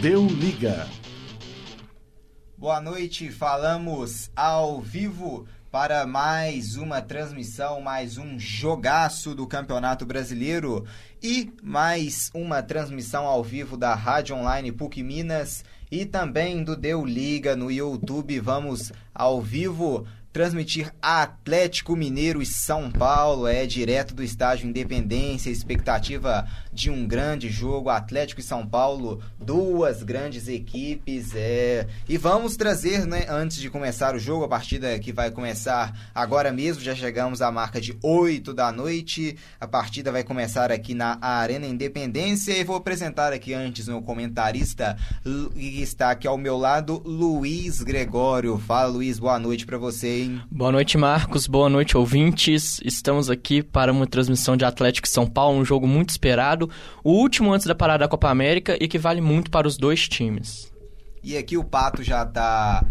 Deu 0.00 0.26
liga. 0.26 0.86
Boa 2.58 2.80
noite, 2.80 3.30
falamos 3.30 4.30
ao 4.34 4.80
vivo 4.80 5.46
para 5.70 6.06
mais 6.06 6.76
uma 6.76 7.00
transmissão, 7.00 7.80
mais 7.80 8.18
um 8.18 8.38
jogaço 8.38 9.34
do 9.34 9.46
Campeonato 9.46 10.04
Brasileiro 10.04 10.84
e 11.22 11.52
mais 11.62 12.30
uma 12.34 12.62
transmissão 12.62 13.24
ao 13.24 13.42
vivo 13.42 13.76
da 13.76 13.94
Rádio 13.94 14.36
Online 14.36 14.72
PUC 14.72 15.02
Minas 15.02 15.64
e 15.90 16.04
também 16.04 16.62
do 16.62 16.76
Deu 16.76 17.04
Liga 17.04 17.56
no 17.56 17.70
YouTube. 17.70 18.38
Vamos 18.40 18.92
ao 19.14 19.40
vivo 19.40 20.06
transmitir 20.34 20.92
Atlético 21.00 21.94
Mineiro 21.94 22.42
e 22.42 22.46
São 22.46 22.90
Paulo, 22.90 23.46
é 23.46 23.64
direto 23.66 24.12
do 24.12 24.22
estádio 24.22 24.68
Independência, 24.68 25.48
expectativa 25.48 26.44
de 26.74 26.90
um 26.90 27.06
grande 27.06 27.48
jogo, 27.48 27.88
Atlético 27.88 28.40
e 28.40 28.44
São 28.44 28.66
Paulo, 28.66 29.22
duas 29.40 30.02
grandes 30.02 30.48
equipes, 30.48 31.32
é. 31.34 31.86
E 32.08 32.18
vamos 32.18 32.56
trazer, 32.56 33.06
né, 33.06 33.26
antes 33.28 33.58
de 33.58 33.70
começar 33.70 34.14
o 34.14 34.18
jogo, 34.18 34.44
a 34.44 34.48
partida 34.48 34.98
que 34.98 35.12
vai 35.12 35.30
começar 35.30 36.10
agora 36.14 36.52
mesmo, 36.52 36.82
já 36.82 36.94
chegamos 36.94 37.40
à 37.40 37.50
marca 37.52 37.80
de 37.80 37.96
8 38.02 38.52
da 38.52 38.72
noite. 38.72 39.36
A 39.60 39.66
partida 39.66 40.10
vai 40.10 40.24
começar 40.24 40.72
aqui 40.72 40.94
na 40.94 41.16
Arena 41.20 41.66
Independência 41.66 42.52
e 42.52 42.64
vou 42.64 42.76
apresentar 42.76 43.32
aqui 43.32 43.54
antes 43.54 43.86
meu 43.86 44.02
comentarista 44.02 44.96
que 45.22 45.82
está 45.82 46.10
aqui 46.10 46.26
ao 46.26 46.36
meu 46.36 46.56
lado, 46.56 47.00
Luiz 47.04 47.82
Gregório. 47.82 48.58
Fala, 48.58 48.88
Luiz, 48.88 49.18
boa 49.18 49.38
noite 49.38 49.64
para 49.64 49.78
você. 49.78 50.22
Hein? 50.22 50.42
Boa 50.50 50.72
noite, 50.72 50.98
Marcos. 50.98 51.46
Boa 51.46 51.68
noite, 51.68 51.96
ouvintes. 51.96 52.80
Estamos 52.84 53.30
aqui 53.30 53.62
para 53.62 53.92
uma 53.92 54.06
transmissão 54.06 54.56
de 54.56 54.64
Atlético 54.64 55.06
e 55.06 55.10
São 55.10 55.26
Paulo, 55.26 55.58
um 55.58 55.64
jogo 55.64 55.86
muito 55.86 56.10
esperado, 56.10 56.63
o 57.02 57.12
último 57.12 57.52
antes 57.52 57.66
da 57.66 57.74
parada 57.74 58.00
da 58.00 58.08
Copa 58.08 58.28
América 58.28 58.76
e 58.80 58.88
que 58.88 58.98
vale 58.98 59.20
muito 59.20 59.50
para 59.50 59.66
os 59.66 59.76
dois 59.76 60.08
times. 60.08 60.72
E 61.22 61.36
aqui 61.36 61.56
o 61.56 61.64
Pato 61.64 62.02
já 62.02 62.22
está 62.22 62.84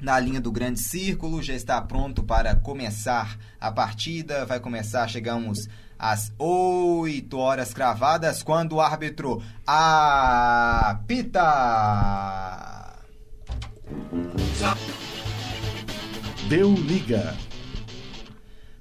na 0.00 0.18
linha 0.20 0.40
do 0.40 0.52
grande 0.52 0.80
círculo, 0.80 1.42
já 1.42 1.54
está 1.54 1.80
pronto 1.80 2.22
para 2.22 2.54
começar 2.54 3.38
a 3.60 3.72
partida. 3.72 4.46
Vai 4.46 4.60
começar, 4.60 5.08
chegamos 5.08 5.68
às 5.98 6.32
8 6.38 7.36
horas 7.36 7.74
cravadas, 7.74 8.42
quando 8.42 8.76
o 8.76 8.80
árbitro 8.80 9.42
apita. 9.66 11.42
Deu 16.48 16.72
liga. 16.72 17.34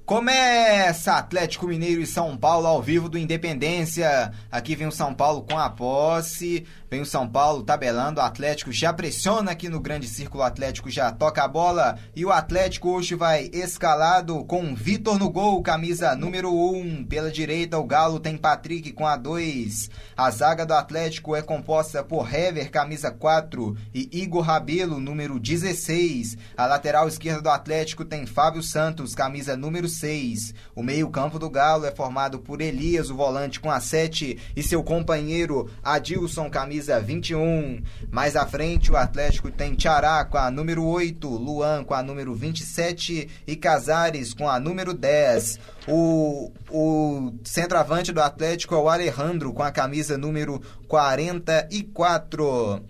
Começa 0.08 1.18
Atlético 1.18 1.68
Mineiro 1.68 2.02
e 2.02 2.08
São 2.08 2.38
Paulo 2.38 2.66
ao 2.66 2.82
vivo 2.82 3.10
do 3.10 3.18
Independência. 3.18 4.32
Aqui 4.50 4.74
vem 4.74 4.88
o 4.88 4.92
São 4.92 5.14
Paulo 5.14 5.42
com 5.42 5.60
a 5.60 5.70
posse. 5.70 6.66
Vem 6.90 7.02
o 7.02 7.06
São 7.06 7.28
Paulo 7.28 7.64
tabelando. 7.64 8.22
O 8.22 8.24
Atlético 8.24 8.72
já 8.72 8.94
pressiona 8.94 9.52
aqui 9.52 9.68
no 9.68 9.82
grande 9.82 10.08
círculo. 10.08 10.42
O 10.42 10.46
Atlético 10.46 10.90
já 10.90 11.12
toca 11.12 11.44
a 11.44 11.48
bola. 11.48 12.00
E 12.16 12.24
o 12.26 12.32
Atlético 12.32 12.90
hoje 12.92 13.14
vai 13.14 13.50
escalado 13.52 14.46
com 14.46 14.74
Vitor 14.74 15.20
no 15.20 15.30
gol, 15.30 15.62
camisa 15.62 16.16
número 16.16 16.50
1. 16.50 16.78
Um. 16.78 17.04
Pela 17.04 17.30
direita, 17.30 17.78
o 17.78 17.84
Galo 17.84 18.22
tem 18.22 18.38
Patrick 18.38 18.94
com 18.94 19.06
a 19.06 19.18
2. 19.18 19.90
A 20.16 20.32
zaga 20.32 20.66
do 20.66 20.74
Atlético 20.74 21.36
é 21.36 21.42
composta 21.42 22.02
por 22.04 22.34
Hever, 22.34 22.72
camisa 22.72 23.12
4. 23.12 23.76
E 23.94 24.10
Igor 24.22 24.44
Rabelo, 24.44 24.98
número 24.98 25.38
16. 25.38 26.38
A 26.56 26.66
lateral 26.66 27.08
esquerda 27.10 27.42
do 27.42 27.50
Atlético 27.50 28.06
tem 28.06 28.26
Fábio 28.26 28.64
Santos, 28.64 29.14
camisa 29.14 29.58
número 29.58 29.90
6. 29.90 30.54
O 30.74 30.82
meio-campo 30.82 31.38
do 31.38 31.50
Galo 31.50 31.86
é 31.86 31.92
formado 31.92 32.40
por 32.40 32.62
Elias, 32.62 33.10
o 33.10 33.16
volante 33.16 33.60
com 33.60 33.70
a 33.70 33.82
7, 33.82 34.38
e 34.56 34.64
seu 34.64 34.82
companheiro 34.82 35.70
Adilson, 35.84 36.50
camisa 36.50 36.77
21. 36.82 37.82
Mais 38.12 38.36
à 38.36 38.46
frente, 38.46 38.92
o 38.92 38.98
Atlético 38.98 39.52
tem 39.52 39.74
Tiará 39.76 40.24
com 40.26 40.38
a 40.38 40.52
número 40.52 40.84
8, 40.84 41.28
Luan 41.28 41.84
com 41.84 41.94
a 41.94 42.04
número 42.04 42.34
27 42.34 43.28
e 43.46 43.56
Casares 43.56 44.34
com 44.34 44.50
a 44.50 44.60
número 44.60 44.94
10. 44.94 45.60
O, 45.88 46.52
o 46.70 47.34
centroavante 47.44 48.12
do 48.12 48.22
Atlético 48.22 48.76
é 48.76 48.78
o 48.78 48.90
Alejandro 48.90 49.54
com 49.54 49.64
a 49.64 49.72
camisa 49.72 50.18
número 50.18 50.62
44. 50.88 52.84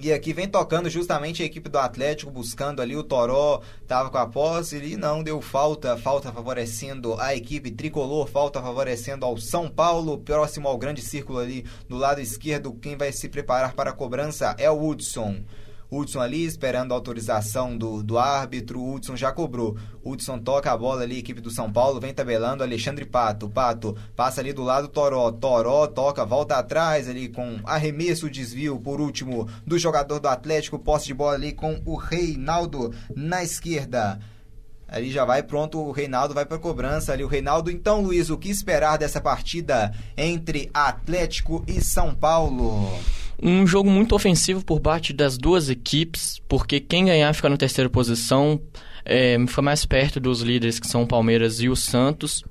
E 0.00 0.10
aqui 0.10 0.32
vem 0.32 0.48
tocando 0.48 0.88
justamente 0.88 1.42
a 1.42 1.46
equipe 1.46 1.68
do 1.68 1.78
Atlético, 1.78 2.30
buscando 2.30 2.80
ali 2.80 2.96
o 2.96 3.02
Toró, 3.02 3.60
tava 3.86 4.08
com 4.08 4.16
a 4.16 4.26
posse 4.26 4.76
e 4.76 4.96
não 4.96 5.22
deu 5.22 5.40
falta, 5.42 5.98
falta 5.98 6.32
favorecendo 6.32 7.14
a 7.20 7.36
equipe 7.36 7.70
tricolor, 7.70 8.26
falta 8.26 8.60
favorecendo 8.62 9.26
ao 9.26 9.36
São 9.36 9.68
Paulo, 9.68 10.16
próximo 10.16 10.66
ao 10.66 10.78
grande 10.78 11.02
círculo 11.02 11.40
ali 11.40 11.66
do 11.88 11.98
lado 11.98 12.22
esquerdo, 12.22 12.72
quem 12.72 12.96
vai 12.96 13.12
se 13.12 13.28
preparar 13.28 13.74
para 13.74 13.90
a 13.90 13.94
cobrança 13.94 14.54
é 14.58 14.70
o 14.70 14.82
Hudson. 14.82 15.44
Hudson 15.92 16.20
ali 16.20 16.46
esperando 16.46 16.92
a 16.92 16.94
autorização 16.94 17.76
do, 17.76 18.02
do 18.02 18.18
árbitro. 18.18 18.82
Hudson 18.82 19.14
já 19.14 19.30
cobrou. 19.30 19.76
Hudson 20.02 20.38
toca 20.38 20.72
a 20.72 20.76
bola 20.76 21.02
ali, 21.02 21.18
equipe 21.18 21.40
do 21.40 21.50
São 21.50 21.70
Paulo, 21.70 22.00
vem 22.00 22.14
tabelando. 22.14 22.62
Alexandre 22.62 23.04
Pato. 23.04 23.50
Pato 23.50 23.94
passa 24.16 24.40
ali 24.40 24.54
do 24.54 24.62
lado 24.62 24.88
Toró. 24.88 25.30
Toró 25.30 25.86
toca, 25.86 26.24
volta 26.24 26.56
atrás 26.56 27.08
ali 27.08 27.28
com 27.28 27.60
arremesso, 27.64 28.30
desvio 28.30 28.80
por 28.80 29.02
último 29.02 29.46
do 29.66 29.78
jogador 29.78 30.18
do 30.18 30.28
Atlético. 30.28 30.78
Posse 30.78 31.06
de 31.06 31.14
bola 31.14 31.34
ali 31.34 31.52
com 31.52 31.82
o 31.84 31.94
Reinaldo 31.94 32.94
na 33.14 33.42
esquerda. 33.42 34.18
Ali 34.88 35.10
já 35.10 35.24
vai 35.24 35.42
pronto, 35.42 35.78
o 35.78 35.90
Reinaldo 35.90 36.34
vai 36.34 36.44
para 36.44 36.58
cobrança 36.58 37.12
ali. 37.12 37.24
O 37.24 37.28
Reinaldo, 37.28 37.70
então, 37.70 38.02
Luiz, 38.02 38.28
o 38.28 38.36
que 38.36 38.50
esperar 38.50 38.98
dessa 38.98 39.20
partida 39.20 39.90
entre 40.16 40.70
Atlético 40.72 41.64
e 41.66 41.82
São 41.82 42.14
Paulo? 42.14 42.90
Um 43.44 43.66
jogo 43.66 43.90
muito 43.90 44.14
ofensivo 44.14 44.64
por 44.64 44.78
parte 44.78 45.12
das 45.12 45.36
duas 45.36 45.68
equipes, 45.68 46.40
porque 46.48 46.78
quem 46.78 47.06
ganhar 47.06 47.34
fica 47.34 47.48
na 47.48 47.56
terceira 47.56 47.90
posição, 47.90 48.60
é, 49.04 49.36
fica 49.48 49.60
mais 49.60 49.84
perto 49.84 50.20
dos 50.20 50.42
líderes 50.42 50.78
que 50.78 50.86
são 50.86 51.02
o 51.02 51.06
Palmeiras 51.08 51.60
e 51.60 51.68
o 51.68 51.74
Santos. 51.74 52.44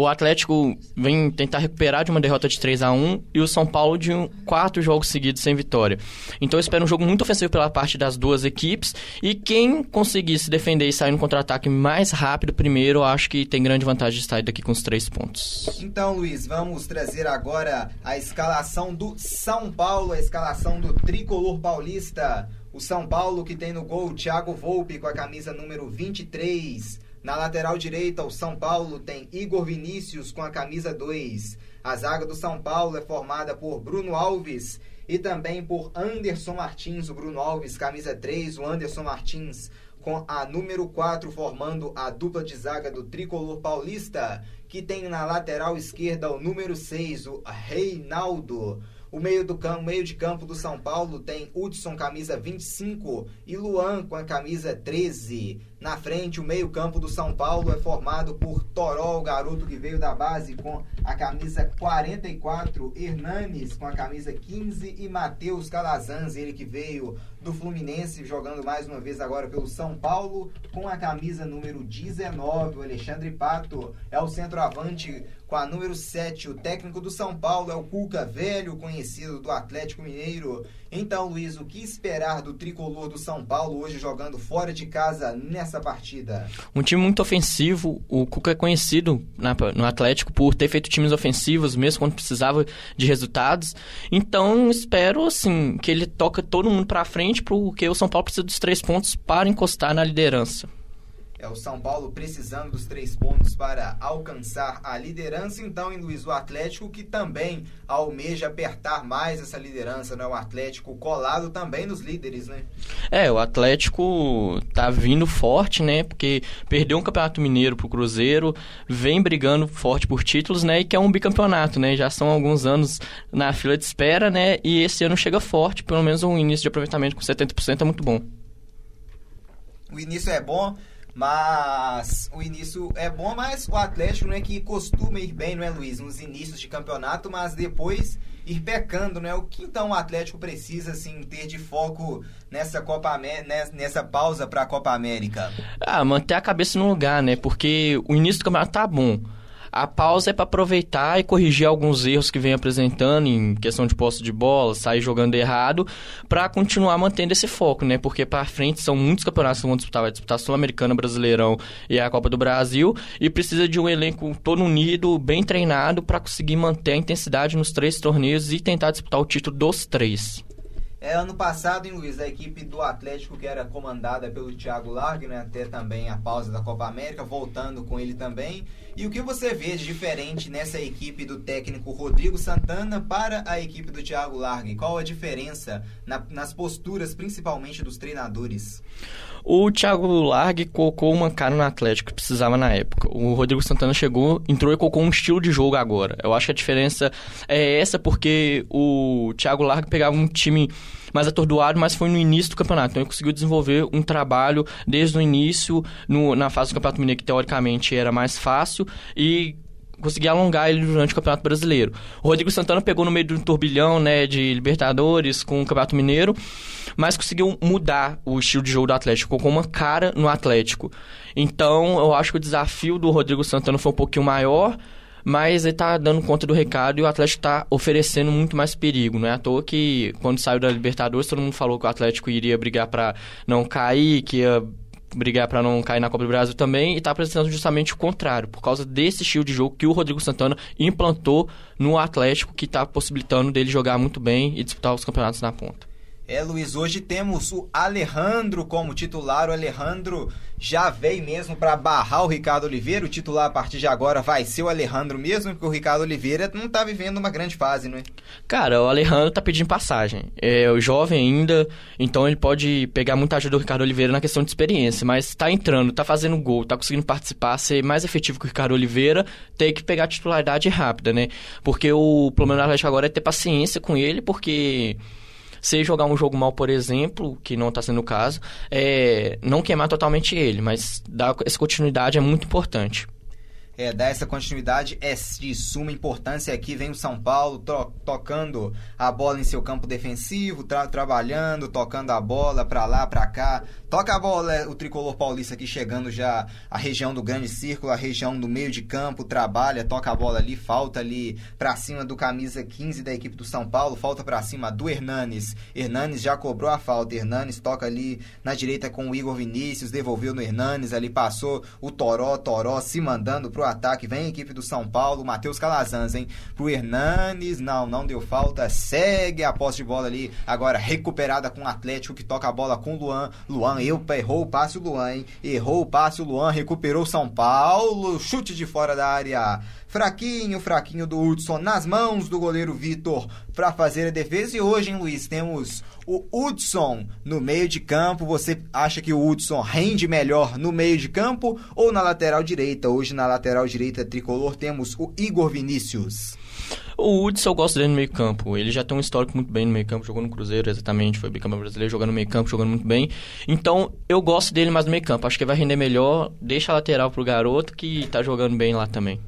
O 0.00 0.06
Atlético 0.06 0.78
vem 0.96 1.30
tentar 1.30 1.58
recuperar 1.58 2.06
de 2.06 2.10
uma 2.10 2.22
derrota 2.22 2.48
de 2.48 2.58
3 2.58 2.80
a 2.80 2.90
1 2.90 3.22
e 3.34 3.40
o 3.42 3.46
São 3.46 3.66
Paulo 3.66 3.98
de 3.98 4.10
um, 4.10 4.30
quatro 4.46 4.80
jogos 4.80 5.08
seguidos 5.08 5.42
sem 5.42 5.54
vitória. 5.54 5.98
Então 6.40 6.56
eu 6.56 6.60
espero 6.62 6.82
um 6.82 6.88
jogo 6.88 7.04
muito 7.04 7.20
ofensivo 7.20 7.50
pela 7.50 7.68
parte 7.68 7.98
das 7.98 8.16
duas 8.16 8.42
equipes 8.42 8.94
e 9.22 9.34
quem 9.34 9.82
conseguir 9.84 10.38
se 10.38 10.48
defender 10.48 10.88
e 10.88 10.92
sair 10.94 11.10
no 11.10 11.18
contra-ataque 11.18 11.68
mais 11.68 12.12
rápido 12.12 12.54
primeiro, 12.54 13.00
eu 13.00 13.04
acho 13.04 13.28
que 13.28 13.44
tem 13.44 13.62
grande 13.62 13.84
vantagem 13.84 14.18
de 14.18 14.26
sair 14.26 14.42
daqui 14.42 14.62
com 14.62 14.72
os 14.72 14.82
três 14.82 15.06
pontos. 15.06 15.78
Então, 15.82 16.16
Luiz, 16.16 16.46
vamos 16.46 16.86
trazer 16.86 17.26
agora 17.26 17.90
a 18.02 18.16
escalação 18.16 18.94
do 18.94 19.12
São 19.18 19.70
Paulo, 19.70 20.12
a 20.12 20.18
escalação 20.18 20.80
do 20.80 20.94
tricolor 20.94 21.58
paulista. 21.60 22.48
O 22.72 22.80
São 22.80 23.06
Paulo 23.06 23.44
que 23.44 23.54
tem 23.54 23.74
no 23.74 23.84
gol 23.84 24.14
Thiago 24.14 24.54
Volpe 24.54 24.98
com 24.98 25.08
a 25.08 25.12
camisa 25.12 25.52
número 25.52 25.90
23. 25.90 27.09
Na 27.22 27.36
lateral 27.36 27.76
direita, 27.76 28.24
o 28.24 28.30
São 28.30 28.56
Paulo 28.56 28.98
tem 28.98 29.28
Igor 29.30 29.62
Vinícius 29.62 30.32
com 30.32 30.40
a 30.40 30.48
camisa 30.48 30.94
2. 30.94 31.58
A 31.84 31.94
zaga 31.94 32.24
do 32.24 32.34
São 32.34 32.62
Paulo 32.62 32.96
é 32.96 33.02
formada 33.02 33.54
por 33.54 33.78
Bruno 33.78 34.14
Alves 34.14 34.80
e 35.06 35.18
também 35.18 35.62
por 35.62 35.92
Anderson 35.94 36.54
Martins. 36.54 37.10
O 37.10 37.14
Bruno 37.14 37.38
Alves, 37.38 37.76
camisa 37.76 38.16
3, 38.16 38.56
o 38.56 38.64
Anderson 38.64 39.02
Martins 39.02 39.70
com 40.00 40.24
a 40.26 40.46
número 40.46 40.88
4, 40.88 41.30
formando 41.30 41.92
a 41.94 42.08
dupla 42.08 42.42
de 42.42 42.56
zaga 42.56 42.90
do 42.90 43.02
tricolor 43.02 43.58
paulista, 43.58 44.42
que 44.66 44.80
tem 44.80 45.06
na 45.06 45.26
lateral 45.26 45.76
esquerda 45.76 46.32
o 46.32 46.40
número 46.40 46.74
6, 46.74 47.26
o 47.26 47.42
Reinaldo. 47.44 48.82
O 49.12 49.18
meio, 49.18 49.44
do 49.44 49.58
campo, 49.58 49.82
meio 49.82 50.04
de 50.04 50.14
campo 50.14 50.46
do 50.46 50.54
São 50.54 50.78
Paulo 50.78 51.18
tem 51.18 51.50
Hudson, 51.52 51.96
camisa 51.96 52.38
25, 52.38 53.26
e 53.44 53.56
Luan 53.56 54.06
com 54.06 54.14
a 54.14 54.22
camisa 54.22 54.74
13. 54.76 55.60
Na 55.80 55.96
frente, 55.96 56.38
o 56.38 56.44
meio-campo 56.44 57.00
do 57.00 57.08
São 57.08 57.34
Paulo 57.34 57.72
é 57.72 57.76
formado 57.78 58.34
por 58.34 58.62
Toró, 58.62 59.18
o 59.18 59.22
garoto 59.22 59.66
que 59.66 59.76
veio 59.76 59.98
da 59.98 60.14
base 60.14 60.54
com 60.54 60.84
a 61.02 61.14
camisa 61.14 61.64
44, 61.78 62.92
Hernanes 62.94 63.72
com 63.72 63.86
a 63.86 63.92
camisa 63.92 64.32
15 64.32 64.94
e 64.98 65.08
Matheus 65.08 65.68
Calazans, 65.68 66.36
ele 66.36 66.52
que 66.52 66.64
veio 66.64 67.18
do 67.40 67.52
Fluminense, 67.52 68.24
jogando 68.26 68.62
mais 68.62 68.86
uma 68.86 69.00
vez 69.00 69.20
agora 69.20 69.48
pelo 69.48 69.66
São 69.66 69.96
Paulo, 69.96 70.52
com 70.72 70.86
a 70.86 70.96
camisa 70.98 71.46
número 71.46 71.82
19. 71.82 72.78
O 72.78 72.82
Alexandre 72.82 73.30
Pato 73.30 73.94
é 74.10 74.20
o 74.20 74.28
centroavante 74.28 75.24
com 75.50 75.56
a 75.56 75.66
número 75.66 75.96
7. 75.96 76.48
O 76.48 76.54
técnico 76.54 77.00
do 77.00 77.10
São 77.10 77.34
Paulo 77.34 77.72
é 77.72 77.74
o 77.74 77.82
Cuca 77.82 78.24
Velho, 78.24 78.76
conhecido 78.76 79.40
do 79.40 79.50
Atlético 79.50 80.00
Mineiro. 80.00 80.64
Então, 80.92 81.28
Luiz, 81.28 81.56
o 81.56 81.64
que 81.64 81.82
esperar 81.82 82.40
do 82.40 82.54
tricolor 82.54 83.08
do 83.08 83.18
São 83.18 83.44
Paulo 83.44 83.80
hoje 83.80 83.98
jogando 83.98 84.38
fora 84.38 84.72
de 84.72 84.86
casa 84.86 85.32
nessa 85.32 85.80
partida? 85.80 86.48
Um 86.74 86.82
time 86.82 87.02
muito 87.02 87.20
ofensivo. 87.20 88.00
O 88.08 88.24
Cuca 88.26 88.52
é 88.52 88.54
conhecido 88.54 89.24
na, 89.36 89.56
no 89.74 89.84
Atlético 89.84 90.32
por 90.32 90.54
ter 90.54 90.68
feito 90.68 90.88
times 90.88 91.10
ofensivos, 91.10 91.74
mesmo 91.74 91.98
quando 91.98 92.14
precisava 92.14 92.64
de 92.96 93.06
resultados. 93.06 93.74
Então, 94.10 94.70
espero 94.70 95.24
assim 95.26 95.76
que 95.78 95.90
ele 95.90 96.06
toca 96.06 96.44
todo 96.44 96.70
mundo 96.70 96.86
para 96.86 97.04
frente, 97.04 97.42
porque 97.42 97.88
o 97.88 97.94
São 97.94 98.08
Paulo 98.08 98.24
precisa 98.24 98.44
dos 98.44 98.60
três 98.60 98.80
pontos 98.80 99.16
para 99.16 99.48
encostar 99.48 99.92
na 99.92 100.04
liderança. 100.04 100.68
É 101.42 101.48
o 101.48 101.56
São 101.56 101.80
Paulo 101.80 102.12
precisando 102.12 102.72
dos 102.72 102.84
três 102.84 103.16
pontos 103.16 103.54
para 103.54 103.96
alcançar 103.98 104.78
a 104.84 104.98
liderança. 104.98 105.62
Então, 105.62 105.90
em 105.90 105.96
Luiz, 105.96 106.26
o 106.26 106.30
Atlético 106.30 106.90
que 106.90 107.02
também 107.02 107.64
almeja 107.88 108.48
apertar 108.48 109.02
mais 109.04 109.40
essa 109.40 109.56
liderança, 109.56 110.14
né? 110.14 110.26
O 110.26 110.34
Atlético 110.34 110.94
colado 110.98 111.48
também 111.48 111.86
nos 111.86 112.00
líderes, 112.00 112.46
né? 112.46 112.64
É, 113.10 113.32
o 113.32 113.38
Atlético 113.38 114.60
tá 114.74 114.90
vindo 114.90 115.26
forte, 115.26 115.82
né? 115.82 116.02
Porque 116.02 116.42
perdeu 116.68 116.98
um 116.98 117.02
campeonato 117.02 117.40
mineiro 117.40 117.74
pro 117.74 117.88
Cruzeiro, 117.88 118.54
vem 118.86 119.22
brigando 119.22 119.66
forte 119.66 120.06
por 120.06 120.22
títulos, 120.22 120.62
né? 120.62 120.80
E 120.80 120.84
quer 120.84 120.98
um 120.98 121.10
bicampeonato, 121.10 121.80
né? 121.80 121.96
Já 121.96 122.10
são 122.10 122.28
alguns 122.28 122.66
anos 122.66 123.00
na 123.32 123.50
fila 123.54 123.78
de 123.78 123.84
espera, 123.84 124.30
né? 124.30 124.58
E 124.62 124.82
esse 124.82 125.04
ano 125.04 125.16
chega 125.16 125.40
forte, 125.40 125.82
pelo 125.84 126.02
menos 126.02 126.22
um 126.22 126.36
início 126.36 126.64
de 126.64 126.68
aproveitamento 126.68 127.16
com 127.16 127.22
70% 127.22 127.80
é 127.80 127.84
muito 127.84 128.04
bom. 128.04 128.20
O 129.92 129.98
início 129.98 130.30
é 130.30 130.40
bom, 130.40 130.76
mas 131.14 132.30
o 132.32 132.42
início 132.42 132.90
é 132.94 133.10
bom, 133.10 133.34
mas 133.34 133.68
o 133.68 133.76
Atlético 133.76 134.28
não 134.28 134.36
é 134.36 134.40
que 134.40 134.60
costuma 134.60 135.18
ir 135.18 135.32
bem, 135.32 135.56
não 135.56 135.64
é, 135.64 135.70
Luiz? 135.70 136.00
Nos 136.00 136.20
inícios 136.20 136.60
de 136.60 136.68
campeonato, 136.68 137.30
mas 137.30 137.54
depois 137.54 138.18
ir 138.46 138.60
pecando, 138.60 139.20
né? 139.20 139.34
O 139.34 139.42
que 139.42 139.62
então 139.62 139.90
o 139.90 139.94
Atlético 139.94 140.38
precisa 140.38 140.92
assim 140.92 141.22
ter 141.22 141.46
de 141.46 141.58
foco 141.58 142.24
nessa 142.50 142.80
Copa 142.80 143.16
nessa, 143.18 143.72
nessa 143.72 144.04
pausa 144.04 144.46
para 144.46 144.62
a 144.62 144.66
Copa 144.66 144.92
América? 144.92 145.52
Ah, 145.80 146.04
manter 146.04 146.34
a 146.34 146.40
cabeça 146.40 146.78
no 146.78 146.88
lugar, 146.88 147.22
né? 147.22 147.36
Porque 147.36 148.00
o 148.08 148.14
início 148.14 148.40
do 148.40 148.44
campeonato 148.44 148.72
tá 148.72 148.86
bom. 148.86 149.20
A 149.72 149.86
pausa 149.86 150.30
é 150.30 150.32
para 150.32 150.42
aproveitar 150.42 151.20
e 151.20 151.22
corrigir 151.22 151.66
alguns 151.66 152.04
erros 152.04 152.30
que 152.30 152.38
vem 152.38 152.52
apresentando 152.52 153.28
em 153.28 153.54
questão 153.54 153.86
de 153.86 153.94
posse 153.94 154.22
de 154.22 154.32
bola, 154.32 154.74
sair 154.74 155.00
jogando 155.00 155.34
errado, 155.34 155.86
para 156.28 156.48
continuar 156.48 156.98
mantendo 156.98 157.32
esse 157.32 157.46
foco, 157.46 157.84
né? 157.84 157.96
Porque 157.96 158.26
para 158.26 158.44
frente 158.44 158.80
são 158.80 158.96
muitos 158.96 159.24
campeonatos 159.24 159.60
que 159.60 159.66
vão 159.66 159.76
disputar, 159.76 160.02
vai 160.02 160.10
disputar 160.10 160.38
Sul-Americana, 160.38 160.94
Brasileirão 160.94 161.56
e 161.88 162.00
a 162.00 162.10
Copa 162.10 162.28
do 162.28 162.36
Brasil, 162.36 162.94
e 163.20 163.30
precisa 163.30 163.68
de 163.68 163.78
um 163.78 163.88
elenco 163.88 164.36
todo 164.42 164.62
unido, 164.62 165.18
bem 165.18 165.44
treinado 165.44 166.02
para 166.02 166.20
conseguir 166.20 166.56
manter 166.56 166.92
a 166.92 166.96
intensidade 166.96 167.56
nos 167.56 167.70
três 167.70 168.00
torneios 168.00 168.52
e 168.52 168.58
tentar 168.58 168.90
disputar 168.90 169.20
o 169.20 169.24
título 169.24 169.56
dos 169.56 169.86
três. 169.86 170.44
É, 171.02 171.14
ano 171.14 171.32
passado, 171.34 171.88
em 171.88 171.92
Luiz, 171.92 172.20
a 172.20 172.28
equipe 172.28 172.62
do 172.62 172.82
Atlético, 172.82 173.38
que 173.38 173.46
era 173.46 173.64
comandada 173.64 174.30
pelo 174.30 174.54
Thiago 174.54 174.90
Largue, 174.90 175.26
né, 175.26 175.38
até 175.38 175.64
também 175.64 176.10
a 176.10 176.18
pausa 176.18 176.52
da 176.52 176.60
Copa 176.60 176.86
América, 176.86 177.24
voltando 177.24 177.82
com 177.84 177.98
ele 177.98 178.12
também. 178.12 178.66
E 178.94 179.06
o 179.06 179.10
que 179.10 179.22
você 179.22 179.54
vê 179.54 179.78
de 179.78 179.86
diferente 179.86 180.50
nessa 180.50 180.78
equipe 180.78 181.24
do 181.24 181.40
técnico 181.40 181.90
Rodrigo 181.90 182.36
Santana 182.36 183.00
para 183.00 183.42
a 183.46 183.58
equipe 183.58 183.90
do 183.90 184.02
Thiago 184.02 184.36
Largue? 184.36 184.76
Qual 184.76 184.98
a 184.98 185.02
diferença 185.02 185.82
na, 186.04 186.22
nas 186.28 186.52
posturas, 186.52 187.14
principalmente 187.14 187.82
dos 187.82 187.96
treinadores? 187.96 188.82
O 189.44 189.70
Thiago 189.70 190.06
Largue 190.06 190.66
colocou 190.66 191.12
uma 191.12 191.30
cara 191.30 191.54
no 191.54 191.62
Atlético 191.62 192.08
que 192.08 192.14
precisava 192.14 192.56
na 192.56 192.72
época. 192.72 193.08
O 193.10 193.34
Rodrigo 193.34 193.62
Santana 193.62 193.94
chegou, 193.94 194.42
entrou 194.48 194.72
e 194.72 194.76
colocou 194.76 195.02
um 195.02 195.08
estilo 195.08 195.40
de 195.40 195.50
jogo 195.50 195.76
agora. 195.76 196.16
Eu 196.22 196.34
acho 196.34 196.46
que 196.46 196.52
a 196.52 196.54
diferença 196.54 197.10
é 197.48 197.80
essa 197.80 197.98
porque 197.98 198.64
o 198.68 199.32
Thiago 199.36 199.62
Largue 199.62 199.88
pegava 199.88 200.16
um 200.16 200.26
time 200.26 200.70
mais 201.12 201.26
atordoado, 201.26 201.78
mas 201.78 201.94
foi 201.94 202.08
no 202.08 202.16
início 202.16 202.50
do 202.50 202.56
campeonato. 202.56 202.92
Então 202.92 203.02
ele 203.02 203.08
conseguiu 203.08 203.32
desenvolver 203.32 203.86
um 203.92 204.02
trabalho 204.02 204.64
desde 204.86 205.18
o 205.18 205.20
início, 205.20 205.84
no, 206.08 206.34
na 206.34 206.50
fase 206.50 206.70
do 206.70 206.74
Campeonato 206.74 207.00
Mineiro, 207.00 207.18
que 207.18 207.24
teoricamente 207.24 207.94
era 207.94 208.12
mais 208.12 208.38
fácil, 208.38 208.86
e 209.16 209.56
conseguir 210.00 210.28
alongar 210.28 210.70
ele 210.70 210.84
durante 210.84 211.12
o 211.12 211.14
Campeonato 211.14 211.42
Brasileiro. 211.42 211.92
O 212.22 212.28
Rodrigo 212.28 212.50
Santana 212.50 212.80
pegou 212.80 213.04
no 213.04 213.10
meio 213.10 213.26
do 213.26 213.38
turbilhão, 213.38 214.00
né, 214.00 214.26
de 214.26 214.54
Libertadores 214.54 215.42
com 215.42 215.62
o 215.62 215.66
Campeonato 215.66 215.94
Mineiro, 215.94 216.34
mas 216.96 217.16
conseguiu 217.16 217.58
mudar 217.62 218.18
o 218.24 218.38
estilo 218.38 218.62
de 218.62 218.70
jogo 218.70 218.86
do 218.86 218.92
Atlético, 218.92 219.30
colocou 219.30 219.50
uma 219.50 219.64
cara 219.64 220.12
no 220.16 220.28
Atlético. 220.28 220.90
Então, 221.36 221.98
eu 221.98 222.14
acho 222.14 222.32
que 222.32 222.36
o 222.36 222.40
desafio 222.40 222.98
do 222.98 223.10
Rodrigo 223.10 223.44
Santana 223.44 223.78
foi 223.78 223.92
um 223.92 223.94
pouquinho 223.94 224.24
maior, 224.24 224.76
mas 225.24 225.64
ele 225.64 225.74
tá 225.74 225.98
dando 225.98 226.22
conta 226.22 226.46
do 226.46 226.54
recado 226.54 226.98
e 226.98 227.02
o 227.02 227.06
Atlético 227.06 227.42
tá 227.42 227.66
oferecendo 227.70 228.30
muito 228.30 228.56
mais 228.56 228.74
perigo. 228.74 229.18
Não 229.18 229.28
é 229.28 229.32
à 229.32 229.38
toa 229.38 229.62
que 229.62 230.12
quando 230.20 230.38
saiu 230.38 230.58
da 230.58 230.70
Libertadores 230.70 231.26
todo 231.26 231.40
mundo 231.40 231.52
falou 231.52 231.78
que 231.78 231.86
o 231.86 231.88
Atlético 231.88 232.30
iria 232.30 232.56
brigar 232.56 232.86
para 232.86 233.14
não 233.46 233.64
cair, 233.64 234.22
que 234.22 234.38
ia 234.38 234.62
brigar 235.14 235.48
para 235.48 235.62
não 235.62 235.82
cair 235.82 236.00
na 236.00 236.08
Copa 236.08 236.24
do 236.24 236.28
Brasil 236.28 236.54
também 236.54 236.96
e 236.96 237.00
tá 237.00 237.10
apresentando 237.10 237.50
justamente 237.50 237.92
o 237.92 237.96
contrário, 237.96 238.48
por 238.48 238.60
causa 238.60 238.84
desse 238.84 239.22
estilo 239.22 239.44
de 239.44 239.52
jogo 239.52 239.76
que 239.76 239.86
o 239.86 239.92
Rodrigo 239.92 240.20
Santana 240.20 240.56
implantou 240.78 241.48
no 241.78 241.98
Atlético, 241.98 242.54
que 242.54 242.64
está 242.64 242.86
possibilitando 242.86 243.52
dele 243.52 243.70
jogar 243.70 243.98
muito 243.98 244.20
bem 244.20 244.58
e 244.58 244.64
disputar 244.64 244.94
os 244.94 245.04
campeonatos 245.04 245.40
na 245.40 245.52
ponta. 245.52 245.89
É, 246.32 246.44
Luiz, 246.44 246.76
hoje 246.76 247.00
temos 247.00 247.50
o 247.50 247.68
Alejandro 247.72 248.64
como 248.64 248.94
titular. 248.94 249.48
O 249.48 249.52
Alejandro 249.52 250.28
já 250.56 250.88
veio 250.88 251.24
mesmo 251.24 251.56
para 251.56 251.74
barrar 251.74 252.22
o 252.22 252.28
Ricardo 252.28 252.68
Oliveira. 252.68 253.04
O 253.04 253.08
titular 253.08 253.46
a 253.46 253.50
partir 253.50 253.78
de 253.78 253.88
agora 253.88 254.22
vai 254.22 254.44
ser 254.44 254.62
o 254.62 254.68
Alejandro 254.68 255.18
mesmo, 255.18 255.50
porque 255.50 255.66
o 255.66 255.70
Ricardo 255.70 256.02
Oliveira 256.02 256.48
não 256.54 256.68
tá 256.68 256.84
vivendo 256.84 257.18
uma 257.18 257.30
grande 257.30 257.56
fase, 257.56 257.88
não 257.88 257.98
é? 257.98 258.04
Cara, 258.46 258.80
o 258.80 258.86
Alejandro 258.86 259.32
tá 259.32 259.42
pedindo 259.42 259.66
passagem. 259.66 260.30
É 260.40 260.70
o 260.70 260.80
jovem 260.80 261.18
ainda, 261.18 261.66
então 261.98 262.28
ele 262.28 262.36
pode 262.36 262.88
pegar 262.94 263.16
muita 263.16 263.34
ajuda 263.34 263.56
do 263.56 263.60
Ricardo 263.62 263.80
Oliveira 263.80 264.12
na 264.12 264.20
questão 264.20 264.44
de 264.44 264.50
experiência, 264.52 265.04
mas 265.04 265.34
tá 265.34 265.50
entrando, 265.50 265.92
tá 265.92 266.04
fazendo 266.04 266.38
gol, 266.38 266.64
tá 266.64 266.76
conseguindo 266.76 267.04
participar, 267.04 267.58
ser 267.58 267.82
mais 267.82 268.04
efetivo 268.04 268.38
que 268.38 268.46
o 268.46 268.48
Ricardo 268.48 268.72
Oliveira, 268.72 269.26
tem 269.58 269.74
que 269.74 269.82
pegar 269.82 270.04
a 270.04 270.06
titularidade 270.06 270.68
rápida, 270.68 271.12
né? 271.12 271.26
Porque 271.64 271.92
o 271.92 272.30
problema 272.36 272.60
do 272.60 272.64
Atlético 272.66 272.86
agora 272.86 273.06
é 273.06 273.08
ter 273.08 273.20
paciência 273.20 273.80
com 273.80 273.96
ele, 273.96 274.22
porque 274.22 274.96
se 275.60 275.84
jogar 275.84 276.06
um 276.06 276.16
jogo 276.16 276.36
mal, 276.36 276.52
por 276.52 276.70
exemplo, 276.70 277.38
que 277.42 277.56
não 277.56 277.68
está 277.68 277.82
sendo 277.82 278.00
o 278.00 278.04
caso, 278.04 278.40
é, 278.70 279.38
não 279.42 279.62
queimar 279.62 279.88
totalmente 279.88 280.36
ele, 280.36 280.60
mas 280.60 281.02
dar 281.08 281.36
essa 281.44 281.58
continuidade 281.58 282.18
é 282.18 282.20
muito 282.20 282.44
importante 282.44 283.06
é, 283.76 283.92
dar 283.92 284.06
essa 284.06 284.26
continuidade 284.26 284.98
é 285.00 285.14
de 285.14 285.54
suma 285.54 285.90
importância. 285.90 286.52
Aqui 286.52 286.76
vem 286.76 286.90
o 286.90 286.94
São 286.94 287.18
Paulo 287.18 287.58
to 287.58 287.92
tocando 288.04 288.74
a 288.98 289.10
bola 289.10 289.40
em 289.40 289.44
seu 289.44 289.62
campo 289.62 289.86
defensivo, 289.86 290.64
tra 290.64 290.86
trabalhando, 290.86 291.68
tocando 291.68 292.10
a 292.10 292.20
bola 292.20 292.64
para 292.64 292.84
lá, 292.84 293.06
para 293.06 293.26
cá. 293.26 293.64
Toca 293.88 294.14
a 294.14 294.18
bola, 294.18 294.68
o 294.68 294.74
tricolor 294.74 295.16
paulista 295.16 295.54
aqui 295.54 295.66
chegando 295.66 296.10
já 296.10 296.46
a 296.70 296.78
região 296.78 297.14
do 297.14 297.22
grande 297.22 297.48
círculo, 297.48 297.92
a 297.92 297.96
região 297.96 298.38
do 298.38 298.46
meio 298.46 298.70
de 298.70 298.82
campo, 298.82 299.24
trabalha, 299.24 299.84
toca 299.84 300.10
a 300.10 300.14
bola 300.14 300.38
ali, 300.38 300.56
falta 300.56 301.00
ali 301.00 301.40
para 301.58 301.74
cima 301.74 302.04
do 302.04 302.14
camisa 302.14 302.62
15 302.62 303.02
da 303.02 303.12
equipe 303.14 303.34
do 303.34 303.44
São 303.44 303.68
Paulo, 303.68 303.96
falta 303.96 304.22
para 304.22 304.42
cima 304.42 304.70
do 304.70 304.88
Hernanes. 304.88 305.56
Hernanes 305.74 306.20
já 306.20 306.36
cobrou 306.36 306.70
a 306.70 306.78
falta. 306.78 307.14
Hernanes 307.14 307.58
toca 307.60 307.86
ali 307.86 308.20
na 308.44 308.54
direita 308.54 308.90
com 308.90 309.10
o 309.10 309.14
Igor 309.14 309.34
Vinícius, 309.34 309.90
devolveu 309.90 310.34
no 310.34 310.42
Hernanes, 310.42 310.92
ali 310.92 311.08
passou 311.08 311.64
o 311.80 311.90
Toró, 311.90 312.36
Toró 312.36 312.80
se 312.80 313.00
mandando 313.00 313.50
pro 313.50 313.69
ataque. 313.70 314.06
Vem 314.06 314.26
a 314.26 314.28
equipe 314.28 314.52
do 314.52 314.62
São 314.62 314.86
Paulo, 314.86 315.24
Matheus 315.24 315.58
Calazans, 315.58 316.14
hein? 316.14 316.28
Pro 316.54 316.68
Hernanes, 316.68 317.60
não, 317.60 317.86
não 317.86 318.06
deu 318.06 318.20
falta. 318.20 318.68
Segue 318.68 319.44
a 319.44 319.52
posse 319.52 319.78
de 319.78 319.84
bola 319.84 320.06
ali, 320.06 320.30
agora 320.46 320.78
recuperada 320.78 321.48
com 321.48 321.62
o 321.62 321.66
Atlético, 321.66 322.14
que 322.14 322.22
toca 322.22 322.48
a 322.48 322.52
bola 322.52 322.76
com 322.76 322.94
o 322.94 322.98
Luan. 322.98 323.30
Luan, 323.48 323.80
eu, 323.80 324.04
errou 324.10 324.42
o 324.42 324.46
passe 324.46 324.76
o 324.76 324.82
Luan, 324.82 325.14
hein? 325.14 325.26
Errou 325.42 325.82
o 325.82 325.86
passe 325.86 326.20
o 326.20 326.24
Luan, 326.24 326.50
recuperou 326.50 327.04
o 327.04 327.06
São 327.06 327.28
Paulo. 327.28 328.18
Chute 328.18 328.54
de 328.54 328.66
fora 328.66 328.94
da 328.94 329.06
área. 329.06 329.60
Fraquinho, 329.90 330.60
fraquinho 330.60 331.04
do 331.04 331.20
Hudson 331.20 331.58
nas 331.58 331.84
mãos 331.84 332.28
do 332.28 332.38
goleiro 332.38 332.72
Vitor 332.72 333.26
para 333.52 333.72
fazer 333.72 334.06
a 334.06 334.10
defesa. 334.10 334.56
E 334.56 334.60
hoje, 334.60 334.88
hein, 334.88 334.96
Luiz, 334.96 335.26
temos 335.26 335.82
o 336.06 336.24
Hudson 336.32 337.08
no 337.24 337.40
meio 337.40 337.68
de 337.68 337.80
campo. 337.80 338.24
Você 338.24 338.62
acha 338.72 339.02
que 339.02 339.12
o 339.12 339.20
Hudson 339.20 339.60
rende 339.60 340.06
melhor 340.06 340.56
no 340.56 340.70
meio 340.70 340.96
de 340.96 341.08
campo 341.08 341.58
ou 341.74 341.90
na 341.90 342.02
lateral 342.02 342.40
direita? 342.40 342.88
Hoje, 342.88 343.12
na 343.12 343.26
lateral 343.26 343.66
direita 343.66 344.04
tricolor, 344.04 344.54
temos 344.54 344.94
o 344.96 345.12
Igor 345.18 345.50
Vinícius. 345.50 346.38
O 346.96 347.24
Hudson 347.26 347.50
eu 347.50 347.54
gosto 347.56 347.74
dele 347.74 347.88
no 347.88 347.96
meio 347.96 348.12
campo. 348.12 348.56
Ele 348.56 348.70
já 348.70 348.84
tem 348.84 348.96
um 348.96 349.00
histórico 349.00 349.32
muito 349.34 349.52
bem 349.52 349.66
no 349.66 349.72
meio 349.72 349.86
campo. 349.86 350.06
Jogou 350.06 350.22
no 350.22 350.30
Cruzeiro, 350.30 350.70
exatamente. 350.70 351.18
Foi 351.18 351.30
bicampeão 351.30 351.58
brasileiro, 351.58 351.90
jogando 351.90 352.10
no 352.10 352.14
meio 352.14 352.28
campo, 352.28 352.48
jogando 352.48 352.68
muito 352.68 352.86
bem. 352.86 353.10
Então, 353.48 353.92
eu 354.08 354.22
gosto 354.22 354.54
dele 354.54 354.70
mais 354.70 354.84
no 354.84 354.92
meio 354.92 355.02
campo. 355.02 355.26
Acho 355.26 355.36
que 355.36 355.44
vai 355.44 355.56
render 355.56 355.74
melhor. 355.74 356.30
Deixa 356.40 356.70
a 356.70 356.76
lateral 356.76 357.10
pro 357.10 357.24
garoto 357.24 357.74
que 357.74 358.06
tá 358.06 358.22
jogando 358.22 358.56
bem 358.56 358.72
lá 358.72 358.86
também. 358.86 359.18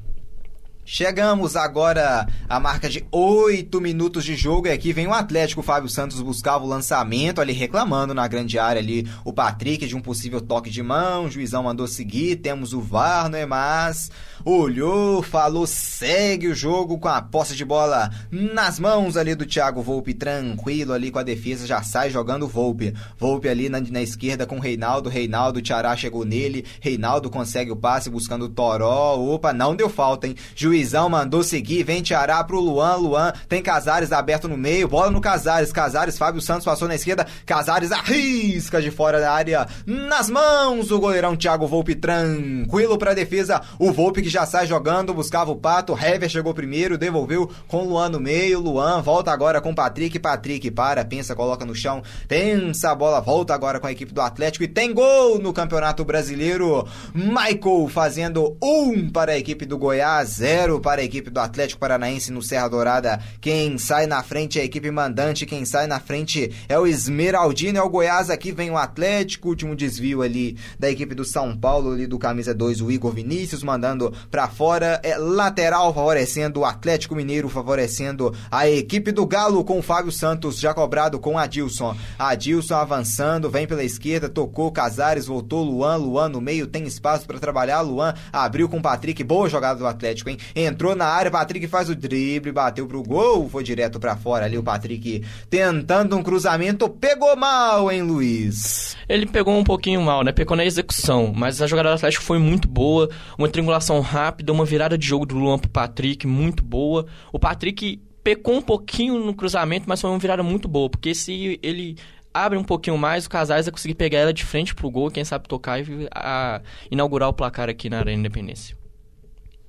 Chegamos 0.85 1.55
agora 1.55 2.27
à 2.49 2.59
marca 2.59 2.89
de 2.89 3.05
8 3.09 3.79
minutos 3.79 4.25
de 4.25 4.35
jogo 4.35 4.67
e 4.67 4.71
aqui 4.71 4.91
vem 4.91 5.07
o 5.07 5.13
Atlético. 5.13 5.61
O 5.61 5.63
Fábio 5.63 5.89
Santos 5.89 6.19
buscava 6.21 6.65
o 6.65 6.67
lançamento 6.67 7.39
ali, 7.39 7.53
reclamando 7.53 8.13
na 8.13 8.27
grande 8.27 8.59
área 8.59 8.81
ali 8.81 9.07
o 9.23 9.31
Patrick 9.31 9.87
de 9.87 9.95
um 9.95 10.01
possível 10.01 10.41
toque 10.41 10.69
de 10.69 10.83
mão. 10.83 11.25
O 11.25 11.31
juizão 11.31 11.63
mandou 11.63 11.87
seguir. 11.87 12.35
Temos 12.35 12.73
o 12.73 12.81
VAR, 12.81 13.29
não 13.29 13.37
é 13.37 13.45
mais? 13.45 14.11
Olhou, 14.45 15.23
falou, 15.23 15.65
segue 15.65 16.47
o 16.47 16.55
jogo 16.55 16.99
com 16.99 17.07
a 17.07 17.21
posse 17.21 17.55
de 17.55 17.65
bola 17.65 18.11
nas 18.31 18.79
mãos 18.79 19.17
ali 19.17 19.33
do 19.35 19.45
Thiago 19.45 19.81
Volpe, 19.81 20.13
tranquilo 20.13 20.93
ali 20.93 21.09
com 21.09 21.19
a 21.19 21.23
defesa, 21.23 21.65
já 21.65 21.81
sai 21.81 22.11
jogando 22.11 22.43
o 22.43 22.47
Volpe. 22.47 22.93
Volpe 23.17 23.49
ali 23.49 23.67
na, 23.67 23.81
na 23.81 24.01
esquerda 24.01 24.45
com 24.45 24.57
o 24.57 24.61
Reinaldo. 24.61 25.09
Reinaldo, 25.09 25.61
Tiará 25.61 25.95
chegou 25.95 26.23
nele. 26.23 26.65
Reinaldo 26.79 27.29
consegue 27.29 27.71
o 27.71 27.75
passe 27.75 28.09
buscando 28.09 28.45
o 28.45 28.49
Toró. 28.49 29.15
Opa, 29.17 29.51
não 29.51 29.75
deu 29.75 29.89
falta, 29.89 30.27
hein? 30.27 30.35
Juiz 30.55 30.83
Juizão 30.83 31.07
mandou 31.07 31.43
seguir, 31.43 31.83
vem 31.83 32.01
Tiará 32.01 32.43
pro 32.43 32.59
Luan, 32.59 32.97
Luan 32.97 33.33
tem 33.47 33.61
Casares 33.61 34.11
aberto 34.11 34.49
no 34.49 34.57
meio, 34.57 34.87
bola 34.87 35.09
no 35.09 35.21
Casares, 35.21 35.71
Casares, 35.71 36.17
Fábio 36.17 36.41
Santos 36.41 36.65
passou 36.65 36.89
na 36.89 36.95
esquerda, 36.95 37.25
Casares 37.45 37.91
arrisca 37.91 38.81
de 38.81 38.91
fora 38.91 39.19
da 39.21 39.31
área, 39.31 39.65
nas 39.85 40.29
mãos 40.29 40.91
o 40.91 40.99
goleirão 40.99 41.37
Thiago 41.37 41.65
Volpe 41.65 41.95
tranquilo 41.95 42.97
pra 42.97 43.13
defesa, 43.13 43.61
o 43.79 43.93
Volpe 43.93 44.21
que 44.21 44.29
já 44.33 44.47
sai 44.47 44.65
jogando, 44.65 45.13
buscava 45.13 45.51
o 45.51 45.55
Pato, 45.55 45.93
Hever 45.93 46.27
chegou 46.27 46.55
primeiro, 46.55 46.97
devolveu 46.97 47.51
com 47.67 47.83
Luan 47.83 48.09
no 48.09 48.19
meio, 48.19 48.59
Luan 48.59 48.99
volta 48.99 49.31
agora 49.31 49.61
com 49.61 49.75
Patrick, 49.75 50.17
Patrick 50.17 50.71
para, 50.71 51.05
pensa, 51.05 51.35
coloca 51.35 51.63
no 51.63 51.75
chão, 51.75 52.01
pensa, 52.27 52.89
a 52.89 52.95
bola 52.95 53.21
volta 53.21 53.53
agora 53.53 53.79
com 53.79 53.85
a 53.85 53.91
equipe 53.91 54.11
do 54.11 54.21
Atlético 54.21 54.63
e 54.63 54.67
tem 54.67 54.91
gol 54.91 55.37
no 55.37 55.53
Campeonato 55.53 56.03
Brasileiro, 56.03 56.87
Michael 57.13 57.87
fazendo 57.89 58.57
um 58.59 59.07
para 59.07 59.33
a 59.33 59.37
equipe 59.37 59.67
do 59.67 59.77
Goiás, 59.77 60.29
zero 60.29 60.79
para 60.79 61.01
a 61.01 61.05
equipe 61.05 61.29
do 61.29 61.39
Atlético 61.39 61.79
Paranaense 61.79 62.31
no 62.31 62.41
Serra 62.41 62.67
Dourada, 62.67 63.21
quem 63.39 63.77
sai 63.77 64.07
na 64.07 64.23
frente 64.23 64.57
é 64.57 64.63
a 64.63 64.65
equipe 64.65 64.89
mandante, 64.89 65.45
quem 65.45 65.63
sai 65.63 65.85
na 65.85 65.99
frente 65.99 66.51
é 66.67 66.79
o 66.79 66.87
Esmeraldino, 66.87 67.77
é 67.77 67.83
o 67.83 67.89
Goiás, 67.89 68.31
aqui 68.31 68.51
vem 68.51 68.71
o 68.71 68.77
Atlético, 68.77 69.49
último 69.49 69.75
desvio 69.75 70.23
ali 70.23 70.57
da 70.79 70.89
equipe 70.89 71.13
do 71.13 71.23
São 71.23 71.55
Paulo, 71.55 71.91
ali 71.91 72.07
do 72.07 72.17
camisa 72.17 72.51
2, 72.51 72.81
o 72.81 72.89
Igor 72.89 73.13
Vinícius, 73.13 73.61
mandando 73.61 74.11
para 74.29 74.47
fora, 74.47 74.99
é 75.03 75.17
lateral 75.17 75.93
favorecendo 75.93 76.61
o 76.61 76.65
Atlético 76.65 77.15
Mineiro, 77.15 77.49
favorecendo 77.49 78.33
a 78.49 78.69
equipe 78.69 79.11
do 79.11 79.25
Galo 79.25 79.63
com 79.63 79.79
o 79.79 79.81
Fábio 79.81 80.11
Santos, 80.11 80.59
já 80.59 80.73
cobrado 80.73 81.19
com 81.19 81.37
Adilson. 81.37 81.95
Adilson 82.17 82.75
avançando, 82.75 83.49
vem 83.49 83.67
pela 83.67 83.83
esquerda, 83.83 84.29
tocou 84.29 84.71
Casares, 84.71 85.25
voltou 85.25 85.63
Luan, 85.63 85.95
Luan 85.95 86.29
no 86.29 86.41
meio, 86.41 86.67
tem 86.67 86.83
espaço 86.85 87.25
para 87.25 87.39
trabalhar, 87.39 87.81
Luan 87.81 88.13
abriu 88.31 88.67
com 88.69 88.77
o 88.77 88.81
Patrick, 88.81 89.23
boa 89.23 89.49
jogada 89.49 89.79
do 89.79 89.87
Atlético, 89.87 90.29
hein? 90.29 90.37
Entrou 90.55 90.95
na 90.95 91.05
área, 91.05 91.31
Patrick 91.31 91.67
faz 91.67 91.89
o 91.89 91.95
drible, 91.95 92.51
bateu 92.51 92.87
pro 92.87 93.03
gol, 93.03 93.49
foi 93.49 93.63
direto 93.63 93.99
para 93.99 94.15
fora 94.15 94.45
ali 94.45 94.57
o 94.57 94.63
Patrick 94.63 95.23
tentando 95.49 96.15
um 96.17 96.23
cruzamento, 96.23 96.89
pegou 96.89 97.35
mal, 97.35 97.91
hein, 97.91 98.01
Luiz? 98.01 98.95
Ele 99.07 99.25
pegou 99.25 99.55
um 99.57 99.63
pouquinho 99.63 100.01
mal, 100.01 100.23
né? 100.23 100.31
Pegou 100.31 100.55
na 100.55 100.65
execução, 100.65 101.33
mas 101.35 101.61
a 101.61 101.67
jogada 101.67 101.89
do 101.89 101.95
Atlético 101.95 102.23
foi 102.23 102.39
muito 102.39 102.67
boa, 102.67 103.09
uma 103.37 103.49
triangulação 103.49 103.99
rápida, 104.13 104.53
uma 104.53 104.63
virada 104.63 104.97
de 104.97 105.05
jogo 105.05 105.25
do 105.25 105.35
Luan 105.35 105.57
pro 105.57 105.69
Patrick 105.69 106.27
muito 106.27 106.63
boa. 106.63 107.07
O 107.31 107.39
Patrick 107.39 107.99
pecou 108.23 108.55
um 108.55 108.61
pouquinho 108.61 109.19
no 109.19 109.33
cruzamento, 109.33 109.85
mas 109.87 109.99
foi 109.99 110.09
uma 110.09 110.19
virada 110.19 110.43
muito 110.43 110.67
boa, 110.67 110.89
porque 110.89 111.15
se 111.15 111.59
ele 111.63 111.97
abre 112.31 112.57
um 112.57 112.63
pouquinho 112.63 112.97
mais, 112.97 113.25
o 113.25 113.29
Casais 113.29 113.65
vai 113.65 113.71
conseguir 113.71 113.95
pegar 113.95 114.19
ela 114.19 114.33
de 114.33 114.45
frente 114.45 114.73
pro 114.73 114.89
gol, 114.89 115.09
quem 115.11 115.25
sabe 115.25 115.47
tocar 115.47 115.79
e 115.79 116.07
a, 116.13 116.61
inaugurar 116.89 117.29
o 117.29 117.33
placar 117.33 117.69
aqui 117.69 117.89
na 117.89 117.99
Arena 117.99 118.19
Independência. 118.19 118.82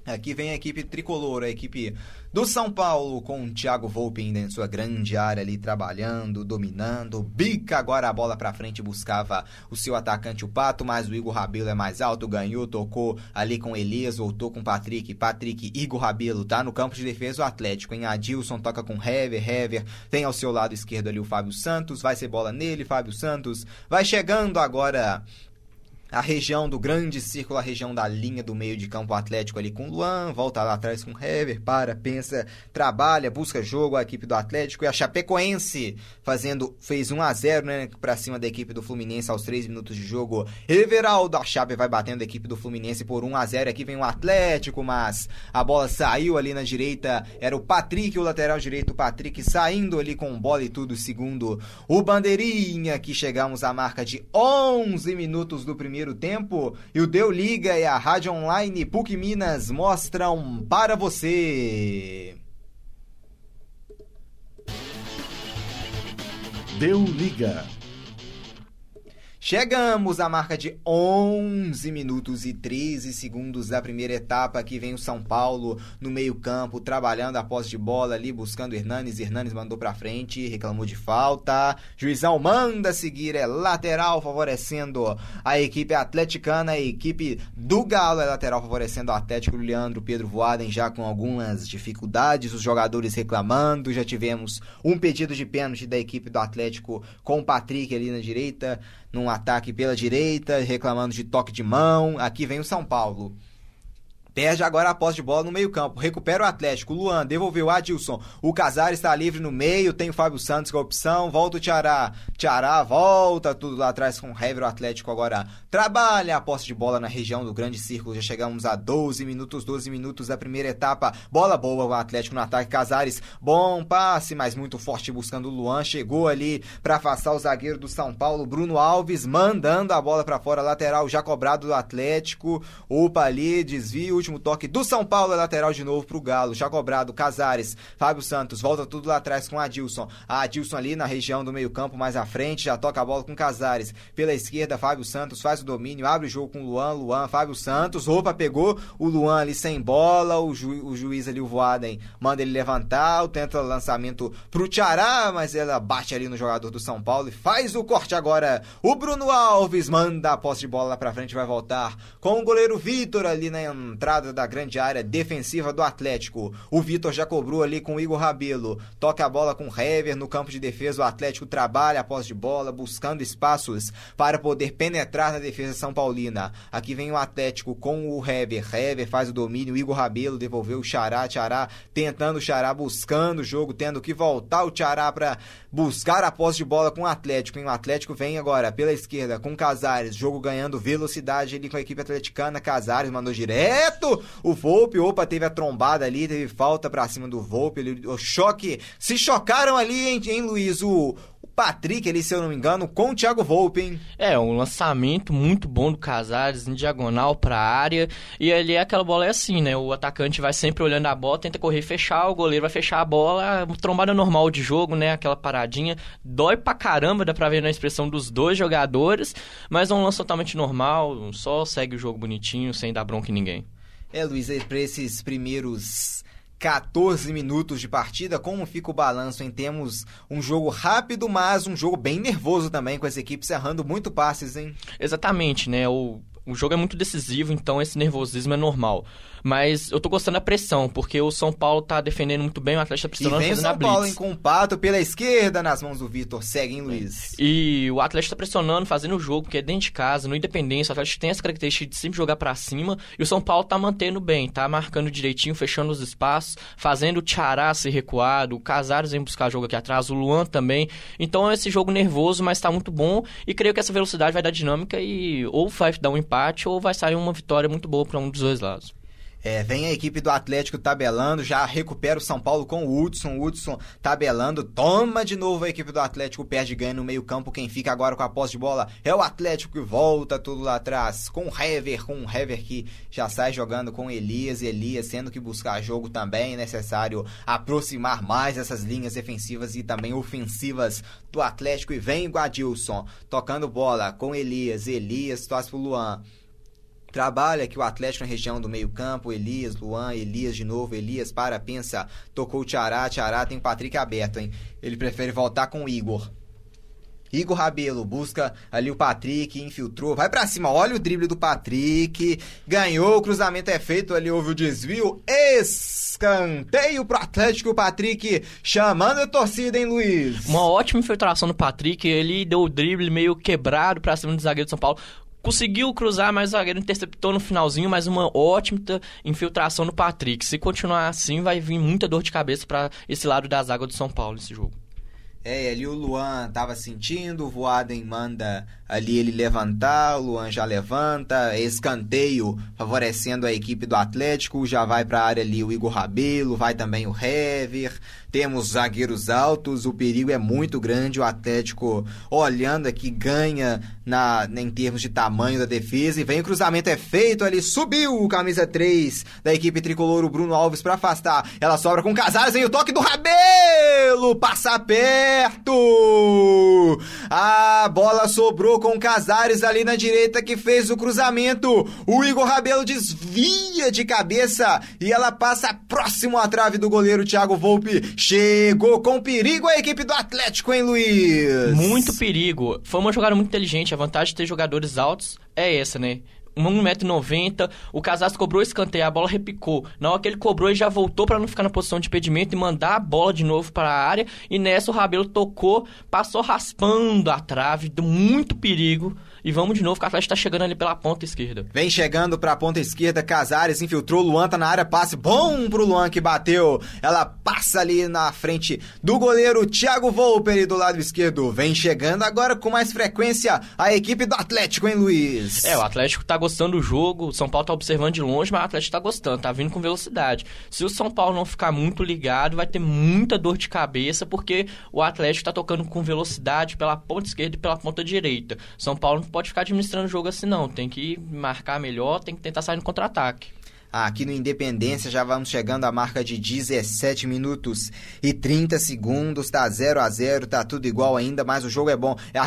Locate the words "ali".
5.43-5.57, 13.33-13.59, 21.09-21.19, 29.59-29.71, 46.39-46.55, 49.99-50.15, 78.15-78.33, 97.95-98.11, 126.27-126.61, 133.23-133.63, 140.77-140.97, 149.41-149.55, 151.29-151.41, 156.15-156.29, 163.27-163.51, 167.63-167.81, 191.57-191.69, 196.05-196.29, 199.77-200.09, 202.09-202.23, 208.53-208.77, 308.71-308.91, 314.13-314.31, 335.71-335.87, 338.89-339.19, 345.43-345.63, 357.45-357.63, 369.63-369.85, 400.63-400.75, 407.81-408.09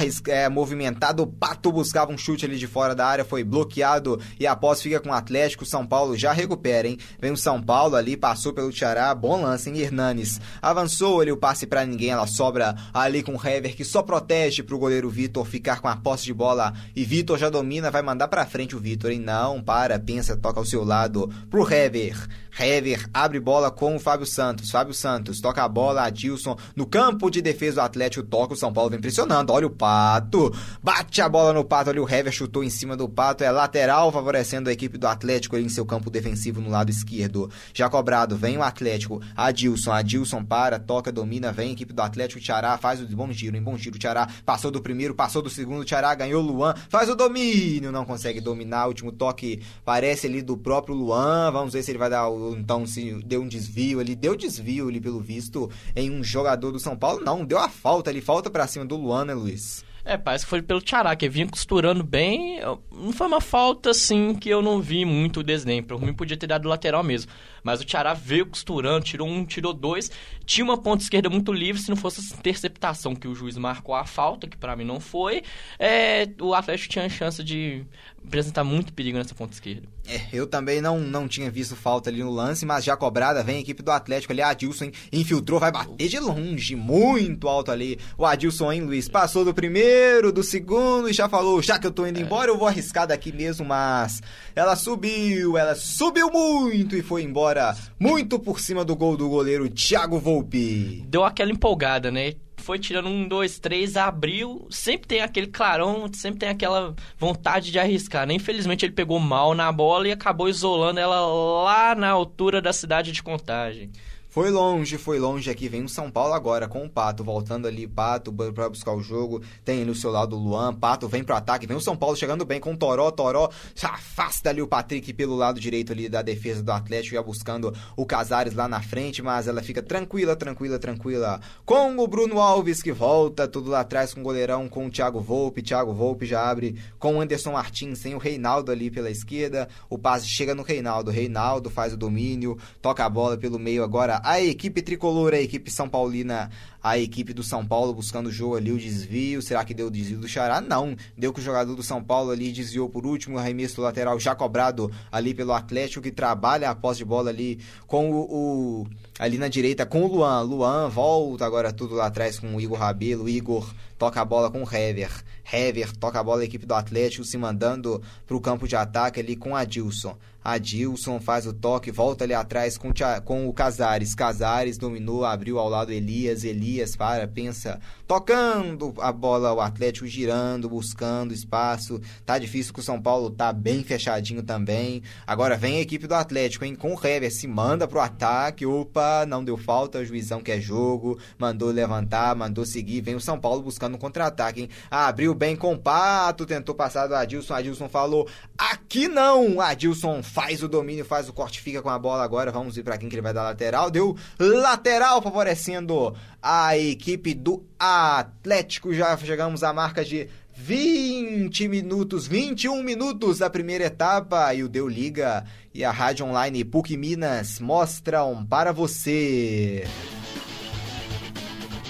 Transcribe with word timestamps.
é 0.44 0.50
movimentado. 0.50 1.24
O 1.24 1.28
Pato 1.28 1.72
buscava 1.72 2.12
um 2.12 2.18
chute 2.18 2.44
ali 2.44 2.58
de 2.58 2.68
fora 2.68 2.94
da 2.94 3.08
área, 3.08 3.24
foi 3.24 3.46
bloqueado 3.46 4.20
e 4.38 4.46
após 4.46 4.82
fica 4.82 5.00
com 5.00 5.08
o 5.08 5.14
Atlético. 5.14 5.66
São 5.66 5.88
Paulo 5.88 6.18
já 6.18 6.34
recupera, 6.34 6.86
hein? 6.86 6.98
Vem 7.18 7.32
o 7.32 7.38
São 7.38 7.64
Paulo 7.64 7.96
ali, 7.96 8.18
passou 8.18 8.52
pelo 8.52 8.70
Tiará. 8.70 9.16
Bom 9.16 9.42
lance, 9.42 9.70
hein? 9.70 9.80
Hernanes 9.80 10.42
avançou 10.62 11.22
ali 11.22 11.32
o 11.32 11.38
passe 11.38 11.66
para 11.66 11.86
ninguém. 11.86 12.10
Ela 12.10 12.28
sobra 12.28 12.76
ali 12.94 13.24
com 13.24 13.38
o 13.38 13.48
Hever 13.48 13.74
que 13.74 13.86
só 13.86 14.04
protege 14.04 14.64
pro 14.64 14.78
goleiro 14.78 15.10
Vitor 15.10 15.46
ficar 15.46 15.80
com 15.80 15.88
a 15.88 15.96
posse 15.96 16.26
de 16.26 16.34
bola. 16.34 16.74
E 16.94 17.06
Vitor 17.06 17.38
já 17.38 17.50
domina, 17.50 17.90
vai 17.90 18.02
mandar 18.02 18.28
para 18.28 18.46
frente 18.46 18.76
o 18.76 18.80
Vitor, 18.82 19.12
hein? 19.12 19.22
Não, 19.22 19.62
para, 19.62 19.98
pensa, 19.98 20.36
toca 20.36 20.60
ao 20.60 20.66
seu 20.66 20.84
lado 20.84 21.37
pro 21.50 21.72
Hever. 21.72 22.28
Hever 22.60 23.08
abre 23.14 23.40
bola 23.40 23.70
com 23.70 23.96
o 23.96 24.00
Fábio 24.00 24.26
Santos. 24.26 24.72
Fábio 24.72 24.94
Santos 24.94 25.40
toca 25.40 25.64
a 25.64 25.68
bola, 25.68 26.04
Adilson 26.04 26.58
no 26.76 26.88
campo 26.88 27.30
de 27.30 27.42
defesa 27.42 27.76
do 27.76 27.82
Atlético, 27.82 28.26
toca 28.26 28.54
o 28.54 28.58
São 28.58 28.74
Paulo, 28.74 28.90
vem 28.90 29.00
pressionando. 29.00 29.54
Olha 29.54 29.68
o 29.68 29.70
Pato, 29.70 30.54
bate 30.82 31.22
a 31.22 31.30
bola 31.30 31.54
no 31.54 31.64
Pato. 31.64 31.92
Ali 31.92 32.00
o 32.00 32.10
Hever 32.10 32.32
chutou 32.32 32.64
em 32.64 32.70
cima 32.70 32.98
do 32.98 33.08
Pato, 33.08 33.44
é 33.44 33.52
lateral, 33.52 34.12
favorecendo 34.12 34.70
a 34.70 34.74
equipe 34.74 34.98
do 34.98 35.08
Atlético 35.08 35.56
ali 35.56 35.66
em 35.66 35.70
seu 35.70 35.86
campo 35.86 36.10
defensivo 36.10 36.60
no 36.60 36.70
lado 36.70 36.90
esquerdo. 36.90 37.50
Já 37.74 37.90
cobrado, 37.90 38.36
vem 38.36 38.58
o 38.58 38.64
Atlético, 38.64 39.22
Adilson, 39.36 39.92
Adilson 39.92 40.44
para, 40.44 40.80
toca, 40.80 41.12
domina, 41.12 41.52
vem 41.52 41.70
a 41.70 41.74
equipe 41.74 41.94
do 41.94 42.02
Atlético, 42.02 42.42
Tiará 42.42 42.78
faz 42.78 43.02
o 43.02 43.08
bom 43.08 43.32
giro, 43.32 43.56
em 43.56 43.62
bom 43.62 43.78
giro, 43.78 44.00
Tiará 44.00 44.28
passou 44.46 44.72
do 44.72 44.82
primeiro, 44.82 45.14
passou 45.14 45.42
do 45.42 45.50
segundo, 45.50 45.86
Tiará 45.86 46.14
ganhou 46.16 46.42
Luan, 46.42 46.74
faz 46.90 47.10
o 47.10 47.16
domínio, 47.16 47.92
não 47.92 48.06
consegue 48.06 48.42
dominar, 48.42 48.88
último 48.88 49.12
toque 49.12 49.62
parece 49.86 50.28
ali 50.28 50.42
do 50.42 50.58
próprio 50.58 50.96
Luan 50.96 51.27
Vamos 51.52 51.74
ver 51.74 51.84
se 51.84 51.92
ele 51.92 51.98
vai 51.98 52.10
dar, 52.10 52.30
então, 52.58 52.86
se 52.86 53.14
deu 53.26 53.42
um 53.42 53.48
desvio 53.48 54.00
ali, 54.00 54.16
deu 54.16 54.36
desvio 54.36 54.88
ali, 54.88 55.00
pelo 55.00 55.20
visto, 55.20 55.70
em 55.96 56.12
um 56.12 56.24
jogador 56.24 56.72
do 56.72 56.80
São 56.80 56.96
Paulo, 56.96 57.24
não, 57.24 57.46
deu 57.46 57.60
a 57.60 57.70
falta 57.70 58.10
ali, 58.10 58.22
falta 58.22 58.50
pra 58.50 58.68
cima 58.68 58.86
do 58.86 58.96
Luan, 58.96 59.26
né, 59.26 59.34
Luiz? 59.34 59.86
É, 60.08 60.16
parece 60.16 60.46
que 60.46 60.50
foi 60.50 60.62
pelo 60.62 60.82
Tchará, 60.82 61.14
que 61.18 61.28
vinha 61.28 61.46
costurando 61.46 62.02
bem. 62.02 62.62
Não 62.94 63.12
foi 63.12 63.28
uma 63.28 63.42
falta, 63.42 63.90
assim, 63.90 64.34
que 64.36 64.48
eu 64.48 64.62
não 64.62 64.80
vi 64.80 65.04
muito 65.04 65.44
desdém. 65.44 65.84
Por 65.84 66.02
mim, 66.02 66.14
podia 66.14 66.38
ter 66.38 66.48
dado 66.48 66.70
lateral 66.70 67.04
mesmo. 67.04 67.30
Mas 67.62 67.82
o 67.82 67.84
Tchará 67.84 68.14
veio 68.14 68.46
costurando, 68.46 69.04
tirou 69.04 69.28
um, 69.28 69.44
tirou 69.44 69.74
dois. 69.74 70.10
Tinha 70.46 70.64
uma 70.64 70.78
ponta 70.78 71.04
esquerda 71.04 71.30
muito 71.30 71.52
livre, 71.52 71.82
se 71.82 71.90
não 71.90 71.98
fosse 71.98 72.22
essa 72.22 72.34
interceptação 72.38 73.14
que 73.14 73.28
o 73.28 73.36
juiz 73.36 73.58
marcou 73.58 73.94
a 73.94 74.06
falta, 74.06 74.48
que 74.48 74.56
para 74.56 74.78
mim 74.78 74.86
não 74.86 75.02
foi. 75.02 75.44
É, 75.78 76.26
o 76.40 76.54
Atlético 76.54 76.94
tinha 76.94 77.06
a 77.06 77.10
chance 77.10 77.44
de 77.44 77.86
apresentar 78.28 78.64
muito 78.64 78.94
perigo 78.94 79.18
nessa 79.18 79.34
ponta 79.34 79.54
esquerda. 79.54 79.88
É, 80.08 80.22
eu 80.32 80.46
também 80.46 80.82
não, 80.82 81.00
não 81.00 81.28
tinha 81.28 81.50
visto 81.50 81.76
falta 81.76 82.10
ali 82.10 82.24
no 82.24 82.32
lance, 82.32 82.66
mas 82.66 82.84
já 82.84 82.96
cobrada, 82.96 83.44
vem 83.44 83.58
a 83.58 83.60
equipe 83.60 83.82
do 83.82 83.92
Atlético 83.92 84.34
ali, 84.34 84.42
Adilson 84.42 84.92
infiltrou, 85.12 85.60
vai 85.60 85.72
bater 85.72 86.08
de 86.08 86.20
longe, 86.20 86.76
muito 86.76 87.48
alto 87.48 87.72
ali. 87.72 88.00
O 88.18 88.26
Adilson, 88.26 88.72
hein, 88.72 88.82
Luiz? 88.82 89.10
Passou 89.10 89.44
do 89.44 89.54
primeiro, 89.54 90.32
do 90.32 90.44
segundo 90.44 91.10
e 91.10 91.14
já 91.14 91.28
falou, 91.28 91.62
já 91.62 91.80
que 91.80 91.88
eu 91.88 91.92
tô 91.92 92.06
indo 92.06 92.20
é. 92.20 92.22
embora, 92.22 92.52
eu 92.52 92.58
vou 92.58 92.68
arriscar 92.68 93.08
daqui 93.08 93.32
mesmo, 93.32 93.66
mas 93.66 94.22
ela 94.56 94.76
subiu, 94.76 95.58
ela 95.58 95.76
subiu 95.76 96.30
muito 96.32 96.96
e 96.96 97.02
foi 97.02 97.24
embora, 97.24 97.76
muito 98.00 98.40
por 98.40 98.60
cima 98.60 98.86
do 98.86 98.96
gol 98.96 99.18
do 99.18 99.30
goleiro 99.30 99.70
Thiago 99.70 100.20
Volpe. 100.20 101.04
Deu 101.08 101.24
aquela 101.24 101.52
empolgada, 101.52 102.12
né? 102.12 102.34
Foi 102.68 102.78
tirando 102.78 103.08
um, 103.08 103.26
dois, 103.26 103.60
três, 103.60 103.96
abriu. 103.96 104.68
Sempre 104.70 105.08
tem 105.08 105.22
aquele 105.22 105.48
clarão, 105.48 106.12
sempre 106.12 106.40
tem 106.40 106.50
aquela 106.50 106.94
vontade 107.18 107.72
de 107.72 107.80
arriscar. 107.80 108.28
Né? 108.28 108.34
Infelizmente 108.34 108.86
ele 108.86 108.92
pegou 108.92 109.18
mal 109.22 109.54
na 109.54 109.72
bola 109.72 110.10
e 110.10 110.12
acabou 110.12 110.50
isolando 110.50 111.00
ela 111.00 111.26
lá 111.64 111.96
na 111.96 112.10
altura 112.10 112.62
da 112.62 112.74
cidade 112.74 113.14
de 113.14 113.24
Contagem. 113.24 113.90
Foi 114.38 114.52
longe, 114.52 115.00
foi 115.00 115.18
longe. 115.18 115.50
Aqui 115.50 115.68
vem 115.68 115.84
o 115.84 115.90
São 115.90 116.12
Paulo 116.12 116.36
agora 116.36 116.68
com 116.68 116.86
o 116.86 116.90
Pato, 116.90 117.24
voltando 117.24 117.68
ali. 117.68 117.88
Pato 117.88 118.32
para 118.32 118.70
buscar 118.70 118.94
o 118.94 119.02
jogo. 119.02 119.42
Tem 119.66 119.84
no 119.84 119.96
seu 119.96 120.12
lado 120.12 120.36
o 120.36 120.40
Luan. 120.40 120.76
Pato 120.76 121.08
vem 121.08 121.24
pro 121.24 121.36
ataque. 121.36 121.66
Vem 121.66 121.76
o 121.76 121.82
São 121.82 121.98
Paulo 121.98 122.16
chegando 122.16 122.46
bem 122.46 122.60
com 122.60 122.72
o 122.72 122.78
Toró. 122.78 123.10
Toró 123.10 123.50
afasta 123.82 124.52
ali 124.52 124.62
o 124.62 124.68
Patrick 124.68 125.12
pelo 125.12 125.36
lado 125.36 125.60
direito 125.60 125.92
ali 125.92 126.08
da 126.08 126.22
defesa 126.22 126.62
do 126.62 126.72
Atlético. 126.72 127.16
Já 127.16 127.24
buscando 127.24 127.76
o 127.96 128.06
Casares 128.06 128.54
lá 128.54 128.68
na 128.68 128.80
frente. 128.80 129.24
Mas 129.24 129.48
ela 129.48 129.64
fica 129.64 129.82
tranquila, 129.82 130.36
tranquila, 130.36 130.78
tranquila. 130.78 131.42
Com 131.66 131.98
o 131.98 132.08
Bruno 132.08 132.40
Alves 132.40 132.84
que 132.84 132.92
volta. 132.92 133.48
Tudo 133.48 133.72
lá 133.72 133.80
atrás 133.80 134.14
com 134.14 134.20
o 134.20 134.24
goleirão. 134.24 134.70
Com 134.70 134.86
o 134.86 134.92
Thiago 134.92 135.20
Volpe. 135.20 135.64
Thiago 135.64 135.96
Volpe 135.96 136.28
já 136.28 136.48
abre 136.48 136.80
com 137.00 137.16
o 137.16 137.22
Anderson 137.22 137.54
Martins. 137.54 137.98
Sem 137.98 138.14
o 138.14 138.20
Reinaldo 138.20 138.72
ali 138.72 138.92
pela 138.92 139.10
esquerda. 139.10 139.68
O 139.90 139.98
passe 139.98 140.28
chega 140.28 140.54
no 140.54 140.62
Reinaldo. 140.62 141.10
Reinaldo 141.10 141.72
faz 141.72 141.92
o 141.92 141.98
domínio. 141.98 142.56
Toca 142.84 143.04
a 143.04 143.10
bola 143.10 143.36
pelo 143.36 143.58
meio 143.58 143.84
agora 143.84 144.27
a 144.28 144.42
equipe 144.42 144.82
tricolor, 144.82 145.34
a 145.34 145.40
equipe 145.40 145.72
São 145.72 145.88
Paulina, 145.88 146.50
a 146.84 147.00
equipe 147.00 147.34
do 147.34 147.42
São 147.42 147.66
Paulo 147.66 147.94
buscando 147.94 148.28
o 148.28 148.32
jogo 148.32 148.58
ali, 148.58 148.74
o 148.74 148.78
desvio. 148.78 149.42
Será 149.42 149.64
que 149.64 149.74
deu 149.74 149.88
o 149.88 149.92
desvio 149.92 150.20
do 150.20 150.28
Xará? 150.28 150.60
Não. 150.60 150.98
Deu 151.18 151.32
que 151.32 151.40
o 151.40 151.44
jogador 151.44 151.74
do 151.74 151.82
São 151.82 152.04
Paulo 152.04 152.32
ali 152.32 152.52
desviou 152.52 152.90
por 152.90 153.06
último, 153.06 153.38
o 153.38 153.40
arremesso 153.40 153.80
lateral 153.80 154.20
já 154.20 154.36
cobrado 154.36 154.92
ali 155.10 155.34
pelo 155.34 155.54
Atlético, 155.54 156.02
que 156.02 156.12
trabalha 156.12 156.70
a 156.70 156.76
posse 156.76 156.98
de 156.98 157.06
bola 157.06 157.30
ali 157.30 157.62
com 157.88 158.12
o, 158.12 158.82
o 158.82 158.88
ali 159.18 159.38
na 159.38 159.48
direita 159.48 159.86
com 159.86 160.04
o 160.04 160.08
Luan. 160.08 160.42
Luan 160.42 160.90
volta 160.90 161.46
agora 161.46 161.72
tudo 161.72 161.96
lá 161.96 162.08
atrás 162.08 162.38
com 162.38 162.54
o 162.54 162.60
Igor 162.60 162.78
Rabelo. 162.78 163.30
Igor 163.30 163.74
toca 163.98 164.20
a 164.20 164.26
bola 164.26 164.52
com 164.52 164.62
o 164.62 164.76
Hever. 164.76 165.24
Hever 165.50 165.96
toca 165.96 166.20
a 166.20 166.24
bola 166.24 166.42
a 166.42 166.46
equipe 166.46 166.66
do 166.66 166.74
Atlético 166.74 167.24
se 167.24 167.38
mandando 167.38 168.02
para 168.26 168.36
o 168.36 168.42
campo 168.42 168.68
de 168.68 168.76
ataque 168.76 169.22
ali 169.22 169.38
com 169.38 169.56
Adilson. 169.56 170.18
Adilson 170.48 171.20
faz 171.20 171.46
o 171.46 171.52
toque, 171.52 171.92
volta 171.92 172.24
ali 172.24 172.34
atrás 172.34 172.78
com, 172.78 172.94
com 173.26 173.50
o 173.50 173.54
Casares. 173.54 174.16
Casares 174.16 174.78
dominou, 174.78 175.26
abriu 175.26 175.60
ao 175.60 175.68
lado 175.68 175.92
Elias. 175.92 176.46
Elias 176.46 176.96
para, 176.96 177.28
pensa, 177.28 177.82
tocando 178.08 178.94
a 179.00 179.12
bola 179.12 179.52
o 179.52 179.60
Atlético, 179.60 180.08
girando, 180.08 180.70
buscando 180.70 181.34
espaço. 181.34 182.00
Tá 182.26 182.40
difícil 182.40 182.74
que 182.74 182.80
o 182.80 182.84
São 182.84 183.02
Paulo 183.02 183.30
tá 183.30 183.52
bem 183.52 183.84
fechadinho 183.84 184.42
também. 184.42 185.04
Agora 185.26 185.58
vem 185.58 185.80
a 185.80 185.82
equipe 185.82 186.08
do 186.08 186.16
Atlético, 186.16 186.64
hein? 186.64 186.76
Com 186.76 186.96
o 186.96 187.06
Hever, 187.06 187.30
se 187.30 187.46
manda 187.46 187.86
pro 187.86 188.00
ataque. 188.00 188.66
Opa, 188.66 189.26
não 189.28 189.44
deu 189.44 189.58
falta, 189.58 190.00
o 190.00 190.06
juizão 190.06 190.40
quer 190.40 190.62
jogo. 190.62 191.20
Mandou 191.38 191.72
levantar, 191.72 192.34
mandou 192.38 192.66
seguir. 192.66 193.02
Vem 193.02 193.16
o 193.16 193.20
São 193.20 193.38
Paulo 193.38 193.64
buscando 193.64 193.96
um 193.96 194.00
contra-ataque, 194.00 194.62
hein? 194.62 194.70
Abriu 194.90 195.36
bem 195.36 195.58
com 195.58 195.74
o 195.74 195.78
Pato, 195.78 196.46
tentou 196.46 196.74
passar 196.74 197.06
do 197.08 197.16
Adilson. 197.16 197.54
Adilson 197.54 197.90
falou: 197.90 198.30
aqui 198.58 199.10
não! 199.10 199.60
Adilson 199.60 200.24
faz 200.38 200.62
o 200.62 200.68
domínio, 200.68 201.04
faz 201.04 201.28
o 201.28 201.34
corte, 201.34 201.60
fica 201.60 201.82
com 201.82 201.90
a 201.90 201.98
bola 201.98 202.24
agora. 202.24 202.52
Vamos 202.52 202.76
ver 202.76 202.84
para 202.84 202.96
quem 202.96 203.10
que 203.10 203.16
ele 203.16 203.24
vai 203.24 203.34
dar 203.34 203.42
lateral. 203.42 203.90
Deu 203.90 204.16
lateral 204.38 205.20
favorecendo 205.20 206.16
a 206.40 206.78
equipe 206.78 207.34
do 207.34 207.66
Atlético. 207.80 208.94
Já 208.94 209.18
chegamos 209.18 209.64
à 209.64 209.74
marca 209.74 210.06
de 210.06 210.30
20 210.56 211.68
minutos, 211.68 212.28
21 212.28 212.84
minutos 212.84 213.40
da 213.40 213.50
primeira 213.50 213.86
etapa 213.86 214.54
e 214.54 214.64
o 214.64 214.70
Deu 214.70 214.88
Liga 214.88 215.44
e 215.74 215.84
a 215.84 215.90
Rádio 215.90 216.28
Online 216.28 216.64
PUC 216.64 216.96
Minas 216.96 217.60
mostram 217.60 218.46
para 218.46 218.72
você. 218.72 219.88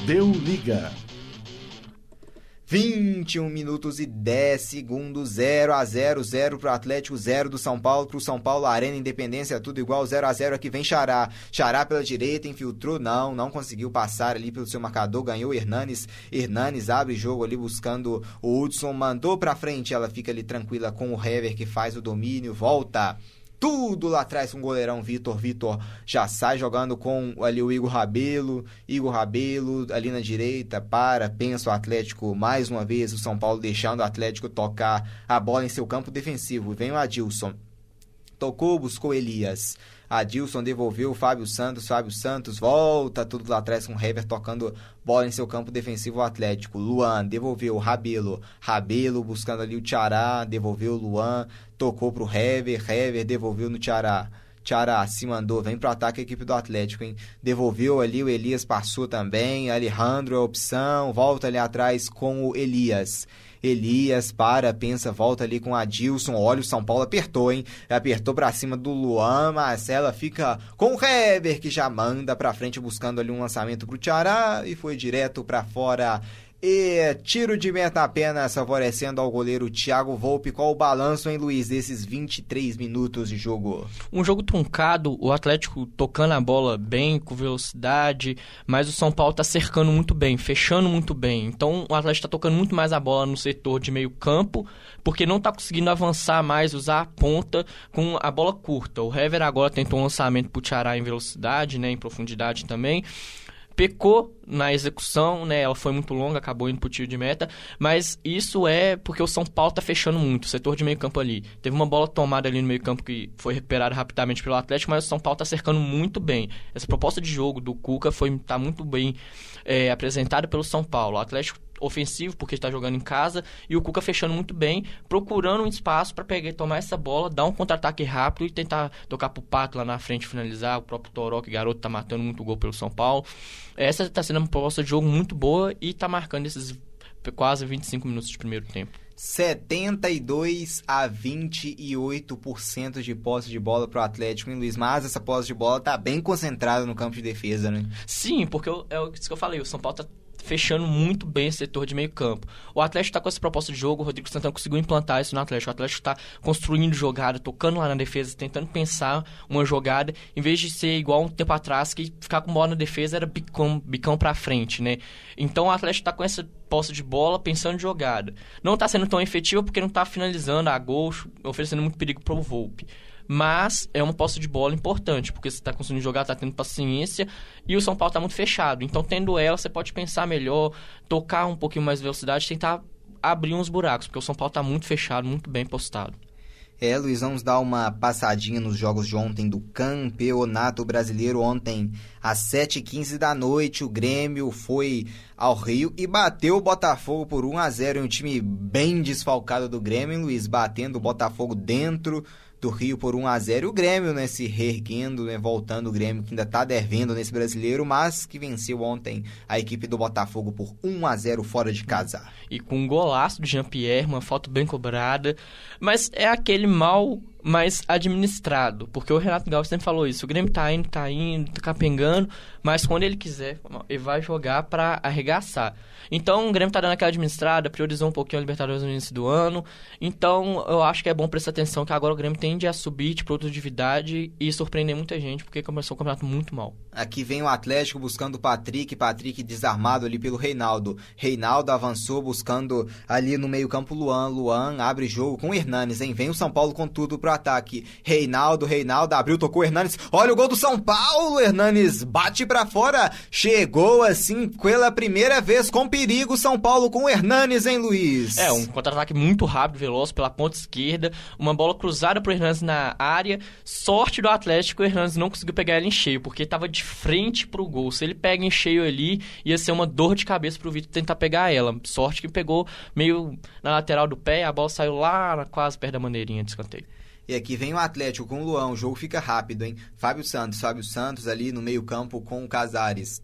Deu 0.06 0.32
Liga. 0.32 1.07
21 2.70 3.50
minutos 3.50 3.98
e 3.98 4.06
10 4.06 4.62
segundos, 4.62 5.30
0 5.30 5.74
a 5.74 5.86
0 5.86 6.22
0 6.22 6.60
pro 6.60 6.70
Atlético, 6.70 7.16
0 7.16 7.50
do 7.50 7.58
São 7.58 7.80
Paulo 7.80 8.06
pro 8.06 8.20
São 8.20 8.38
Paulo, 8.42 8.66
Arena 8.66 8.98
Independência, 8.98 9.58
tudo 9.62 9.80
igual, 9.80 10.06
0 10.06 10.28
a 10.28 10.34
0 10.34 10.54
aqui 10.54 10.70
vem 10.70 10.84
Xará. 10.84 11.30
Xará 11.50 11.86
pela 11.86 12.04
direita, 12.04 12.50
infiltrou, 12.50 13.00
não, 13.00 13.34
não 13.34 13.50
conseguiu 13.50 13.90
passar 13.90 14.36
ali 14.36 14.52
pelo 14.52 14.68
seu 14.68 14.82
marcador, 14.82 15.24
ganhou 15.24 15.54
Hernanes. 15.54 16.10
Hernanes 16.30 16.90
abre 16.90 17.16
jogo 17.16 17.46
ali 17.46 17.56
buscando 17.56 18.22
o 18.42 18.62
Hudson, 18.62 18.92
mandou 18.92 19.38
pra 19.38 19.56
frente, 19.56 19.94
ela 19.94 20.10
fica 20.10 20.30
ali 20.30 20.44
tranquila 20.44 20.92
com 20.92 21.14
o 21.14 21.26
Hever 21.26 21.56
que 21.56 21.66
faz 21.66 21.96
o 21.96 22.02
domínio, 22.02 22.54
volta 22.54 23.18
tudo 23.60 24.08
lá 24.08 24.22
atrás 24.22 24.52
com 24.52 24.60
o 24.60 24.62
goleirão 24.62 25.02
Vitor. 25.02 25.38
Vitor 25.38 25.80
já 26.06 26.28
sai 26.28 26.58
jogando 26.58 26.96
com 26.96 27.34
ali 27.42 27.62
o 27.62 27.72
Igor 27.72 27.90
Rabelo. 27.90 28.66
Igor 28.88 29.12
Rabelo 29.12 29.88
ali 29.92 30.12
na 30.12 30.20
direita 30.20 30.80
para, 30.80 31.30
pensa 31.30 31.70
o 31.70 31.74
Atlético 31.74 32.36
mais 32.36 32.70
uma 32.70 32.86
vez. 32.86 33.14
O 33.14 33.18
São 33.18 33.38
Paulo 33.38 33.60
deixando 33.60 34.02
o 34.02 34.04
Atlético 34.04 34.50
tocar 34.50 35.24
a 35.28 35.40
bola 35.40 35.66
em 35.66 35.70
seu 35.70 35.86
campo 35.88 36.12
defensivo. 36.12 36.74
Vem 36.74 36.92
o 36.92 36.98
Adilson. 36.98 37.54
Tocou, 38.38 38.78
buscou 38.78 39.14
Elias. 39.14 39.78
Adilson 40.10 40.64
devolveu 40.64 41.14
Fábio 41.14 41.46
Santos, 41.46 41.88
Fábio 41.88 42.12
Santos 42.12 42.60
volta 42.60 43.26
tudo 43.26 43.50
lá 43.50 43.58
atrás 43.58 43.86
com 43.86 43.94
o 43.94 44.02
Hever 44.02 44.24
tocando 44.24 44.74
bola 45.04 45.28
em 45.28 45.32
seu 45.32 45.46
campo 45.46 45.70
defensivo 45.70 46.22
Atlético. 46.22 46.80
Luan 46.80 47.26
devolveu 47.26 47.78
Rabelo, 47.78 48.42
Rabelo 48.60 49.24
buscando 49.24 49.64
ali 49.64 49.76
o 49.76 49.82
Tiará, 49.82 50.46
devolveu 50.46 50.94
o 50.94 50.98
Luan, 50.98 51.48
tocou 51.78 52.12
pro 52.12 52.26
Hever, 52.26 52.90
Hever 52.90 53.26
devolveu 53.26 53.70
no 53.70 53.78
Tiará. 53.78 54.30
Tiará 54.64 55.08
se 55.08 55.26
mandou, 55.26 55.62
vem 55.62 55.78
pro 55.78 55.90
ataque 55.90 56.20
a 56.20 56.24
equipe 56.24 56.44
do 56.44 56.54
Atlético, 56.54 57.04
hein? 57.04 57.16
Devolveu 57.42 58.02
ali, 58.02 58.22
o 58.22 58.28
Elias 58.28 58.66
passou 58.66 59.08
também, 59.08 59.72
Alejandro 59.72 60.36
é 60.36 60.40
opção, 60.40 61.14
volta 61.14 61.48
ali 61.48 61.58
atrás 61.58 62.10
com 62.10 62.46
o 62.46 62.54
Elias. 62.54 63.26
Elias 63.62 64.32
para, 64.32 64.74
pensa, 64.74 65.12
volta 65.12 65.44
ali 65.44 65.60
com 65.60 65.76
a 65.76 65.86
Dilson. 65.86 66.36
Olha, 66.36 66.62
o 66.62 66.64
São 66.64 66.84
Paulo 66.84 67.04
apertou, 67.04 67.52
hein? 67.52 67.64
Apertou 67.90 68.34
pra 68.34 68.52
cima 68.52 68.78
do 68.78 68.92
Luan. 68.92 69.52
Marcela 69.52 70.14
fica 70.14 70.60
com 70.76 70.96
o 70.96 71.04
Heber, 71.04 71.60
que 71.60 71.70
já 71.70 71.90
manda 71.90 72.36
pra 72.36 72.54
frente 72.54 72.80
buscando 72.80 73.20
ali 73.20 73.32
um 73.32 73.42
lançamento 73.42 73.88
pro 73.88 73.98
Tiará 73.98 74.64
e 74.66 74.76
foi 74.76 74.96
direto 74.96 75.44
pra 75.44 75.64
fora. 75.64 76.22
E 76.60 77.14
tiro 77.22 77.56
de 77.56 77.72
meta 77.72 78.04
apenas 78.04 78.56
favorecendo 78.56 79.22
ao 79.22 79.30
goleiro 79.30 79.70
Thiago 79.70 80.16
Volpe. 80.16 80.52
Qual 80.52 80.72
o 80.72 80.76
balanço, 80.76 81.30
hein, 81.30 81.38
Luiz, 81.38 81.68
desses 81.68 82.04
23 82.04 82.76
minutos 82.78 83.30
de 83.30 83.38
jogo? 83.38 83.88
Um 84.12 84.24
jogo 84.24 84.42
truncado, 84.42 85.16
o 85.24 85.32
Atlético 85.32 85.86
tocando 85.86 86.32
a 86.32 86.42
bola 86.42 86.76
bem, 86.76 87.20
com 87.20 87.36
velocidade, 87.36 88.36
mas 88.66 88.90
o 88.90 88.92
São 88.92 89.12
Paulo 89.12 89.34
tá 89.34 89.44
cercando 89.44 89.92
muito 89.92 90.16
bem, 90.16 90.36
fechando 90.36 90.90
muito 90.90 91.14
bem. 91.14 91.46
Então 91.46 91.86
o 91.88 91.94
Atlético 91.94 92.28
tá 92.28 92.32
tocando 92.32 92.56
muito 92.56 92.74
mais 92.74 92.92
a 92.92 93.00
bola 93.00 93.28
no 93.28 93.38
setor 93.38 93.80
de 93.80 93.92
meio 93.92 94.10
campo, 94.10 94.66
porque 95.04 95.28
não 95.28 95.40
tá 95.40 95.52
conseguindo 95.52 95.92
avançar 95.92 96.42
mais, 96.42 96.74
usar 96.74 97.02
a 97.02 97.06
ponta 97.06 97.68
com 97.92 98.18
a 98.20 98.32
bola 98.32 98.52
curta. 98.52 99.04
O 99.04 99.16
Hever 99.16 99.44
agora 99.44 99.70
tentou 99.70 100.00
um 100.00 100.04
lançamento 100.04 100.50
pro 100.50 100.60
Tiará 100.60 100.98
em 100.98 101.04
velocidade, 101.04 101.78
né, 101.78 101.92
em 101.92 101.98
profundidade 101.98 102.66
também 102.66 103.04
pecou 103.78 104.36
na 104.46 104.74
execução, 104.74 105.46
né? 105.46 105.62
Ela 105.62 105.76
foi 105.76 105.92
muito 105.92 106.12
longa, 106.12 106.40
acabou 106.40 106.68
indo 106.68 106.80
pro 106.80 106.90
tiro 106.90 107.08
de 107.08 107.16
meta, 107.16 107.48
mas 107.78 108.20
isso 108.26 108.68
é 108.68 108.98
porque 108.98 109.22
o 109.22 109.28
São 109.28 109.46
Paulo 109.46 109.72
tá 109.72 109.84
fechando 109.84 110.18
muito, 110.18 110.46
o 110.46 110.48
setor 110.48 110.76
de 110.76 110.84
meio 110.84 110.98
campo 110.98 111.20
ali. 111.20 111.42
Teve 111.62 111.76
uma 111.76 111.86
bola 111.86 112.08
tomada 112.08 112.50
ali 112.50 112.60
no 112.60 112.68
meio 112.68 112.82
campo 112.82 113.04
que 113.04 113.30
foi 113.38 113.54
recuperada 113.54 113.94
rapidamente 113.94 114.42
pelo 114.42 114.56
Atlético, 114.56 114.90
mas 114.90 115.06
o 115.06 115.08
São 115.08 115.20
Paulo 115.20 115.38
tá 115.38 115.46
cercando 115.46 115.80
muito 115.80 116.20
bem. 116.20 116.50
Essa 116.74 116.88
proposta 116.88 117.22
de 117.22 117.30
jogo 117.30 117.62
do 117.62 117.76
Cuca 117.76 118.12
foi 118.12 118.36
tá 118.40 118.58
muito 118.58 118.84
bem 118.84 119.16
é, 119.64 119.92
apresentada 119.92 120.48
pelo 120.48 120.64
São 120.64 120.84
Paulo. 120.84 121.18
O 121.18 121.20
Atlético 121.20 121.60
ofensivo, 121.80 122.36
porque 122.36 122.56
está 122.56 122.70
jogando 122.70 122.96
em 122.96 123.00
casa, 123.00 123.44
e 123.70 123.76
o 123.76 123.82
Cuca 123.82 124.02
fechando 124.02 124.34
muito 124.34 124.54
bem, 124.54 124.86
procurando 125.08 125.64
um 125.64 125.68
espaço 125.68 126.14
para 126.14 126.24
pegar 126.24 126.54
tomar 126.54 126.78
essa 126.78 126.98
bola, 126.98 127.30
dar 127.30 127.46
um 127.46 127.52
contra-ataque 127.52 128.04
rápido 128.04 128.48
e 128.48 128.52
tentar 128.52 128.92
tocar 129.08 129.30
pro 129.30 129.42
Pato 129.42 129.78
lá 129.78 129.86
na 129.86 130.00
frente 130.00 130.28
finalizar, 130.28 130.80
o 130.80 130.82
próprio 130.82 131.14
Toró, 131.14 131.42
que 131.42 131.52
garoto 131.52 131.80
tá 131.80 131.90
matando 131.90 132.24
muito 132.24 132.44
gol 132.44 132.58
pelo 132.58 132.74
São 132.74 132.90
Paulo. 132.90 133.26
Essa 133.76 134.04
está 134.04 134.24
sendo 134.24 134.38
uma 134.38 134.48
proposta 134.48 134.84
de 134.84 134.90
jogo 134.90 135.08
muito 135.08 135.36
boa 135.36 135.74
e 135.82 135.90
está 135.90 136.08
marcando 136.08 136.46
esses 136.46 136.78
quase 137.36 137.66
25 137.66 138.08
minutos 138.08 138.30
de 138.30 138.38
primeiro 138.38 138.66
tempo. 138.66 138.98
72 139.18 140.84
a 140.88 141.10
28% 141.10 143.02
de 143.02 143.16
posse 143.16 143.50
de 143.50 143.60
bola 143.60 143.88
pro 143.88 144.00
Atlético, 144.00 144.52
hein, 144.52 144.58
Luiz? 144.58 144.78
Mas 144.78 145.06
essa 145.06 145.20
posse 145.20 145.48
de 145.48 145.56
bola 145.56 145.80
tá 145.80 145.98
bem 145.98 146.22
concentrada 146.22 146.86
no 146.86 146.94
campo 146.94 147.16
de 147.16 147.22
defesa, 147.24 147.72
né? 147.72 147.84
Sim, 148.06 148.46
porque 148.46 148.70
é 148.70 149.10
isso 149.14 149.28
que 149.28 149.34
eu 149.34 149.38
falei, 149.38 149.60
o 149.60 149.66
São 149.66 149.80
Paulo 149.80 149.98
tá 149.98 150.06
fechando 150.48 150.88
muito 150.88 151.26
bem 151.26 151.48
esse 151.48 151.60
setor 151.60 151.86
de 151.86 151.94
meio 151.94 152.10
campo. 152.10 152.48
O 152.74 152.82
Atlético 152.82 153.10
está 153.10 153.20
com 153.20 153.30
essa 153.30 153.40
proposta 153.40 153.72
de 153.72 153.78
jogo, 153.78 154.02
o 154.02 154.06
Rodrigo 154.06 154.30
Santana 154.30 154.52
conseguiu 154.52 154.80
implantar 154.80 155.22
isso 155.22 155.36
no 155.36 155.42
Atlético. 155.42 155.70
O 155.70 155.74
Atlético 155.74 156.00
está 156.00 156.16
construindo 156.42 156.94
jogada, 156.94 157.38
tocando 157.38 157.80
lá 157.80 157.88
na 157.88 157.96
defesa, 157.96 158.36
tentando 158.36 158.68
pensar 158.68 159.24
uma 159.50 159.66
jogada, 159.66 160.14
em 160.36 160.42
vez 160.42 160.60
de 160.60 160.70
ser 160.72 160.98
igual 160.98 161.24
um 161.24 161.28
tempo 161.28 161.54
atrás, 161.54 161.94
que 161.94 162.14
ficar 162.20 162.42
com 162.42 162.54
bola 162.54 162.70
na 162.70 162.76
defesa 162.76 163.18
era 163.18 163.26
bicão, 163.26 163.80
bicão 163.86 164.18
para 164.18 164.34
frente, 164.34 164.82
né? 164.82 164.98
Então 165.38 165.68
o 165.68 165.72
Atlético 165.72 166.02
está 166.02 166.14
com 166.14 166.24
essa 166.24 166.48
posse 166.70 166.92
de 166.94 167.04
bola, 167.04 167.38
pensando 167.40 167.76
em 167.76 167.80
jogada. 167.80 168.34
Não 168.64 168.74
está 168.74 168.88
sendo 168.88 169.08
tão 169.08 169.22
efetivo 169.22 169.64
porque 169.64 169.80
não 169.80 169.88
está 169.88 170.06
finalizando 170.06 170.70
a 170.70 170.78
gol, 170.80 171.14
oferecendo 171.44 171.82
muito 171.82 171.98
perigo 171.98 172.22
para 172.24 172.34
o 172.34 172.42
Volpe 172.42 172.88
mas 173.28 173.90
é 173.94 174.02
uma 174.02 174.14
posse 174.14 174.40
de 174.40 174.48
bola 174.48 174.74
importante, 174.74 175.34
porque 175.34 175.50
você 175.50 175.58
está 175.58 175.74
conseguindo 175.74 176.04
jogar, 176.04 176.22
está 176.22 176.36
tendo 176.36 176.54
paciência, 176.54 177.28
e 177.68 177.76
o 177.76 177.82
São 177.82 177.96
Paulo 177.96 178.10
está 178.10 178.20
muito 178.20 178.36
fechado. 178.36 178.84
Então, 178.84 179.04
tendo 179.04 179.38
ela, 179.38 179.58
você 179.58 179.70
pode 179.70 179.94
pensar 179.94 180.26
melhor, 180.26 180.72
tocar 181.10 181.46
um 181.46 181.56
pouquinho 181.56 181.86
mais 181.86 182.00
de 182.00 182.04
velocidade, 182.04 182.48
tentar 182.48 182.82
abrir 183.22 183.54
uns 183.54 183.70
buracos, 183.70 184.08
porque 184.08 184.20
o 184.20 184.22
São 184.22 184.36
Paulo 184.36 184.50
está 184.50 184.64
muito 184.64 184.86
fechado, 184.86 185.28
muito 185.28 185.50
bem 185.50 185.66
postado. 185.66 186.16
É, 186.80 186.96
Luiz, 186.96 187.22
vamos 187.22 187.42
dar 187.42 187.58
uma 187.60 187.92
passadinha 187.92 188.60
nos 188.60 188.78
jogos 188.78 189.08
de 189.08 189.16
ontem 189.16 189.50
do 189.50 189.60
Campeonato 189.60 190.86
Brasileiro. 190.86 191.42
Ontem, 191.42 191.92
às 192.22 192.38
7h15 192.52 193.18
da 193.18 193.34
noite, 193.34 193.84
o 193.84 193.90
Grêmio 193.90 194.52
foi 194.52 195.08
ao 195.36 195.56
Rio 195.56 195.92
e 195.98 196.06
bateu 196.06 196.56
o 196.56 196.62
Botafogo 196.62 197.26
por 197.26 197.44
1 197.44 197.58
a 197.58 197.68
0 197.68 198.00
em 198.00 198.04
um 198.04 198.08
time 198.08 198.40
bem 198.40 199.02
desfalcado 199.02 199.68
do 199.68 199.82
Grêmio, 199.82 200.22
Luiz, 200.22 200.46
batendo 200.46 200.98
o 200.98 201.02
Botafogo 201.02 201.56
dentro 201.56 202.24
do 202.60 202.70
Rio 202.70 202.98
por 202.98 203.16
1 203.16 203.28
a 203.28 203.40
0 203.40 203.70
O 203.70 203.74
Grêmio, 203.74 204.14
né, 204.14 204.28
se 204.28 204.48
reerguendo, 204.48 205.26
né, 205.26 205.38
voltando 205.38 205.88
o 205.88 205.92
Grêmio 205.92 206.24
que 206.24 206.32
ainda 206.32 206.44
está 206.44 206.64
devendo 206.64 207.14
nesse 207.14 207.32
brasileiro, 207.32 207.86
mas 207.86 208.26
que 208.26 208.40
venceu 208.40 208.82
ontem 208.82 209.24
a 209.48 209.60
equipe 209.60 209.88
do 209.88 209.98
Botafogo 209.98 210.52
por 210.52 210.76
1 210.84 211.06
a 211.06 211.16
0 211.16 211.44
fora 211.44 211.72
de 211.72 211.84
casa. 211.84 212.24
E 212.50 212.60
com 212.60 212.78
um 212.78 212.88
golaço 212.88 213.42
do 213.42 213.48
Jean-Pierre, 213.48 214.08
uma 214.08 214.22
foto 214.22 214.50
bem 214.50 214.66
cobrada, 214.66 215.36
mas 215.80 216.10
é 216.14 216.28
aquele 216.28 216.68
mal 216.68 217.22
mais 217.48 217.82
administrado, 217.88 218.88
porque 218.90 219.14
o 219.14 219.18
Renato 219.18 219.50
Gaúcho 219.50 219.70
sempre 219.70 219.86
falou 219.86 220.06
isso, 220.06 220.26
o 220.26 220.28
Grêmio 220.28 220.52
tá 220.52 220.72
indo, 220.72 220.90
tá 220.90 221.10
indo, 221.10 221.50
tá 221.52 221.62
capengando, 221.62 222.30
mas 222.62 222.86
quando 222.86 223.04
ele 223.04 223.16
quiser, 223.16 223.60
ele 223.88 224.00
vai 224.00 224.22
jogar 224.22 224.64
para 224.64 225.00
arregaçar. 225.02 225.74
Então, 226.12 226.50
o 226.50 226.52
Grêmio 226.52 226.72
tá 226.72 226.82
dando 226.82 226.92
aquela 226.92 227.10
administrada, 227.10 227.70
priorizou 227.70 228.10
um 228.10 228.12
pouquinho 228.12 228.40
a 228.40 228.42
Libertadores 228.42 228.82
no 228.82 228.90
início 228.90 229.14
do 229.14 229.28
ano. 229.28 229.64
Então, 230.00 230.66
eu 230.68 230.82
acho 230.82 231.04
que 231.04 231.10
é 231.10 231.14
bom 231.14 231.28
prestar 231.28 231.52
atenção 231.52 231.86
que 231.86 231.94
agora 231.94 232.14
o 232.14 232.18
Grêmio 232.18 232.40
tende 232.40 232.68
a 232.68 232.74
subir 232.74 233.14
de 233.14 233.24
produtividade 233.24 234.32
e 234.40 234.52
surpreender 234.52 234.96
muita 234.96 235.20
gente, 235.20 235.44
porque 235.44 235.62
começou 235.62 235.96
o 235.96 235.98
campeonato 235.98 236.26
muito 236.26 236.56
mal. 236.56 236.74
Aqui 236.92 237.24
vem 237.24 237.42
o 237.42 237.48
Atlético 237.48 238.00
buscando 238.00 238.36
o 238.36 238.40
Patrick, 238.40 238.96
Patrick 238.96 239.44
desarmado 239.44 240.06
ali 240.06 240.18
pelo 240.18 240.38
Reinaldo. 240.38 240.98
Reinaldo 241.16 241.72
avançou 241.72 242.22
buscando 242.22 242.88
ali 243.08 243.38
no 243.38 243.48
meio-campo 243.48 243.94
Luan. 243.94 244.28
Luan 244.28 244.78
abre 244.80 245.08
jogo 245.08 245.38
com 245.38 245.50
o 245.50 245.54
Hernanes, 245.54 246.02
hein? 246.02 246.14
Vem 246.14 246.30
o 246.30 246.34
São 246.34 246.50
Paulo 246.50 246.74
com 246.74 246.88
tudo 246.88 247.20
pro 247.20 247.37
ataque. 247.38 247.86
Reinaldo, 248.04 248.66
Reinaldo 248.66 249.16
abriu, 249.16 249.38
tocou 249.38 249.64
Hernanes. 249.64 249.98
Olha 250.12 250.34
o 250.34 250.36
gol 250.36 250.48
do 250.48 250.56
São 250.56 250.78
Paulo! 250.78 251.40
Hernanes 251.40 252.04
bate 252.04 252.46
para 252.46 252.66
fora. 252.66 253.12
Chegou 253.32 254.04
assim 254.04 254.50
pela 254.50 254.92
primeira 254.92 255.40
vez 255.40 255.70
com 255.70 255.88
perigo 255.88 256.36
São 256.36 256.60
Paulo 256.60 256.90
com 256.90 257.08
Hernanes, 257.10 257.66
hein, 257.66 257.78
Luiz? 257.78 258.38
É, 258.38 258.52
um 258.52 258.66
contra-ataque 258.66 259.14
muito 259.14 259.46
rápido, 259.46 259.80
veloz 259.80 260.12
pela 260.12 260.30
ponta 260.30 260.58
esquerda. 260.58 261.12
Uma 261.40 261.54
bola 261.54 261.76
cruzada 261.76 262.22
pro 262.22 262.32
Hernanes 262.32 262.62
na 262.62 262.96
área. 263.00 263.40
Sorte 263.64 264.22
do 264.22 264.30
Atlético, 264.30 264.84
o 264.84 264.86
Hernanes 264.86 265.16
não 265.16 265.30
conseguiu 265.30 265.54
pegar 265.54 265.76
ela 265.76 265.86
em 265.86 265.92
cheio, 265.92 266.20
porque 266.20 266.46
tava 266.46 266.68
de 266.68 266.84
frente 266.84 267.48
pro 267.48 267.68
gol. 267.68 267.92
Se 267.92 268.04
ele 268.04 268.16
pega 268.16 268.44
em 268.44 268.52
cheio 268.52 268.84
ali, 268.84 269.22
ia 269.46 269.58
ser 269.58 269.72
uma 269.72 269.86
dor 269.86 270.16
de 270.16 270.26
cabeça 270.26 270.60
pro 270.60 270.72
Vitor 270.72 270.92
tentar 270.92 271.16
pegar 271.16 271.54
ela. 271.54 271.76
Sorte 271.84 272.22
que 272.22 272.28
pegou 272.28 272.68
meio 272.96 273.38
na 273.64 273.72
lateral 273.72 274.08
do 274.08 274.18
pé, 274.18 274.44
a 274.44 274.52
bola 274.52 274.70
saiu 274.70 274.96
lá 274.96 275.46
quase 275.52 275.78
perto 275.78 275.94
da 275.94 276.00
maneirinha 276.00 276.44
de 276.44 276.52
escanteio. 276.52 276.86
E 277.28 277.36
aqui 277.36 277.58
vem 277.58 277.74
o 277.74 277.78
Atlético 277.78 278.28
com 278.28 278.42
o 278.42 278.46
Luão, 278.46 278.72
o 278.72 278.76
jogo 278.76 278.96
fica 278.96 279.20
rápido, 279.20 279.64
hein? 279.64 279.76
Fábio 279.98 280.24
Santos, 280.24 280.62
Fábio 280.62 280.84
Santos 280.84 281.28
ali 281.28 281.52
no 281.52 281.62
meio-campo 281.62 282.22
com 282.22 282.46
o 282.46 282.48
Casares. 282.48 283.22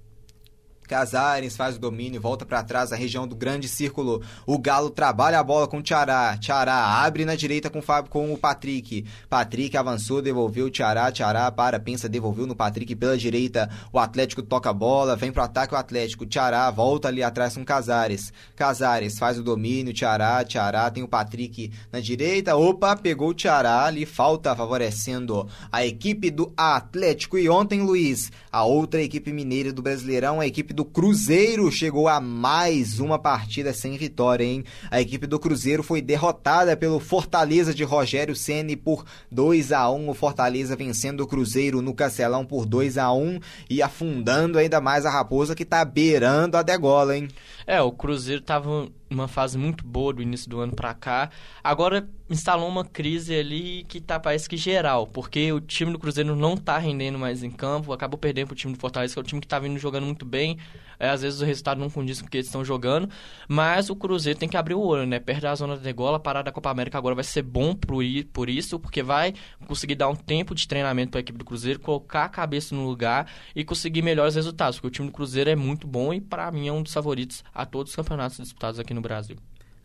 Casares 0.93 1.57
faz 1.57 1.75
o 1.75 1.79
domínio, 1.79 2.21
volta 2.21 2.45
para 2.45 2.61
trás 2.61 2.93
a 2.93 2.95
região 2.95 3.27
do 3.27 3.35
grande 3.35 3.67
círculo. 3.67 4.21
O 4.45 4.59
Galo 4.59 4.91
trabalha 4.91 5.39
a 5.39 5.43
bola 5.43 5.67
com 5.67 5.79
o 5.79 5.81
Tiará. 5.81 6.37
Tiará 6.37 7.03
abre 7.03 7.25
na 7.25 7.33
direita 7.33 7.67
com 7.67 7.79
o 7.79 7.81
Fábio 7.81 8.11
com 8.11 8.31
o 8.31 8.37
Patrick. 8.37 9.03
Patrick 9.27 9.75
avançou, 9.75 10.21
devolveu 10.21 10.67
o 10.67 10.69
Tiará. 10.69 11.11
Tiará 11.11 11.51
para, 11.51 11.79
pensa, 11.79 12.07
devolveu 12.07 12.45
no 12.45 12.55
Patrick 12.55 12.95
pela 12.95 13.17
direita. 13.17 13.71
O 13.91 13.97
Atlético 13.97 14.43
toca 14.43 14.69
a 14.69 14.73
bola, 14.73 15.15
vem 15.15 15.31
pro 15.31 15.41
ataque 15.41 15.73
o 15.73 15.77
Atlético. 15.77 16.27
Tiará 16.27 16.69
volta 16.69 17.07
ali 17.07 17.23
atrás 17.23 17.55
com 17.55 17.65
Casares. 17.65 18.31
Casares 18.55 19.17
faz 19.17 19.39
o 19.39 19.43
domínio, 19.43 19.95
Tiará, 19.95 20.43
Tiará 20.43 20.91
tem 20.91 21.01
o 21.01 21.07
Patrick 21.07 21.71
na 21.91 22.01
direita. 22.01 22.55
Opa, 22.55 22.95
pegou 22.95 23.29
o 23.29 23.33
Tiará 23.33 23.85
ali, 23.85 24.05
falta 24.05 24.55
favorecendo 24.55 25.49
a 25.71 25.83
equipe 25.83 26.29
do 26.29 26.53
Atlético. 26.55 27.39
E 27.39 27.49
ontem, 27.49 27.81
Luiz, 27.81 28.31
a 28.51 28.63
outra 28.63 29.01
equipe 29.01 29.33
mineira 29.33 29.73
do 29.73 29.81
Brasileirão, 29.81 30.39
a 30.39 30.45
equipe 30.45 30.71
do 30.71 30.82
Cruzeiro 30.85 31.71
chegou 31.71 32.07
a 32.07 32.19
mais 32.19 32.99
uma 32.99 33.19
partida 33.19 33.73
sem 33.73 33.97
vitória, 33.97 34.43
hein? 34.43 34.63
A 34.89 34.99
equipe 34.99 35.27
do 35.27 35.39
Cruzeiro 35.39 35.83
foi 35.83 36.01
derrotada 36.01 36.75
pelo 36.75 36.99
Fortaleza 36.99 37.73
de 37.73 37.83
Rogério 37.83 38.35
Ceni 38.35 38.75
por 38.75 39.05
2 39.31 39.71
a 39.71 39.89
1. 39.89 40.09
O 40.09 40.13
Fortaleza 40.13 40.75
vencendo 40.75 41.21
o 41.21 41.27
Cruzeiro 41.27 41.81
no 41.81 41.93
Castelão 41.93 42.45
por 42.45 42.65
2 42.65 42.97
a 42.97 43.11
1 43.11 43.39
e 43.69 43.81
afundando 43.81 44.57
ainda 44.57 44.81
mais 44.81 45.05
a 45.05 45.09
Raposa 45.09 45.55
que 45.55 45.65
tá 45.65 45.83
beirando 45.85 46.57
a 46.57 46.61
degola, 46.61 47.15
hein? 47.15 47.27
É, 47.65 47.81
o 47.81 47.91
Cruzeiro 47.91 48.41
tava 48.41 48.87
numa 49.15 49.27
fase 49.27 49.57
muito 49.57 49.85
boa 49.85 50.13
do 50.13 50.21
início 50.21 50.49
do 50.49 50.59
ano 50.59 50.73
para 50.75 50.93
cá. 50.93 51.29
Agora 51.63 52.07
instalou 52.29 52.67
uma 52.67 52.83
crise 52.83 53.35
ali 53.35 53.85
que 53.87 54.01
tá 54.01 54.19
parece 54.19 54.49
que 54.49 54.57
geral, 54.57 55.07
porque 55.07 55.51
o 55.51 55.61
time 55.61 55.91
do 55.91 55.99
Cruzeiro 55.99 56.35
não 56.35 56.57
tá 56.57 56.77
rendendo 56.77 57.17
mais 57.19 57.43
em 57.43 57.51
campo, 57.51 57.93
acabou 57.93 58.17
perdendo 58.17 58.47
pro 58.47 58.55
time 58.55 58.73
do 58.73 58.79
Fortaleza, 58.79 59.13
que 59.13 59.19
é 59.19 59.21
o 59.21 59.25
time 59.25 59.41
que 59.41 59.47
tá 59.47 59.59
vindo 59.59 59.77
jogando 59.77 60.05
muito 60.05 60.25
bem. 60.25 60.57
É, 61.03 61.09
às 61.09 61.21
vezes 61.21 61.41
o 61.41 61.45
resultado 61.45 61.79
não 61.79 61.89
condiz 61.89 62.21
com 62.21 62.27
o 62.27 62.29
que 62.29 62.37
eles 62.37 62.47
estão 62.47 62.63
jogando, 62.63 63.09
mas 63.45 63.89
o 63.89 63.95
Cruzeiro 63.95 64.39
tem 64.39 64.47
que 64.47 64.55
abrir 64.55 64.73
o 64.73 64.79
olho, 64.79 65.05
né? 65.05 65.19
Perder 65.19 65.47
a 65.47 65.55
zona 65.55 65.75
de 65.75 65.83
degola, 65.83 66.15
a 66.15 66.19
parada 66.19 66.45
da 66.45 66.51
Copa 66.53 66.69
América 66.69 66.97
agora 66.97 67.13
vai 67.13 67.25
ser 67.25 67.41
bom 67.41 67.75
por 67.75 68.49
isso, 68.49 68.79
porque 68.79 69.03
vai 69.03 69.33
conseguir 69.67 69.95
dar 69.95 70.07
um 70.07 70.15
tempo 70.15 70.55
de 70.55 70.65
treinamento 70.65 71.11
para 71.11 71.19
a 71.19 71.21
equipe 71.21 71.37
do 71.37 71.43
Cruzeiro, 71.43 71.77
colocar 71.77 72.23
a 72.23 72.29
cabeça 72.29 72.73
no 72.73 72.87
lugar 72.87 73.29
e 73.53 73.65
conseguir 73.65 74.01
melhores 74.01 74.35
resultados, 74.35 74.77
porque 74.77 74.87
o 74.87 74.91
time 74.91 75.09
do 75.09 75.13
Cruzeiro 75.13 75.49
é 75.49 75.57
muito 75.57 75.85
bom 75.85 76.13
e 76.13 76.21
para 76.21 76.49
mim 76.49 76.69
é 76.69 76.71
um 76.71 76.81
dos 76.81 76.93
favoritos 76.93 77.43
a 77.53 77.65
todos 77.65 77.91
os 77.91 77.95
campeonatos 77.97 78.37
disputados 78.37 78.79
aqui 78.79 78.93
no 78.93 79.01
Brasil. 79.01 79.35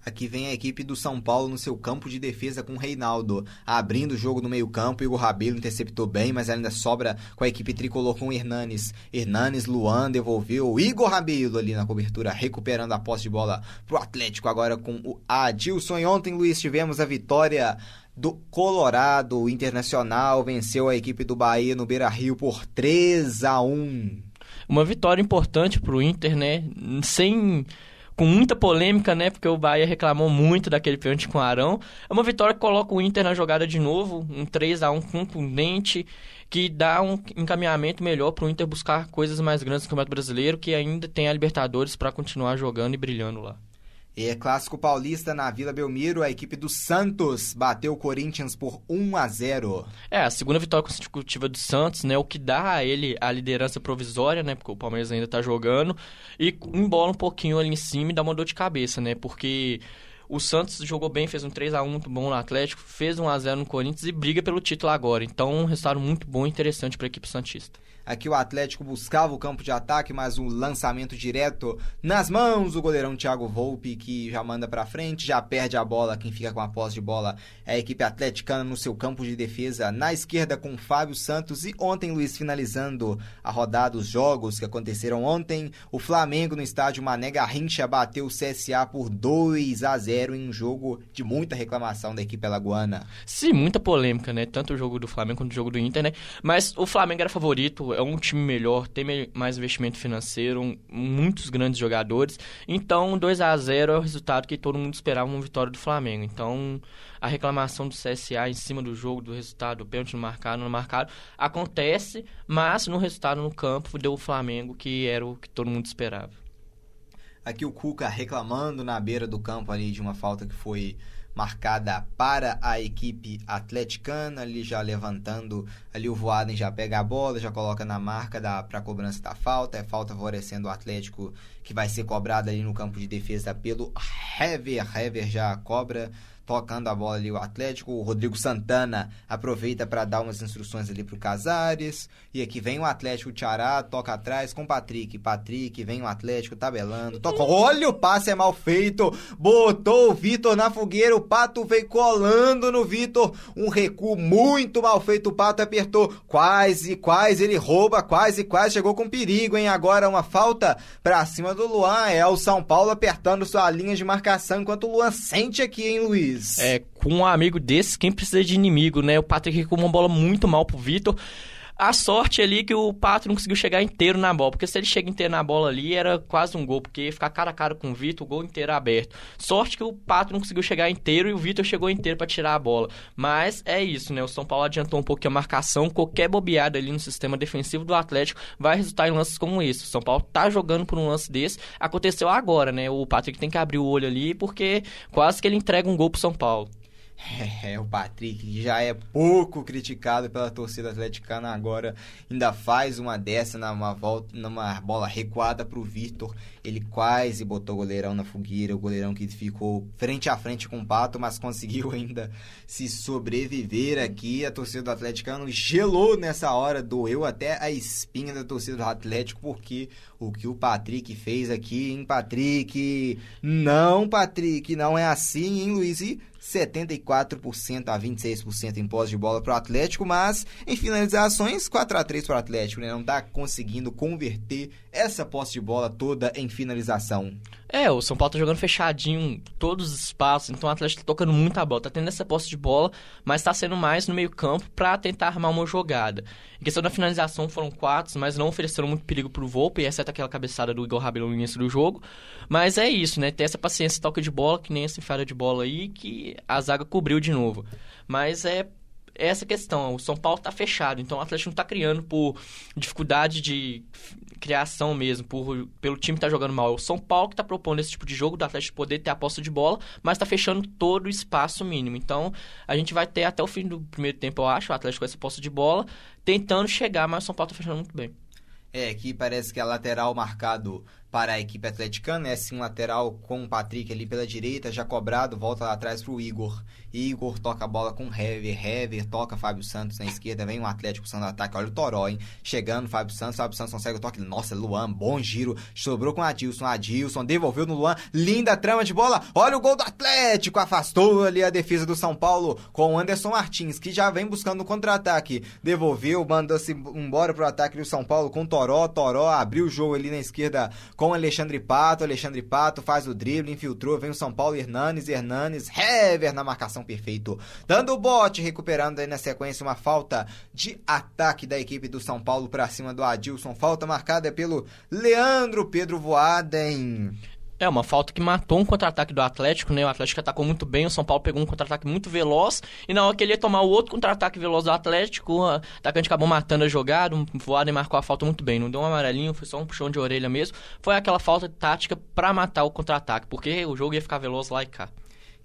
Aqui 0.09 0.27
vem 0.27 0.47
a 0.47 0.55
equipe 0.55 0.83
do 0.83 0.97
São 0.97 1.21
Paulo 1.21 1.49
no 1.49 1.59
seu 1.59 1.77
campo 1.77 2.09
de 2.09 2.19
defesa 2.19 2.63
com 2.63 2.73
o 2.73 2.79
Reinaldo, 2.79 3.45
abrindo 3.67 4.13
o 4.13 4.17
jogo 4.17 4.41
no 4.41 4.49
meio-campo. 4.49 5.05
Igor 5.05 5.21
Rabelo 5.21 5.59
interceptou 5.59 6.07
bem, 6.07 6.33
mas 6.33 6.49
ainda 6.49 6.71
sobra 6.71 7.19
com 7.37 7.45
a 7.45 7.49
equipe 7.49 7.75
tricolor 7.75 8.17
com 8.19 8.29
o 8.29 8.33
Hernanes. 8.33 8.95
Hernanes, 9.13 9.67
Luan 9.67 10.11
devolveu 10.11 10.73
o 10.73 10.81
Igor 10.81 11.11
Rabelo 11.11 11.59
ali 11.59 11.75
na 11.75 11.85
cobertura, 11.85 12.33
recuperando 12.33 12.93
a 12.93 12.99
posse 12.99 13.25
de 13.25 13.29
bola 13.29 13.63
pro 13.87 13.99
Atlético 13.99 14.49
agora 14.49 14.79
com 14.79 15.01
o 15.05 15.21
Adilson. 15.29 15.99
E 15.99 16.07
ontem, 16.07 16.33
Luiz, 16.33 16.59
tivemos 16.59 17.01
a 17.01 17.05
vitória 17.05 17.77
do 18.17 18.33
Colorado. 18.51 19.39
O 19.39 19.51
Internacional 19.51 20.43
venceu 20.43 20.89
a 20.89 20.97
equipe 20.97 21.23
do 21.23 21.37
Bahia 21.37 21.77
no 21.77 21.85
Beira 21.85 22.09
Rio 22.09 22.35
por 22.35 22.65
3 22.67 23.45
a 23.45 23.61
1 23.61 24.23
Uma 24.67 24.87
vitória 24.87 25.21
importante 25.21 25.79
pro 25.79 26.01
Inter, 26.01 26.35
né? 26.35 26.65
Sem 27.03 27.67
com 28.19 28.27
muita 28.27 28.57
polêmica, 28.57 29.15
né? 29.15 29.31
Porque 29.31 29.47
o 29.47 29.57
Bahia 29.57 29.87
reclamou 29.87 30.29
muito 30.29 30.69
daquele 30.69 30.97
pênalti 30.99 31.29
com 31.29 31.39
o 31.39 31.41
Arão. 31.41 31.79
É 32.11 32.13
uma 32.13 32.25
vitória 32.25 32.53
que 32.53 32.59
coloca 32.59 32.93
o 32.93 33.01
Inter 33.01 33.23
na 33.23 33.33
jogada 33.33 33.65
de 33.65 33.79
novo, 33.79 34.27
um 34.29 34.45
3 34.45 34.83
a 34.83 34.91
1 34.91 35.01
contundente, 35.03 36.05
que 36.51 36.69
dá 36.69 37.01
um 37.01 37.23
encaminhamento 37.37 38.03
melhor 38.03 38.33
para 38.33 38.47
o 38.47 38.51
Inter 38.51 38.67
buscar 38.67 39.07
coisas 39.09 39.41
mais 39.41 39.63
grandes 39.63 39.85
no 39.85 39.91
Campeonato 39.91 40.11
Brasileiro, 40.11 40.59
que 40.59 40.75
ainda 40.75 41.07
tem 41.07 41.29
a 41.29 41.33
Libertadores 41.33 41.95
para 41.95 42.11
continuar 42.11 42.57
jogando 42.57 42.95
e 42.95 42.97
brilhando 42.97 43.41
lá. 43.41 43.57
E 44.19 44.27
é 44.27 44.35
clássico 44.35 44.77
paulista 44.77 45.33
na 45.33 45.49
Vila 45.49 45.73
Belmiro, 45.73 46.25
a 46.25 46.29
equipe 46.29 46.57
do 46.57 46.69
Santos 46.69 47.55
bateu 47.55 47.93
o 47.93 47.97
Corinthians 47.97 48.57
por 48.57 48.83
1 48.89 49.17
a 49.17 49.29
0. 49.29 49.87
É, 50.11 50.23
a 50.23 50.29
segunda 50.29 50.59
vitória 50.59 50.83
consecutiva 50.83 51.49
do 51.49 51.57
Santos, 51.57 52.03
né, 52.03 52.19
o 52.19 52.25
que 52.25 52.37
dá 52.37 52.73
a 52.75 52.85
ele 52.85 53.17
a 53.21 53.31
liderança 53.31 53.79
provisória, 53.79 54.43
né, 54.43 54.57
porque 54.57 54.73
o 54.73 54.77
Palmeiras 54.77 55.13
ainda 55.13 55.29
tá 55.29 55.41
jogando, 55.41 55.97
e 56.37 56.53
embola 56.75 57.13
um 57.13 57.15
pouquinho 57.15 57.61
ali 57.61 57.69
em 57.69 57.77
cima 57.77 58.11
e 58.11 58.13
dá 58.13 58.21
uma 58.21 58.35
dor 58.35 58.45
de 58.45 58.57
cabeça, 58.57 59.01
né, 59.01 59.15
porque 59.15 59.81
o 60.29 60.41
Santos 60.41 60.79
jogou 60.79 61.09
bem, 61.09 61.29
fez 61.29 61.45
um 61.45 61.51
3 61.51 61.73
a 61.73 61.85
1 61.85 61.89
muito 61.89 62.11
bom 62.11 62.29
no 62.29 62.35
Atlético, 62.35 62.83
fez 62.83 63.21
um 63.21 63.29
a 63.29 63.39
0 63.39 63.61
no 63.61 63.67
Corinthians 63.67 64.03
e 64.03 64.11
briga 64.11 64.43
pelo 64.43 64.61
título 64.61 64.91
agora. 64.91 65.23
Então, 65.23 65.55
um 65.55 65.65
resultado 65.65 66.01
muito 66.01 66.27
bom 66.27 66.45
e 66.45 66.51
interessante 66.51 66.99
para 66.99 67.07
a 67.07 67.09
equipe 67.09 67.29
santista. 67.29 67.79
Aqui 68.09 68.27
o 68.27 68.33
Atlético 68.33 68.83
buscava 68.83 69.35
o 69.35 69.39
campo 69.39 69.63
de 69.63 69.71
ataque, 69.71 70.15
mas 70.15 70.39
um 70.39 70.49
lançamento 70.49 71.15
direto 71.15 71.79
nas 72.03 72.31
mãos 72.31 72.73
do 72.73 72.81
goleirão 72.81 73.15
Thiago 73.15 73.47
Volpe, 73.47 73.97
que 73.97 74.31
já 74.31 74.43
manda 74.43 74.67
para 74.67 74.87
frente, 74.87 75.27
já 75.27 75.43
perde 75.43 75.77
a 75.77 75.85
bola. 75.85 76.17
Quem 76.17 76.33
fica 76.33 76.51
com 76.51 76.61
a 76.61 76.69
posse 76.69 76.95
de 76.95 77.03
bola 77.03 77.37
é 77.67 77.75
a 77.75 77.79
equipe 77.79 78.03
atleticana 78.03 78.65
no 78.65 78.79
seu 78.79 78.95
campo 78.95 79.27
de 79.27 79.37
defesa, 79.37 79.93
na 79.93 80.11
esquerda 80.11 80.57
com 80.57 80.75
Fábio 80.79 81.15
Santos. 81.15 81.67
E 81.67 81.75
ontem, 81.79 82.11
Luiz, 82.11 82.35
finalizando 82.35 83.21
a 83.45 83.51
rodada, 83.51 83.99
os 83.99 84.07
jogos 84.07 84.59
que 84.59 84.65
aconteceram 84.65 85.23
ontem, 85.23 85.71
o 85.93 85.99
Flamengo 85.99 86.57
no 86.57 86.63
estádio 86.63 87.03
Mané 87.03 87.31
Garrincha 87.31 87.87
bateu 87.87 88.25
o 88.25 88.31
CSA 88.31 88.87
por 88.91 89.11
2 89.11 89.83
a 89.83 89.99
0 89.99 90.35
em 90.35 90.49
um 90.49 90.53
jogo 90.53 91.03
de 91.13 91.23
muita 91.23 91.55
reclamação 91.55 92.15
da 92.15 92.23
equipe 92.23 92.47
alagoana. 92.47 93.07
Sim, 93.27 93.53
muita 93.53 93.79
polêmica, 93.79 94.33
né? 94.33 94.47
Tanto 94.47 94.73
o 94.73 94.79
jogo 94.79 94.99
do 94.99 95.07
Flamengo 95.07 95.37
quanto 95.37 95.53
o 95.53 95.55
jogo 95.55 95.71
do 95.71 95.79
Inter, 95.79 96.03
né? 96.03 96.13
Mas 96.43 96.75
o 96.75 96.87
Flamengo 96.87 97.21
era 97.21 97.29
favorito, 97.29 97.98
é 97.99 98.03
um 98.03 98.17
time 98.17 98.41
melhor, 98.41 98.87
tem 98.87 99.29
mais 99.35 99.59
investimento 99.59 99.99
financeiro, 99.99 100.79
muitos 100.89 101.51
grandes 101.51 101.79
jogadores. 101.81 102.39
Então, 102.67 103.19
2 103.19 103.41
a 103.41 103.57
0 103.57 103.93
é 103.93 103.99
o 103.99 104.01
resultado 104.01 104.47
que 104.47 104.57
todo 104.57 104.79
mundo 104.79 104.95
esperava 104.95 105.29
uma 105.29 105.43
vitória 105.43 105.73
do 105.73 105.79
Flamengo. 105.79 106.23
Então, 106.23 106.81
a 107.21 107.27
reclamação 107.27 107.89
do 107.89 107.95
CSA 107.95 108.49
em 108.49 108.55
cima 108.55 108.81
do 108.81 108.95
jogo, 108.95 109.21
do 109.21 109.35
resultado, 109.35 109.79
do 109.79 109.87
pênalti 109.87 110.13
não 110.13 110.21
marcado, 110.21 110.63
não 110.63 110.71
marcado, 110.71 111.13
acontece, 111.37 112.25
mas 112.47 112.87
no 112.87 112.99
resultado 112.99 113.43
no 113.43 113.53
campo 113.53 113.99
deu 113.99 114.13
o 114.13 114.17
Flamengo, 114.17 114.75
que 114.75 115.09
era 115.09 115.27
o 115.27 115.35
que 115.35 115.49
todo 115.49 115.69
mundo 115.69 115.87
esperava. 115.87 116.31
Aqui 117.45 117.65
o 117.65 117.73
Cuca 117.73 118.09
reclamando 118.09 118.85
na 118.85 119.01
beira 119.01 119.27
do 119.27 119.41
campo 119.41 119.73
ali 119.73 119.91
de 119.91 120.01
uma 120.01 120.15
falta 120.15 120.47
que 120.47 120.55
foi 120.55 120.97
marcada 121.39 122.05
para 122.17 122.59
a 122.61 122.81
equipe 122.81 123.39
atleticana, 123.47 124.43
ali 124.43 124.65
já 124.65 124.81
levantando, 124.81 125.69
ali 125.95 126.09
o 126.09 126.15
Voaden 126.15 126.57
já 126.57 126.69
pega 126.73 126.99
a 126.99 127.05
bola, 127.05 127.39
já 127.39 127.53
coloca 127.53 127.85
na 127.85 127.97
marca 127.97 128.41
para 128.65 128.81
cobrança 128.81 129.23
da 129.23 129.37
falta, 129.37 129.79
é 129.79 129.85
falta 129.85 130.15
favorecendo 130.15 130.67
o 130.67 130.71
Atlético 130.71 131.33
que 131.63 131.73
vai 131.73 131.89
ser 131.89 132.03
cobrada 132.03 132.51
ali 132.51 132.61
no 132.61 132.75
campo 132.75 132.99
de 132.99 133.07
defesa 133.07 133.55
pelo 133.55 133.93
Hever, 134.41 134.85
Hever 134.99 135.29
já 135.29 135.57
cobra 135.59 136.11
tocando 136.49 136.89
a 136.89 136.95
bola 136.95 137.17
ali 137.17 137.31
o 137.31 137.37
Atlético. 137.37 137.93
O 137.93 138.01
Rodrigo 138.01 138.35
Santana 138.35 139.11
aproveita 139.29 139.87
para 139.87 140.07
dar 140.07 140.23
umas 140.23 140.41
instruções 140.41 140.89
ali 140.89 141.05
pro 141.05 141.19
Casares. 141.19 142.09
E 142.33 142.41
aqui 142.41 142.59
vem 142.59 142.79
o 142.79 142.87
Atlético, 142.87 143.29
o 143.29 143.33
Tiará, 143.35 143.83
toca 143.83 144.15
atrás 144.15 144.55
com 144.55 144.63
o 144.63 144.67
Patrick. 144.67 145.19
Patrick, 145.19 145.85
vem 145.85 146.01
o 146.01 146.07
Atlético 146.07 146.57
tabelando. 146.57 147.21
Toca. 147.21 147.43
Olha, 147.43 147.91
o 147.91 147.93
passe 147.93 148.31
é 148.31 148.35
mal 148.35 148.55
feito. 148.55 149.15
Botou 149.39 150.11
o 150.11 150.15
Vitor 150.15 150.57
na 150.57 150.71
fogueira. 150.71 151.15
O 151.15 151.21
Pato 151.21 151.67
veio 151.67 151.87
colando 151.87 152.73
no 152.73 152.83
Vitor. 152.83 153.35
Um 153.55 153.69
recuo 153.69 154.17
muito 154.17 154.81
mal 154.81 155.03
feito. 155.03 155.29
O 155.29 155.35
Pato 155.35 155.63
apertou. 155.63 156.15
Quase, 156.27 156.97
quase 156.97 157.45
ele 157.45 157.57
rouba. 157.57 158.03
Quase, 158.03 158.43
quase 158.43 158.73
chegou 158.73 158.95
com 158.95 159.07
perigo, 159.07 159.59
hein? 159.59 159.69
Agora 159.69 160.09
uma 160.09 160.23
falta 160.23 160.79
pra 161.03 161.27
cima 161.27 161.55
do 161.55 161.67
Luan. 161.67 162.09
É 162.09 162.27
o 162.27 162.39
São 162.39 162.63
Paulo 162.63 162.91
apertando 162.91 163.45
sua 163.45 163.71
linha 163.71 163.95
de 163.95 164.05
marcação 164.05 164.63
enquanto 164.63 164.87
o 164.87 164.93
Luan 164.93 165.11
sente 165.11 165.61
aqui, 165.61 165.87
hein, 165.87 166.01
Luiz? 166.01 166.38
É, 166.59 166.83
com 166.95 167.13
um 167.13 167.25
amigo 167.25 167.59
desse, 167.61 167.99
quem 167.99 168.13
precisa 168.13 168.43
de 168.45 168.55
inimigo, 168.55 169.03
né? 169.03 169.19
O 169.19 169.23
Patrick 169.23 169.65
com 169.65 169.77
uma 169.77 169.89
bola 169.89 170.09
muito 170.09 170.47
mal 170.49 170.65
pro 170.65 170.79
Vitor. 170.79 171.17
A 171.81 171.93
sorte 171.93 172.43
ali 172.43 172.65
que 172.65 172.75
o 172.75 172.93
Pato 172.93 173.29
não 173.29 173.37
conseguiu 173.37 173.55
chegar 173.55 173.81
inteiro 173.81 174.19
na 174.19 174.35
bola, 174.35 174.51
porque 174.51 174.67
se 174.67 174.77
ele 174.77 174.85
chega 174.85 175.09
inteiro 175.09 175.31
na 175.31 175.45
bola 175.45 175.69
ali, 175.69 175.95
era 175.95 176.19
quase 176.19 176.57
um 176.57 176.67
gol, 176.67 176.81
porque 176.83 177.03
ia 177.03 177.13
ficar 177.13 177.31
cara 177.31 177.53
a 177.53 177.55
cara 177.55 177.73
com 177.73 177.93
o 177.93 177.95
Vitor, 177.95 178.27
o 178.27 178.29
gol 178.29 178.43
inteiro 178.43 178.73
aberto. 178.73 179.17
Sorte 179.39 179.77
que 179.77 179.85
o 179.85 179.93
Pato 179.93 180.33
não 180.33 180.41
conseguiu 180.41 180.61
chegar 180.61 180.91
inteiro 180.91 181.29
e 181.29 181.33
o 181.33 181.39
Vitor 181.39 181.65
chegou 181.65 181.89
inteiro 181.89 182.19
para 182.19 182.27
tirar 182.27 182.57
a 182.57 182.59
bola. 182.59 182.89
Mas 183.15 183.63
é 183.65 183.81
isso, 183.81 184.13
né? 184.13 184.21
O 184.21 184.27
São 184.27 184.45
Paulo 184.45 184.65
adiantou 184.65 184.99
um 184.99 185.05
pouquinho 185.05 185.31
a 185.31 185.35
marcação, 185.35 185.89
qualquer 185.89 186.27
bobeada 186.27 186.81
ali 186.81 186.91
no 186.91 186.99
sistema 186.99 187.37
defensivo 187.37 187.85
do 187.85 187.95
Atlético 187.95 188.41
vai 188.59 188.77
resultar 188.77 189.07
em 189.07 189.13
lances 189.13 189.39
como 189.39 189.63
esse. 189.63 189.85
O 189.85 189.87
São 189.87 190.03
Paulo 190.03 190.27
tá 190.33 190.51
jogando 190.51 190.85
por 190.85 190.99
um 190.99 191.07
lance 191.07 191.31
desse, 191.31 191.61
aconteceu 191.79 192.29
agora, 192.29 192.73
né? 192.73 192.91
O 192.91 193.07
Patrick 193.07 193.39
tem 193.39 193.49
que 193.49 193.57
abrir 193.57 193.79
o 193.79 193.87
olho 193.87 194.09
ali, 194.09 194.35
porque 194.35 194.83
quase 195.13 195.41
que 195.41 195.47
ele 195.47 195.55
entrega 195.55 195.89
um 195.89 195.97
gol 195.97 196.11
pro 196.11 196.21
São 196.21 196.33
Paulo. 196.35 196.69
É, 197.63 197.79
o 197.79 197.85
Patrick 197.85 198.63
já 198.63 198.81
é 198.81 198.95
pouco 198.95 199.63
criticado 199.63 200.31
pela 200.31 200.51
torcida 200.51 200.91
atleticana, 200.91 201.53
agora 201.53 201.95
ainda 202.31 202.53
faz 202.53 202.99
uma 202.99 203.17
dessa 203.17 203.59
numa 203.59 203.93
volta, 203.93 204.29
numa 204.33 204.81
bola 204.81 205.07
recuada 205.07 205.65
pro 205.65 205.83
Vitor. 205.83 206.35
Ele 206.65 206.81
quase 206.81 207.45
botou 207.45 207.75
o 207.75 207.79
goleirão 207.79 208.15
na 208.15 208.25
fogueira, 208.25 208.75
o 208.75 208.79
goleirão 208.79 209.15
que 209.15 209.27
ficou 209.27 209.87
frente 209.97 210.29
a 210.29 210.37
frente 210.37 210.69
com 210.69 210.79
o 210.79 210.87
Pato, 210.87 211.19
mas 211.19 211.39
conseguiu 211.39 211.91
ainda 211.93 212.31
se 212.67 212.89
sobreviver 212.89 214.03
aqui. 214.03 214.45
A 214.45 214.51
torcida 214.51 214.83
do 214.83 214.91
atleticano 214.91 215.51
gelou 215.51 216.17
nessa 216.17 216.53
hora, 216.53 216.83
doeu 216.83 217.25
até 217.25 217.63
a 217.63 217.71
espinha 217.71 218.33
da 218.33 218.45
torcida 218.45 218.77
do 218.77 218.85
Atlético, 218.85 219.41
porque 219.41 219.89
o 220.19 220.33
que 220.33 220.47
o 220.47 220.55
Patrick 220.55 221.15
fez 221.15 221.51
aqui, 221.51 221.91
hein, 221.91 222.05
Patrick? 222.05 223.19
Não, 223.43 224.09
Patrick, 224.09 224.75
não 224.77 224.97
é 224.97 225.07
assim, 225.07 225.61
hein, 225.61 225.73
Luiz? 225.73 226.01
E 226.01 226.21
74% 226.49 227.89
a 227.89 227.99
26% 227.99 228.79
em 228.79 228.89
posse 228.89 229.11
de 229.11 229.17
bola 229.17 229.43
para 229.43 229.53
o 229.53 229.57
Atlético, 229.57 230.07
mas 230.07 230.47
em 230.67 230.77
finalizações 230.77 231.69
4 231.69 231.99
a 231.99 232.05
3 232.05 232.27
para 232.27 232.37
o 232.37 232.39
Atlético, 232.39 232.81
né? 232.81 232.91
Não 232.91 233.03
está 233.03 233.21
conseguindo 233.21 233.93
converter 233.93 234.71
essa 234.91 235.27
posse 235.27 235.53
de 235.53 235.61
bola 235.61 235.91
toda 235.91 236.33
em 236.35 236.49
finalização. 236.49 237.33
É, 237.71 237.91
o 237.91 238.01
São 238.01 238.17
Paulo 238.17 238.33
tá 238.33 238.39
jogando 238.39 238.57
fechadinho 238.57 239.43
todos 239.59 239.93
os 239.93 240.01
espaços, 240.01 240.49
então 240.49 240.69
o 240.69 240.73
Atlético 240.73 241.03
tá 241.03 241.07
tocando 241.07 241.35
muita 241.35 241.65
bola, 241.67 241.83
tá 241.83 241.91
tendo 241.91 242.09
essa 242.09 242.25
posse 242.25 242.49
de 242.49 242.57
bola, 242.57 242.91
mas 243.25 243.43
tá 243.43 243.53
sendo 243.53 243.77
mais 243.77 244.09
no 244.09 244.15
meio-campo 244.15 244.71
para 244.71 244.97
tentar 244.97 245.27
armar 245.27 245.51
uma 245.51 245.67
jogada. 245.67 246.25
Em 246.59 246.65
questão 246.65 246.83
da 246.83 246.89
finalização, 246.89 247.47
foram 247.47 247.71
quatro, 247.71 248.19
mas 248.19 248.39
não 248.39 248.49
ofereceram 248.49 248.89
muito 248.89 249.05
perigo 249.05 249.29
pro 249.29 249.47
Volpe, 249.47 249.83
exceto 249.83 250.11
aquela 250.11 250.31
cabeçada 250.31 250.73
do 250.73 250.83
Igor 250.83 250.99
Rabelo 250.99 251.29
no 251.29 251.35
início 251.35 251.59
do 251.59 251.69
jogo. 251.69 252.03
Mas 252.49 252.79
é 252.79 252.89
isso, 252.89 253.21
né? 253.21 253.31
Ter 253.31 253.45
essa 253.45 253.59
paciência, 253.59 254.01
toque 254.01 254.23
de 254.23 254.31
bola, 254.31 254.59
que 254.59 254.73
nem 254.73 254.85
essa 254.85 254.99
enfiada 254.99 255.25
de 255.27 255.35
bola 255.35 255.65
aí, 255.65 255.89
que 255.89 256.37
a 256.49 256.61
zaga 256.63 256.87
cobriu 256.87 257.21
de 257.21 257.33
novo. 257.33 257.67
Mas 258.07 258.47
é 258.47 258.67
essa 259.15 259.45
questão. 259.45 259.95
O 259.95 259.99
São 259.99 260.17
Paulo 260.17 260.39
está 260.39 260.51
fechado, 260.51 261.01
então 261.03 261.19
o 261.19 261.21
Atlético 261.21 261.51
não 261.51 261.53
está 261.53 261.65
criando 261.65 262.03
por 262.03 262.41
dificuldade 262.75 263.43
de 263.43 263.83
criação 264.39 264.95
mesmo, 264.95 265.27
por, 265.27 265.69
pelo 265.81 265.97
time 265.97 266.17
estar 266.17 266.29
tá 266.29 266.31
jogando 266.31 266.53
mal. 266.53 266.75
O 266.75 266.79
São 266.79 266.99
Paulo 266.99 267.29
que 267.29 267.35
está 267.35 267.45
propondo 267.45 267.81
esse 267.81 267.91
tipo 267.91 268.07
de 268.07 268.15
jogo 268.15 268.37
do 268.37 268.45
Atlético 268.45 268.77
poder 268.77 268.99
ter 269.01 269.11
a 269.11 269.17
posse 269.17 269.41
de 269.41 269.51
bola, 269.51 269.79
mas 270.03 270.17
está 270.17 270.25
fechando 270.25 270.67
todo 270.67 271.07
o 271.07 271.09
espaço 271.09 271.65
mínimo. 271.65 271.97
Então 271.97 272.33
a 272.67 272.77
gente 272.77 272.95
vai 272.95 273.07
ter 273.07 273.25
até 273.25 273.43
o 273.43 273.47
fim 273.47 273.67
do 273.67 273.81
primeiro 273.81 274.19
tempo, 274.19 274.43
eu 274.43 274.47
acho, 274.47 274.73
o 274.73 274.75
Atlético 274.75 275.01
com 275.01 275.05
essa 275.05 275.19
posse 275.19 275.41
de 275.41 275.51
bola, 275.51 275.87
tentando 276.25 276.69
chegar, 276.69 277.07
mas 277.09 277.25
o 277.25 277.27
São 277.27 277.35
Paulo 277.35 277.51
está 277.51 277.57
fechando 277.57 277.77
muito 277.77 277.97
bem. 277.97 278.15
É, 278.73 278.91
aqui 278.91 279.15
parece 279.15 279.53
que 279.53 279.59
a 279.59 279.65
lateral 279.65 280.15
marcado 280.15 280.85
para 281.11 281.33
a 281.33 281.41
equipe 281.41 281.67
atleticana. 281.67 282.29
É 282.29 282.37
sim 282.37 282.57
um 282.57 282.61
lateral 282.61 283.13
com 283.13 283.45
o 283.45 283.49
Patrick 283.49 283.93
ali 283.93 284.07
pela 284.07 284.27
direita, 284.27 284.71
já 284.71 284.85
cobrado, 284.85 285.37
volta 285.37 285.65
lá 285.65 285.73
atrás 285.73 286.03
para 286.03 286.13
o 286.13 286.21
Igor. 286.21 286.63
Igor 286.93 287.39
toca 287.39 287.65
a 287.65 287.69
bola 287.69 287.93
com 287.93 288.05
Hever, 288.05 288.67
Hever 288.67 289.07
toca 289.07 289.37
Fábio 289.37 289.63
Santos 289.63 289.99
na 289.99 290.05
esquerda, 290.07 290.47
vem 290.47 290.61
um 290.61 290.67
Atlético 290.67 291.07
usando 291.07 291.25
ataque, 291.25 291.57
olha 291.57 291.69
o 291.69 291.71
Toró, 291.71 292.09
hein? 292.09 292.19
Chegando 292.43 292.89
Fábio 292.89 293.15
Santos, 293.15 293.37
Fábio 293.37 293.57
Santos 293.57 293.73
consegue 293.73 293.99
o 293.99 294.01
toque, 294.01 294.21
nossa, 294.21 294.55
Luan, 294.55 294.93
bom 294.93 295.21
giro, 295.21 295.57
sobrou 295.75 296.13
com 296.13 296.23
Adilson, 296.23 296.67
Adilson 296.67 297.25
devolveu 297.25 297.67
no 297.67 297.75
Luan, 297.75 297.97
linda 298.13 298.57
trama 298.57 298.85
de 298.85 298.93
bola, 298.93 299.23
olha 299.35 299.57
o 299.57 299.61
gol 299.61 299.77
do 299.77 299.83
Atlético, 299.83 300.59
afastou 300.59 301.25
ali 301.25 301.43
a 301.43 301.51
defesa 301.51 301.87
do 301.87 301.95
São 301.95 302.15
Paulo 302.15 302.59
com 302.73 302.95
o 302.95 302.99
Anderson 302.99 303.31
Martins, 303.31 303.79
que 303.79 303.93
já 303.93 304.11
vem 304.11 304.27
buscando 304.27 304.61
o 304.63 304.65
contra-ataque, 304.65 305.43
devolveu, 305.63 306.25
mandou-se 306.25 306.73
embora 306.73 307.33
pro 307.33 307.47
ataque 307.47 307.77
do 307.77 307.85
São 307.85 308.05
Paulo 308.05 308.31
com 308.31 308.45
Toró, 308.45 308.89
Toró 308.89 309.29
abriu 309.29 309.67
o 309.67 309.71
jogo 309.71 309.95
ali 309.95 310.11
na 310.11 310.19
esquerda 310.19 310.71
com 310.97 311.15
Alexandre 311.15 311.61
Pato. 311.61 312.05
Alexandre 312.05 312.43
Pato 312.43 312.83
faz 312.83 313.07
o 313.07 313.15
drible, 313.15 313.53
infiltrou, 313.53 313.99
vem 313.99 314.11
o 314.11 314.15
São 314.15 314.33
Paulo, 314.33 314.57
Hernanes, 314.57 315.09
Hernanes, 315.09 315.69
Hever 315.77 316.33
na 316.33 316.43
marcação 316.43 316.83
perfeito. 316.89 317.39
Dando 317.67 317.93
o 317.93 317.99
bote, 317.99 318.41
recuperando 318.41 318.99
aí 318.99 319.07
na 319.07 319.19
sequência 319.19 319.63
uma 319.63 319.75
falta 319.75 320.27
de 320.55 320.81
ataque 320.87 321.47
da 321.47 321.61
equipe 321.61 321.87
do 321.87 322.01
São 322.01 322.19
Paulo 322.19 322.49
para 322.49 322.67
cima 322.69 322.95
do 322.95 323.05
Adilson. 323.05 323.55
Falta 323.55 323.87
marcada 323.87 324.33
pelo 324.33 324.65
Leandro 324.91 325.67
Pedro 325.67 325.99
Voaden. 325.99 327.13
É, 327.61 327.69
uma 327.69 327.83
falta 327.83 328.13
que 328.13 328.21
matou 328.21 328.61
um 328.61 328.65
contra-ataque 328.65 329.13
do 329.13 329.21
Atlético, 329.21 329.73
né? 329.73 329.85
O 329.85 329.89
Atlético 329.89 330.21
atacou 330.21 330.45
muito 330.45 330.65
bem, 330.65 330.87
o 330.87 330.91
São 330.91 331.05
Paulo 331.05 331.21
pegou 331.21 331.43
um 331.43 331.47
contra-ataque 331.47 331.89
muito 331.89 332.09
veloz, 332.09 332.63
e 332.87 332.95
na 332.95 333.05
hora 333.05 333.17
que 333.17 333.25
ele 333.25 333.33
ia 333.33 333.39
tomar 333.39 333.63
o 333.63 333.69
outro 333.69 333.91
contra-ataque 333.91 334.39
veloz 334.39 334.65
do 334.65 334.71
Atlético, 334.71 335.33
o 335.33 335.49
atacante 335.49 336.09
acabou 336.09 336.29
matando 336.29 336.63
a 336.63 336.69
jogada, 336.69 337.17
o 337.17 337.27
Voaden 337.35 337.75
marcou 337.75 337.99
a 337.99 338.03
falta 338.03 338.25
muito 338.25 338.45
bem, 338.45 338.61
não 338.61 338.71
deu 338.71 338.81
um 338.81 338.85
amarelinho, 338.85 339.35
foi 339.35 339.45
só 339.47 339.59
um 339.59 339.67
puxão 339.67 339.91
de 339.91 339.99
orelha 339.99 340.29
mesmo. 340.29 340.57
Foi 340.81 340.95
aquela 340.95 341.19
falta 341.19 341.49
tática 341.49 341.99
para 342.15 342.33
matar 342.33 342.63
o 342.63 342.71
contra-ataque, 342.71 343.27
porque 343.27 343.67
o 343.67 343.77
jogo 343.77 343.93
ia 343.93 344.01
ficar 344.01 344.19
veloz 344.19 344.51
lá 344.51 344.63
e 344.63 344.67
cá. 344.67 344.89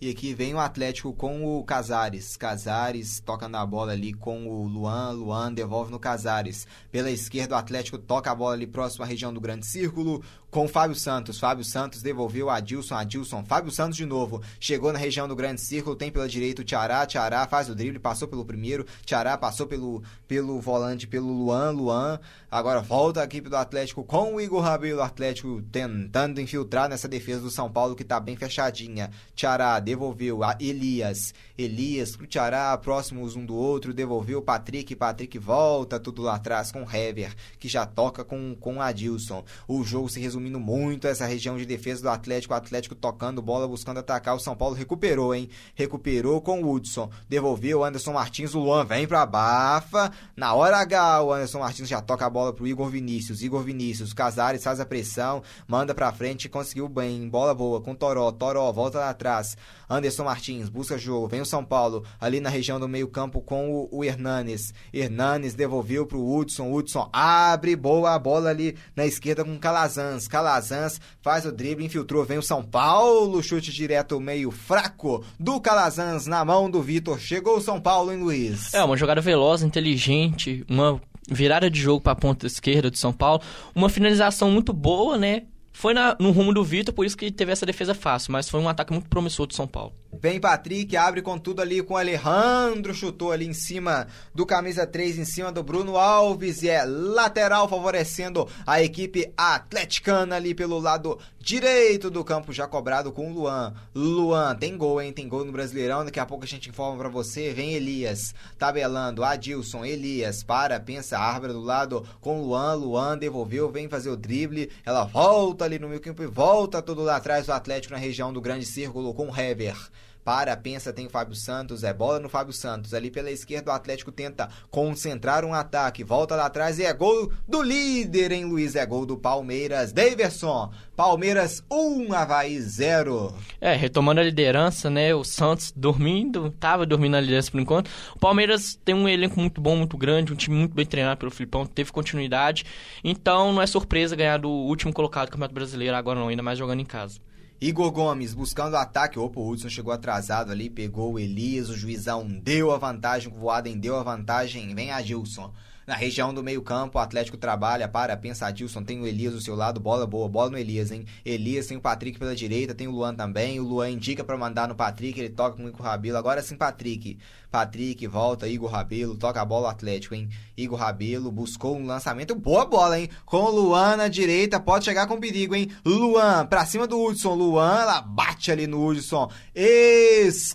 E 0.01 0.09
aqui 0.09 0.33
vem 0.33 0.53
o 0.53 0.59
Atlético 0.59 1.13
com 1.13 1.45
o 1.45 1.63
Casares. 1.63 2.35
Casares 2.35 3.21
toca 3.21 3.47
na 3.47 3.65
bola 3.65 3.93
ali 3.93 4.11
com 4.13 4.47
o 4.47 4.67
Luan. 4.67 5.11
Luan 5.11 5.53
devolve 5.53 5.91
no 5.91 5.99
Casares. 5.99 6.67
Pela 6.91 7.09
esquerda, 7.09 7.55
o 7.55 7.57
Atlético 7.57 7.97
toca 7.97 8.29
a 8.29 8.35
bola 8.35 8.53
ali 8.53 8.67
próximo 8.67 9.05
à 9.05 9.07
região 9.07 9.33
do 9.33 9.39
Grande 9.39 9.65
Círculo 9.65 10.21
com 10.53 10.65
o 10.65 10.67
Fábio 10.67 10.95
Santos. 10.95 11.39
Fábio 11.39 11.65
Santos 11.65 12.03
devolveu 12.03 12.49
a 12.49 12.57
Adilson. 12.57 12.95
Adilson. 12.95 13.43
Fábio 13.43 13.71
Santos 13.71 13.97
de 13.97 14.05
novo. 14.05 14.41
Chegou 14.59 14.93
na 14.93 14.99
região 14.99 15.27
do 15.27 15.35
Grande 15.35 15.59
Círculo. 15.59 15.95
Tem 15.95 16.11
pela 16.11 16.27
direita 16.27 16.61
o 16.61 16.65
Tiará. 16.65 17.05
Tiará 17.07 17.47
faz 17.47 17.69
o 17.69 17.75
drible. 17.75 17.97
Passou 17.97 18.27
pelo 18.27 18.45
primeiro. 18.45 18.85
Tiará 19.03 19.35
passou 19.35 19.65
pelo, 19.65 20.03
pelo 20.27 20.61
volante, 20.61 21.07
pelo 21.07 21.31
Luan. 21.31 21.71
Luan. 21.71 22.19
Agora 22.51 22.81
volta 22.81 23.21
a 23.21 23.23
equipe 23.23 23.49
do 23.49 23.57
Atlético 23.57 24.03
com 24.03 24.35
o 24.35 24.41
Igor 24.41 24.61
Rabelo. 24.61 25.01
Atlético 25.01 25.61
tentando 25.71 26.39
infiltrar 26.39 26.87
nessa 26.87 27.07
defesa 27.07 27.41
do 27.41 27.49
São 27.49 27.71
Paulo 27.71 27.95
que 27.95 28.03
tá 28.03 28.19
bem 28.19 28.35
fechadinha. 28.35 29.09
Tiará 29.33 29.79
devolveu 29.83 30.43
a 30.43 30.57
Elias. 30.59 31.33
Elias 31.55 32.15
pro 32.15 32.25
Tiará, 32.25 32.75
próximos 32.77 33.35
um 33.35 33.45
do 33.45 33.55
outro, 33.55 33.93
devolveu 33.93 34.41
Patrick. 34.41 34.95
Patrick 34.95 35.37
volta 35.37 35.99
tudo 35.99 36.23
lá 36.23 36.35
atrás 36.35 36.71
com 36.71 36.89
Hever, 36.89 37.35
que 37.59 37.67
já 37.67 37.85
toca 37.85 38.23
com, 38.23 38.55
com 38.55 38.81
Adilson. 38.81 39.43
O 39.67 39.83
jogo 39.83 40.09
se 40.09 40.19
resumindo 40.19 40.59
muito 40.59 41.07
essa 41.07 41.25
região 41.25 41.57
de 41.57 41.65
defesa 41.65 42.01
do 42.01 42.09
Atlético. 42.09 42.53
O 42.53 42.57
Atlético 42.57 42.95
tocando 42.95 43.41
bola, 43.41 43.67
buscando 43.67 43.99
atacar. 43.99 44.35
O 44.35 44.39
São 44.39 44.55
Paulo 44.55 44.75
recuperou, 44.75 45.35
hein? 45.35 45.49
Recuperou 45.75 46.41
com 46.41 46.63
o 46.63 46.71
Hudson. 46.71 47.09
Devolveu 47.29 47.79
o 47.79 47.83
Anderson 47.83 48.13
Martins. 48.13 48.55
O 48.55 48.59
Luan 48.59 48.85
vem 48.85 49.05
pra 49.05 49.25
bafa. 49.25 50.11
Na 50.35 50.53
hora 50.53 50.77
H, 50.77 51.21
o 51.21 51.33
Anderson 51.33 51.59
Martins 51.59 51.89
já 51.89 52.01
toca 52.01 52.25
a 52.25 52.29
bola 52.29 52.53
pro 52.53 52.67
Igor 52.67 52.89
Vinícius. 52.89 53.43
Igor 53.43 53.63
Vinícius, 53.63 54.13
Casares 54.13 54.63
faz 54.63 54.79
a 54.79 54.85
pressão, 54.85 55.43
manda 55.67 55.93
pra 55.93 56.11
frente, 56.11 56.49
conseguiu 56.49 56.87
bem. 56.87 57.27
Bola 57.27 57.53
boa 57.53 57.81
com 57.81 57.93
Toró. 57.93 58.31
Toró 58.31 58.71
volta 58.71 58.99
lá 58.99 59.09
atrás. 59.09 59.57
Anderson 59.93 60.23
Martins 60.23 60.69
busca 60.69 60.97
jogo, 60.97 61.27
vem 61.27 61.41
o 61.41 61.45
São 61.45 61.63
Paulo 61.63 62.03
ali 62.19 62.39
na 62.39 62.49
região 62.49 62.79
do 62.79 62.87
meio-campo 62.87 63.41
com 63.41 63.71
o, 63.71 63.89
o 63.91 64.03
Hernanes. 64.03 64.73
Hernanes 64.93 65.53
devolveu 65.53 66.05
pro 66.05 66.25
Hudson. 66.25 66.71
Hudson 66.71 67.09
abre 67.11 67.75
boa 67.75 68.13
a 68.13 68.19
bola 68.19 68.49
ali 68.49 68.75
na 68.95 69.05
esquerda 69.05 69.45
com 69.45 69.57
Calazans. 69.57 70.27
Calazans 70.27 70.99
faz 71.21 71.45
o 71.45 71.51
drible, 71.51 71.85
infiltrou, 71.85 72.25
vem 72.25 72.37
o 72.37 72.43
São 72.43 72.63
Paulo, 72.63 73.41
chute 73.43 73.71
direto 73.71 74.19
meio 74.19 74.51
fraco 74.51 75.23
do 75.39 75.61
Calazans 75.61 76.25
na 76.25 76.43
mão 76.43 76.69
do 76.69 76.81
Vitor. 76.81 77.19
Chegou 77.19 77.57
o 77.57 77.61
São 77.61 77.79
Paulo, 77.79 78.11
hein, 78.11 78.19
Luiz? 78.19 78.73
É, 78.73 78.83
uma 78.83 78.97
jogada 78.97 79.21
veloz, 79.21 79.61
inteligente, 79.61 80.65
uma 80.69 80.99
virada 81.29 81.69
de 81.69 81.79
jogo 81.79 82.01
para 82.01 82.13
a 82.13 82.15
ponta 82.15 82.47
esquerda 82.47 82.89
do 82.89 82.97
São 82.97 83.13
Paulo, 83.13 83.41
uma 83.73 83.89
finalização 83.89 84.51
muito 84.51 84.73
boa, 84.73 85.17
né? 85.17 85.43
Foi 85.73 85.93
na, 85.93 86.15
no 86.19 86.31
rumo 86.31 86.53
do 86.53 86.63
Vitor, 86.63 86.93
por 86.93 87.05
isso 87.05 87.17
que 87.17 87.31
teve 87.31 87.51
essa 87.51 87.65
defesa 87.65 87.93
fácil, 87.93 88.31
mas 88.31 88.47
foi 88.47 88.59
um 88.59 88.69
ataque 88.69 88.93
muito 88.93 89.09
promissor 89.09 89.47
do 89.47 89.55
São 89.55 89.67
Paulo. 89.67 89.93
Vem 90.19 90.39
Patrick, 90.39 90.95
abre 90.95 91.21
com 91.21 91.37
tudo 91.37 91.61
ali 91.61 91.81
com 91.83 91.97
Alejandro, 91.97 92.93
chutou 92.93 93.31
ali 93.31 93.45
em 93.45 93.53
cima 93.53 94.07
do 94.33 94.45
camisa 94.45 94.87
3, 94.87 95.17
em 95.17 95.25
cima 95.25 95.51
do 95.51 95.61
Bruno 95.61 95.97
Alves, 95.97 96.63
e 96.63 96.69
é 96.69 96.85
lateral 96.85 97.67
favorecendo 97.67 98.47
a 98.65 98.81
equipe 98.81 99.33
atleticana 99.35 100.35
ali 100.35 100.55
pelo 100.55 100.79
lado 100.79 101.19
direito 101.39 102.09
do 102.09 102.23
campo, 102.23 102.53
já 102.53 102.65
cobrado 102.67 103.11
com 103.11 103.29
o 103.29 103.33
Luan. 103.33 103.73
Luan, 103.93 104.55
tem 104.55 104.77
gol, 104.77 105.01
hein? 105.01 105.11
Tem 105.11 105.27
gol 105.27 105.43
no 105.43 105.51
Brasileirão, 105.51 106.05
daqui 106.05 106.19
a 106.19 106.25
pouco 106.25 106.45
a 106.45 106.47
gente 106.47 106.69
informa 106.69 106.97
para 106.97 107.09
você. 107.09 107.51
Vem 107.51 107.73
Elias, 107.73 108.33
tabelando, 108.57 109.23
Adilson, 109.25 109.83
Elias, 109.83 110.41
para, 110.41 110.79
pensa, 110.79 111.17
Árbara 111.17 111.51
do 111.51 111.61
lado 111.61 112.05
com 112.21 112.41
Luan, 112.41 112.75
Luan 112.75 113.17
devolveu, 113.17 113.69
vem 113.69 113.89
fazer 113.89 114.09
o 114.09 114.15
drible, 114.15 114.71
ela 114.85 115.03
volta 115.03 115.65
ali 115.65 115.77
no 115.77 115.89
meio 115.89 115.99
campo 115.99 116.23
e 116.23 116.27
volta 116.27 116.81
todo 116.81 117.01
lá 117.01 117.17
atrás 117.17 117.47
do 117.47 117.51
Atlético 117.51 117.93
na 117.93 117.99
região 117.99 118.31
do 118.31 118.39
grande 118.39 118.65
círculo 118.65 119.13
com 119.13 119.27
o 119.27 119.37
Hever 119.37 119.75
para, 120.23 120.55
pensa, 120.55 120.93
tem 120.93 121.05
o 121.05 121.09
Fábio 121.09 121.35
Santos, 121.35 121.83
é 121.83 121.93
bola 121.93 122.19
no 122.19 122.29
Fábio 122.29 122.53
Santos. 122.53 122.93
Ali 122.93 123.11
pela 123.11 123.31
esquerda 123.31 123.71
o 123.71 123.73
Atlético 123.73 124.11
tenta 124.11 124.49
concentrar 124.69 125.43
um 125.43 125.53
ataque, 125.53 126.03
volta 126.03 126.35
lá 126.35 126.45
atrás 126.45 126.79
e 126.79 126.83
é 126.83 126.93
gol 126.93 127.31
do 127.47 127.61
líder, 127.61 128.31
hein, 128.31 128.45
Luiz? 128.45 128.75
É 128.75 128.85
gol 128.85 129.05
do 129.05 129.17
Palmeiras. 129.17 129.91
Daverson, 129.91 130.71
Palmeiras 130.95 131.63
1, 131.71 132.13
Havaí 132.13 132.59
0. 132.61 133.33
É, 133.59 133.75
retomando 133.75 134.21
a 134.21 134.23
liderança, 134.23 134.89
né? 134.89 135.13
O 135.13 135.23
Santos 135.23 135.73
dormindo, 135.75 136.51
tava 136.59 136.85
dormindo 136.85 137.13
na 137.13 137.21
liderança 137.21 137.51
por 137.51 137.59
enquanto. 137.59 137.89
O 138.15 138.19
Palmeiras 138.19 138.79
tem 138.85 138.95
um 138.95 139.07
elenco 139.07 139.39
muito 139.39 139.59
bom, 139.59 139.75
muito 139.75 139.97
grande, 139.97 140.31
um 140.31 140.35
time 140.35 140.55
muito 140.55 140.73
bem 140.73 140.85
treinado 140.85 141.19
pelo 141.19 141.31
Filipão, 141.31 141.65
teve 141.65 141.91
continuidade. 141.91 142.65
Então 143.03 143.51
não 143.51 143.61
é 143.61 143.67
surpresa 143.67 144.15
ganhar 144.15 144.37
do 144.37 144.49
último 144.49 144.93
colocado 144.93 145.27
do 145.27 145.31
Campeonato 145.31 145.53
Brasileiro 145.53 145.95
agora 145.95 146.19
não, 146.19 146.27
ainda 146.27 146.43
mais 146.43 146.57
jogando 146.57 146.79
em 146.79 146.85
casa. 146.85 147.19
Igor 147.63 147.91
Gomes 147.91 148.33
buscando 148.33 148.75
ataque. 148.75 149.17
Opa, 149.17 149.39
o 149.39 149.47
Hudson 149.47 149.69
chegou 149.69 149.93
atrasado 149.93 150.51
ali, 150.51 150.69
pegou 150.69 151.13
o 151.13 151.19
Elias, 151.19 151.69
o 151.69 151.77
juizão 151.77 152.27
deu 152.27 152.73
a 152.73 152.77
vantagem, 152.77 153.31
o 153.31 153.35
Voaden 153.39 153.79
deu 153.79 153.95
a 153.95 154.03
vantagem. 154.03 154.75
Vem 154.75 154.91
a 154.91 155.01
Gilson. 155.01 155.49
Na 155.85 155.95
região 155.95 156.33
do 156.33 156.41
meio-campo, 156.41 156.97
o 156.97 157.01
Atlético 157.01 157.37
trabalha, 157.37 157.87
para, 157.87 158.15
pensa, 158.15 158.47
Adilson, 158.47 158.83
tem 158.83 159.01
o 159.01 159.07
Elias 159.07 159.33
do 159.33 159.41
seu 159.41 159.55
lado, 159.55 159.79
bola 159.79 160.07
boa, 160.07 160.29
bola 160.29 160.51
no 160.51 160.57
Elias, 160.57 160.91
hein? 160.91 161.05
Elias 161.25 161.67
tem 161.67 161.75
o 161.75 161.81
Patrick 161.81 162.17
pela 162.17 162.35
direita, 162.35 162.73
tem 162.73 162.87
o 162.87 162.91
Luan 162.91 163.13
também. 163.13 163.59
O 163.59 163.63
Luan 163.63 163.89
indica 163.89 164.23
para 164.23 164.37
mandar 164.37 164.67
no 164.67 164.75
Patrick, 164.75 165.19
ele 165.19 165.29
toca 165.29 165.57
com 165.57 165.65
o 165.65 165.67
Igor 165.67 165.81
Rabelo. 165.81 166.17
Agora 166.17 166.41
sim, 166.41 166.55
Patrick. 166.55 167.17
Patrick 167.53 168.07
volta, 168.07 168.47
Igor 168.47 168.71
Rabelo, 168.71 169.15
toca 169.15 169.39
a 169.39 169.45
bola 169.45 169.67
o 169.67 169.69
Atlético, 169.69 170.15
hein? 170.15 170.27
Igor 170.57 170.79
Rabelo 170.79 171.31
buscou 171.31 171.77
um 171.77 171.85
lançamento, 171.85 172.33
boa 172.33 172.65
bola, 172.65 172.99
hein? 172.99 173.07
Com 173.27 173.43
o 173.43 173.51
Luan 173.51 173.95
na 173.95 174.07
direita, 174.07 174.59
pode 174.59 174.85
chegar 174.85 175.05
com 175.05 175.19
perigo, 175.19 175.53
hein? 175.53 175.69
Luan 175.85 176.47
pra 176.47 176.65
cima 176.65 176.87
do 176.87 176.99
Hudson, 176.99 177.35
Luan, 177.35 177.81
ela 177.81 178.01
bate 178.01 178.51
ali 178.51 178.65
no 178.65 178.83
Hudson. 178.83 179.29
Escanteio 179.53 180.49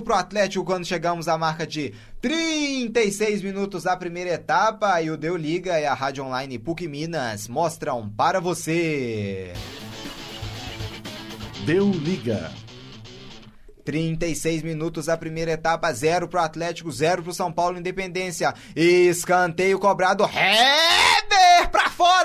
pro 0.00 0.14
Atlético 0.14 0.64
quando 0.64 0.84
chegamos 0.84 1.26
à 1.26 1.36
marca 1.36 1.66
de 1.66 1.92
36 2.24 3.42
minutos 3.42 3.82
da 3.82 3.94
primeira 3.94 4.30
etapa 4.30 5.02
e 5.02 5.10
o 5.10 5.16
Deu 5.16 5.36
Liga 5.36 5.78
e 5.78 5.84
a 5.84 5.92
Rádio 5.92 6.24
Online 6.24 6.58
PUC 6.58 6.88
Minas 6.88 7.46
mostram 7.48 8.08
para 8.08 8.40
você. 8.40 9.52
Deu 11.66 11.90
Liga. 11.90 12.50
36 13.84 14.62
minutos 14.62 15.04
da 15.04 15.18
primeira 15.18 15.50
etapa, 15.50 15.92
0 15.92 16.26
pro 16.26 16.40
Atlético, 16.40 16.90
0 16.90 17.24
pro 17.24 17.34
São 17.34 17.52
Paulo 17.52 17.78
Independência. 17.78 18.54
Escanteio 18.74 19.78
cobrado, 19.78 20.24
Heber 20.24 21.70
pra 21.70 21.90
fora! 21.90 22.24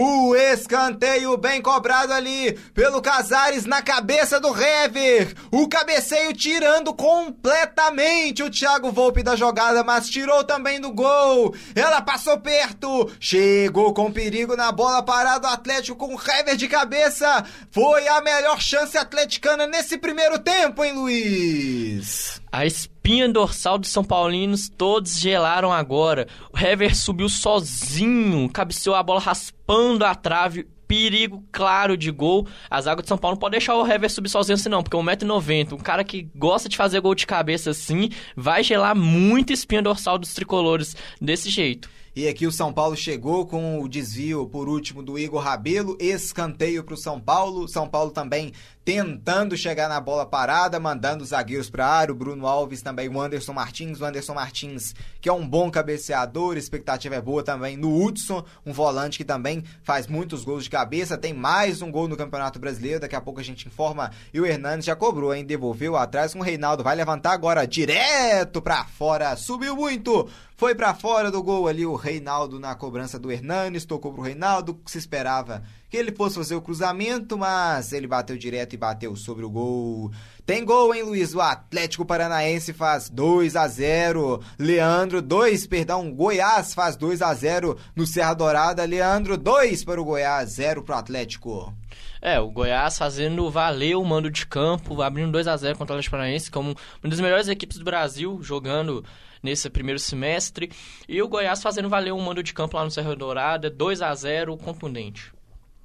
O 0.00 0.32
escanteio 0.36 1.36
bem 1.36 1.60
cobrado 1.60 2.12
ali 2.12 2.52
pelo 2.72 3.02
Casares 3.02 3.64
na 3.64 3.82
cabeça 3.82 4.38
do 4.38 4.56
Hever. 4.56 5.34
O 5.50 5.68
cabeceio 5.68 6.32
tirando 6.32 6.94
completamente 6.94 8.44
o 8.44 8.48
Thiago 8.48 8.92
Volpe 8.92 9.24
da 9.24 9.34
jogada, 9.34 9.82
mas 9.82 10.08
tirou 10.08 10.44
também 10.44 10.80
do 10.80 10.92
gol. 10.92 11.52
Ela 11.74 12.00
passou 12.00 12.38
perto, 12.38 13.10
chegou 13.18 13.92
com 13.92 14.12
perigo 14.12 14.54
na 14.54 14.70
bola 14.70 15.02
parada 15.02 15.48
o 15.48 15.50
Atlético 15.50 15.98
com 15.98 16.14
o 16.14 16.20
Hever 16.30 16.54
de 16.54 16.68
cabeça. 16.68 17.44
Foi 17.72 18.06
a 18.06 18.20
melhor 18.20 18.60
chance 18.60 18.96
atleticana 18.96 19.66
nesse 19.66 19.98
primeiro 19.98 20.38
tempo, 20.38 20.84
hein, 20.84 20.92
Luiz? 20.92 22.40
A 22.50 22.64
espinha 22.64 23.28
dorsal 23.28 23.78
dos 23.78 23.90
São 23.90 24.02
Paulinos 24.02 24.68
todos 24.68 25.18
gelaram 25.18 25.72
agora. 25.72 26.26
O 26.52 26.58
Hever 26.58 26.96
subiu 26.96 27.28
sozinho, 27.28 28.48
cabeceou 28.50 28.96
a 28.96 29.02
bola 29.02 29.20
raspando 29.20 30.04
a 30.04 30.14
trave. 30.14 30.66
Perigo 30.86 31.44
claro 31.52 31.98
de 31.98 32.10
gol. 32.10 32.46
A 32.70 32.80
zaga 32.80 33.02
de 33.02 33.08
São 33.08 33.18
Paulo 33.18 33.34
não 33.34 33.40
pode 33.40 33.52
deixar 33.52 33.76
o 33.76 33.86
Hever 33.86 34.10
subir 34.10 34.30
sozinho 34.30 34.54
assim, 34.54 34.70
não, 34.70 34.82
porque 34.82 34.96
1,90m, 34.96 35.74
um 35.74 35.76
cara 35.76 36.02
que 36.02 36.30
gosta 36.34 36.66
de 36.66 36.78
fazer 36.78 37.00
gol 37.00 37.14
de 37.14 37.26
cabeça 37.26 37.70
assim, 37.70 38.08
vai 38.34 38.62
gelar 38.62 38.96
muito 38.96 39.52
espinha 39.52 39.82
dorsal 39.82 40.16
dos 40.16 40.32
tricolores 40.32 40.96
desse 41.20 41.50
jeito. 41.50 41.90
E 42.14 42.26
aqui 42.26 42.46
o 42.46 42.52
São 42.52 42.72
Paulo 42.72 42.96
chegou 42.96 43.46
com 43.46 43.80
o 43.80 43.88
desvio, 43.88 44.46
por 44.48 44.68
último, 44.68 45.02
do 45.02 45.18
Igor 45.18 45.42
Rabelo, 45.42 45.96
escanteio 46.00 46.82
para 46.82 46.94
o 46.94 46.96
São 46.96 47.20
Paulo. 47.20 47.68
São 47.68 47.88
Paulo 47.88 48.10
também 48.10 48.52
tentando 48.88 49.54
chegar 49.54 49.86
na 49.86 50.00
bola 50.00 50.24
parada, 50.24 50.80
mandando 50.80 51.22
os 51.22 51.28
zagueiros 51.28 51.68
para 51.68 51.86
a 51.86 51.90
área. 51.90 52.12
O 52.12 52.16
Bruno 52.16 52.46
Alves 52.46 52.80
também, 52.80 53.06
o 53.06 53.20
Anderson 53.20 53.52
Martins. 53.52 54.00
O 54.00 54.04
Anderson 54.04 54.32
Martins, 54.32 54.94
que 55.20 55.28
é 55.28 55.32
um 55.32 55.46
bom 55.46 55.70
cabeceador, 55.70 56.56
expectativa 56.56 57.14
é 57.14 57.20
boa 57.20 57.42
também 57.42 57.76
no 57.76 58.02
Hudson, 58.02 58.42
um 58.64 58.72
volante 58.72 59.18
que 59.18 59.24
também 59.24 59.62
faz 59.82 60.06
muitos 60.06 60.42
gols 60.42 60.64
de 60.64 60.70
cabeça. 60.70 61.18
Tem 61.18 61.34
mais 61.34 61.82
um 61.82 61.90
gol 61.90 62.08
no 62.08 62.16
Campeonato 62.16 62.58
Brasileiro, 62.58 63.00
daqui 63.00 63.14
a 63.14 63.20
pouco 63.20 63.40
a 63.40 63.44
gente 63.44 63.68
informa. 63.68 64.10
E 64.32 64.40
o 64.40 64.46
Hernandes 64.46 64.86
já 64.86 64.96
cobrou, 64.96 65.34
hein? 65.34 65.44
Devolveu 65.44 65.94
atrás 65.94 66.32
com 66.32 66.40
o 66.40 66.42
Reinaldo. 66.42 66.82
Vai 66.82 66.96
levantar 66.96 67.32
agora 67.32 67.66
direto 67.66 68.62
para 68.62 68.84
fora. 68.84 69.36
Subiu 69.36 69.76
muito. 69.76 70.28
Foi 70.58 70.74
para 70.74 70.92
fora 70.92 71.30
do 71.30 71.40
gol 71.40 71.68
ali 71.68 71.86
o 71.86 71.94
Reinaldo 71.94 72.58
na 72.58 72.74
cobrança 72.74 73.16
do 73.16 73.30
Hernanes, 73.30 73.84
tocou 73.84 74.12
pro 74.12 74.22
Reinaldo, 74.22 74.76
se 74.86 74.98
esperava 74.98 75.62
que 75.88 75.96
ele 75.96 76.10
fosse 76.10 76.34
fazer 76.34 76.56
o 76.56 76.60
cruzamento, 76.60 77.38
mas 77.38 77.92
ele 77.92 78.08
bateu 78.08 78.36
direto 78.36 78.72
e 78.72 78.76
bateu 78.76 79.14
sobre 79.14 79.44
o 79.44 79.50
gol. 79.50 80.10
Tem 80.44 80.64
gol, 80.64 80.92
hein, 80.92 81.04
Luiz? 81.04 81.32
O 81.32 81.40
Atlético 81.40 82.04
Paranaense 82.04 82.72
faz 82.72 83.08
2 83.08 83.54
a 83.54 83.68
0. 83.68 84.42
Leandro 84.58 85.22
2, 85.22 85.64
perdão, 85.68 86.10
Goiás 86.10 86.74
faz 86.74 86.96
2 86.96 87.22
a 87.22 87.32
0 87.32 87.78
no 87.94 88.04
Serra 88.04 88.34
Dourada. 88.34 88.84
Leandro 88.84 89.38
2 89.38 89.84
para 89.84 90.02
o 90.02 90.04
Goiás, 90.04 90.50
0 90.50 90.82
para 90.82 90.96
o 90.96 90.98
Atlético. 90.98 91.72
É, 92.20 92.40
o 92.40 92.50
Goiás 92.50 92.98
fazendo 92.98 93.48
valer 93.48 93.94
o 93.94 94.04
mando 94.04 94.28
de 94.28 94.44
campo, 94.44 95.00
abrindo 95.02 95.30
2 95.30 95.46
a 95.46 95.56
0 95.56 95.78
contra 95.78 95.92
o 95.92 95.94
Atlético 95.94 96.16
Paranaense, 96.16 96.50
como 96.50 96.70
uma 97.00 97.10
das 97.10 97.20
melhores 97.20 97.46
equipes 97.46 97.78
do 97.78 97.84
Brasil, 97.84 98.40
jogando 98.42 99.04
nesse 99.42 99.70
primeiro 99.70 99.98
semestre. 99.98 100.70
E 101.08 101.20
o 101.22 101.28
Goiás 101.28 101.62
fazendo 101.62 101.88
valer 101.88 102.12
o 102.12 102.20
mando 102.20 102.42
de 102.42 102.52
campo 102.52 102.76
lá 102.76 102.84
no 102.84 102.90
Serra 102.90 103.14
Dourada, 103.14 103.70
2 103.70 104.02
a 104.02 104.14
0 104.14 104.56
contundente. 104.56 105.32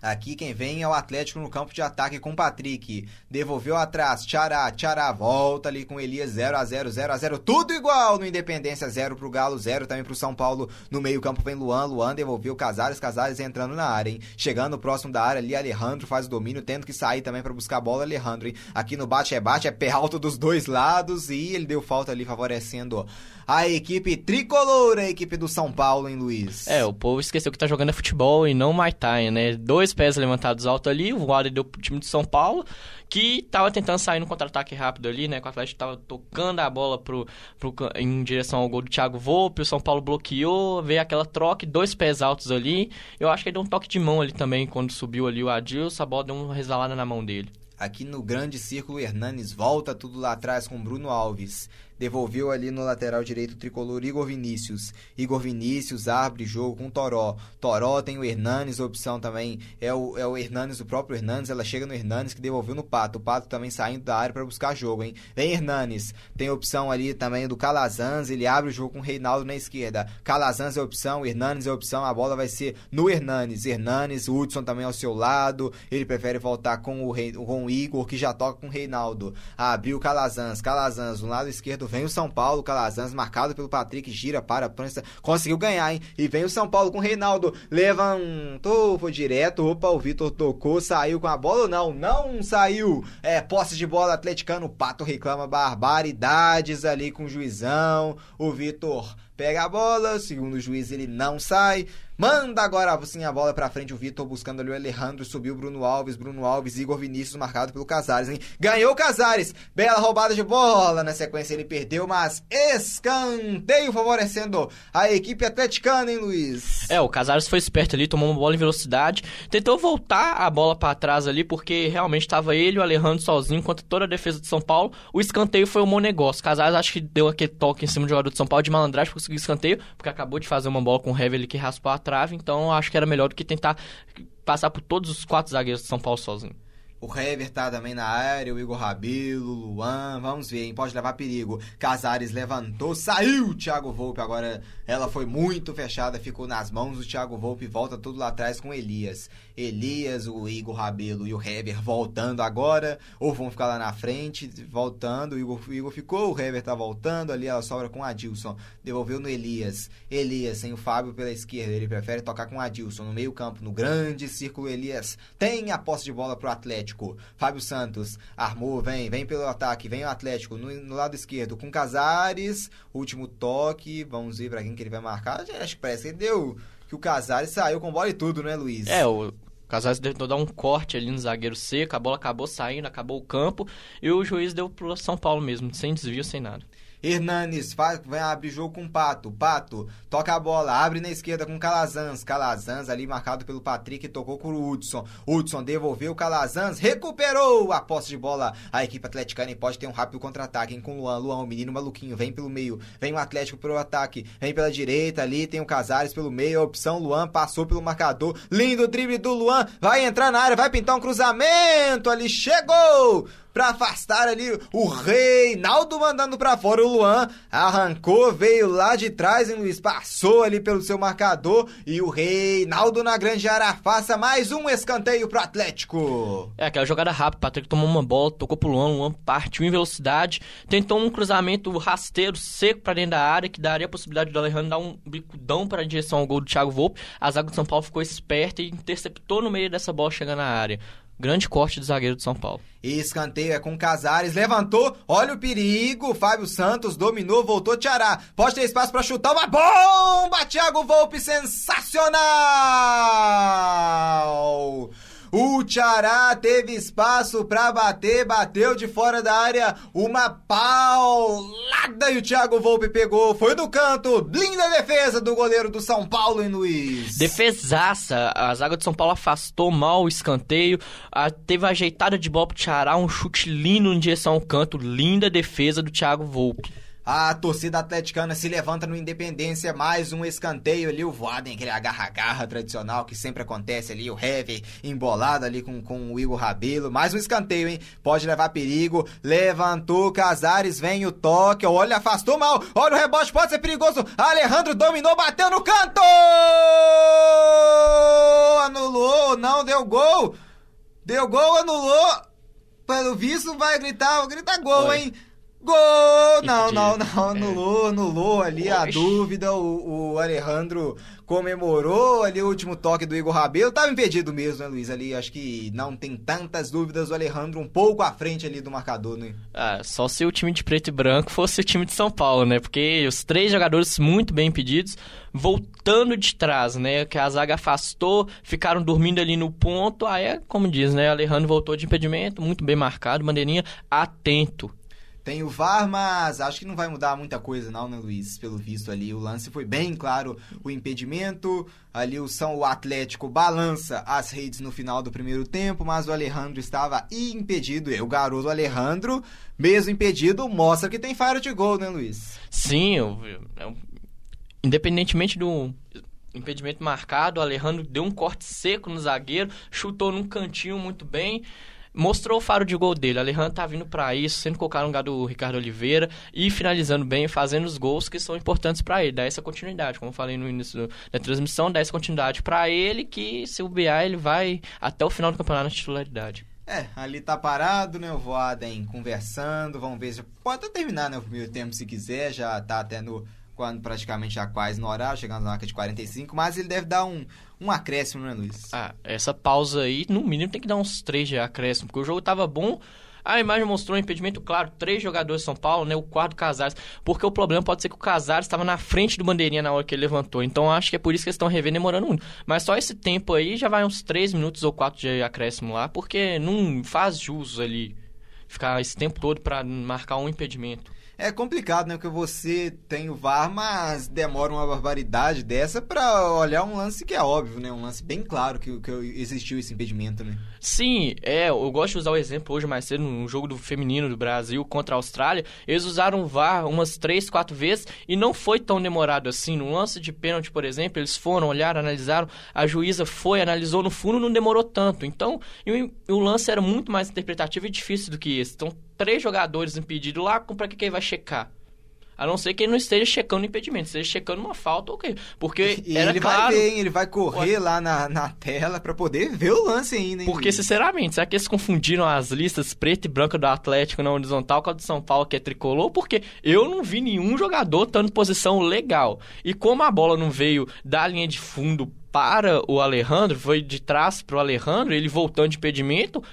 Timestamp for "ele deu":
21.55-21.81, 43.49-43.61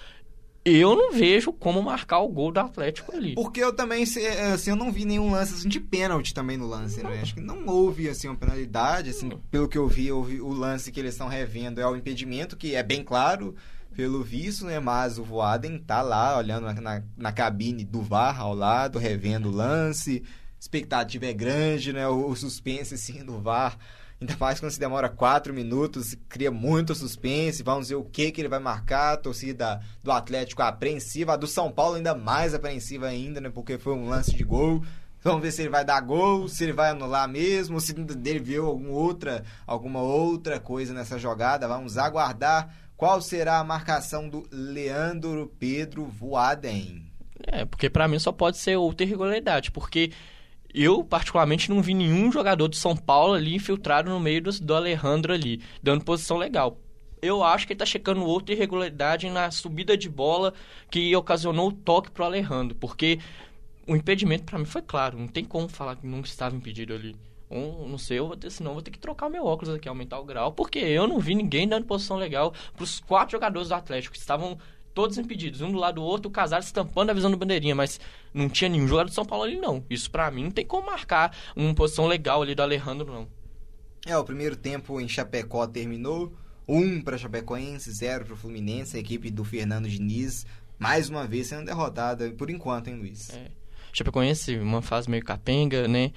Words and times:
eu 0.65 0.95
não 0.95 1.13
vejo 1.13 1.53
como 1.53 1.83
marcar 1.83 2.19
o 2.21 2.29
gol 2.29 2.53
do 2.53 2.61
Atlético 2.61 3.15
ali. 3.15 3.35
Porque 3.35 3.63
eu 3.63 3.73
também, 3.73 4.05
se- 4.05 4.27
assim, 4.27 4.71
eu 4.71 4.77
não 4.77 4.93
vi 4.93 5.05
nenhum 5.05 5.31
lance 5.31 5.55
assim, 5.55 5.69
de 5.69 5.81
pênalti 5.81 6.35
também 6.35 6.57
no 6.57 6.67
lance, 6.67 7.03
né? 7.03 7.21
Acho 7.23 7.35
que 7.35 7.41
não 7.41 7.67
houve, 7.67 8.09
assim, 8.09 8.29
uma 8.29 8.37
penalidade, 8.37 9.11
assim, 9.11 9.31
pelo 9.51 9.69
que 9.69 9.79
eu 9.79 9.89
vi, 9.89 10.09
eu 10.09 10.23
vi 10.23 10.41
o 10.41 10.53
lance 10.53 10.93
que 10.93 11.01
eles 11.01 11.15
estão 11.15 11.29
revendo 11.29 11.81
é 11.81 11.87
o 11.87 11.97
impedimento, 11.97 12.57
que 12.57 12.75
é 12.75 12.83
bem 12.83 13.03
claro, 13.03 13.55
pelo 13.97 14.23
visto, 14.23 14.67
né? 14.67 14.79
Mas 14.79 15.19
o 15.19 15.25
Voaden 15.25 15.79
tá 15.79 16.03
lá, 16.03 16.37
olhando 16.37 16.65
na, 16.67 16.75
na, 16.75 17.03
na 17.17 17.33
cabine 17.33 17.85
do 17.85 18.03
VAR 18.03 18.39
ao 18.41 18.55
lado, 18.55 18.99
revendo 18.99 19.49
o 19.49 19.53
lance, 19.53 20.23
expectativa 20.61 21.27
é 21.27 21.33
grande, 21.33 21.93
né? 21.93 22.07
O, 22.07 22.29
o 22.29 22.37
suspense, 22.37 22.95
assim, 22.95 23.25
do 23.25 23.41
VAR... 23.41 23.79
Ainda 24.21 24.37
mais 24.39 24.61
quando 24.61 24.71
se 24.71 24.79
demora 24.79 25.09
quatro 25.09 25.55
minutos, 25.55 26.15
cria 26.29 26.51
muito 26.51 26.95
suspense. 26.95 27.63
Vamos 27.63 27.89
ver 27.89 27.95
o 27.95 28.05
que, 28.05 28.31
que 28.31 28.41
ele 28.41 28.49
vai 28.49 28.59
marcar. 28.59 29.15
A 29.15 29.17
torcida 29.17 29.81
do 30.05 30.13
Atlético 30.13 30.63
apreensiva. 30.63 31.33
A 31.33 31.37
do 31.37 31.47
São 31.47 31.73
Paulo 31.73 31.95
ainda 31.95 32.15
mais 32.15 32.53
apreensiva 32.53 33.07
ainda, 33.07 33.41
né? 33.41 33.49
Porque 33.49 33.79
foi 33.79 33.95
um 33.95 34.09
lance 34.09 34.37
de 34.37 34.45
gol. 34.45 34.85
Vamos 35.23 35.43
ver 35.43 35.53
se 35.53 35.63
ele 35.63 35.71
vai 35.71 35.85
dar 35.85 36.01
gol, 36.01 36.49
se 36.49 36.65
ele 36.65 36.73
vai 36.73 36.91
anular 36.91 37.29
mesmo, 37.29 37.79
se 37.79 37.95
ele 38.25 38.39
viu 38.39 38.67
alguma 38.67 38.91
outra, 38.91 39.45
alguma 39.67 40.01
outra 40.01 40.59
coisa 40.59 40.95
nessa 40.95 41.19
jogada. 41.19 41.69
Vamos 41.69 41.99
aguardar 41.99 42.75
qual 42.97 43.21
será 43.21 43.59
a 43.59 43.65
marcação 43.65 44.29
do 44.29 44.47
Leandro 44.51 45.51
Pedro 45.59 46.05
Voaden. 46.05 47.07
É, 47.47 47.65
porque 47.65 47.89
pra 47.89 48.09
mim 48.09 48.19
só 48.19 48.33
pode 48.33 48.59
ser 48.59 48.77
outra 48.77 49.05
irregularidade, 49.05 49.71
porque 49.71 50.11
eu, 50.75 51.03
particularmente, 51.03 51.71
não 51.71 51.83
vi 51.83 51.95
nenhum 51.95 52.31
jogador 52.31 52.69
do 52.69 52.77
São 52.77 52.97
Paulo 52.97 53.35
ali 53.35 53.55
infiltrado 53.55 54.11
no 54.11 54.21
meio 54.21 54.43
do, 54.43 54.51
do 54.61 54.75
Alejandro 54.75 55.33
ali, 55.33 55.61
dando 55.83 56.05
posição 56.05 56.37
legal. 56.37 56.79
Eu 57.23 57.43
acho 57.45 57.67
que 57.67 57.73
ele 57.73 57.79
tá 57.79 57.87
checando 57.87 58.25
outra 58.25 58.55
irregularidade 58.55 59.29
na 59.29 59.51
subida 59.51 59.97
de 59.97 60.09
bola 60.09 60.55
que 60.91 61.15
ocasionou 61.15 61.69
o 61.69 61.73
toque 61.73 62.11
pro 62.11 62.25
Alejandro, 62.25 62.75
porque 62.77 63.19
o 63.87 63.95
impedimento 63.95 64.45
pra 64.45 64.59
mim 64.59 64.65
foi 64.65 64.83
claro, 64.83 65.19
não 65.19 65.29
tem 65.29 65.45
como 65.45 65.69
falar 65.69 65.97
que 65.97 66.07
não 66.07 66.21
estava 66.21 66.57
impedido 66.57 66.95
ali. 66.95 67.15
Um, 67.51 67.89
não 67.89 67.99
sei, 67.99 68.21
eu 68.21 68.29
vou 68.29 68.37
ter, 68.37 68.49
senão 68.49 68.73
vou 68.73 68.83
ter 68.83 68.93
que 68.93 68.99
trocar 68.99 69.27
o 69.27 69.31
meu 69.31 69.45
óculos 69.45 69.75
aqui, 69.75 69.89
aumentar 69.89 70.21
o 70.21 70.25
grau, 70.25 70.53
porque 70.53 70.79
eu 70.79 71.09
não 71.09 71.19
vi 71.19 71.35
ninguém 71.35 71.67
dando 71.67 71.85
posição 71.85 72.17
legal 72.17 72.55
pros 72.77 73.01
quatro 73.01 73.33
jogadores 73.33 73.69
do 73.69 73.75
Atlético, 73.75 74.15
que 74.15 74.21
estavam 74.21 74.57
todos 74.95 75.19
impedidos, 75.19 75.61
um 75.61 75.71
do 75.71 75.79
lado 75.79 75.97
do 75.97 76.03
outro, 76.03 76.29
o 76.29 76.33
Casares 76.33 76.67
estampando 76.67 77.11
a 77.11 77.15
visão 77.15 77.31
do 77.31 77.37
bandeirinha, 77.37 77.75
mas 77.75 78.01
não 78.33 78.49
tinha 78.49 78.69
nenhum 78.69 78.87
jogador 78.87 79.09
de 79.09 79.15
São 79.15 79.25
Paulo 79.25 79.45
ali 79.45 79.57
não. 79.57 79.85
Isso 79.89 80.11
pra 80.11 80.31
mim 80.31 80.45
não 80.45 80.51
tem 80.51 80.67
como 80.67 80.87
marcar 80.87 81.37
uma 81.55 81.75
posição 81.75 82.07
legal 82.07 82.43
ali 82.43 82.55
do 82.55 82.63
Alejandro 82.63 83.13
não. 83.13 83.29
É, 84.07 84.17
o 84.17 84.25
primeiro 84.25 84.57
tempo 84.57 85.01
em 85.01 85.09
Chapecó 85.09 85.67
terminou. 85.67 86.33
Um 86.67 87.03
para 87.03 87.19
Chapecoense, 87.19 87.91
zero 87.91 88.25
para 88.25 88.35
o 88.35 88.37
Fluminense, 88.37 88.97
a 88.97 89.01
equipe 89.01 89.29
do 89.29 89.45
Fernando 89.45 89.89
Diniz, 89.89 90.47
mais 90.79 91.11
uma 91.11 91.27
vez 91.27 91.49
sendo 91.49 91.67
derrotada, 91.67 92.31
por 92.31 92.49
enquanto, 92.49 92.87
hein, 92.87 92.95
Luiz? 92.95 93.31
É. 93.31 93.51
Chapecoense, 93.93 94.57
uma 94.57 94.81
fase 94.81 95.11
meio 95.11 95.25
capenga, 95.25 95.89
né? 95.89 96.13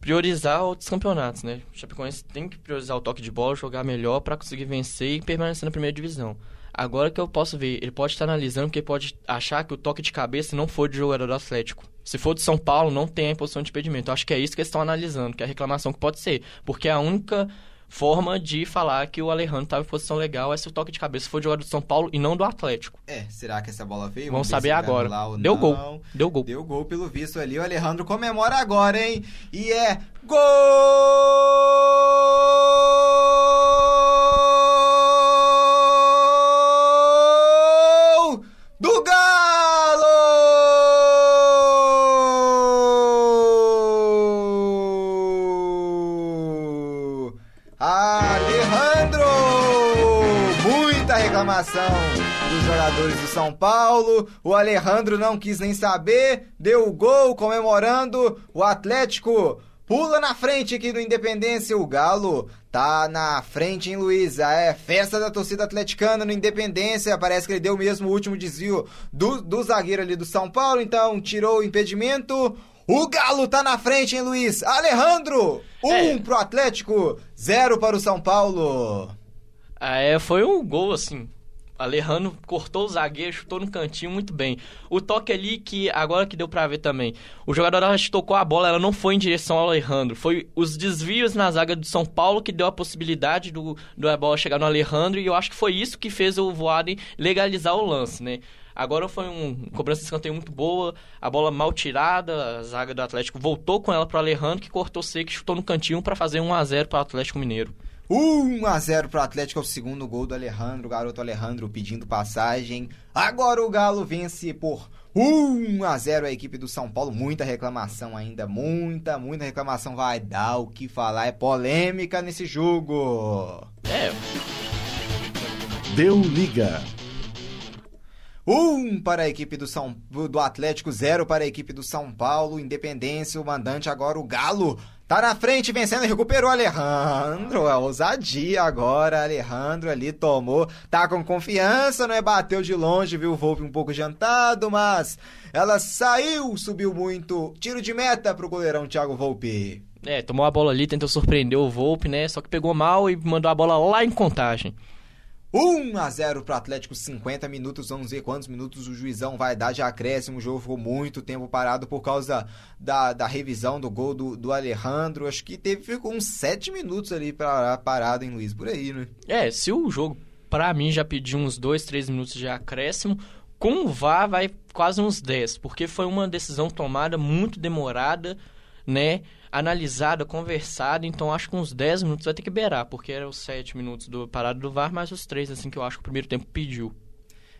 Priorizar 0.00 0.62
outros 0.62 0.86
campeonatos, 0.86 1.42
né? 1.42 1.62
Chapecoense 1.72 2.22
tem 2.26 2.46
que 2.46 2.58
priorizar 2.58 2.94
o 2.94 3.00
toque 3.00 3.22
de 3.22 3.30
bola, 3.30 3.56
jogar 3.56 3.82
melhor 3.82 4.20
para 4.20 4.36
conseguir 4.36 4.66
vencer 4.66 5.16
e 5.16 5.22
permanecer 5.22 5.64
na 5.64 5.70
primeira 5.70 5.94
divisão. 5.94 6.36
Agora 6.76 7.10
que 7.10 7.20
eu 7.20 7.28
posso 7.28 7.56
ver, 7.56 7.78
ele 7.80 7.92
pode 7.92 8.14
estar 8.14 8.24
analisando 8.24 8.66
porque 8.66 8.82
pode 8.82 9.16
achar 9.28 9.62
que 9.62 9.72
o 9.72 9.76
toque 9.76 10.02
de 10.02 10.10
cabeça 10.10 10.56
não 10.56 10.66
foi 10.66 10.88
de 10.88 10.96
jogador 10.96 11.28
do 11.28 11.34
Atlético. 11.34 11.84
Se 12.04 12.18
for 12.18 12.34
de 12.34 12.42
São 12.42 12.58
Paulo, 12.58 12.90
não 12.90 13.06
tem 13.06 13.28
a 13.28 13.30
imposição 13.30 13.62
de 13.62 13.70
impedimento. 13.70 14.10
Eu 14.10 14.12
acho 14.12 14.26
que 14.26 14.34
é 14.34 14.38
isso 14.38 14.54
que 14.54 14.60
eles 14.60 14.68
estão 14.68 14.80
analisando, 14.80 15.36
que 15.36 15.42
é 15.42 15.46
a 15.46 15.48
reclamação 15.48 15.92
que 15.92 15.98
pode 15.98 16.18
ser. 16.18 16.42
Porque 16.64 16.88
é 16.88 16.90
a 16.90 16.98
única 16.98 17.48
forma 17.88 18.40
de 18.40 18.66
falar 18.66 19.06
que 19.06 19.22
o 19.22 19.30
Alejandro 19.30 19.62
estava 19.62 19.82
em 19.82 19.86
posição 19.86 20.16
legal 20.16 20.52
é 20.52 20.56
se 20.56 20.66
o 20.66 20.72
toque 20.72 20.90
de 20.90 20.98
cabeça 20.98 21.30
for 21.30 21.38
de 21.40 21.44
jogador 21.44 21.62
do 21.62 21.68
São 21.68 21.80
Paulo 21.80 22.10
e 22.12 22.18
não 22.18 22.36
do 22.36 22.42
Atlético. 22.42 22.98
É, 23.06 23.24
será 23.30 23.62
que 23.62 23.70
essa 23.70 23.84
bola 23.84 24.08
veio? 24.08 24.32
Vamos, 24.32 24.48
saber 24.48 24.72
agora. 24.72 25.08
Deu 25.38 25.54
não. 25.54 25.60
gol. 25.60 26.02
Deu 26.12 26.28
gol. 26.28 26.42
Deu 26.42 26.64
gol 26.64 26.84
pelo 26.84 27.08
visto 27.08 27.38
ali. 27.38 27.56
O 27.56 27.62
Alejandro 27.62 28.04
comemora 28.04 28.56
agora, 28.56 29.00
hein? 29.00 29.24
E 29.52 29.70
é 29.72 30.00
gol! 30.24 30.34
Muita 51.64 51.80
reclamação 51.80 51.90
dos 52.50 52.64
jogadores 52.66 53.20
do 53.20 53.26
São 53.28 53.52
Paulo. 53.52 54.28
O 54.42 54.54
Alejandro 54.54 55.18
não 55.18 55.38
quis 55.38 55.60
nem 55.60 55.72
saber, 55.72 56.48
deu 56.58 56.86
o 56.86 56.92
gol 56.92 57.34
comemorando. 57.34 58.40
O 58.52 58.62
Atlético 58.62 59.60
pula 59.86 60.20
na 60.20 60.34
frente 60.34 60.74
aqui 60.74 60.92
do 60.92 61.00
Independência. 61.00 61.76
O 61.76 61.86
Galo 61.86 62.50
tá 62.70 63.08
na 63.08 63.40
frente, 63.42 63.90
hein, 63.90 63.96
Luísa? 63.96 64.50
É 64.50 64.74
festa 64.74 65.18
da 65.18 65.30
torcida 65.30 65.64
atleticana 65.64 66.24
no 66.24 66.32
Independência. 66.32 67.16
Parece 67.16 67.46
que 67.46 67.54
ele 67.54 67.60
deu 67.60 67.76
mesmo 67.76 68.08
o 68.08 68.12
último 68.12 68.36
desvio 68.36 68.86
do, 69.12 69.40
do 69.40 69.62
zagueiro 69.62 70.02
ali 70.02 70.16
do 70.16 70.24
São 70.24 70.50
Paulo. 70.50 70.80
Então 70.80 71.20
tirou 71.20 71.60
o 71.60 71.64
impedimento. 71.64 72.56
O 72.86 73.08
Galo 73.08 73.48
tá 73.48 73.62
na 73.62 73.78
frente, 73.78 74.14
hein, 74.14 74.22
Luiz? 74.22 74.62
Alejandro! 74.62 75.62
Um 75.82 75.92
é. 75.92 76.18
pro 76.18 76.36
Atlético, 76.36 77.18
zero 77.38 77.78
para 77.78 77.96
o 77.96 78.00
São 78.00 78.20
Paulo. 78.20 79.10
Ah, 79.80 79.98
é, 79.98 80.18
foi 80.18 80.44
um 80.44 80.66
gol, 80.66 80.92
assim, 80.92 81.28
Alejandro 81.78 82.36
cortou 82.46 82.84
o 82.84 82.88
zagueiro, 82.88 83.32
chutou 83.32 83.58
no 83.58 83.70
cantinho 83.70 84.10
muito 84.10 84.32
bem. 84.32 84.58
O 84.88 85.00
toque 85.00 85.32
ali 85.32 85.58
que 85.58 85.90
agora 85.90 86.26
que 86.26 86.36
deu 86.36 86.48
para 86.48 86.66
ver 86.66 86.78
também. 86.78 87.14
O 87.46 87.52
jogador 87.52 87.82
tocou 88.10 88.36
a 88.36 88.44
bola, 88.44 88.68
ela 88.68 88.78
não 88.78 88.92
foi 88.92 89.14
em 89.14 89.18
direção 89.18 89.58
ao 89.58 89.68
Alejandro. 89.68 90.14
Foi 90.14 90.48
os 90.54 90.76
desvios 90.76 91.34
na 91.34 91.50
zaga 91.50 91.74
do 91.74 91.84
São 91.86 92.06
Paulo 92.06 92.42
que 92.42 92.52
deu 92.52 92.66
a 92.66 92.72
possibilidade 92.72 93.50
do, 93.50 93.76
do 93.96 94.18
bola 94.18 94.36
chegar 94.36 94.58
no 94.58 94.66
Alejandro 94.66 95.20
e 95.20 95.26
eu 95.26 95.34
acho 95.34 95.50
que 95.50 95.56
foi 95.56 95.74
isso 95.74 95.98
que 95.98 96.10
fez 96.10 96.38
o 96.38 96.52
Voaden 96.52 96.96
legalizar 97.18 97.74
o 97.74 97.84
lance, 97.84 98.22
né? 98.22 98.38
Agora 98.74 99.08
foi 99.08 99.28
um 99.28 99.54
cobrança 99.72 100.00
de 100.00 100.06
escanteio 100.06 100.34
muito 100.34 100.50
boa, 100.50 100.94
a 101.20 101.30
bola 101.30 101.50
mal 101.50 101.72
tirada, 101.72 102.58
a 102.58 102.62
zaga 102.64 102.92
do 102.92 103.02
Atlético 103.02 103.38
voltou 103.38 103.80
com 103.80 103.92
ela 103.92 104.04
para 104.04 104.18
Alejandro 104.18 104.60
que 104.60 104.70
cortou 104.70 105.00
seco 105.00 105.30
e 105.30 105.32
chutou 105.32 105.54
no 105.54 105.62
cantinho 105.62 106.02
para 106.02 106.16
fazer 106.16 106.40
1 106.40 106.52
a 106.52 106.64
0 106.64 106.88
para 106.88 106.98
o 106.98 107.02
Atlético 107.02 107.38
Mineiro. 107.38 107.72
1 108.08 108.66
a 108.66 108.78
0 108.78 109.08
para 109.08 109.20
o 109.20 109.22
Atlético, 109.22 109.60
é 109.60 109.62
o 109.62 109.64
segundo 109.64 110.06
gol 110.06 110.26
do 110.26 110.34
Alejandro, 110.34 110.86
o 110.86 110.90
garoto 110.90 111.22
Alejandro 111.22 111.70
pedindo 111.70 112.06
passagem. 112.06 112.90
Agora 113.14 113.64
o 113.64 113.70
Galo 113.70 114.04
vence 114.04 114.52
por 114.52 114.90
1 115.14 115.82
a 115.84 115.96
0 115.96 116.26
a 116.26 116.30
equipe 116.30 116.58
do 116.58 116.68
São 116.68 116.90
Paulo. 116.90 117.10
Muita 117.10 117.44
reclamação 117.44 118.14
ainda, 118.14 118.46
muita, 118.46 119.18
muita 119.18 119.46
reclamação. 119.46 119.96
Vai 119.96 120.20
dar 120.20 120.58
o 120.58 120.66
que 120.66 120.86
falar, 120.86 121.26
é 121.26 121.32
polêmica 121.32 122.20
nesse 122.20 122.44
jogo. 122.44 123.66
É. 123.84 124.12
Deu 125.96 126.20
liga. 126.20 126.82
1 128.46 129.00
para 129.00 129.22
a 129.22 129.28
equipe 129.28 129.56
do, 129.56 129.66
São, 129.66 129.96
do 130.10 130.38
Atlético, 130.38 130.92
0 130.92 131.24
para 131.24 131.44
a 131.44 131.46
equipe 131.46 131.72
do 131.72 131.82
São 131.82 132.12
Paulo. 132.12 132.60
Independência, 132.60 133.40
o 133.40 133.46
mandante 133.46 133.88
agora 133.88 134.18
o 134.18 134.24
Galo 134.24 134.78
Tá 135.14 135.22
na 135.22 135.34
frente, 135.36 135.70
vencendo, 135.70 136.02
recuperou 136.02 136.50
Alejandro. 136.50 137.68
É 137.68 137.76
ousadia 137.76 138.64
agora. 138.64 139.22
Alejandro 139.22 139.88
ali 139.88 140.10
tomou. 140.10 140.68
Tá 140.90 141.06
com 141.06 141.22
confiança, 141.22 142.08
não 142.08 142.16
é? 142.16 142.20
Bateu 142.20 142.60
de 142.60 142.74
longe, 142.74 143.16
viu 143.16 143.30
o 143.30 143.36
Volpe 143.36 143.62
um 143.62 143.70
pouco 143.70 143.92
adiantado, 143.92 144.68
mas 144.68 145.16
ela 145.52 145.78
saiu, 145.78 146.56
subiu 146.56 146.92
muito. 146.92 147.54
Tiro 147.60 147.80
de 147.80 147.94
meta 147.94 148.34
pro 148.34 148.48
goleirão 148.48 148.88
Thiago 148.88 149.14
Volpe. 149.14 149.84
É, 150.04 150.20
tomou 150.20 150.44
a 150.44 150.50
bola 150.50 150.72
ali, 150.72 150.84
tentou 150.84 151.08
surpreender 151.08 151.60
o 151.60 151.70
Volpe, 151.70 152.08
né? 152.08 152.26
Só 152.26 152.40
que 152.40 152.48
pegou 152.48 152.74
mal 152.74 153.08
e 153.08 153.14
mandou 153.14 153.48
a 153.48 153.54
bola 153.54 153.78
lá 153.78 154.04
em 154.04 154.10
contagem. 154.10 154.74
1 155.56 155.96
a 155.96 156.10
0 156.10 156.42
para 156.42 156.56
o 156.56 156.58
Atlético, 156.58 156.96
50 156.96 157.48
minutos. 157.48 157.88
Vamos 157.88 158.10
ver 158.10 158.22
quantos 158.22 158.48
minutos 158.48 158.88
o 158.88 158.94
juizão 158.94 159.36
vai 159.36 159.54
dar 159.54 159.70
de 159.70 159.82
acréscimo. 159.82 160.38
O 160.38 160.40
jogo 160.40 160.58
ficou 160.58 160.76
muito 160.76 161.22
tempo 161.22 161.46
parado 161.46 161.86
por 161.86 162.00
causa 162.00 162.44
da, 162.78 163.12
da 163.12 163.28
revisão 163.28 163.78
do 163.78 163.88
gol 163.88 164.14
do, 164.14 164.36
do 164.36 164.52
Alejandro. 164.52 165.28
Acho 165.28 165.44
que 165.44 165.56
teve 165.56 165.84
ficou 165.84 166.12
uns 166.12 166.26
7 166.40 166.72
minutos 166.72 167.12
ali 167.12 167.32
para 167.32 167.78
parado 167.78 168.24
em 168.24 168.30
Luiz, 168.30 168.52
por 168.52 168.66
aí, 168.66 168.92
né? 168.92 169.06
É, 169.28 169.48
se 169.52 169.70
o 169.70 169.88
jogo, 169.92 170.16
para 170.50 170.74
mim, 170.74 170.90
já 170.90 171.04
pediu 171.04 171.38
uns 171.38 171.56
2, 171.56 171.84
3 171.84 172.10
minutos 172.10 172.34
de 172.34 172.48
acréscimo, 172.48 173.16
com 173.56 173.84
o 173.84 173.88
VAR 173.88 174.28
vai 174.28 174.50
quase 174.72 175.00
uns 175.00 175.20
10, 175.20 175.58
porque 175.58 175.86
foi 175.86 176.04
uma 176.04 176.26
decisão 176.26 176.68
tomada 176.68 177.16
muito 177.16 177.60
demorada, 177.60 178.36
né? 178.84 179.22
Analisada, 179.54 180.24
conversada, 180.24 181.06
então 181.06 181.32
acho 181.32 181.48
que 181.48 181.54
uns 181.54 181.72
10 181.72 182.02
minutos 182.02 182.24
vai 182.24 182.34
ter 182.34 182.42
que 182.42 182.50
beirar, 182.50 182.86
porque 182.86 183.12
eram 183.12 183.28
os 183.28 183.38
7 183.38 183.76
minutos 183.76 184.08
do 184.08 184.26
parado 184.26 184.58
do 184.58 184.68
VAR, 184.68 184.92
mais 184.92 185.12
os 185.12 185.26
3, 185.26 185.52
assim, 185.52 185.70
que 185.70 185.78
eu 185.78 185.84
acho 185.84 185.98
que 185.98 186.00
o 186.00 186.02
primeiro 186.02 186.26
tempo 186.26 186.44
pediu. 186.46 186.92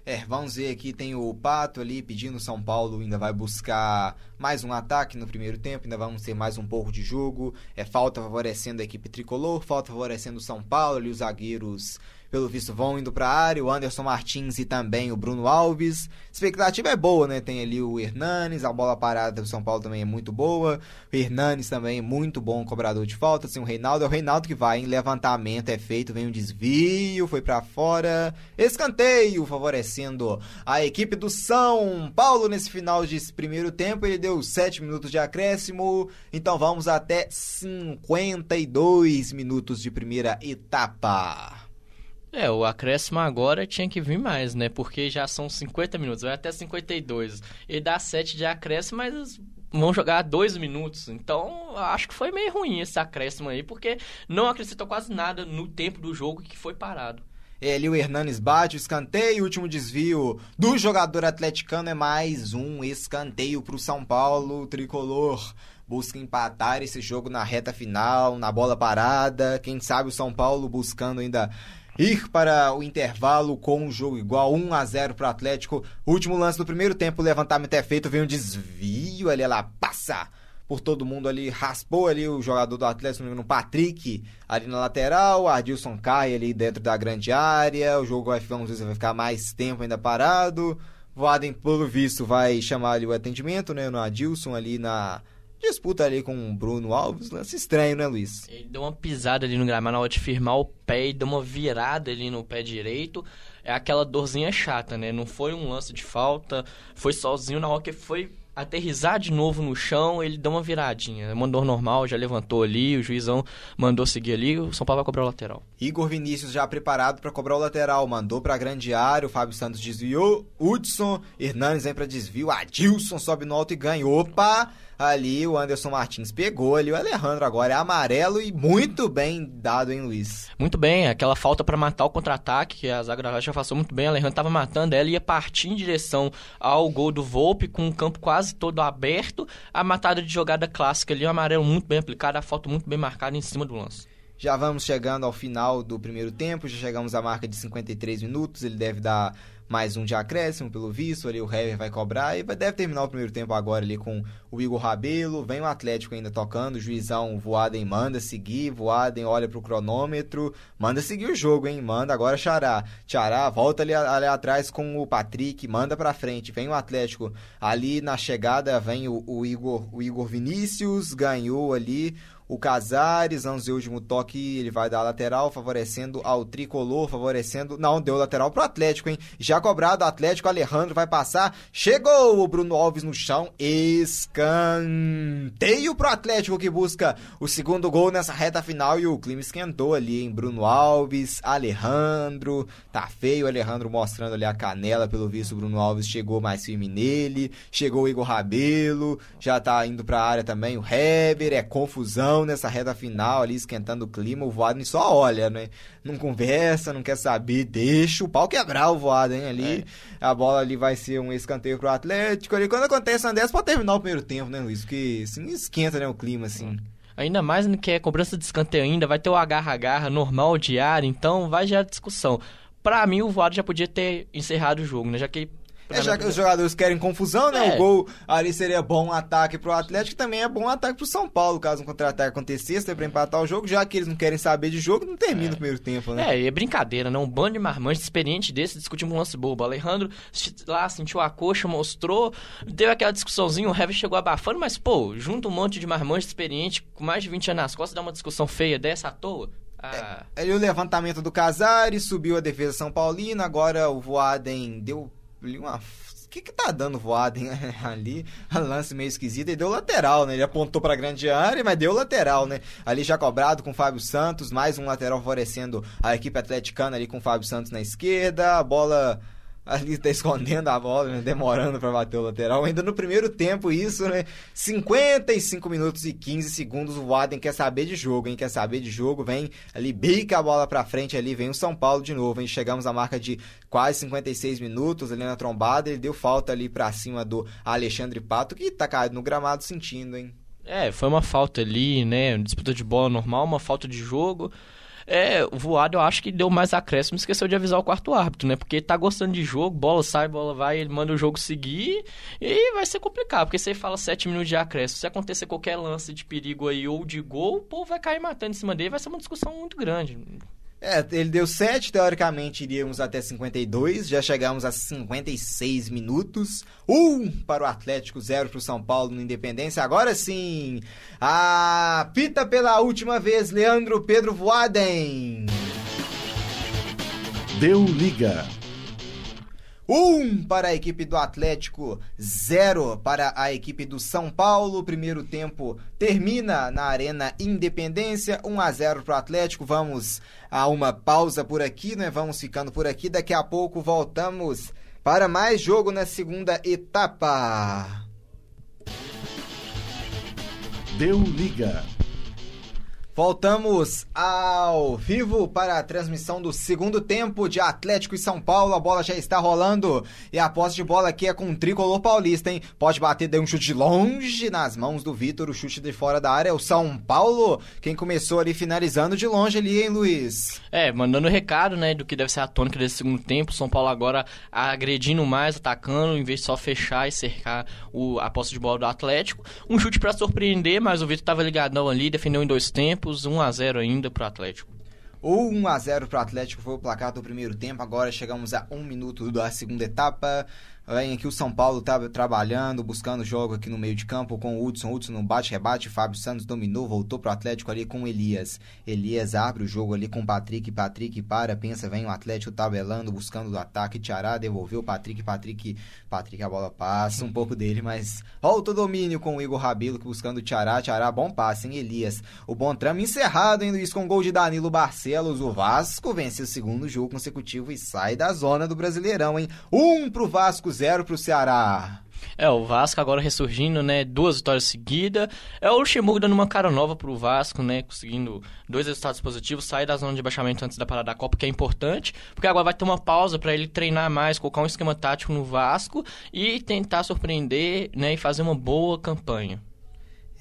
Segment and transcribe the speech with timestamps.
[0.04, 4.64] É, vamos ver aqui, tem o Pato ali pedindo São Paulo, ainda vai buscar mais
[4.64, 7.54] um ataque no primeiro tempo, ainda vamos ter mais um pouco de jogo.
[7.74, 11.98] É falta favorecendo a equipe tricolor, falta favorecendo o São Paulo ali, os zagueiros
[12.34, 16.10] pelo visto vão indo para a área, o Anderson Martins e também o Bruno Alves.
[16.32, 17.40] Expectativa é boa, né?
[17.40, 20.80] Tem ali o Hernanes, a bola parada do São Paulo também é muito boa.
[21.12, 23.46] O Hernanes também é muito bom cobrador de falta.
[23.46, 27.28] Tem o Reinaldo, é o Reinaldo que vai em levantamento, é feito, vem um desvio,
[27.28, 28.34] foi para fora.
[28.58, 34.06] Escanteio favorecendo a equipe do São Paulo nesse final de primeiro tempo.
[34.06, 41.63] Ele deu 7 minutos de acréscimo, então vamos até 52 minutos de primeira etapa.
[42.34, 44.68] É, o acréscimo agora tinha que vir mais, né?
[44.68, 47.40] Porque já são 50 minutos, vai até 52.
[47.68, 51.08] Ele dá 7 de acréscimo, mas vão jogar 2 minutos.
[51.08, 55.68] Então, acho que foi meio ruim esse acréscimo aí, porque não acrescentou quase nada no
[55.68, 57.22] tempo do jogo que foi parado.
[57.60, 62.52] É, ali o Hernanes bate o escanteio, o último desvio do jogador atleticano é mais
[62.52, 65.54] um escanteio para o São Paulo, o tricolor
[65.86, 69.58] busca empatar esse jogo na reta final, na bola parada.
[69.62, 71.50] Quem sabe o São Paulo buscando ainda
[71.98, 75.84] ir para o intervalo com um jogo igual, 1 a 0 para o Atlético.
[76.06, 80.28] Último lance do primeiro tempo, o levantamento é feito, vem um desvio ali, ela passa
[80.66, 85.46] por todo mundo ali, raspou ali o jogador do Atlético, no Patrick, ali na lateral,
[85.46, 89.82] Adilson cai ali dentro da grande área, o jogo vai, ver, vai ficar mais tempo
[89.82, 90.78] ainda parado.
[91.14, 95.20] Voaden, pelo visto, vai chamar ali o atendimento, né, no Adilson ali na
[95.60, 98.48] disputa ali com o Bruno Alves, lance estranho, né, Luiz?
[98.48, 101.26] Ele deu uma pisada ali no gramado na hora de firmar o pé e deu
[101.26, 103.24] uma virada ali no pé direito.
[103.62, 105.10] É aquela dorzinha chata, né?
[105.10, 109.62] Não foi um lance de falta, foi sozinho na hora que foi aterrizar de novo
[109.62, 111.26] no chão, ele deu uma viradinha.
[111.26, 113.44] É uma dor normal, já levantou ali, o juizão
[113.76, 115.62] mandou seguir ali, o São Paulo vai cobrar o lateral.
[115.80, 119.80] Igor Vinícius já preparado para cobrar o lateral, mandou para grande área, o Fábio Santos
[119.80, 124.06] desviou, Hudson, Hernandes vem para desvio, Adilson sobe no alto e ganha.
[124.06, 124.70] Opa!
[124.98, 129.92] Ali o Anderson Martins pegou ali o Alejandro agora é amarelo e muito bem dado,
[129.92, 130.50] hein, Luiz?
[130.58, 133.94] Muito bem, aquela falta para matar o contra-ataque que a zaga da já passou muito
[133.94, 137.88] bem, o Alejandro estava matando ela ia partir em direção ao gol do Volpe com
[137.88, 141.98] o campo quase todo aberto, a matada de jogada clássica ali, o amarelo muito bem
[141.98, 144.06] aplicado, a falta muito bem marcada em cima do lance.
[144.36, 148.64] Já vamos chegando ao final do primeiro tempo, já chegamos à marca de 53 minutos,
[148.64, 149.34] ele deve dar
[149.68, 153.02] mais um de acréscimo, pelo visto, ali o Hever vai cobrar e vai, deve terminar
[153.02, 156.80] o primeiro tempo agora ali com o Igor Rabelo, vem o Atlético ainda tocando, o
[156.80, 162.36] juizão Voaden manda seguir, Voaden olha pro cronômetro, manda seguir o jogo, hein, manda agora
[162.36, 167.32] Xará, Xará volta ali, ali atrás com o Patrick, manda pra frente, vem o Atlético,
[167.60, 173.72] ali na chegada vem o, o Igor, o Igor Vinícius, ganhou ali, o Casares, ver
[173.72, 177.78] o último toque, ele vai dar lateral, favorecendo ao tricolor, favorecendo.
[177.78, 179.16] Não, deu lateral pro Atlético, hein?
[179.38, 181.56] Já cobrado, Atlético, Alejandro vai passar.
[181.72, 184.34] Chegou o Bruno Alves no chão, escanteio
[185.94, 190.20] pro Atlético que busca o segundo gol nessa reta final e o clima esquentou ali,
[190.20, 190.30] hein?
[190.30, 196.06] Bruno Alves, Alejandro, tá feio, Alejandro mostrando ali a canela, pelo visto, o Bruno Alves
[196.06, 200.84] chegou mais firme nele, chegou o Igor Rabelo, já tá indo pra área também o
[200.84, 205.68] Heber, é confusão nessa reta final ali, esquentando o clima, o Voaden só olha, né?
[206.02, 209.84] Não conversa, não quer saber, deixa o pau quebrar o Voaden ali.
[210.20, 210.24] É.
[210.26, 212.66] A bola ali vai ser um escanteio pro Atlético ali.
[212.66, 214.80] Quando acontece uma dessas, pode terminar o primeiro tempo, né, Luiz?
[214.80, 216.78] Porque assim, esquenta, né, o clima, assim.
[217.14, 221.06] Ainda mais no que é cobrança de escanteio ainda, vai ter o agarra-agarra normal diário,
[221.06, 222.40] então vai gerar discussão.
[222.82, 225.18] Pra mim, o Voaden já podia ter encerrado o jogo, né?
[225.18, 225.48] Já que
[225.98, 227.68] é, já que os jogadores querem confusão, né?
[227.68, 227.74] É.
[227.74, 231.58] O gol ali seria bom ataque pro Atlético também é bom ataque pro São Paulo,
[231.60, 234.78] caso um contra-ataque acontecesse, pra empatar o jogo, já que eles não querem saber de
[234.80, 235.52] jogo, não termina é.
[235.52, 236.34] o primeiro tempo, né?
[236.34, 237.18] É, e é brincadeira, né?
[237.18, 239.64] Um bando de marmantes experiente desse discutindo um lance bobo.
[239.64, 240.10] Alejandro
[240.66, 242.32] lá sentiu a coxa, mostrou,
[242.66, 246.82] deu aquela discussãozinha, o Heavy chegou abafando, mas, pô, junto um monte de marmantes experiente
[246.94, 249.50] com mais de 20 anos nas costas, dá uma discussão feia dessa à toa.
[249.78, 250.24] Ah.
[250.34, 255.10] É, o levantamento do Casares, subiu a defesa São Paulina, agora o Voaden deu
[255.58, 255.80] uma
[256.34, 257.48] que que tá dando voada hein?
[257.84, 258.26] ali?
[258.52, 260.34] Lance meio esquisito e deu lateral, né?
[260.34, 262.60] Ele apontou pra grande área, mas deu lateral, né?
[262.84, 267.06] Ali já cobrado com o Fábio Santos, mais um lateral favorecendo a equipe atleticana ali
[267.06, 269.20] com o Fábio Santos na esquerda, a bola
[269.64, 271.20] ali tá escondendo a bola, né?
[271.22, 272.64] demorando para bater o lateral.
[272.64, 274.24] Ainda no primeiro tempo, isso, né?
[274.52, 276.96] 55 minutos e 15 segundos.
[276.96, 278.36] O Waden quer saber de jogo, hein?
[278.36, 281.74] Quer saber de jogo, vem ali, bica a bola pra frente ali, vem o São
[281.74, 282.46] Paulo de novo, hein?
[282.46, 283.38] Chegamos à marca de
[283.70, 285.88] quase 56 minutos ali na trombada.
[285.88, 290.16] Ele deu falta ali pra cima do Alexandre Pato, que tá caído no gramado sentindo,
[290.16, 290.34] hein?
[290.64, 292.38] É, foi uma falta ali, né?
[292.38, 294.50] Disputa de bola normal, uma falta de jogo.
[295.06, 298.48] É, o voado eu acho que deu mais acréscimo, esqueceu de avisar o quarto árbitro,
[298.48, 298.56] né?
[298.56, 302.04] Porque tá gostando de jogo, bola sai, bola vai, ele manda o jogo seguir
[302.40, 306.12] e vai ser complicado, porque você fala 7 minutos de acréscimo, se acontecer qualquer lance
[306.12, 308.98] de perigo aí ou de gol, o povo vai cair matando em cima dele, vai
[308.98, 310.18] ser uma discussão muito grande.
[310.80, 316.62] É, ele deu 7, teoricamente iríamos até 52, já chegamos a 56 minutos.
[316.86, 319.82] 1 um para o Atlético, 0 para o São Paulo no Independência.
[319.82, 320.80] Agora sim,
[321.20, 325.46] a pita pela última vez, Leandro Pedro Voaden.
[327.58, 328.44] Deu liga.
[329.88, 334.78] 1 para a equipe do Atlético, 0 para a equipe do São Paulo.
[334.78, 339.64] O primeiro tempo termina na Arena Independência, 1 a 0 para o Atlético.
[339.64, 342.10] Vamos a uma pausa por aqui, né?
[342.10, 343.10] Vamos ficando por aqui.
[343.10, 344.72] Daqui a pouco voltamos
[345.02, 348.06] para mais jogo na segunda etapa.
[350.96, 351.84] Deu liga.
[353.16, 358.74] Voltamos ao vivo para a transmissão do segundo tempo de Atlético e São Paulo.
[358.74, 362.00] A bola já está rolando e a posse de bola aqui é com o tricolor
[362.00, 362.60] paulista, hein?
[362.76, 366.20] Pode bater, deu um chute de longe nas mãos do Vitor, o chute de fora
[366.20, 366.48] da área.
[366.48, 370.60] É o São Paulo quem começou ali finalizando de longe ali, hein, Luiz?
[370.72, 373.52] É, mandando recado, né, do que deve ser a tônica desse segundo tempo.
[373.52, 378.28] São Paulo agora agredindo mais, atacando, em vez de só fechar e cercar o, a
[378.28, 379.44] posse de bola do Atlético.
[379.70, 383.26] Um chute para surpreender, mas o Vitor estava ligadão ali, defendeu em dois tempos tempos,
[383.26, 384.72] 1 a 0 ainda para o Atlético.
[385.20, 387.82] O 1 a 0 para o Atlético foi o placar do primeiro tempo.
[387.82, 390.46] Agora chegamos a um minuto da segunda etapa.
[390.86, 394.58] Vem aqui o São Paulo tá trabalhando, buscando jogo aqui no meio de campo com
[394.58, 394.92] o Hudson.
[394.92, 398.60] Hudson no bate-rebate, Fábio Santos dominou, voltou pro Atlético ali com o Elias.
[398.86, 400.70] Elias abre o jogo ali com o Patrick.
[400.70, 403.98] Patrick para, pensa, vem o Atlético tabelando, buscando o ataque.
[403.98, 405.22] Tiará devolveu Patrick.
[405.22, 405.74] Patrick,
[406.10, 409.98] Patrick a bola passa um pouco dele, mas volta o domínio com o Igor Rabelo
[409.98, 410.82] buscando o Tiará.
[410.82, 412.22] Tiará, bom passe, hein, Elias.
[412.46, 415.40] O bom trama encerrado, hein, Luiz, com gol de Danilo Barcelos.
[415.40, 419.48] O Vasco vence o segundo jogo consecutivo e sai da zona do Brasileirão, hein.
[419.72, 422.00] Um pro Vasco, 0 para o Ceará.
[422.36, 424.04] É, o Vasco agora ressurgindo, né?
[424.04, 425.28] Duas vitórias seguidas.
[425.60, 427.82] É o Luxemburgo dando uma cara nova pro Vasco, né?
[427.82, 431.46] Conseguindo dois resultados positivos, sair da zona de baixamento antes da parada da Copa, que
[431.46, 434.94] é importante, porque agora vai ter uma pausa para ele treinar mais, colocar um esquema
[434.94, 438.14] tático no Vasco e tentar surpreender, né?
[438.14, 439.62] E fazer uma boa campanha.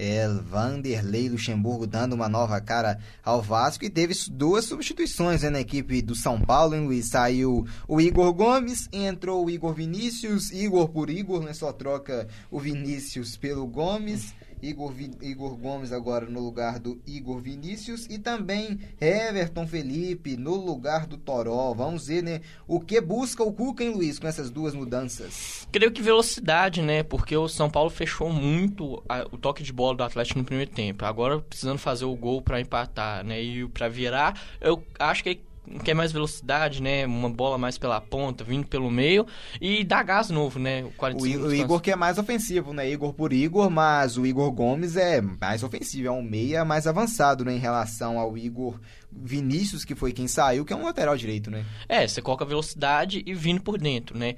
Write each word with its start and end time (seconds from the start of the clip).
É, 0.06 0.28
Vanderlei 0.28 1.30
Luxemburgo 1.30 1.88
dando 1.88 2.12
uma 2.12 2.28
nova 2.28 2.60
cara 2.60 3.00
ao 3.24 3.42
Vasco 3.42 3.86
e 3.86 3.90
teve 3.90 4.14
duas 4.30 4.66
substituições 4.66 5.44
né, 5.44 5.50
na 5.50 5.62
equipe 5.62 6.02
do 6.02 6.14
São 6.14 6.42
Paulo, 6.42 6.76
hein, 6.76 6.86
Luiz? 6.86 7.08
Saiu 7.08 7.66
o 7.88 8.02
Igor 8.02 8.34
Gomes, 8.34 8.90
entrou 8.92 9.46
o 9.46 9.50
Igor 9.50 9.74
Vinícius, 9.74 10.52
Igor 10.52 10.90
por 10.90 11.10
Igor, 11.10 11.42
né? 11.42 11.54
Só 11.54 11.72
troca 11.72 12.28
o 12.52 12.60
Vinícius 12.60 13.38
pelo 13.38 13.66
Gomes. 13.66 14.34
Igor, 14.64 14.94
Igor 15.22 15.58
Gomes 15.58 15.92
agora 15.92 16.26
no 16.26 16.40
lugar 16.40 16.80
do 16.80 17.02
Igor 17.06 17.40
Vinícius 17.40 18.08
e 18.10 18.18
também 18.18 18.80
Everton 19.00 19.68
Felipe 19.68 20.38
no 20.38 20.56
lugar 20.56 21.06
do 21.06 21.18
Toró. 21.18 21.74
Vamos 21.74 22.08
ver, 22.08 22.24
né, 22.24 22.42
o 22.66 22.80
que 22.80 23.02
busca 23.02 23.44
o 23.44 23.52
Cuca, 23.52 23.84
hein, 23.84 23.94
Luiz, 23.94 24.18
com 24.18 24.28
essas 24.28 24.50
duas 24.50 24.74
mudanças? 24.74 25.68
Creio 25.70 25.92
que 25.92 26.02
velocidade, 26.02 26.82
né, 26.82 27.04
porque 27.04 27.36
o 27.36 27.50
São 27.50 27.70
Paulo 27.70 27.90
fechou 27.90 28.32
muito 28.32 29.04
a, 29.10 29.26
o 29.30 29.38
toque 29.38 29.62
de 29.62 29.74
bola 29.74 29.98
do 29.98 30.04
Atlético 30.04 30.40
no 30.40 30.46
primeiro 30.46 30.72
tempo. 30.72 31.04
Agora 31.04 31.40
precisando 31.42 31.78
fazer 31.78 32.06
o 32.06 32.16
gol 32.16 32.42
para 32.42 32.62
empatar, 32.62 33.24
né, 33.26 33.42
e 33.42 33.68
para 33.68 33.90
virar, 33.90 34.42
eu 34.62 34.82
acho 34.98 35.24
que 35.24 35.42
quer 35.84 35.94
mais 35.94 36.12
velocidade, 36.12 36.82
né? 36.82 37.06
Uma 37.06 37.30
bola 37.30 37.58
mais 37.58 37.78
pela 37.78 38.00
ponta, 38.02 38.44
vindo 38.44 38.68
pelo 38.68 38.92
meio 38.92 39.26
e 39.62 39.84
dá 39.84 40.04
gás 40.04 40.30
novo, 40.30 40.60
né? 40.60 40.84
O, 40.84 41.24
o 41.24 41.54
Igor 41.54 41.82
que 41.82 41.92
é 41.92 41.96
mais 41.96 42.18
ofensivo, 42.18 42.74
né? 42.74 42.90
Igor 42.90 43.14
por 43.14 43.32
Igor, 43.34 43.70
mas 43.70 44.18
o 44.18 44.26
Igor 44.26 44.52
Gomes 44.52 44.96
é 44.96 45.22
mais 45.22 45.64
ofensivo, 45.64 46.08
é 46.08 46.12
um 46.12 46.22
meia 46.22 46.66
mais 46.66 46.88
avançado, 46.88 47.46
né? 47.46 47.54
Em 47.54 47.60
relação 47.60 48.20
ao 48.20 48.38
Igor 48.38 48.80
Vinícius, 49.12 49.86
que 49.86 49.96
foi 49.96 50.12
quem 50.12 50.28
saiu, 50.28 50.66
que 50.66 50.74
é 50.74 50.76
um 50.76 50.86
lateral 50.86 51.16
direito, 51.16 51.50
né? 51.50 51.66
É, 51.88 52.08
você 52.08 52.22
coloca 52.22 52.46
velocidade 52.46 53.24
e 53.26 53.34
vindo 53.34 53.62
por 53.62 53.78
dentro, 53.78 54.18
né? 54.18 54.36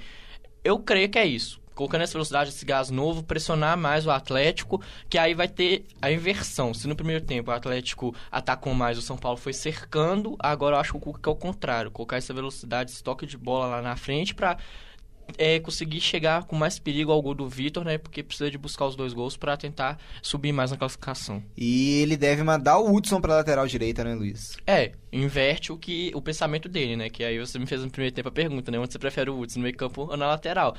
Eu 0.64 0.80
creio 0.80 1.10
que 1.10 1.20
é 1.20 1.26
isso 1.26 1.65
colocando 1.76 2.02
essa 2.02 2.14
velocidade, 2.14 2.50
esse 2.50 2.66
gás 2.66 2.90
novo, 2.90 3.22
pressionar 3.22 3.78
mais 3.78 4.08
o 4.08 4.12
Atlético, 4.12 4.82
que 5.10 5.18
aí 5.18 5.34
vai 5.34 5.48
ter 5.48 5.86
a 6.02 6.12
inversão. 6.12 6.74
Se 6.74 6.88
no 6.88 6.96
primeiro 6.96 7.24
tempo 7.24 7.52
o 7.52 7.54
Atlético 7.54 8.16
atacou 8.32 8.74
mais, 8.74 8.98
o 8.98 9.02
São 9.02 9.18
Paulo 9.18 9.38
foi 9.38 9.54
cercando, 9.54 10.36
agora 10.40 10.78
eu 10.78 10.80
acho 10.80 10.92
que 10.94 10.98
o 10.98 11.02
Cuca 11.02 11.30
é 11.30 11.34
o 11.34 11.36
contrário, 11.36 11.92
colocar 11.92 12.18
essa 12.18 12.34
velocidade, 12.34 12.92
esse 12.92 13.04
toque 13.04 13.26
de 13.28 13.38
bola 13.38 13.68
lá 13.68 13.82
na 13.82 13.96
frente 13.96 14.34
para 14.34 14.58
é, 15.38 15.60
conseguir 15.60 16.00
chegar 16.00 16.44
com 16.44 16.56
mais 16.56 16.80
perigo 16.80 17.12
ao 17.12 17.22
gol 17.22 17.34
do 17.34 17.48
Vitor, 17.48 17.84
né? 17.84 17.98
Porque 17.98 18.24
precisa 18.24 18.50
de 18.50 18.58
buscar 18.58 18.86
os 18.86 18.96
dois 18.96 19.14
gols 19.14 19.36
para 19.36 19.58
tentar 19.58 19.98
subir 20.22 20.52
mais 20.52 20.72
na 20.72 20.78
classificação. 20.78 21.44
E 21.58 22.02
ele 22.02 22.16
deve 22.16 22.44
mandar 22.44 22.78
o 22.78 22.94
Hudson 22.94 23.20
para 23.20 23.36
lateral 23.36 23.68
direita, 23.68 24.04
né, 24.04 24.14
Luiz? 24.14 24.58
É, 24.66 24.92
inverte 25.12 25.72
o 25.72 25.78
que 25.78 26.12
o 26.14 26.22
pensamento 26.22 26.70
dele, 26.70 26.96
né? 26.96 27.10
Que 27.10 27.24
aí 27.24 27.40
você 27.40 27.58
me 27.58 27.66
fez 27.66 27.84
no 27.84 27.90
primeiro 27.90 28.14
tempo 28.14 28.30
a 28.30 28.32
pergunta, 28.32 28.72
né? 28.72 28.80
Onde 28.80 28.94
você 28.94 29.00
prefere 29.00 29.30
o 29.30 29.40
Hudson, 29.40 29.60
no 29.60 29.64
meio 29.64 29.76
campo 29.76 30.04
ou 30.10 30.18
na 30.18 30.28
lateral? 30.28 30.76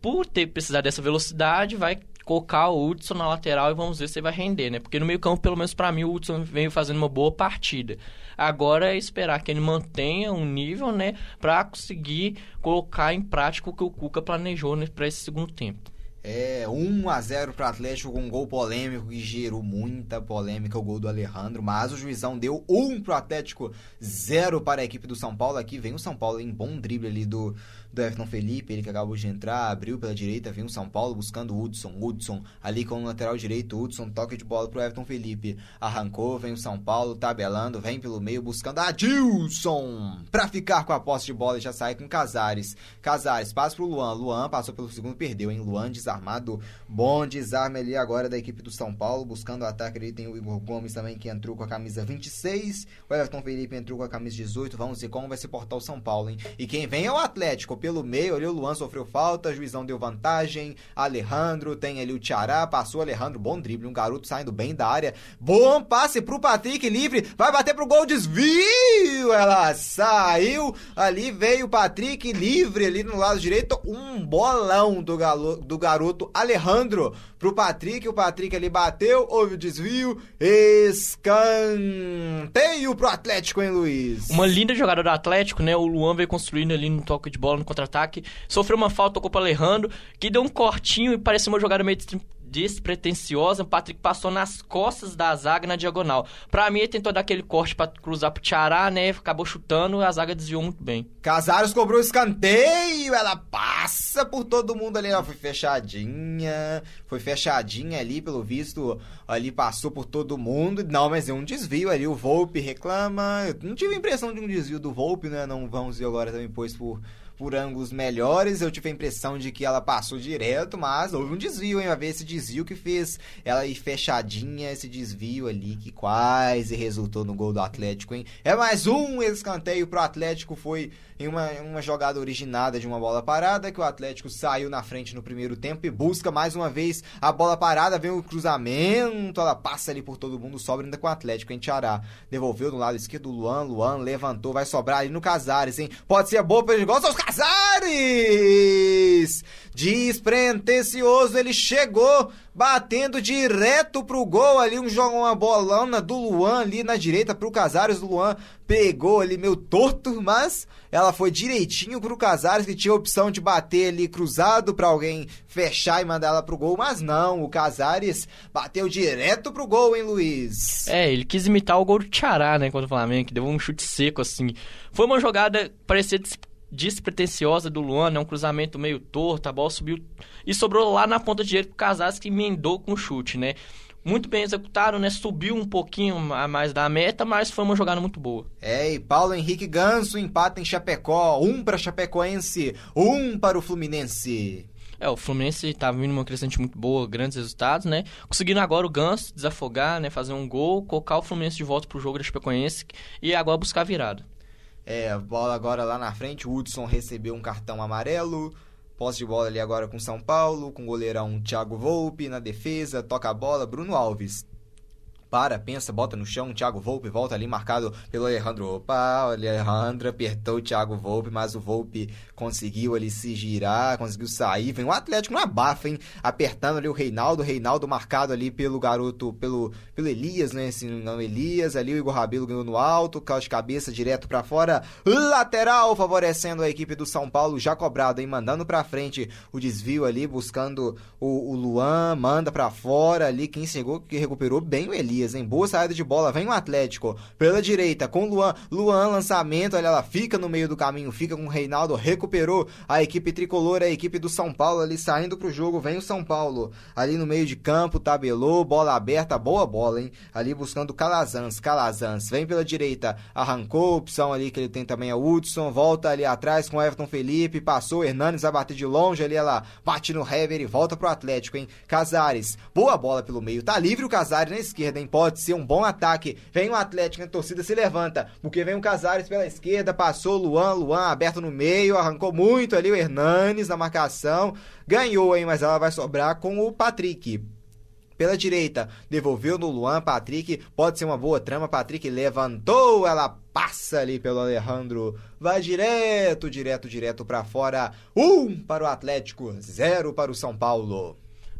Por 0.00 0.26
ter 0.26 0.46
precisar 0.46 0.80
dessa 0.80 1.02
velocidade, 1.02 1.76
vai 1.76 1.98
colocar 2.24 2.68
o 2.68 2.86
Hudson 2.86 3.14
na 3.14 3.26
lateral 3.26 3.70
e 3.70 3.74
vamos 3.74 3.98
ver 3.98 4.06
se 4.06 4.18
ele 4.18 4.24
vai 4.24 4.32
render, 4.32 4.68
né? 4.68 4.78
Porque 4.78 5.00
no 5.00 5.06
meio 5.06 5.18
campo, 5.18 5.40
pelo 5.40 5.56
menos 5.56 5.72
para 5.72 5.90
mim, 5.90 6.04
o 6.04 6.12
Hudson 6.12 6.42
veio 6.42 6.70
fazendo 6.70 6.98
uma 6.98 7.08
boa 7.08 7.32
partida. 7.32 7.96
Agora 8.36 8.92
é 8.92 8.98
esperar 8.98 9.42
que 9.42 9.50
ele 9.50 9.60
mantenha 9.60 10.30
um 10.30 10.44
nível, 10.44 10.92
né? 10.92 11.14
Para 11.40 11.64
conseguir 11.64 12.36
colocar 12.60 13.14
em 13.14 13.22
prática 13.22 13.70
o 13.70 13.72
que 13.72 13.82
o 13.82 13.90
Cuca 13.90 14.20
planejou 14.20 14.76
né, 14.76 14.86
para 14.86 15.06
esse 15.08 15.22
segundo 15.22 15.52
tempo. 15.52 15.90
É, 16.22 16.68
1 16.68 17.08
a 17.08 17.20
0 17.20 17.52
para 17.54 17.68
Atlético 17.68 18.12
com 18.12 18.20
um 18.20 18.28
gol 18.28 18.46
polêmico 18.46 19.06
que 19.06 19.18
gerou 19.18 19.62
muita 19.62 20.20
polêmica 20.20 20.78
o 20.78 20.82
gol 20.82 20.98
do 21.00 21.08
Alejandro, 21.08 21.62
mas 21.62 21.92
o 21.92 21.96
juizão 21.96 22.36
deu 22.36 22.62
1 22.68 23.00
para 23.02 23.16
Atlético, 23.16 23.72
0 24.02 24.60
para 24.60 24.82
a 24.82 24.84
equipe 24.84 25.06
do 25.06 25.16
São 25.16 25.34
Paulo. 25.34 25.56
Aqui 25.56 25.78
vem 25.78 25.94
o 25.94 25.98
São 25.98 26.14
Paulo 26.14 26.40
em 26.40 26.50
bom 26.50 26.78
drible 26.78 27.08
ali 27.08 27.24
do 27.24 27.54
do 27.92 28.02
Everton 28.02 28.26
Felipe, 28.26 28.72
ele 28.72 28.82
que 28.82 28.90
acabou 28.90 29.16
de 29.16 29.26
entrar, 29.26 29.70
abriu 29.70 29.98
pela 29.98 30.14
direita, 30.14 30.52
vem 30.52 30.64
o 30.64 30.68
São 30.68 30.88
Paulo 30.88 31.14
buscando 31.14 31.54
o 31.54 31.62
Hudson, 31.62 31.94
Hudson 32.00 32.42
ali 32.62 32.84
com 32.84 33.02
o 33.02 33.06
lateral 33.06 33.36
direito, 33.36 33.80
Hudson 33.80 34.10
toque 34.10 34.36
de 34.36 34.44
bola 34.44 34.68
pro 34.68 34.80
Everton 34.80 35.04
Felipe, 35.04 35.56
arrancou, 35.80 36.38
vem 36.38 36.52
o 36.52 36.56
São 36.56 36.78
Paulo 36.78 37.16
tabelando, 37.16 37.80
vem 37.80 37.98
pelo 37.98 38.20
meio 38.20 38.42
buscando 38.42 38.78
a 38.78 38.90
Dilson 38.90 40.18
pra 40.30 40.48
ficar 40.48 40.84
com 40.84 40.92
a 40.92 41.00
posse 41.00 41.26
de 41.26 41.32
bola 41.32 41.58
e 41.58 41.60
já 41.60 41.72
sai 41.72 41.94
com 41.94 42.08
Casares, 42.08 42.76
Casares 43.00 43.52
passa 43.52 43.76
pro 43.76 43.86
Luan, 43.86 44.12
Luan 44.12 44.48
passou 44.48 44.74
pelo 44.74 44.90
segundo, 44.90 45.16
perdeu, 45.16 45.50
hein, 45.50 45.60
Luan 45.60 45.90
desarmado, 45.90 46.60
bom 46.86 47.26
desarme 47.26 47.78
ali 47.80 47.96
agora 47.96 48.28
da 48.28 48.36
equipe 48.36 48.62
do 48.62 48.70
São 48.70 48.94
Paulo, 48.94 49.24
buscando 49.24 49.62
o 49.62 49.66
ataque, 49.66 49.98
ele 49.98 50.12
tem 50.12 50.28
o 50.28 50.36
Igor 50.36 50.60
Gomes 50.60 50.92
também 50.92 51.16
que 51.16 51.28
entrou 51.28 51.56
com 51.56 51.64
a 51.64 51.68
camisa 51.68 52.04
26, 52.04 52.86
o 53.08 53.14
Everton 53.14 53.42
Felipe 53.42 53.76
entrou 53.76 53.98
com 53.98 54.04
a 54.04 54.08
camisa 54.08 54.36
18, 54.36 54.76
vamos 54.76 55.00
ver 55.00 55.08
como 55.08 55.28
vai 55.28 55.38
se 55.38 55.48
portar 55.48 55.78
o 55.78 55.82
São 55.82 56.00
Paulo, 56.00 56.28
hein, 56.30 56.36
e 56.58 56.66
quem 56.66 56.86
vem 56.86 57.06
é 57.06 57.12
o 57.12 57.16
Atlético, 57.16 57.77
pelo 57.78 58.02
meio 58.02 58.34
ali, 58.34 58.44
o 58.46 58.52
Luan 58.52 58.74
sofreu 58.74 59.06
falta, 59.06 59.54
juizão 59.54 59.86
deu 59.86 59.98
vantagem, 59.98 60.76
Alejandro 60.94 61.76
tem 61.76 62.00
ali 62.00 62.12
o 62.12 62.18
Tiará, 62.18 62.66
passou 62.66 63.00
Alejandro, 63.00 63.38
bom 63.38 63.60
drible, 63.60 63.86
um 63.86 63.92
garoto 63.92 64.26
saindo 64.26 64.52
bem 64.52 64.74
da 64.74 64.86
área, 64.86 65.14
bom 65.40 65.82
passe 65.82 66.20
pro 66.20 66.40
Patrick, 66.40 66.88
livre, 66.88 67.26
vai 67.36 67.52
bater 67.52 67.74
pro 67.74 67.86
gol, 67.86 68.04
desvio, 68.04 69.32
ela 69.32 69.72
saiu, 69.74 70.74
ali 70.96 71.30
veio 71.30 71.66
o 71.66 71.68
Patrick 71.68 72.32
livre 72.32 72.84
ali 72.84 73.02
no 73.02 73.16
lado 73.16 73.38
direito, 73.40 73.80
um 73.84 74.24
bolão 74.24 75.02
do, 75.02 75.16
galo, 75.16 75.56
do 75.56 75.78
garoto 75.78 76.30
Alejandro 76.34 77.14
pro 77.38 77.54
Patrick, 77.54 78.08
o 78.08 78.12
Patrick 78.12 78.56
ali 78.56 78.68
bateu, 78.68 79.26
houve 79.30 79.54
o 79.54 79.58
desvio, 79.58 80.20
escanteio 80.40 81.78
pro 82.96 83.06
Atlético, 83.06 83.62
hein, 83.62 83.70
Luiz? 83.70 84.28
Uma 84.30 84.46
linda 84.46 84.74
jogada 84.74 85.02
do 85.02 85.08
Atlético, 85.08 85.62
né, 85.62 85.76
o 85.76 85.86
Luan 85.86 86.16
veio 86.16 86.26
construindo 86.28 86.72
ali 86.72 86.90
no 86.90 87.02
toque 87.02 87.30
de 87.30 87.38
bola, 87.38 87.58
no 87.58 87.64
contra-ataque, 87.68 88.24
sofreu 88.48 88.76
uma 88.76 88.90
falta, 88.90 89.14
tocou 89.14 89.30
para 89.30 89.42
Alejandro, 89.42 89.90
que 90.18 90.30
deu 90.30 90.42
um 90.42 90.48
cortinho 90.48 91.12
e 91.12 91.18
parecia 91.18 91.52
uma 91.52 91.60
jogada 91.60 91.84
meio 91.84 91.96
despretensiosa. 92.50 93.62
O 93.62 93.66
Patrick 93.66 94.00
passou 94.00 94.30
nas 94.30 94.62
costas 94.62 95.14
da 95.14 95.34
zaga 95.36 95.66
na 95.66 95.76
diagonal. 95.76 96.26
Pra 96.50 96.70
mim, 96.70 96.80
ele 96.80 96.88
tentou 96.88 97.12
dar 97.12 97.20
aquele 97.20 97.42
corte 97.42 97.76
pra 97.76 97.86
cruzar 97.86 98.32
pro 98.32 98.42
Tiará, 98.42 98.90
né? 98.90 99.10
Acabou 99.10 99.44
chutando, 99.44 100.00
a 100.00 100.10
zaga 100.10 100.34
desviou 100.34 100.62
muito 100.62 100.82
bem. 100.82 101.08
Casares 101.22 101.72
cobrou 101.72 102.00
escanteio, 102.00 103.14
ela 103.14 103.36
passa 103.36 104.24
por 104.24 104.44
todo 104.44 104.74
mundo 104.74 104.96
ali. 104.96 105.08
Ela 105.08 105.22
foi 105.22 105.34
fechadinha, 105.34 106.82
foi 107.06 107.20
fechadinha 107.20 108.00
ali, 108.00 108.20
pelo 108.20 108.42
visto. 108.42 108.98
Ali 109.26 109.52
passou 109.52 109.90
por 109.90 110.04
todo 110.04 110.38
mundo. 110.38 110.84
Não, 110.84 111.10
mas 111.10 111.28
é 111.28 111.32
um 111.32 111.44
desvio 111.44 111.90
ali. 111.90 112.06
O 112.06 112.14
Volpe 112.14 112.60
reclama. 112.60 113.44
Eu 113.46 113.56
não 113.62 113.74
tive 113.74 113.94
a 113.94 113.98
impressão 113.98 114.32
de 114.32 114.40
um 114.40 114.46
desvio 114.46 114.80
do 114.80 114.92
Volpe, 114.92 115.28
né? 115.28 115.46
Não 115.46 115.68
vamos 115.68 115.98
ver 115.98 116.06
agora 116.06 116.32
também, 116.32 116.48
pois 116.48 116.74
por 116.74 117.00
por 117.38 117.54
ângulos 117.54 117.92
melhores. 117.92 118.60
Eu 118.60 118.70
tive 118.70 118.88
a 118.88 118.92
impressão 118.92 119.38
de 119.38 119.52
que 119.52 119.64
ela 119.64 119.80
passou 119.80 120.18
direto, 120.18 120.76
mas 120.76 121.14
houve 121.14 121.32
um 121.32 121.36
desvio, 121.36 121.80
hein? 121.80 121.86
Vai 121.86 121.96
ver 121.96 122.06
esse 122.08 122.24
desvio 122.24 122.64
que 122.64 122.74
fez 122.74 123.18
ela 123.44 123.64
ir 123.64 123.76
fechadinha, 123.76 124.72
esse 124.72 124.88
desvio 124.88 125.46
ali 125.46 125.76
que 125.76 125.92
quase 125.92 126.74
resultou 126.74 127.24
no 127.24 127.34
gol 127.34 127.52
do 127.52 127.60
Atlético, 127.60 128.14
hein? 128.14 128.26
É 128.42 128.56
mais 128.56 128.86
um 128.88 129.22
escanteio 129.22 129.86
pro 129.86 130.00
Atlético, 130.00 130.56
foi 130.56 130.90
em 131.18 131.26
uma, 131.26 131.50
uma 131.62 131.82
jogada 131.82 132.20
originada 132.20 132.78
de 132.78 132.86
uma 132.86 132.98
bola 132.98 133.22
parada, 133.22 133.72
que 133.72 133.80
o 133.80 133.84
Atlético 133.84 134.28
saiu 134.28 134.68
na 134.68 134.82
frente 134.82 135.14
no 135.14 135.22
primeiro 135.22 135.56
tempo 135.56 135.86
e 135.86 135.90
busca 135.90 136.30
mais 136.30 136.54
uma 136.54 136.68
vez 136.68 137.02
a 137.20 137.32
bola 137.32 137.56
parada, 137.56 137.98
vem 137.98 138.10
o 138.10 138.22
cruzamento, 138.22 139.40
ela 139.40 139.54
passa 139.54 139.90
ali 139.90 140.02
por 140.02 140.16
todo 140.16 140.38
mundo, 140.38 140.58
sobra 140.58 140.86
ainda 140.86 140.96
com 140.96 141.06
o 141.06 141.10
Atlético, 141.10 141.52
em 141.52 141.58
Tiará. 141.58 142.02
Devolveu 142.30 142.70
do 142.70 142.76
lado 142.76 142.96
esquerdo 142.96 143.30
Luan, 143.30 143.62
Luan 143.62 143.96
levantou, 143.96 144.52
vai 144.52 144.64
sobrar 144.64 144.98
ali 144.98 145.08
no 145.08 145.20
Casares, 145.20 145.78
hein? 145.78 145.88
Pode 146.06 146.28
ser 146.28 146.42
boa, 146.42 146.64
perigosa, 146.64 147.08
os 147.08 147.14
Casares! 147.14 147.27
Casares! 147.28 147.84
Despretensioso, 149.74 151.36
ele 151.36 151.52
chegou 151.52 152.32
batendo 152.54 153.20
direto 153.22 154.02
pro 154.02 154.24
gol 154.24 154.58
ali, 154.58 154.78
um 154.78 154.88
jogo, 154.88 155.18
uma 155.18 155.34
bolona 155.34 156.00
do 156.00 156.16
Luan 156.16 156.60
ali 156.60 156.82
na 156.82 156.96
direita 156.96 157.34
pro 157.34 157.50
Casares. 157.50 158.00
O 158.02 158.06
Luan 158.06 158.34
pegou 158.66 159.20
ali 159.20 159.36
meio 159.36 159.54
torto, 159.54 160.20
mas 160.22 160.66
ela 160.90 161.12
foi 161.12 161.30
direitinho 161.30 162.00
pro 162.00 162.16
Casares, 162.16 162.66
que 162.66 162.74
tinha 162.74 162.92
a 162.92 162.96
opção 162.96 163.30
de 163.30 163.42
bater 163.42 163.88
ali 163.88 164.08
cruzado 164.08 164.74
para 164.74 164.88
alguém 164.88 165.28
fechar 165.46 166.02
e 166.02 166.06
mandar 166.06 166.28
ela 166.28 166.42
pro 166.42 166.56
gol, 166.56 166.76
mas 166.78 167.00
não, 167.02 167.44
o 167.44 167.48
Casares 167.48 168.26
bateu 168.52 168.88
direto 168.88 169.52
pro 169.52 169.66
gol, 169.66 169.94
hein, 169.94 170.02
Luiz? 170.02 170.88
É, 170.88 171.12
ele 171.12 171.24
quis 171.24 171.46
imitar 171.46 171.78
o 171.78 171.84
gol 171.84 171.98
do 172.00 172.08
Tchará, 172.08 172.58
né, 172.58 172.70
contra 172.70 172.86
o 172.86 172.88
Flamengo, 172.88 173.28
que 173.28 173.34
deu 173.34 173.44
um 173.44 173.58
chute 173.58 173.82
seco 173.82 174.22
assim. 174.22 174.54
Foi 174.90 175.06
uma 175.06 175.20
jogada 175.20 175.70
parecia 175.86 176.18
despretensiosa 176.70 177.70
do 177.70 177.80
Luan, 177.80 178.10
né? 178.10 178.20
Um 178.20 178.24
cruzamento 178.24 178.78
meio 178.78 179.00
torto, 179.00 179.48
a 179.48 179.52
bola 179.52 179.70
subiu 179.70 179.98
e 180.46 180.54
sobrou 180.54 180.92
lá 180.92 181.06
na 181.06 181.18
ponta 181.20 181.44
direita 181.44 181.68
pro 181.68 181.76
Casares 181.76 182.18
que 182.18 182.28
emendou 182.28 182.78
com 182.78 182.92
o 182.92 182.96
chute, 182.96 183.38
né? 183.38 183.54
Muito 184.04 184.28
bem 184.28 184.42
executado, 184.42 184.98
né? 184.98 185.10
Subiu 185.10 185.54
um 185.54 185.66
pouquinho 185.66 186.32
a 186.32 186.48
mais 186.48 186.72
da 186.72 186.88
meta, 186.88 187.24
mas 187.24 187.50
foi 187.50 187.64
uma 187.64 187.76
jogada 187.76 188.00
muito 188.00 188.18
boa. 188.18 188.46
É, 188.60 188.94
e 188.94 188.98
Paulo 188.98 189.34
Henrique 189.34 189.66
Ganso 189.66 190.18
empata 190.18 190.60
em 190.60 190.64
Chapecó, 190.64 191.38
um 191.40 191.62
para 191.62 191.76
Chapecoense, 191.76 192.74
um 192.94 193.38
para 193.38 193.58
o 193.58 193.62
Fluminense. 193.62 194.68
É, 195.00 195.08
o 195.08 195.16
Fluminense 195.16 195.72
tá 195.74 195.92
vindo 195.92 196.10
uma 196.10 196.24
crescente 196.24 196.58
muito 196.58 196.76
boa, 196.76 197.06
grandes 197.06 197.36
resultados, 197.36 197.86
né? 197.86 198.04
Conseguindo 198.26 198.60
agora 198.60 198.86
o 198.86 198.90
Ganso 198.90 199.34
desafogar, 199.34 200.00
né? 200.00 200.10
Fazer 200.10 200.32
um 200.32 200.48
gol, 200.48 200.82
colocar 200.84 201.18
o 201.18 201.22
Fluminense 201.22 201.56
de 201.56 201.64
volta 201.64 201.86
pro 201.86 202.00
jogo 202.00 202.18
da 202.18 202.24
Chapecoense 202.24 202.84
e 203.22 203.34
agora 203.34 203.58
buscar 203.58 203.82
a 203.82 203.84
virada. 203.84 204.24
É, 204.90 205.14
bola 205.18 205.54
agora 205.54 205.84
lá 205.84 205.98
na 205.98 206.14
frente, 206.14 206.48
o 206.48 206.54
Hudson 206.54 206.86
recebeu 206.86 207.34
um 207.34 207.42
cartão 207.42 207.82
amarelo. 207.82 208.54
Posse 208.96 209.18
de 209.18 209.26
bola 209.26 209.46
ali 209.46 209.60
agora 209.60 209.86
com 209.86 209.98
São 209.98 210.18
Paulo, 210.18 210.72
com 210.72 210.84
o 210.84 210.86
goleirão 210.86 211.38
Thiago 211.42 211.76
Volpe 211.76 212.26
na 212.26 212.38
defesa, 212.38 213.02
toca 213.02 213.28
a 213.28 213.34
bola, 213.34 213.66
Bruno 213.66 213.94
Alves 213.94 214.46
para, 215.30 215.58
pensa, 215.58 215.92
bota 215.92 216.16
no 216.16 216.24
chão, 216.24 216.54
Thiago 216.54 216.80
Volpe 216.80 217.08
volta 217.08 217.34
ali 217.34 217.46
marcado 217.46 217.92
pelo 218.10 218.26
Alejandro. 218.26 218.76
Opa, 218.76 219.32
Alejandro 219.32 220.08
apertou 220.08 220.56
o 220.56 220.62
Thiago 220.62 220.96
Volpe, 220.96 221.30
mas 221.30 221.54
o 221.54 221.60
Volpe 221.60 222.08
conseguiu 222.34 222.94
ali 222.94 223.10
se 223.10 223.34
girar, 223.34 223.98
conseguiu 223.98 224.28
sair. 224.28 224.72
Vem 224.72 224.84
o 224.84 224.92
Atlético 224.92 225.34
na 225.34 225.44
bafa, 225.44 225.88
hein? 225.88 225.98
Apertando 226.22 226.78
ali 226.78 226.88
o 226.88 226.92
Reinaldo, 226.92 227.42
Reinaldo 227.42 227.86
marcado 227.86 228.32
ali 228.32 228.50
pelo 228.50 228.80
garoto, 228.80 229.32
pelo, 229.34 229.72
pelo 229.94 230.08
Elias, 230.08 230.52
né? 230.52 230.68
Esse 230.68 230.86
não 230.86 231.20
Elias, 231.20 231.76
ali 231.76 231.92
o 231.92 231.98
Igor 231.98 232.14
Rabelo 232.14 232.46
ganhou 232.46 232.64
no 232.64 232.76
alto, 232.76 233.20
calço 233.20 233.42
de 233.42 233.50
cabeça 233.50 233.92
direto 233.92 234.28
para 234.28 234.42
fora, 234.42 234.82
lateral, 235.04 235.94
favorecendo 235.94 236.62
a 236.62 236.70
equipe 236.70 236.94
do 236.94 237.04
São 237.04 237.28
Paulo, 237.28 237.58
já 237.58 237.76
cobrado, 237.76 238.20
hein? 238.20 238.26
Mandando 238.26 238.64
para 238.64 238.84
frente 238.84 239.28
o 239.52 239.60
desvio 239.60 240.04
ali, 240.04 240.26
buscando 240.26 240.96
o, 241.20 241.52
o 241.52 241.54
Luan, 241.54 242.16
manda 242.16 242.50
para 242.50 242.70
fora 242.70 243.26
ali, 243.26 243.46
quem 243.46 243.66
chegou, 243.66 244.00
que 244.00 244.16
recuperou 244.16 244.60
bem 244.60 244.88
o 244.88 244.94
Elias 244.94 245.17
Elias, 245.18 245.34
em 245.34 245.44
boa 245.44 245.66
saída 245.66 245.92
de 245.92 246.04
bola, 246.04 246.30
vem 246.30 246.46
o 246.46 246.52
Atlético 246.52 247.16
pela 247.36 247.60
direita 247.60 248.06
com 248.06 248.24
o 248.24 248.28
Luan. 248.28 248.54
Luan, 248.70 249.08
lançamento, 249.08 249.76
olha 249.76 249.88
ela 249.88 250.02
fica 250.02 250.38
no 250.38 250.48
meio 250.48 250.68
do 250.68 250.76
caminho, 250.76 251.10
fica 251.10 251.36
com 251.36 251.46
o 251.46 251.48
Reinaldo, 251.48 251.94
recuperou 251.94 252.68
a 252.88 253.02
equipe 253.02 253.32
tricolor, 253.32 253.82
a 253.82 253.88
equipe 253.88 254.18
do 254.18 254.28
São 254.28 254.52
Paulo 254.52 254.80
ali 254.80 254.96
saindo 254.96 255.36
pro 255.36 255.50
jogo, 255.50 255.80
vem 255.80 255.96
o 255.96 256.02
São 256.02 256.22
Paulo 256.22 256.72
ali 256.94 257.16
no 257.16 257.26
meio 257.26 257.46
de 257.46 257.56
campo, 257.56 257.98
tabelou, 257.98 258.64
bola 258.64 258.94
aberta, 258.94 259.38
boa 259.38 259.66
bola, 259.66 260.00
hein? 260.00 260.12
Ali 260.32 260.54
buscando 260.54 260.94
Calazans, 260.94 261.58
Calazans, 261.58 262.28
vem 262.28 262.46
pela 262.46 262.64
direita, 262.64 263.16
arrancou, 263.34 263.96
opção 263.96 264.32
ali 264.32 264.50
que 264.50 264.60
ele 264.60 264.68
tem 264.68 264.84
também 264.84 265.10
a 265.10 265.16
Hudson, 265.16 265.72
volta 265.72 266.10
ali 266.10 266.24
atrás 266.24 266.68
com 266.68 266.76
o 266.76 266.82
Everton 266.82 267.06
Felipe, 267.06 267.60
passou, 267.60 268.04
Hernanes 268.04 268.42
vai 268.42 268.52
bater 268.52 268.76
de 268.76 268.86
longe 268.86 269.24
ali, 269.24 269.34
ela 269.34 269.64
bate 269.84 270.12
no 270.12 270.22
Hever 270.22 270.60
e 270.60 270.66
volta 270.66 270.96
pro 270.96 271.08
Atlético, 271.08 271.56
hein? 271.56 271.66
Casares, 271.86 272.56
boa 272.74 272.96
bola 272.96 273.22
pelo 273.22 273.40
meio, 273.40 273.62
tá 273.62 273.78
livre 273.78 274.04
o 274.04 274.08
Casares 274.08 274.52
na 274.52 274.58
esquerda, 274.58 275.00
hein? 275.00 275.07
Pode 275.10 275.40
ser 275.40 275.54
um 275.54 275.64
bom 275.64 275.84
ataque. 275.84 276.38
Vem 276.52 276.70
o 276.70 276.74
Atlético, 276.74 277.24
a 277.24 277.28
torcida 277.28 277.62
se 277.62 277.74
levanta. 277.74 278.30
Porque 278.40 278.64
vem 278.64 278.74
o 278.74 278.80
Casares 278.80 279.28
pela 279.28 279.46
esquerda, 279.46 279.94
passou 279.94 280.34
o 280.34 280.42
Luan, 280.42 280.72
Luan 280.74 281.06
aberto 281.06 281.40
no 281.40 281.50
meio, 281.50 281.96
arrancou 281.96 282.32
muito 282.32 282.76
ali 282.76 282.90
o 282.90 282.96
Hernanes 282.96 283.68
na 283.68 283.76
marcação. 283.76 284.54
Ganhou, 284.86 285.36
hein? 285.36 285.46
Mas 285.46 285.62
ela 285.62 285.78
vai 285.78 285.90
sobrar 285.90 286.38
com 286.40 286.58
o 286.58 286.72
Patrick 286.72 287.42
pela 288.18 288.36
direita, 288.36 288.88
devolveu 289.08 289.56
no 289.56 289.70
Luan, 289.70 290.02
Patrick, 290.02 290.60
pode 290.74 290.98
ser 290.98 291.04
uma 291.04 291.16
boa 291.16 291.38
trama, 291.38 291.68
Patrick 291.68 292.10
levantou, 292.10 293.06
ela 293.06 293.38
passa 293.52 294.00
ali 294.00 294.18
pelo 294.18 294.40
Alejandro, 294.40 295.16
vai 295.38 295.60
direto, 295.60 296.50
direto, 296.50 296.88
direto 296.88 297.24
para 297.24 297.44
fora, 297.44 297.92
um 298.14 298.60
para 298.60 298.82
o 298.82 298.88
Atlético, 298.88 299.54
zero 299.60 300.12
para 300.12 300.32
o 300.32 300.34
São 300.34 300.56
Paulo. 300.56 301.16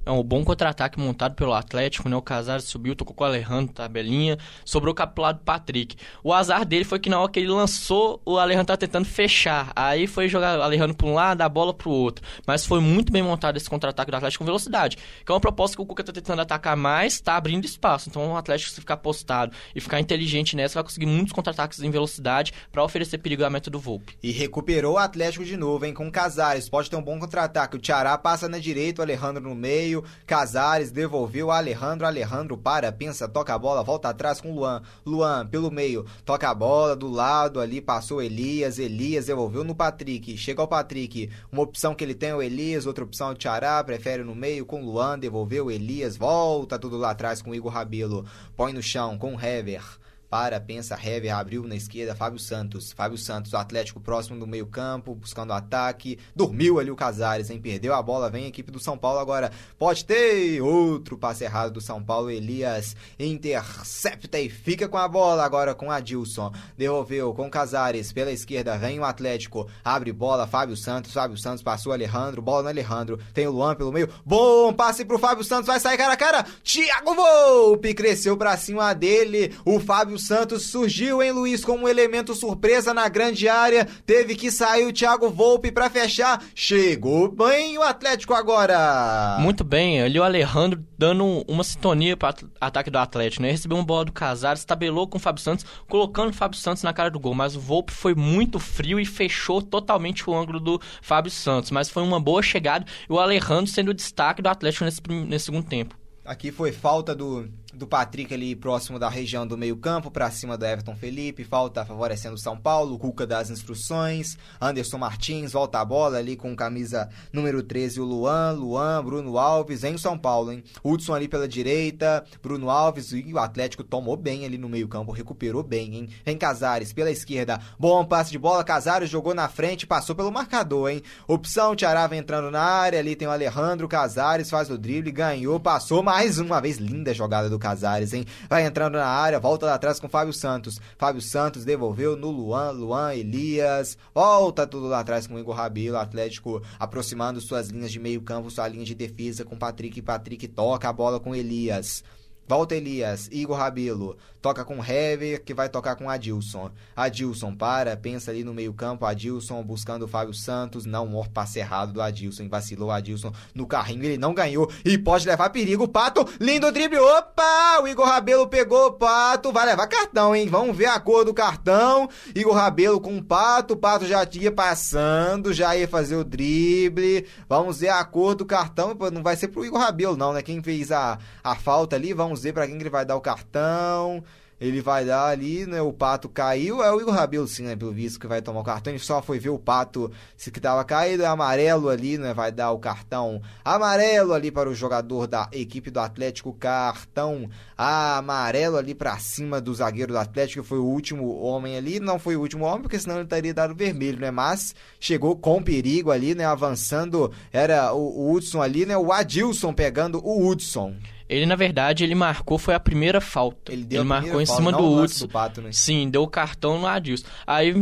É 0.08 0.10
um 0.10 0.22
bom 0.22 0.42
contra-ataque 0.42 0.98
montado 0.98 1.34
pelo 1.34 1.52
Atlético, 1.52 2.08
né? 2.08 2.16
O 2.16 2.22
Casares 2.22 2.64
subiu, 2.64 2.96
tocou 2.96 3.14
com 3.14 3.24
o 3.24 3.26
Alejandro, 3.26 3.74
tabelinha, 3.74 4.38
sobrou 4.64 4.94
o 4.94 5.32
do 5.32 5.40
Patrick. 5.40 5.96
O 6.24 6.32
azar 6.32 6.64
dele 6.64 6.84
foi 6.84 6.98
que 6.98 7.10
na 7.10 7.20
hora 7.20 7.30
que 7.30 7.38
ele 7.38 7.48
lançou, 7.48 8.18
o 8.24 8.38
Alejandro 8.38 8.68
tá 8.68 8.76
tentando 8.76 9.04
fechar. 9.04 9.70
Aí 9.76 10.06
foi 10.06 10.26
jogar 10.26 10.58
o 10.58 10.62
Alejandro 10.62 10.96
para 10.96 11.06
um 11.06 11.12
lado, 11.12 11.42
a 11.42 11.48
bola 11.48 11.74
para 11.74 11.90
o 11.90 11.92
outro. 11.92 12.24
Mas 12.46 12.64
foi 12.64 12.80
muito 12.80 13.12
bem 13.12 13.22
montado 13.22 13.58
esse 13.58 13.68
contra-ataque 13.68 14.10
do 14.10 14.16
Atlético 14.16 14.42
com 14.42 14.46
velocidade. 14.46 14.96
Que 14.96 15.30
é 15.30 15.34
uma 15.34 15.40
proposta 15.40 15.76
que 15.76 15.82
o 15.82 15.84
Cuca 15.84 16.02
tá 16.02 16.12
tentando 16.12 16.40
atacar 16.40 16.74
mais, 16.74 17.20
tá 17.20 17.36
abrindo 17.36 17.66
espaço. 17.66 18.08
Então 18.08 18.32
o 18.32 18.36
Atlético, 18.36 18.70
se 18.70 18.80
ficar 18.80 18.96
postado 18.96 19.54
e 19.74 19.80
ficar 19.80 20.00
inteligente 20.00 20.56
nessa, 20.56 20.74
vai 20.74 20.84
conseguir 20.84 21.06
muitos 21.06 21.34
contra-ataques 21.34 21.82
em 21.82 21.90
velocidade 21.90 22.54
para 22.72 22.82
oferecer 22.82 23.18
perigo 23.18 23.44
à 23.44 23.50
meta 23.50 23.68
do 23.68 23.78
Volpe. 23.78 24.16
E 24.22 24.32
recuperou 24.32 24.94
o 24.94 24.98
Atlético 24.98 25.44
de 25.44 25.56
novo, 25.56 25.84
hein? 25.84 25.92
Com 25.92 26.08
o 26.08 26.12
Casares. 26.12 26.66
Pode 26.66 26.88
ter 26.88 26.96
um 26.96 27.02
bom 27.02 27.18
contra-ataque. 27.18 27.76
O 27.76 27.78
Tiará 27.78 28.16
passa 28.16 28.48
na 28.48 28.58
direita, 28.58 29.02
o 29.02 29.04
Alejandro 29.04 29.42
no 29.42 29.54
meio 29.54 29.87
meio. 29.88 30.04
Casares 30.26 30.90
devolveu 30.90 31.50
Alejandro. 31.50 32.06
Alejandro 32.06 32.56
para, 32.56 32.92
pensa, 32.92 33.26
toca 33.26 33.54
a 33.54 33.58
bola, 33.58 33.82
volta 33.82 34.08
atrás 34.08 34.40
com 34.40 34.54
Luan. 34.54 34.82
Luan 35.04 35.46
pelo 35.46 35.70
meio, 35.70 36.04
toca 36.24 36.48
a 36.48 36.54
bola 36.54 36.94
do 36.94 37.08
lado 37.08 37.60
ali, 37.60 37.80
passou 37.80 38.22
Elias. 38.22 38.78
Elias 38.78 39.26
devolveu 39.26 39.64
no 39.64 39.74
Patrick. 39.74 40.36
Chega 40.36 40.60
ao 40.60 40.68
Patrick. 40.68 41.30
Uma 41.50 41.62
opção 41.62 41.94
que 41.94 42.04
ele 42.04 42.14
tem 42.14 42.30
é 42.30 42.34
o 42.34 42.42
Elias, 42.42 42.86
outra 42.86 43.04
opção 43.04 43.30
é 43.30 43.32
o 43.32 43.34
Tiará. 43.34 43.82
Prefere 43.82 44.22
no 44.22 44.34
meio 44.34 44.66
com 44.66 44.84
Luan. 44.84 45.18
Devolveu 45.18 45.70
Elias. 45.70 46.16
Volta 46.16 46.78
tudo 46.78 46.98
lá 46.98 47.10
atrás 47.10 47.40
com 47.40 47.54
Igor 47.54 47.72
Rabelo. 47.72 48.26
Põe 48.56 48.72
no 48.72 48.82
chão 48.82 49.16
com 49.18 49.40
Hever 49.40 49.82
para, 50.30 50.60
pensa, 50.60 50.98
Hever 51.02 51.34
abriu 51.34 51.66
na 51.66 51.74
esquerda, 51.74 52.14
Fábio 52.14 52.38
Santos. 52.38 52.92
Fábio 52.92 53.16
Santos, 53.16 53.54
Atlético 53.54 53.98
próximo 53.98 54.38
do 54.38 54.46
meio 54.46 54.66
campo, 54.66 55.14
buscando 55.14 55.52
ataque. 55.52 56.18
Dormiu 56.36 56.78
ali 56.78 56.90
o 56.90 56.96
Casares, 56.96 57.48
hein? 57.48 57.60
Perdeu 57.60 57.94
a 57.94 58.02
bola, 58.02 58.28
vem 58.28 58.44
a 58.44 58.48
equipe 58.48 58.70
do 58.70 58.78
São 58.78 58.98
Paulo 58.98 59.18
agora. 59.18 59.50
Pode 59.78 60.04
ter 60.04 60.60
outro 60.60 61.16
passe 61.16 61.44
errado 61.44 61.72
do 61.72 61.80
São 61.80 62.02
Paulo. 62.02 62.30
Elias 62.30 62.94
intercepta 63.18 64.38
e 64.38 64.50
fica 64.50 64.86
com 64.86 64.98
a 64.98 65.08
bola 65.08 65.44
agora 65.44 65.74
com 65.74 65.90
Adilson. 65.90 66.52
Devolveu 66.76 67.32
com 67.32 67.50
Casares 67.50 68.12
pela 68.12 68.30
esquerda, 68.30 68.76
vem 68.76 69.00
o 69.00 69.04
Atlético. 69.04 69.66
Abre 69.82 70.12
bola, 70.12 70.46
Fábio 70.46 70.76
Santos. 70.76 71.12
Fábio 71.12 71.38
Santos 71.38 71.62
passou 71.62 71.92
Alejandro, 71.92 72.42
bola 72.42 72.64
no 72.64 72.68
Alejandro. 72.68 73.18
Tem 73.32 73.46
o 73.46 73.52
Luan 73.52 73.74
pelo 73.74 73.92
meio. 73.92 74.10
Bom 74.26 74.74
passe 74.74 75.04
pro 75.04 75.18
Fábio 75.18 75.42
Santos, 75.42 75.66
vai 75.66 75.80
sair 75.80 75.96
cara 75.96 76.12
a 76.12 76.16
cara. 76.16 76.46
Thiago 76.62 77.14
Volpe 77.14 77.94
cresceu 77.94 78.36
pra 78.36 78.56
cima 78.58 78.92
dele. 78.92 79.56
O 79.64 79.80
Fábio 79.80 80.17
Santos 80.18 80.66
surgiu, 80.66 81.22
em 81.22 81.32
Luiz, 81.32 81.64
como 81.64 81.84
um 81.84 81.88
elemento 81.88 82.34
surpresa 82.34 82.92
na 82.92 83.08
grande 83.08 83.48
área. 83.48 83.86
Teve 84.04 84.34
que 84.34 84.50
sair 84.50 84.86
o 84.86 84.92
Thiago 84.92 85.30
Volpe 85.30 85.72
para 85.72 85.88
fechar. 85.88 86.42
Chegou 86.54 87.30
bem 87.30 87.78
o 87.78 87.82
Atlético 87.82 88.34
agora. 88.34 89.38
Muito 89.40 89.64
bem, 89.64 90.02
ali 90.02 90.18
o 90.18 90.22
Alejandro 90.22 90.82
dando 90.98 91.44
uma 91.46 91.62
sintonia 91.62 92.16
para 92.16 92.34
ataque 92.60 92.90
do 92.90 92.98
Atlético, 92.98 93.42
né? 93.42 93.50
Recebeu 93.50 93.76
uma 93.76 93.84
bola 93.84 94.04
do 94.04 94.12
Casares, 94.12 94.64
tabelou 94.64 95.06
com 95.06 95.16
o 95.16 95.20
Fábio 95.20 95.42
Santos, 95.42 95.64
colocando 95.88 96.30
o 96.30 96.34
Fábio 96.34 96.58
Santos 96.58 96.82
na 96.82 96.92
cara 96.92 97.10
do 97.10 97.20
gol. 97.20 97.34
Mas 97.34 97.54
o 97.54 97.60
Volpe 97.60 97.92
foi 97.92 98.14
muito 98.14 98.58
frio 98.58 98.98
e 98.98 99.04
fechou 99.04 99.62
totalmente 99.62 100.28
o 100.28 100.34
ângulo 100.34 100.58
do 100.58 100.80
Fábio 101.00 101.30
Santos. 101.30 101.70
Mas 101.70 101.88
foi 101.88 102.02
uma 102.02 102.20
boa 102.20 102.42
chegada 102.42 102.84
e 103.08 103.12
o 103.12 103.18
Alejandro 103.18 103.66
sendo 103.66 103.90
o 103.90 103.94
destaque 103.94 104.42
do 104.42 104.48
Atlético 104.48 104.84
nesse, 104.84 105.00
nesse 105.26 105.44
segundo 105.46 105.66
tempo. 105.66 105.96
Aqui 106.28 106.52
foi 106.52 106.72
falta 106.72 107.14
do 107.14 107.48
do 107.78 107.86
Patrick 107.86 108.34
ali 108.34 108.56
próximo 108.56 108.98
da 108.98 109.08
região 109.08 109.46
do 109.46 109.56
meio-campo 109.56 110.10
para 110.10 110.30
cima 110.30 110.58
do 110.58 110.66
Everton 110.66 110.96
Felipe, 110.96 111.44
falta 111.44 111.84
favorecendo 111.84 112.34
o 112.34 112.38
São 112.38 112.58
Paulo, 112.58 112.98
Cuca 112.98 113.24
das 113.24 113.50
instruções, 113.50 114.36
Anderson 114.60 114.98
Martins 114.98 115.52
volta 115.52 115.78
a 115.78 115.84
bola 115.84 116.18
ali 116.18 116.36
com 116.36 116.54
camisa 116.56 117.08
número 117.32 117.62
13 117.62 118.00
o 118.00 118.04
Luan, 118.04 118.50
Luan, 118.52 119.02
Bruno 119.04 119.38
Alves 119.38 119.84
em 119.84 119.96
São 119.96 120.18
Paulo, 120.18 120.52
hein? 120.52 120.64
Hudson 120.82 121.14
ali 121.14 121.28
pela 121.28 121.46
direita, 121.46 122.24
Bruno 122.42 122.68
Alves 122.68 123.12
e 123.12 123.32
o 123.32 123.38
Atlético 123.38 123.84
tomou 123.84 124.16
bem 124.16 124.44
ali 124.44 124.58
no 124.58 124.68
meio-campo, 124.68 125.12
recuperou 125.12 125.62
bem, 125.62 125.94
hein? 125.94 126.08
Vem 126.24 126.36
Casares 126.36 126.92
pela 126.92 127.12
esquerda, 127.12 127.60
bom 127.78 128.04
passe 128.04 128.32
de 128.32 128.38
bola, 128.38 128.64
Casares 128.64 129.08
jogou 129.08 129.34
na 129.34 129.48
frente, 129.48 129.86
passou 129.86 130.16
pelo 130.16 130.32
marcador, 130.32 130.90
hein? 130.90 131.02
Opção, 131.28 131.76
Tiarava 131.76 132.16
entrando 132.16 132.50
na 132.50 132.60
área, 132.60 132.98
ali 132.98 133.14
tem 133.14 133.28
o 133.28 133.30
Alejandro 133.30 133.86
Casares, 133.86 134.50
faz 134.50 134.68
o 134.68 134.76
drible, 134.76 135.12
ganhou, 135.12 135.60
passou 135.60 136.02
mais 136.02 136.40
uma 136.40 136.60
vez, 136.60 136.78
linda 136.78 137.14
jogada 137.14 137.48
do 137.48 137.56
Casares 137.56 137.67
Casares, 137.68 138.14
hein? 138.14 138.24
Vai 138.48 138.64
entrando 138.64 138.94
na 138.94 139.06
área, 139.06 139.38
volta 139.38 139.66
lá 139.66 139.74
atrás 139.74 140.00
com 140.00 140.08
Fábio 140.08 140.32
Santos. 140.32 140.80
Fábio 140.96 141.20
Santos 141.20 141.66
devolveu 141.66 142.16
no 142.16 142.30
Luan, 142.30 142.70
Luan, 142.70 143.14
Elias. 143.14 143.98
Volta 144.14 144.66
tudo 144.66 144.86
lá 144.86 145.00
atrás 145.00 145.26
com 145.26 145.34
o 145.34 145.38
Igor 145.38 145.54
Rabelo, 145.54 145.98
Atlético 145.98 146.62
aproximando 146.78 147.40
suas 147.40 147.68
linhas 147.68 147.92
de 147.92 148.00
meio 148.00 148.22
campo, 148.22 148.50
sua 148.50 148.68
linha 148.68 148.86
de 148.86 148.94
defesa 148.94 149.44
com 149.44 149.58
Patrick. 149.58 150.00
Patrick 150.00 150.48
toca 150.48 150.88
a 150.88 150.92
bola 150.92 151.20
com 151.20 151.34
Elias. 151.34 152.02
Volta 152.48 152.74
Elias, 152.74 153.28
Igor 153.30 153.58
Rabelo, 153.58 154.16
toca 154.40 154.64
com 154.64 154.82
Hever, 154.82 155.44
que 155.44 155.52
vai 155.52 155.68
tocar 155.68 155.96
com 155.96 156.08
Adilson. 156.08 156.70
Adilson 156.96 157.54
para, 157.54 157.96
pensa 157.96 158.30
ali 158.30 158.42
no 158.42 158.54
meio-campo, 158.54 159.04
Adilson 159.04 159.62
buscando 159.62 160.04
o 160.04 160.08
Fábio 160.08 160.32
Santos, 160.32 160.86
não, 160.86 161.14
o 161.14 161.28
passe 161.28 161.58
errado 161.58 161.92
do 161.92 162.00
Adilson, 162.00 162.48
vacilou 162.48 162.90
Adilson 162.90 163.32
no 163.54 163.66
carrinho, 163.66 164.04
ele 164.04 164.16
não 164.16 164.32
ganhou 164.32 164.70
e 164.84 164.96
pode 164.96 165.26
levar 165.26 165.50
perigo. 165.50 165.86
Pato, 165.86 166.26
lindo 166.40 166.72
drible, 166.72 166.98
opa! 166.98 167.80
O 167.82 167.88
Igor 167.88 168.06
Rabelo 168.06 168.48
pegou 168.48 168.86
o 168.86 168.92
Pato, 168.92 169.52
vai 169.52 169.66
levar 169.66 169.86
cartão, 169.86 170.34
hein? 170.34 170.48
Vamos 170.48 170.76
ver 170.76 170.86
a 170.86 170.98
cor 170.98 171.24
do 171.24 171.34
cartão. 171.34 172.08
Igor 172.34 172.54
Rabelo 172.54 173.00
com 173.00 173.18
o 173.18 173.22
Pato, 173.22 173.74
o 173.74 173.76
Pato 173.76 174.06
já 174.06 174.24
tinha 174.24 174.50
passando, 174.50 175.52
já 175.52 175.76
ia 175.76 175.86
fazer 175.86 176.16
o 176.16 176.24
drible. 176.24 177.26
Vamos 177.48 177.80
ver 177.80 177.90
a 177.90 178.04
cor 178.04 178.34
do 178.34 178.46
cartão, 178.46 178.96
não 179.12 179.22
vai 179.22 179.36
ser 179.36 179.48
pro 179.48 179.64
Igor 179.64 179.80
Rabelo, 179.80 180.16
não, 180.16 180.32
né? 180.32 180.42
Quem 180.42 180.62
fez 180.62 180.90
a, 180.90 181.18
a 181.42 181.54
falta 181.54 181.96
ali, 181.96 182.12
vamos 182.12 182.38
vamos 182.38 182.42
ver 182.42 182.52
para 182.52 182.66
quem 182.66 182.76
que 182.76 182.82
ele 182.82 182.90
vai 182.90 183.04
dar 183.04 183.16
o 183.16 183.20
cartão. 183.20 184.22
Ele 184.60 184.80
vai 184.80 185.04
dar 185.04 185.26
ali, 185.26 185.66
né? 185.66 185.80
O 185.80 185.92
Pato 185.92 186.28
caiu. 186.28 186.82
É 186.82 186.92
o 186.92 187.00
Igor 187.00 187.14
Rabelo, 187.14 187.46
sim, 187.46 187.62
né? 187.62 187.76
Pelo 187.76 187.92
visto, 187.92 188.18
que 188.18 188.26
vai 188.26 188.42
tomar 188.42 188.60
o 188.60 188.64
cartão. 188.64 188.92
Ele 188.92 188.98
só 188.98 189.22
foi 189.22 189.38
ver 189.38 189.50
o 189.50 189.58
Pato 189.58 190.10
se 190.36 190.50
que 190.50 190.60
tava 190.60 190.84
caído. 190.84 191.22
É 191.22 191.26
amarelo 191.26 191.88
ali, 191.88 192.18
né? 192.18 192.34
Vai 192.34 192.50
dar 192.50 192.72
o 192.72 192.78
cartão 192.78 193.40
amarelo 193.64 194.32
ali 194.32 194.50
para 194.50 194.68
o 194.68 194.74
jogador 194.74 195.28
da 195.28 195.48
equipe 195.52 195.90
do 195.90 196.00
Atlético. 196.00 196.52
Cartão 196.52 197.48
amarelo 197.76 198.76
ali 198.76 198.96
para 198.96 199.16
cima 199.18 199.60
do 199.60 199.72
zagueiro 199.72 200.12
do 200.12 200.18
Atlético. 200.18 200.64
Foi 200.64 200.78
o 200.78 200.84
último 200.84 201.40
homem 201.40 201.76
ali. 201.76 202.00
Não 202.00 202.18
foi 202.18 202.34
o 202.34 202.40
último 202.40 202.64
homem, 202.64 202.82
porque 202.82 202.98
senão 202.98 203.18
ele 203.18 203.28
teria 203.28 203.54
dado 203.54 203.76
vermelho, 203.76 204.18
né? 204.18 204.32
Mas 204.32 204.74
chegou 204.98 205.36
com 205.36 205.62
perigo 205.62 206.10
ali, 206.10 206.34
né? 206.34 206.44
Avançando. 206.44 207.32
Era 207.52 207.92
o, 207.92 208.00
o 208.00 208.32
Hudson 208.32 208.60
ali, 208.60 208.84
né? 208.84 208.98
O 208.98 209.12
Adilson 209.12 209.72
pegando 209.72 210.18
o 210.18 210.48
Hudson. 210.48 210.96
Ele, 211.28 211.44
na 211.44 211.56
verdade, 211.56 212.04
ele 212.04 212.14
marcou, 212.14 212.58
foi 212.58 212.74
a 212.74 212.80
primeira 212.80 213.20
falta. 213.20 213.72
Ele, 213.72 213.84
deu 213.84 214.00
ele 214.00 214.08
marcou 214.08 214.40
em 214.40 214.46
falta, 214.46 214.62
cima 214.62 214.72
do 214.72 215.02
Hudson. 215.02 215.26
Do 215.26 215.62
né? 215.62 215.70
Sim, 215.72 216.08
deu 216.08 216.22
o 216.22 216.28
cartão 216.28 216.78
no 216.78 216.86
Adilson. 216.86 217.26
Aí 217.46 217.74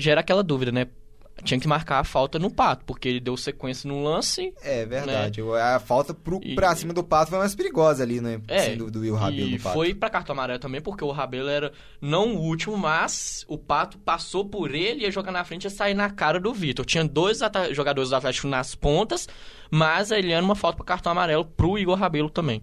gera 0.00 0.20
aquela 0.20 0.42
dúvida, 0.42 0.72
né? 0.72 0.86
Tinha 1.42 1.58
que 1.58 1.66
marcar 1.66 1.98
a 1.98 2.04
falta 2.04 2.38
no 2.38 2.48
Pato, 2.48 2.84
porque 2.86 3.08
ele 3.08 3.20
deu 3.20 3.36
sequência 3.36 3.88
no 3.88 4.02
lance. 4.02 4.54
É 4.62 4.86
verdade. 4.86 5.42
Né? 5.42 5.60
A 5.60 5.80
falta 5.80 6.14
pro, 6.14 6.40
e... 6.42 6.54
pra 6.54 6.74
cima 6.76 6.94
do 6.94 7.02
Pato 7.02 7.30
foi 7.30 7.38
mais 7.38 7.54
perigosa 7.54 8.02
ali, 8.04 8.20
né? 8.20 8.40
É, 8.46 8.60
Sem 8.60 8.78
do 8.78 9.00
Will 9.00 9.16
Rabelo 9.16 9.50
e 9.50 9.58
foi 9.58 9.94
pra 9.94 10.08
cartão 10.08 10.32
amarelo 10.32 10.60
também, 10.60 10.80
porque 10.80 11.04
o 11.04 11.10
Rabelo 11.10 11.48
era 11.48 11.72
não 12.00 12.36
o 12.36 12.40
último, 12.40 12.78
mas 12.78 13.44
o 13.48 13.58
Pato 13.58 13.98
passou 13.98 14.44
por 14.44 14.74
ele, 14.74 15.02
ia 15.02 15.10
jogar 15.10 15.32
na 15.32 15.44
frente 15.44 15.66
e 15.66 15.70
sair 15.70 15.92
na 15.92 16.08
cara 16.08 16.38
do 16.38 16.54
Vitor. 16.54 16.86
Tinha 16.86 17.04
dois 17.04 17.40
jogadores 17.72 18.10
do 18.10 18.16
Atlético 18.16 18.46
nas 18.46 18.74
pontas, 18.74 19.28
mas 19.70 20.12
ele 20.12 20.32
era 20.32 20.42
uma 20.42 20.54
falta 20.54 20.76
pra 20.76 20.86
cartão 20.86 21.12
amarelo 21.12 21.44
pro 21.44 21.76
Igor 21.76 21.98
Rabelo 21.98 22.30
também. 22.30 22.62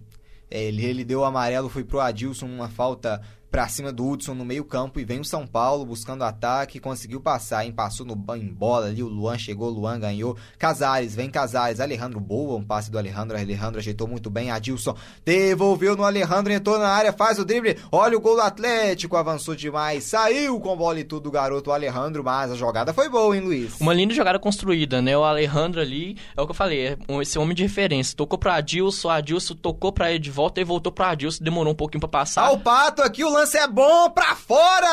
É, 0.54 0.64
ele, 0.64 0.84
ele 0.84 1.02
deu 1.02 1.20
o 1.20 1.24
amarelo, 1.24 1.70
foi 1.70 1.82
pro 1.82 1.98
Adilson, 1.98 2.44
uma 2.44 2.68
falta 2.68 3.22
para 3.52 3.68
cima 3.68 3.92
do 3.92 4.08
Hudson 4.08 4.32
no 4.32 4.46
meio-campo 4.46 4.98
e 4.98 5.04
vem 5.04 5.20
o 5.20 5.24
São 5.24 5.46
Paulo 5.46 5.84
buscando 5.84 6.24
ataque, 6.24 6.80
conseguiu 6.80 7.20
passar, 7.20 7.66
hein? 7.66 7.70
Passou 7.70 8.06
no 8.06 8.14
em 8.34 8.48
bola 8.48 8.86
ali, 8.86 9.02
o 9.02 9.08
Luan 9.08 9.36
chegou, 9.36 9.68
o 9.68 9.70
Luan 9.70 10.00
ganhou. 10.00 10.38
Casares, 10.58 11.14
vem 11.14 11.28
Casares, 11.28 11.78
Alejandro 11.78 12.18
boa, 12.18 12.58
um 12.58 12.64
passe 12.64 12.90
do 12.90 12.96
Alejandro, 12.96 13.36
Alejandro 13.36 13.78
ajeitou 13.78 14.08
muito 14.08 14.30
bem, 14.30 14.50
Adilson 14.50 14.96
devolveu 15.22 15.94
no 15.94 16.02
Alejandro, 16.02 16.50
entrou 16.50 16.78
na 16.78 16.88
área, 16.88 17.12
faz 17.12 17.38
o 17.38 17.44
drible. 17.44 17.76
Olha 17.92 18.16
o 18.16 18.20
gol 18.22 18.36
do 18.36 18.40
Atlético, 18.40 19.18
avançou 19.18 19.54
demais, 19.54 20.04
saiu 20.04 20.58
com 20.58 20.74
bola 20.74 21.00
e 21.00 21.04
tudo 21.04 21.28
o 21.28 21.32
garoto 21.32 21.70
Alejandro, 21.70 22.24
mas 22.24 22.50
a 22.50 22.54
jogada 22.54 22.94
foi 22.94 23.10
boa, 23.10 23.36
hein, 23.36 23.42
Luiz? 23.42 23.78
Uma 23.78 23.92
linda 23.92 24.14
jogada 24.14 24.38
construída, 24.38 25.02
né? 25.02 25.14
O 25.14 25.24
Alejandro 25.24 25.78
ali, 25.78 26.16
é 26.34 26.40
o 26.40 26.46
que 26.46 26.52
eu 26.52 26.56
falei, 26.56 26.86
é 26.86 26.98
esse 27.20 27.38
homem 27.38 27.54
de 27.54 27.62
referência. 27.62 28.16
Tocou 28.16 28.38
para 28.38 28.54
Adilson, 28.54 29.10
Adilson 29.10 29.54
tocou 29.56 29.92
para 29.92 30.08
ele 30.08 30.20
de 30.20 30.30
volta 30.30 30.58
e 30.58 30.64
voltou 30.64 30.90
para 30.90 31.10
Adilson, 31.10 31.44
demorou 31.44 31.74
um 31.74 31.76
pouquinho 31.76 32.00
para 32.00 32.08
passar. 32.08 32.50
O 32.50 32.58
Pato 32.58 33.02
aqui, 33.02 33.22
o 33.22 33.30
lance 33.30 33.41
é 33.54 33.66
bom 33.66 34.08
pra 34.10 34.36
fora! 34.36 34.92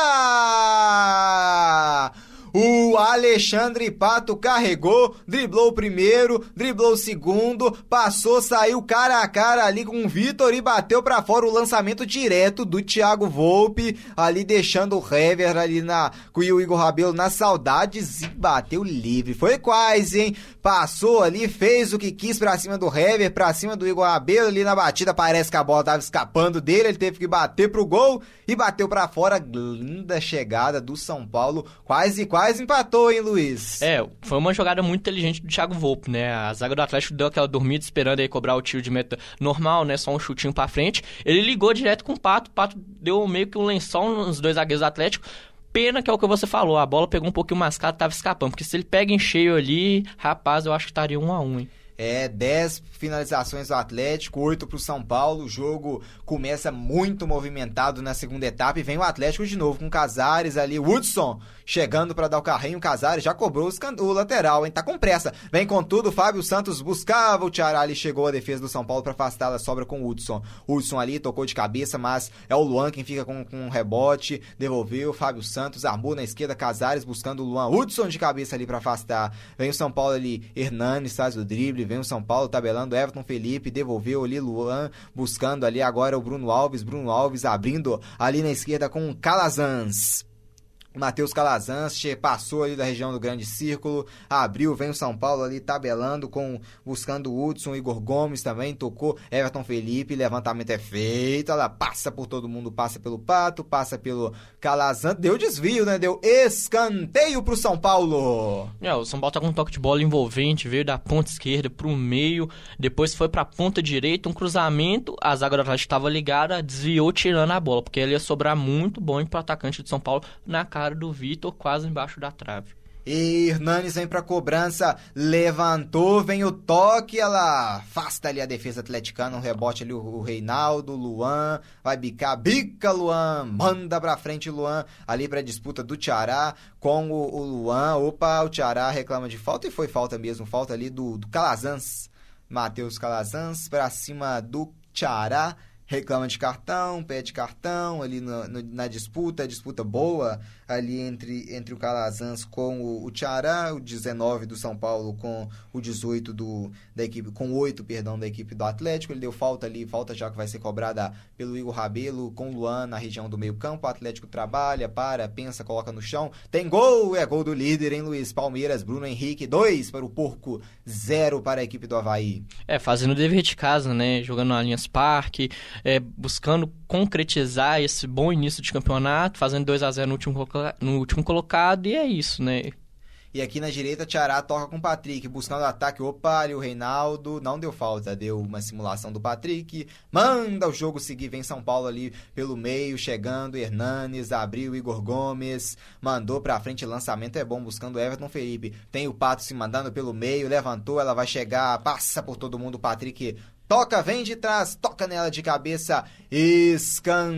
O 2.52 2.96
Alexandre 2.96 3.90
Pato 3.90 4.36
carregou, 4.36 5.14
driblou 5.26 5.68
o 5.68 5.72
primeiro, 5.72 6.44
driblou 6.54 6.92
o 6.92 6.96
segundo, 6.96 7.72
passou, 7.88 8.42
saiu 8.42 8.82
cara 8.82 9.22
a 9.22 9.28
cara 9.28 9.64
ali 9.64 9.84
com 9.84 10.04
o 10.04 10.08
Vitor 10.08 10.52
e 10.52 10.60
bateu 10.60 11.02
para 11.02 11.22
fora 11.22 11.46
o 11.46 11.52
lançamento 11.52 12.04
direto 12.04 12.64
do 12.64 12.82
Thiago 12.82 13.28
Volpe, 13.28 13.98
ali 14.16 14.44
deixando 14.44 14.98
o 14.98 15.14
Hever 15.14 15.56
ali 15.56 15.80
na 15.80 16.10
com 16.32 16.40
o 16.40 16.60
Igor 16.60 16.78
Rabelo 16.78 17.12
nas 17.12 17.34
saudades 17.34 18.22
e 18.22 18.26
bateu 18.28 18.82
livre. 18.82 19.34
Foi 19.34 19.58
quase, 19.58 20.20
hein? 20.20 20.36
Passou 20.60 21.22
ali, 21.22 21.48
fez 21.48 21.92
o 21.92 21.98
que 21.98 22.10
quis 22.12 22.38
pra 22.38 22.58
cima 22.58 22.76
do 22.76 22.86
Hever, 22.86 23.32
pra 23.32 23.54
cima 23.54 23.76
do 23.76 23.86
Igor 23.86 24.04
Rabelo 24.04 24.48
ali 24.48 24.64
na 24.64 24.74
batida, 24.74 25.14
parece 25.14 25.50
que 25.50 25.56
a 25.56 25.64
bola 25.64 25.84
tava 25.84 25.98
escapando 25.98 26.60
dele, 26.60 26.88
ele 26.88 26.98
teve 26.98 27.18
que 27.18 27.26
bater 27.26 27.70
pro 27.70 27.86
gol 27.86 28.20
e 28.46 28.56
bateu 28.56 28.88
para 28.88 29.08
fora. 29.08 29.38
Linda 29.38 30.20
chegada 30.20 30.80
do 30.80 30.96
São 30.96 31.26
Paulo, 31.26 31.64
quase 31.84 32.00
quase 32.00 32.26
quase 32.40 32.62
empatou, 32.62 33.12
hein, 33.12 33.20
Luiz? 33.20 33.82
É, 33.82 34.02
foi 34.22 34.38
uma 34.38 34.54
jogada 34.54 34.82
muito 34.82 35.00
inteligente 35.00 35.42
do 35.42 35.48
Thiago 35.48 35.74
Volpe, 35.74 36.10
né? 36.10 36.32
A 36.32 36.54
zaga 36.54 36.74
do 36.74 36.80
Atlético 36.80 37.12
deu 37.12 37.26
aquela 37.26 37.46
dormida 37.46 37.84
esperando 37.84 38.20
aí 38.20 38.28
cobrar 38.28 38.56
o 38.56 38.62
tiro 38.62 38.82
de 38.82 38.90
meta 38.90 39.18
normal, 39.38 39.84
né? 39.84 39.94
Só 39.98 40.10
um 40.10 40.18
chutinho 40.18 40.50
pra 40.50 40.66
frente. 40.66 41.02
Ele 41.22 41.42
ligou 41.42 41.74
direto 41.74 42.02
com 42.02 42.14
o 42.14 42.18
Pato, 42.18 42.50
o 42.50 42.54
Pato 42.54 42.76
deu 42.78 43.28
meio 43.28 43.46
que 43.46 43.58
um 43.58 43.64
lençol 43.64 44.08
nos 44.24 44.40
dois 44.40 44.54
zagueiros 44.54 44.80
do 44.80 44.86
Atlético. 44.86 45.26
Pena 45.70 46.02
que 46.02 46.08
é 46.08 46.12
o 46.12 46.18
que 46.18 46.26
você 46.26 46.46
falou, 46.46 46.78
a 46.78 46.86
bola 46.86 47.06
pegou 47.06 47.28
um 47.28 47.32
pouquinho 47.32 47.60
mascada, 47.60 47.98
tava 47.98 48.14
escapando. 48.14 48.52
Porque 48.52 48.64
se 48.64 48.74
ele 48.74 48.84
pega 48.84 49.12
em 49.12 49.18
cheio 49.18 49.54
ali, 49.54 50.06
rapaz, 50.16 50.64
eu 50.64 50.72
acho 50.72 50.86
que 50.86 50.92
estaria 50.92 51.20
um 51.20 51.30
a 51.30 51.40
um, 51.40 51.60
hein? 51.60 51.68
É, 52.02 52.28
10 52.28 52.82
finalizações 52.92 53.68
do 53.68 53.74
Atlético, 53.74 54.40
8 54.40 54.66
para 54.66 54.76
o 54.76 54.78
São 54.78 55.02
Paulo. 55.02 55.44
O 55.44 55.48
jogo 55.50 56.02
começa 56.24 56.72
muito 56.72 57.26
movimentado 57.26 58.00
na 58.00 58.14
segunda 58.14 58.46
etapa 58.46 58.80
e 58.80 58.82
vem 58.82 58.96
o 58.96 59.02
Atlético 59.02 59.46
de 59.46 59.54
novo 59.54 59.80
com 59.80 59.90
Casares 59.90 60.56
ali, 60.56 60.78
Woodson 60.78 61.38
chegando 61.70 62.16
para 62.16 62.26
dar 62.26 62.38
o 62.38 62.42
carrinho. 62.42 62.78
O 62.78 62.80
Casares 62.80 63.22
já 63.22 63.32
cobrou 63.32 63.70
o 64.00 64.12
lateral, 64.12 64.66
hein? 64.66 64.72
Tá 64.72 64.82
com 64.82 64.98
pressa. 64.98 65.32
Vem 65.52 65.64
com 65.64 65.80
tudo, 65.84 66.10
Fábio 66.10 66.42
Santos 66.42 66.82
buscava 66.82 67.44
o 67.44 67.50
Tiará 67.50 67.82
ali, 67.82 67.94
chegou 67.94 68.26
a 68.26 68.32
defesa 68.32 68.60
do 68.60 68.68
São 68.68 68.84
Paulo 68.84 69.04
para 69.04 69.12
afastá-la, 69.12 69.56
sobra 69.56 69.86
com 69.86 70.02
o 70.02 70.08
Hudson. 70.08 70.42
Hudson 70.66 70.98
ali 70.98 71.20
tocou 71.20 71.46
de 71.46 71.54
cabeça, 71.54 71.96
mas 71.96 72.32
é 72.48 72.56
o 72.56 72.62
Luan 72.62 72.90
quem 72.90 73.04
fica 73.04 73.24
com, 73.24 73.46
um 73.52 73.68
rebote, 73.68 74.42
devolveu. 74.58 75.12
Fábio 75.12 75.44
Santos 75.44 75.84
armou 75.84 76.16
na 76.16 76.24
esquerda, 76.24 76.56
Casares 76.56 77.04
buscando 77.04 77.44
o 77.44 77.46
Luan. 77.46 77.68
Hudson 77.68 78.08
de 78.08 78.18
cabeça 78.18 78.56
ali 78.56 78.66
para 78.66 78.78
afastar. 78.78 79.32
Vem 79.56 79.70
o 79.70 79.74
São 79.74 79.92
Paulo 79.92 80.14
ali, 80.14 80.50
Hernanes 80.56 81.14
faz 81.14 81.36
o 81.36 81.44
drible 81.44 81.84
vem 81.90 81.98
o 81.98 82.04
São 82.04 82.22
Paulo 82.22 82.48
tabelando, 82.48 82.94
Everton 82.94 83.24
Felipe 83.24 83.68
devolveu 83.68 84.22
ali, 84.22 84.38
Luan 84.38 84.92
buscando 85.12 85.66
ali 85.66 85.82
agora 85.82 86.16
o 86.16 86.22
Bruno 86.22 86.48
Alves, 86.48 86.84
Bruno 86.84 87.10
Alves 87.10 87.44
abrindo 87.44 88.00
ali 88.16 88.42
na 88.42 88.50
esquerda 88.50 88.88
com 88.88 89.12
Calazans. 89.12 90.29
Matheus 90.94 91.32
Calazans 91.32 92.02
passou 92.20 92.64
ali 92.64 92.74
da 92.74 92.84
região 92.84 93.12
do 93.12 93.20
Grande 93.20 93.46
Círculo, 93.46 94.06
abriu, 94.28 94.74
vem 94.74 94.90
o 94.90 94.94
São 94.94 95.16
Paulo 95.16 95.44
ali 95.44 95.60
tabelando 95.60 96.28
com 96.28 96.60
buscando 96.84 97.32
o 97.32 97.46
Hudson, 97.46 97.76
Igor 97.76 98.00
Gomes 98.00 98.42
também, 98.42 98.74
tocou 98.74 99.16
Everton 99.30 99.62
Felipe, 99.62 100.16
levantamento 100.16 100.70
é 100.70 100.78
feito, 100.78 101.52
ela 101.52 101.68
passa 101.68 102.10
por 102.10 102.26
todo 102.26 102.48
mundo, 102.48 102.72
passa 102.72 102.98
pelo 102.98 103.20
Pato, 103.20 103.62
passa 103.62 103.96
pelo 103.96 104.34
Calazans, 104.60 105.14
deu 105.16 105.38
desvio, 105.38 105.84
né? 105.84 105.96
Deu 105.96 106.20
escanteio 106.24 107.40
pro 107.40 107.56
São 107.56 107.78
Paulo. 107.78 108.68
É, 108.80 108.92
o 108.92 109.04
São 109.04 109.20
Paulo 109.20 109.32
tá 109.32 109.40
com 109.40 109.46
um 109.46 109.52
toque 109.52 109.70
de 109.70 109.78
bola 109.78 110.02
envolvente, 110.02 110.68
veio 110.68 110.84
da 110.84 110.98
ponta 110.98 111.30
esquerda 111.30 111.70
pro 111.70 111.90
meio, 111.90 112.50
depois 112.76 113.14
foi 113.14 113.28
pra 113.28 113.44
ponta 113.44 113.80
direita, 113.80 114.28
um 114.28 114.32
cruzamento, 114.32 115.14
a 115.20 115.36
zaga 115.36 115.56
do 115.56 115.62
Atlético 115.62 115.86
estava 115.86 116.10
ligada, 116.10 116.60
desviou 116.60 117.12
tirando 117.12 117.52
a 117.52 117.60
bola, 117.60 117.80
porque 117.80 118.00
ele 118.00 118.12
ia 118.12 118.18
sobrar 118.18 118.56
muito 118.56 119.00
bom 119.00 119.24
pro 119.24 119.38
atacante 119.38 119.84
de 119.84 119.88
São 119.88 120.00
Paulo 120.00 120.22
na 120.44 120.64
cara 120.64 120.79
cara 120.80 120.94
do 120.94 121.12
Vitor 121.12 121.52
quase 121.52 121.86
embaixo 121.86 122.18
da 122.18 122.30
trave. 122.30 122.74
E 123.04 123.48
Hernanes 123.50 123.94
vem 123.94 124.06
pra 124.06 124.22
cobrança, 124.22 124.96
levantou, 125.14 126.22
vem 126.22 126.42
o 126.42 126.52
toque, 126.52 127.18
ela 127.18 127.76
afasta 127.76 128.28
ali 128.28 128.40
a 128.40 128.46
defesa 128.46 128.80
atleticana, 128.80 129.36
um 129.36 129.40
rebote 129.40 129.82
ali 129.82 129.92
o 129.92 130.20
Reinaldo, 130.20 130.94
Luan, 130.94 131.60
vai 131.82 131.96
bicar, 131.98 132.36
bica 132.38 132.92
Luan, 132.92 133.44
manda 133.44 134.00
pra 134.00 134.16
frente 134.16 134.50
Luan, 134.50 134.84
ali 135.06 135.28
pra 135.28 135.42
disputa 135.42 135.82
do 135.82 135.96
Tiará 135.96 136.54
com 136.78 137.10
o, 137.10 137.34
o 137.34 137.44
Luan, 137.44 137.96
opa, 137.96 138.42
o 138.42 138.48
Tiará 138.48 138.90
reclama 138.90 139.28
de 139.28 139.36
falta 139.36 139.66
e 139.66 139.70
foi 139.70 139.88
falta 139.88 140.18
mesmo, 140.18 140.46
falta 140.46 140.72
ali 140.72 140.88
do, 140.88 141.18
do 141.18 141.28
Calazans, 141.28 142.08
Matheus 142.48 142.98
Calazans 142.98 143.68
pra 143.68 143.90
cima 143.90 144.40
do 144.40 144.72
Tiará, 144.92 145.56
reclama 145.90 146.28
de 146.28 146.38
cartão, 146.38 147.02
pede 147.02 147.32
cartão 147.32 148.00
ali 148.00 148.20
no, 148.20 148.46
no, 148.46 148.62
na 148.62 148.86
disputa, 148.86 149.48
disputa 149.48 149.82
boa 149.82 150.38
ali 150.70 151.00
entre, 151.00 151.52
entre 151.54 151.74
o 151.74 151.76
Calazans 151.76 152.44
com 152.44 152.80
o, 152.80 153.04
o 153.04 153.10
Tiará, 153.10 153.74
o 153.74 153.80
19 153.80 154.46
do 154.46 154.56
São 154.56 154.76
Paulo 154.76 155.14
com 155.14 155.48
o 155.72 155.80
18 155.80 156.32
do, 156.32 156.70
da 156.94 157.02
equipe, 157.02 157.32
com 157.32 157.52
8, 157.52 157.82
perdão, 157.82 158.18
da 158.18 158.26
equipe 158.26 158.54
do 158.54 158.64
Atlético. 158.64 159.12
Ele 159.12 159.20
deu 159.20 159.32
falta 159.32 159.66
ali, 159.66 159.84
falta 159.84 160.14
já 160.14 160.30
que 160.30 160.36
vai 160.36 160.46
ser 160.46 160.60
cobrada 160.60 161.12
pelo 161.36 161.58
Igor 161.58 161.74
Rabelo 161.74 162.30
com 162.32 162.50
o 162.50 162.54
Luan 162.54 162.86
na 162.86 162.98
região 162.98 163.28
do 163.28 163.36
meio 163.36 163.54
campo. 163.54 163.86
O 163.86 163.90
Atlético 163.90 164.26
trabalha, 164.26 164.88
para, 164.88 165.28
pensa, 165.28 165.64
coloca 165.64 165.90
no 165.90 166.00
chão. 166.00 166.30
Tem 166.50 166.68
gol, 166.68 167.16
é 167.16 167.26
gol 167.26 167.42
do 167.42 167.52
líder, 167.52 167.92
hein, 167.92 168.02
Luiz? 168.02 168.32
Palmeiras, 168.32 168.82
Bruno 168.84 169.06
Henrique, 169.06 169.46
2 169.46 169.90
para 169.90 170.04
o 170.04 170.08
Porco, 170.08 170.60
0 170.88 171.42
para 171.42 171.60
a 171.60 171.64
equipe 171.64 171.86
do 171.86 171.96
Havaí. 171.96 172.44
É, 172.68 172.78
fazendo 172.78 173.10
o 173.10 173.14
dever 173.14 173.42
de 173.42 173.56
casa, 173.56 173.92
né? 173.92 174.22
Jogando 174.22 174.50
na 174.50 174.62
Linhas 174.62 174.86
Parque, 174.86 175.50
é, 175.84 175.98
buscando 175.98 176.72
concretizar 176.86 177.80
esse 177.80 178.06
bom 178.06 178.32
início 178.32 178.60
de 178.60 178.72
campeonato, 178.72 179.38
fazendo 179.38 179.64
2 179.66 179.82
a 179.82 179.90
0 179.90 180.08
no 180.08 180.14
último, 180.14 180.34
no 180.80 180.98
último 180.98 181.22
colocado, 181.22 181.86
e 181.86 181.94
é 181.94 182.04
isso, 182.04 182.42
né? 182.42 182.70
E 183.32 183.40
aqui 183.40 183.60
na 183.60 183.70
direita, 183.70 184.04
Tiará 184.04 184.42
toca 184.42 184.66
com 184.66 184.76
o 184.76 184.80
Patrick, 184.80 185.28
buscando 185.28 185.62
ataque. 185.62 186.02
Opa, 186.02 186.48
o 186.48 186.58
Reinaldo. 186.58 187.40
Não 187.40 187.60
deu 187.60 187.70
falta, 187.70 188.16
deu 188.16 188.40
uma 188.40 188.60
simulação 188.60 189.12
do 189.12 189.20
Patrick. 189.20 189.86
Manda 190.10 190.68
o 190.68 190.72
jogo 190.72 190.98
seguir. 190.98 191.28
Vem 191.28 191.44
São 191.44 191.62
Paulo 191.62 191.86
ali 191.86 192.12
pelo 192.34 192.56
meio, 192.56 192.98
chegando. 192.98 193.56
Hernanes, 193.56 194.32
abriu 194.32 194.74
Igor 194.74 195.00
Gomes. 195.00 195.78
Mandou 196.00 196.40
pra 196.40 196.58
frente. 196.58 196.84
Lançamento 196.84 197.36
é 197.36 197.44
bom, 197.44 197.62
buscando 197.62 198.00
Everton 198.00 198.28
Felipe. 198.28 198.74
Tem 198.90 199.06
o 199.06 199.14
Pato 199.14 199.44
se 199.44 199.54
mandando 199.54 199.92
pelo 199.92 200.12
meio. 200.12 200.48
Levantou, 200.48 201.00
ela 201.00 201.14
vai 201.14 201.26
chegar. 201.28 201.78
Passa 201.84 202.20
por 202.20 202.36
todo 202.36 202.58
mundo. 202.58 202.74
O 202.74 202.80
Patrick 202.80 203.36
Toca, 203.70 204.02
vem 204.02 204.24
de 204.24 204.34
trás, 204.34 204.74
toca 204.74 205.06
nela 205.06 205.30
de 205.30 205.42
cabeça. 205.42 206.04
Escanteio 206.28 207.32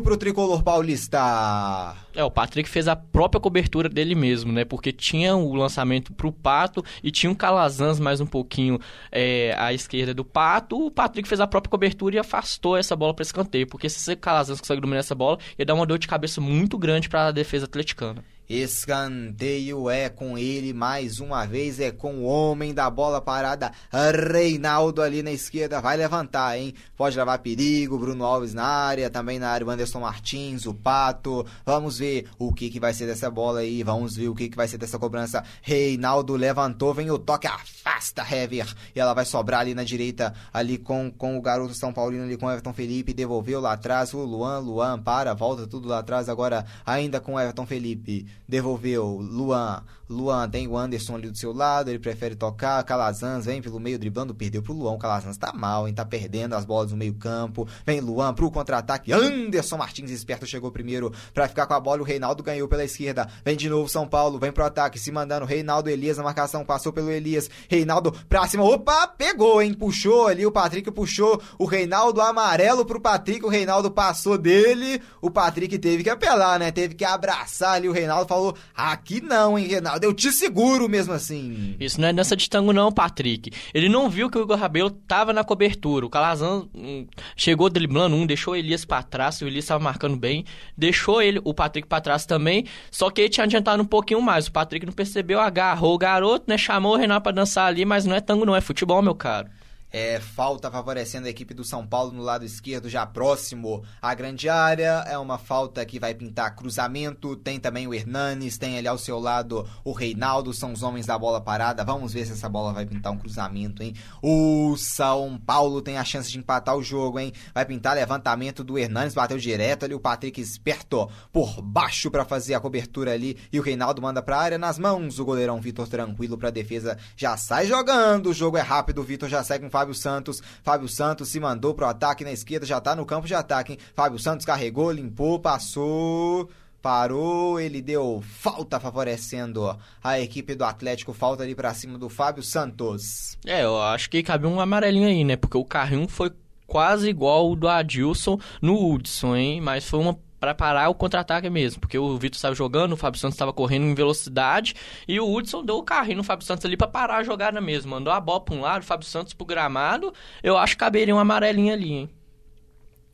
pro 0.00 0.16
tricolor 0.16 0.62
paulista. 0.62 1.96
É, 2.14 2.22
o 2.22 2.30
Patrick 2.30 2.68
fez 2.68 2.86
a 2.86 2.94
própria 2.94 3.40
cobertura 3.40 3.88
dele 3.88 4.14
mesmo, 4.14 4.52
né? 4.52 4.64
Porque 4.64 4.92
tinha 4.92 5.34
o 5.34 5.56
lançamento 5.56 6.12
pro 6.12 6.30
Pato 6.30 6.84
e 7.02 7.10
tinha 7.10 7.28
um 7.28 7.34
Calazans 7.34 7.98
mais 7.98 8.20
um 8.20 8.26
pouquinho 8.26 8.78
é, 9.10 9.56
à 9.58 9.72
esquerda 9.72 10.14
do 10.14 10.24
Pato. 10.24 10.86
O 10.86 10.90
Patrick 10.90 11.28
fez 11.28 11.40
a 11.40 11.48
própria 11.48 11.72
cobertura 11.72 12.14
e 12.14 12.20
afastou 12.20 12.76
essa 12.76 12.94
bola 12.94 13.12
para 13.12 13.24
escanteio. 13.24 13.66
Porque 13.66 13.90
se 13.90 14.12
o 14.12 14.16
Calazans 14.16 14.60
consegue 14.60 14.80
dominar 14.80 15.00
essa 15.00 15.16
bola, 15.16 15.40
ia 15.58 15.66
dar 15.66 15.74
uma 15.74 15.84
dor 15.84 15.98
de 15.98 16.06
cabeça 16.06 16.40
muito 16.40 16.78
grande 16.78 17.08
para 17.08 17.26
a 17.26 17.32
defesa 17.32 17.64
atleticana. 17.64 18.22
Escanteio 18.48 19.90
é 19.90 20.08
com 20.08 20.38
ele 20.38 20.72
mais 20.72 21.20
uma 21.20 21.44
vez, 21.44 21.78
é 21.78 21.90
com 21.90 22.20
o 22.20 22.24
homem 22.24 22.72
da 22.72 22.88
bola 22.88 23.20
parada, 23.20 23.70
Reinaldo 23.92 25.02
ali 25.02 25.22
na 25.22 25.30
esquerda, 25.30 25.82
vai 25.82 25.98
levantar, 25.98 26.58
hein? 26.58 26.72
Pode 26.96 27.14
levar 27.14 27.36
perigo, 27.40 27.98
Bruno 27.98 28.24
Alves 28.24 28.54
na 28.54 28.64
área, 28.64 29.10
também 29.10 29.38
na 29.38 29.50
área 29.50 29.66
o 29.66 29.70
Anderson 29.70 30.00
Martins, 30.00 30.64
o 30.64 30.72
Pato. 30.72 31.44
Vamos 31.66 31.98
ver 31.98 32.26
o 32.38 32.50
que, 32.50 32.70
que 32.70 32.80
vai 32.80 32.94
ser 32.94 33.04
dessa 33.04 33.30
bola 33.30 33.60
aí, 33.60 33.82
vamos 33.82 34.16
ver 34.16 34.28
o 34.28 34.34
que, 34.34 34.48
que 34.48 34.56
vai 34.56 34.66
ser 34.66 34.78
dessa 34.78 34.98
cobrança. 34.98 35.44
Reinaldo 35.60 36.34
levantou, 36.34 36.94
vem 36.94 37.10
o 37.10 37.18
toque, 37.18 37.46
afasta 37.46 38.22
Hever, 38.22 38.74
e 38.96 38.98
ela 38.98 39.12
vai 39.12 39.26
sobrar 39.26 39.60
ali 39.60 39.74
na 39.74 39.84
direita, 39.84 40.32
ali 40.54 40.78
com, 40.78 41.10
com 41.10 41.36
o 41.36 41.42
garoto 41.42 41.74
São 41.74 41.92
Paulino, 41.92 42.24
ali 42.24 42.38
com 42.38 42.50
Everton 42.50 42.72
Felipe, 42.72 43.12
devolveu 43.12 43.60
lá 43.60 43.74
atrás, 43.74 44.14
o 44.14 44.24
Luan, 44.24 44.60
Luan 44.60 44.98
para, 44.98 45.34
volta 45.34 45.66
tudo 45.66 45.86
lá 45.86 45.98
atrás, 45.98 46.30
agora 46.30 46.64
ainda 46.86 47.20
com 47.20 47.38
Everton 47.38 47.66
Felipe 47.66 48.37
devolveu 48.48 49.20
Luan. 49.20 49.84
Luan 50.08 50.48
tem 50.48 50.66
o 50.66 50.76
Anderson 50.76 51.16
ali 51.16 51.30
do 51.30 51.36
seu 51.36 51.52
lado, 51.52 51.90
ele 51.90 51.98
prefere 51.98 52.34
tocar. 52.34 52.82
Calazans 52.84 53.44
vem 53.46 53.60
pelo 53.60 53.78
meio 53.78 53.98
driblando, 53.98 54.34
perdeu 54.34 54.62
pro 54.62 54.72
Luan. 54.72 54.96
Calazans 54.98 55.36
tá 55.36 55.52
mal, 55.52 55.86
hein? 55.86 55.94
Tá 55.94 56.04
perdendo 56.04 56.54
as 56.54 56.64
bolas 56.64 56.90
no 56.90 56.96
meio-campo. 56.96 57.68
Vem 57.84 58.00
Luan 58.00 58.32
pro 58.32 58.50
contra-ataque. 58.50 59.12
Anderson 59.12 59.76
Martins, 59.76 60.10
esperto, 60.10 60.46
chegou 60.46 60.70
primeiro 60.70 61.12
para 61.34 61.48
ficar 61.48 61.66
com 61.66 61.74
a 61.74 61.80
bola. 61.80 62.02
O 62.02 62.04
Reinaldo 62.04 62.42
ganhou 62.42 62.68
pela 62.68 62.84
esquerda. 62.84 63.28
Vem 63.44 63.56
de 63.56 63.68
novo 63.68 63.88
São 63.88 64.06
Paulo, 64.06 64.38
vem 64.38 64.52
pro 64.52 64.64
ataque, 64.64 64.98
se 64.98 65.12
mandando. 65.12 65.44
Reinaldo 65.44 65.90
Elias 65.90 66.16
na 66.16 66.24
marcação, 66.24 66.64
passou 66.64 66.92
pelo 66.92 67.10
Elias. 67.10 67.50
Reinaldo 67.68 68.12
pra 68.28 68.46
cima. 68.46 68.64
Opa, 68.64 69.06
pegou, 69.06 69.60
hein? 69.60 69.74
Puxou 69.74 70.26
ali, 70.28 70.46
o 70.46 70.52
Patrick 70.52 70.90
puxou 70.90 71.40
o 71.58 71.64
Reinaldo 71.64 72.20
amarelo 72.20 72.84
pro 72.84 73.00
Patrick. 73.00 73.44
O 73.44 73.48
Reinaldo 73.48 73.90
passou 73.90 74.38
dele. 74.38 75.02
O 75.20 75.30
Patrick 75.30 75.78
teve 75.78 76.02
que 76.02 76.10
apelar, 76.10 76.58
né? 76.58 76.70
Teve 76.70 76.94
que 76.94 77.04
abraçar 77.04 77.74
ali 77.74 77.88
o 77.88 77.92
Reinaldo 77.92 78.28
falou: 78.28 78.54
aqui 78.74 79.20
não, 79.20 79.58
hein, 79.58 79.66
Reinaldo, 79.66 79.97
eu 80.02 80.12
te 80.12 80.32
seguro 80.32 80.88
mesmo 80.88 81.12
assim. 81.12 81.76
Isso 81.78 82.00
não 82.00 82.08
é 82.08 82.12
dança 82.12 82.36
de 82.36 82.48
tango, 82.48 82.72
não, 82.72 82.92
Patrick. 82.92 83.50
Ele 83.72 83.88
não 83.88 84.08
viu 84.08 84.30
que 84.30 84.38
o 84.38 84.42
Igor 84.42 84.56
Rabelo 84.56 84.90
tava 84.90 85.32
na 85.32 85.44
cobertura. 85.44 86.06
O 86.06 86.10
Calazan 86.10 86.66
hum, 86.74 87.06
chegou 87.36 87.68
driblando 87.70 88.16
um, 88.16 88.26
deixou 88.26 88.54
o 88.54 88.56
Elias 88.56 88.84
pra 88.84 89.02
trás, 89.02 89.40
o 89.40 89.46
Elias 89.46 89.66
tava 89.66 89.82
marcando 89.82 90.16
bem, 90.16 90.44
deixou 90.76 91.22
ele, 91.22 91.40
o 91.44 91.54
Patrick 91.54 91.88
pra 91.88 92.00
trás 92.00 92.26
também, 92.26 92.64
só 92.90 93.10
que 93.10 93.22
ele 93.22 93.28
tinha 93.28 93.44
adiantado 93.44 93.82
um 93.82 93.86
pouquinho 93.86 94.22
mais. 94.22 94.46
O 94.46 94.52
Patrick 94.52 94.84
não 94.84 94.92
percebeu, 94.92 95.40
agarrou 95.40 95.94
o 95.94 95.98
garoto, 95.98 96.44
né? 96.48 96.58
Chamou 96.58 96.94
o 96.94 96.96
Renato 96.96 97.22
pra 97.22 97.32
dançar 97.32 97.66
ali, 97.66 97.84
mas 97.84 98.04
não 98.04 98.14
é 98.14 98.20
tango, 98.20 98.44
não, 98.44 98.56
é 98.56 98.60
futebol, 98.60 99.02
meu 99.02 99.14
caro. 99.14 99.48
É, 99.90 100.20
falta 100.20 100.70
favorecendo 100.70 101.26
a 101.26 101.30
equipe 101.30 101.54
do 101.54 101.64
São 101.64 101.86
Paulo 101.86 102.12
no 102.12 102.22
lado 102.22 102.44
esquerdo, 102.44 102.90
já 102.90 103.06
próximo 103.06 103.82
à 104.02 104.14
grande 104.14 104.48
área. 104.48 105.04
É 105.06 105.16
uma 105.16 105.38
falta 105.38 105.84
que 105.86 105.98
vai 105.98 106.14
pintar 106.14 106.54
cruzamento. 106.54 107.36
Tem 107.36 107.58
também 107.58 107.86
o 107.86 107.94
Hernanes, 107.94 108.58
tem 108.58 108.76
ali 108.76 108.86
ao 108.86 108.98
seu 108.98 109.18
lado 109.18 109.66
o 109.84 109.92
Reinaldo, 109.92 110.52
são 110.52 110.72
os 110.72 110.82
homens 110.82 111.06
da 111.06 111.18
bola 111.18 111.40
parada. 111.40 111.84
Vamos 111.84 112.12
ver 112.12 112.26
se 112.26 112.32
essa 112.32 112.48
bola 112.48 112.72
vai 112.72 112.84
pintar 112.84 113.12
um 113.12 113.18
cruzamento, 113.18 113.82
hein? 113.82 113.94
O 114.22 114.76
São 114.76 115.38
Paulo 115.38 115.80
tem 115.80 115.96
a 115.96 116.04
chance 116.04 116.30
de 116.30 116.38
empatar 116.38 116.76
o 116.76 116.82
jogo, 116.82 117.18
hein? 117.18 117.32
Vai 117.54 117.64
pintar 117.64 117.94
levantamento 117.94 118.62
do 118.62 118.78
Hernanes, 118.78 119.14
bateu 119.14 119.38
direto 119.38 119.84
ali. 119.84 119.94
O 119.94 120.00
Patrick 120.00 120.40
esperto 120.40 121.08
por 121.32 121.62
baixo 121.62 122.10
para 122.10 122.24
fazer 122.24 122.54
a 122.54 122.60
cobertura 122.60 123.12
ali. 123.12 123.38
E 123.50 123.58
o 123.58 123.62
Reinaldo 123.62 124.02
manda 124.02 124.22
pra 124.22 124.38
área 124.38 124.58
nas 124.58 124.78
mãos. 124.78 125.18
O 125.18 125.24
goleirão 125.24 125.60
Vitor 125.60 125.88
tranquilo 125.88 126.36
pra 126.36 126.50
defesa 126.50 126.98
já 127.16 127.36
sai 127.38 127.66
jogando. 127.66 128.28
O 128.28 128.34
jogo 128.34 128.58
é 128.58 128.62
rápido, 128.62 129.00
o 129.00 129.04
Vitor 129.04 129.28
já 129.28 129.42
segue 129.42 129.64
com 129.64 129.70
Fábio 129.78 129.94
Santos. 129.94 130.42
Fábio 130.62 130.88
Santos 130.88 131.28
se 131.28 131.38
mandou 131.38 131.72
pro 131.72 131.86
ataque 131.86 132.24
na 132.24 132.32
esquerda, 132.32 132.66
já 132.66 132.80
tá 132.80 132.96
no 132.96 133.06
campo 133.06 133.28
de 133.28 133.34
ataque, 133.34 133.72
hein? 133.72 133.78
Fábio 133.94 134.18
Santos 134.18 134.44
carregou, 134.44 134.90
limpou, 134.90 135.38
passou 135.38 136.48
parou, 136.80 137.58
ele 137.58 137.82
deu 137.82 138.22
falta 138.24 138.78
favorecendo 138.78 139.76
a 140.02 140.20
equipe 140.20 140.54
do 140.54 140.64
Atlético, 140.64 141.12
falta 141.12 141.42
ali 141.42 141.52
para 141.52 141.74
cima 141.74 141.98
do 141.98 142.08
Fábio 142.08 142.42
Santos. 142.42 143.36
É, 143.44 143.64
eu 143.64 143.80
acho 143.82 144.08
que 144.08 144.22
cabe 144.22 144.46
um 144.46 144.60
amarelinho 144.60 145.08
aí, 145.08 145.24
né? 145.24 145.36
Porque 145.36 145.58
o 145.58 145.64
carrinho 145.64 146.08
foi 146.08 146.30
quase 146.68 147.10
igual 147.10 147.50
o 147.50 147.56
do 147.56 147.68
Adilson 147.68 148.38
no 148.62 148.80
Hudson, 148.80 149.34
hein? 149.34 149.60
Mas 149.60 149.84
foi 149.84 149.98
uma 149.98 150.16
para 150.38 150.54
parar 150.54 150.88
o 150.88 150.94
contra-ataque 150.94 151.50
mesmo, 151.50 151.80
porque 151.80 151.98
o 151.98 152.16
Vitor 152.16 152.36
estava 152.36 152.54
jogando, 152.54 152.92
o 152.92 152.96
Fábio 152.96 153.20
Santos 153.20 153.34
estava 153.34 153.52
correndo 153.52 153.86
em 153.86 153.94
velocidade 153.94 154.74
e 155.06 155.18
o 155.18 155.32
Hudson 155.32 155.64
deu 155.64 155.76
o 155.76 155.82
carrinho 155.82 156.18
no 156.18 156.24
Fábio 156.24 156.46
Santos 156.46 156.64
ali 156.64 156.76
para 156.76 156.88
parar 156.88 157.18
a 157.18 157.22
jogada 157.22 157.60
mesmo. 157.60 157.90
Mandou 157.90 158.12
a 158.12 158.20
bola 158.20 158.40
para 158.40 158.54
um 158.54 158.60
lado, 158.60 158.82
o 158.82 158.86
Fábio 158.86 159.06
Santos 159.06 159.34
pro 159.34 159.46
gramado. 159.46 160.12
Eu 160.42 160.56
acho 160.56 160.74
que 160.74 160.80
caberia 160.80 161.14
um 161.14 161.18
amarelinho 161.18 161.72
ali, 161.72 161.92
hein? 161.92 162.10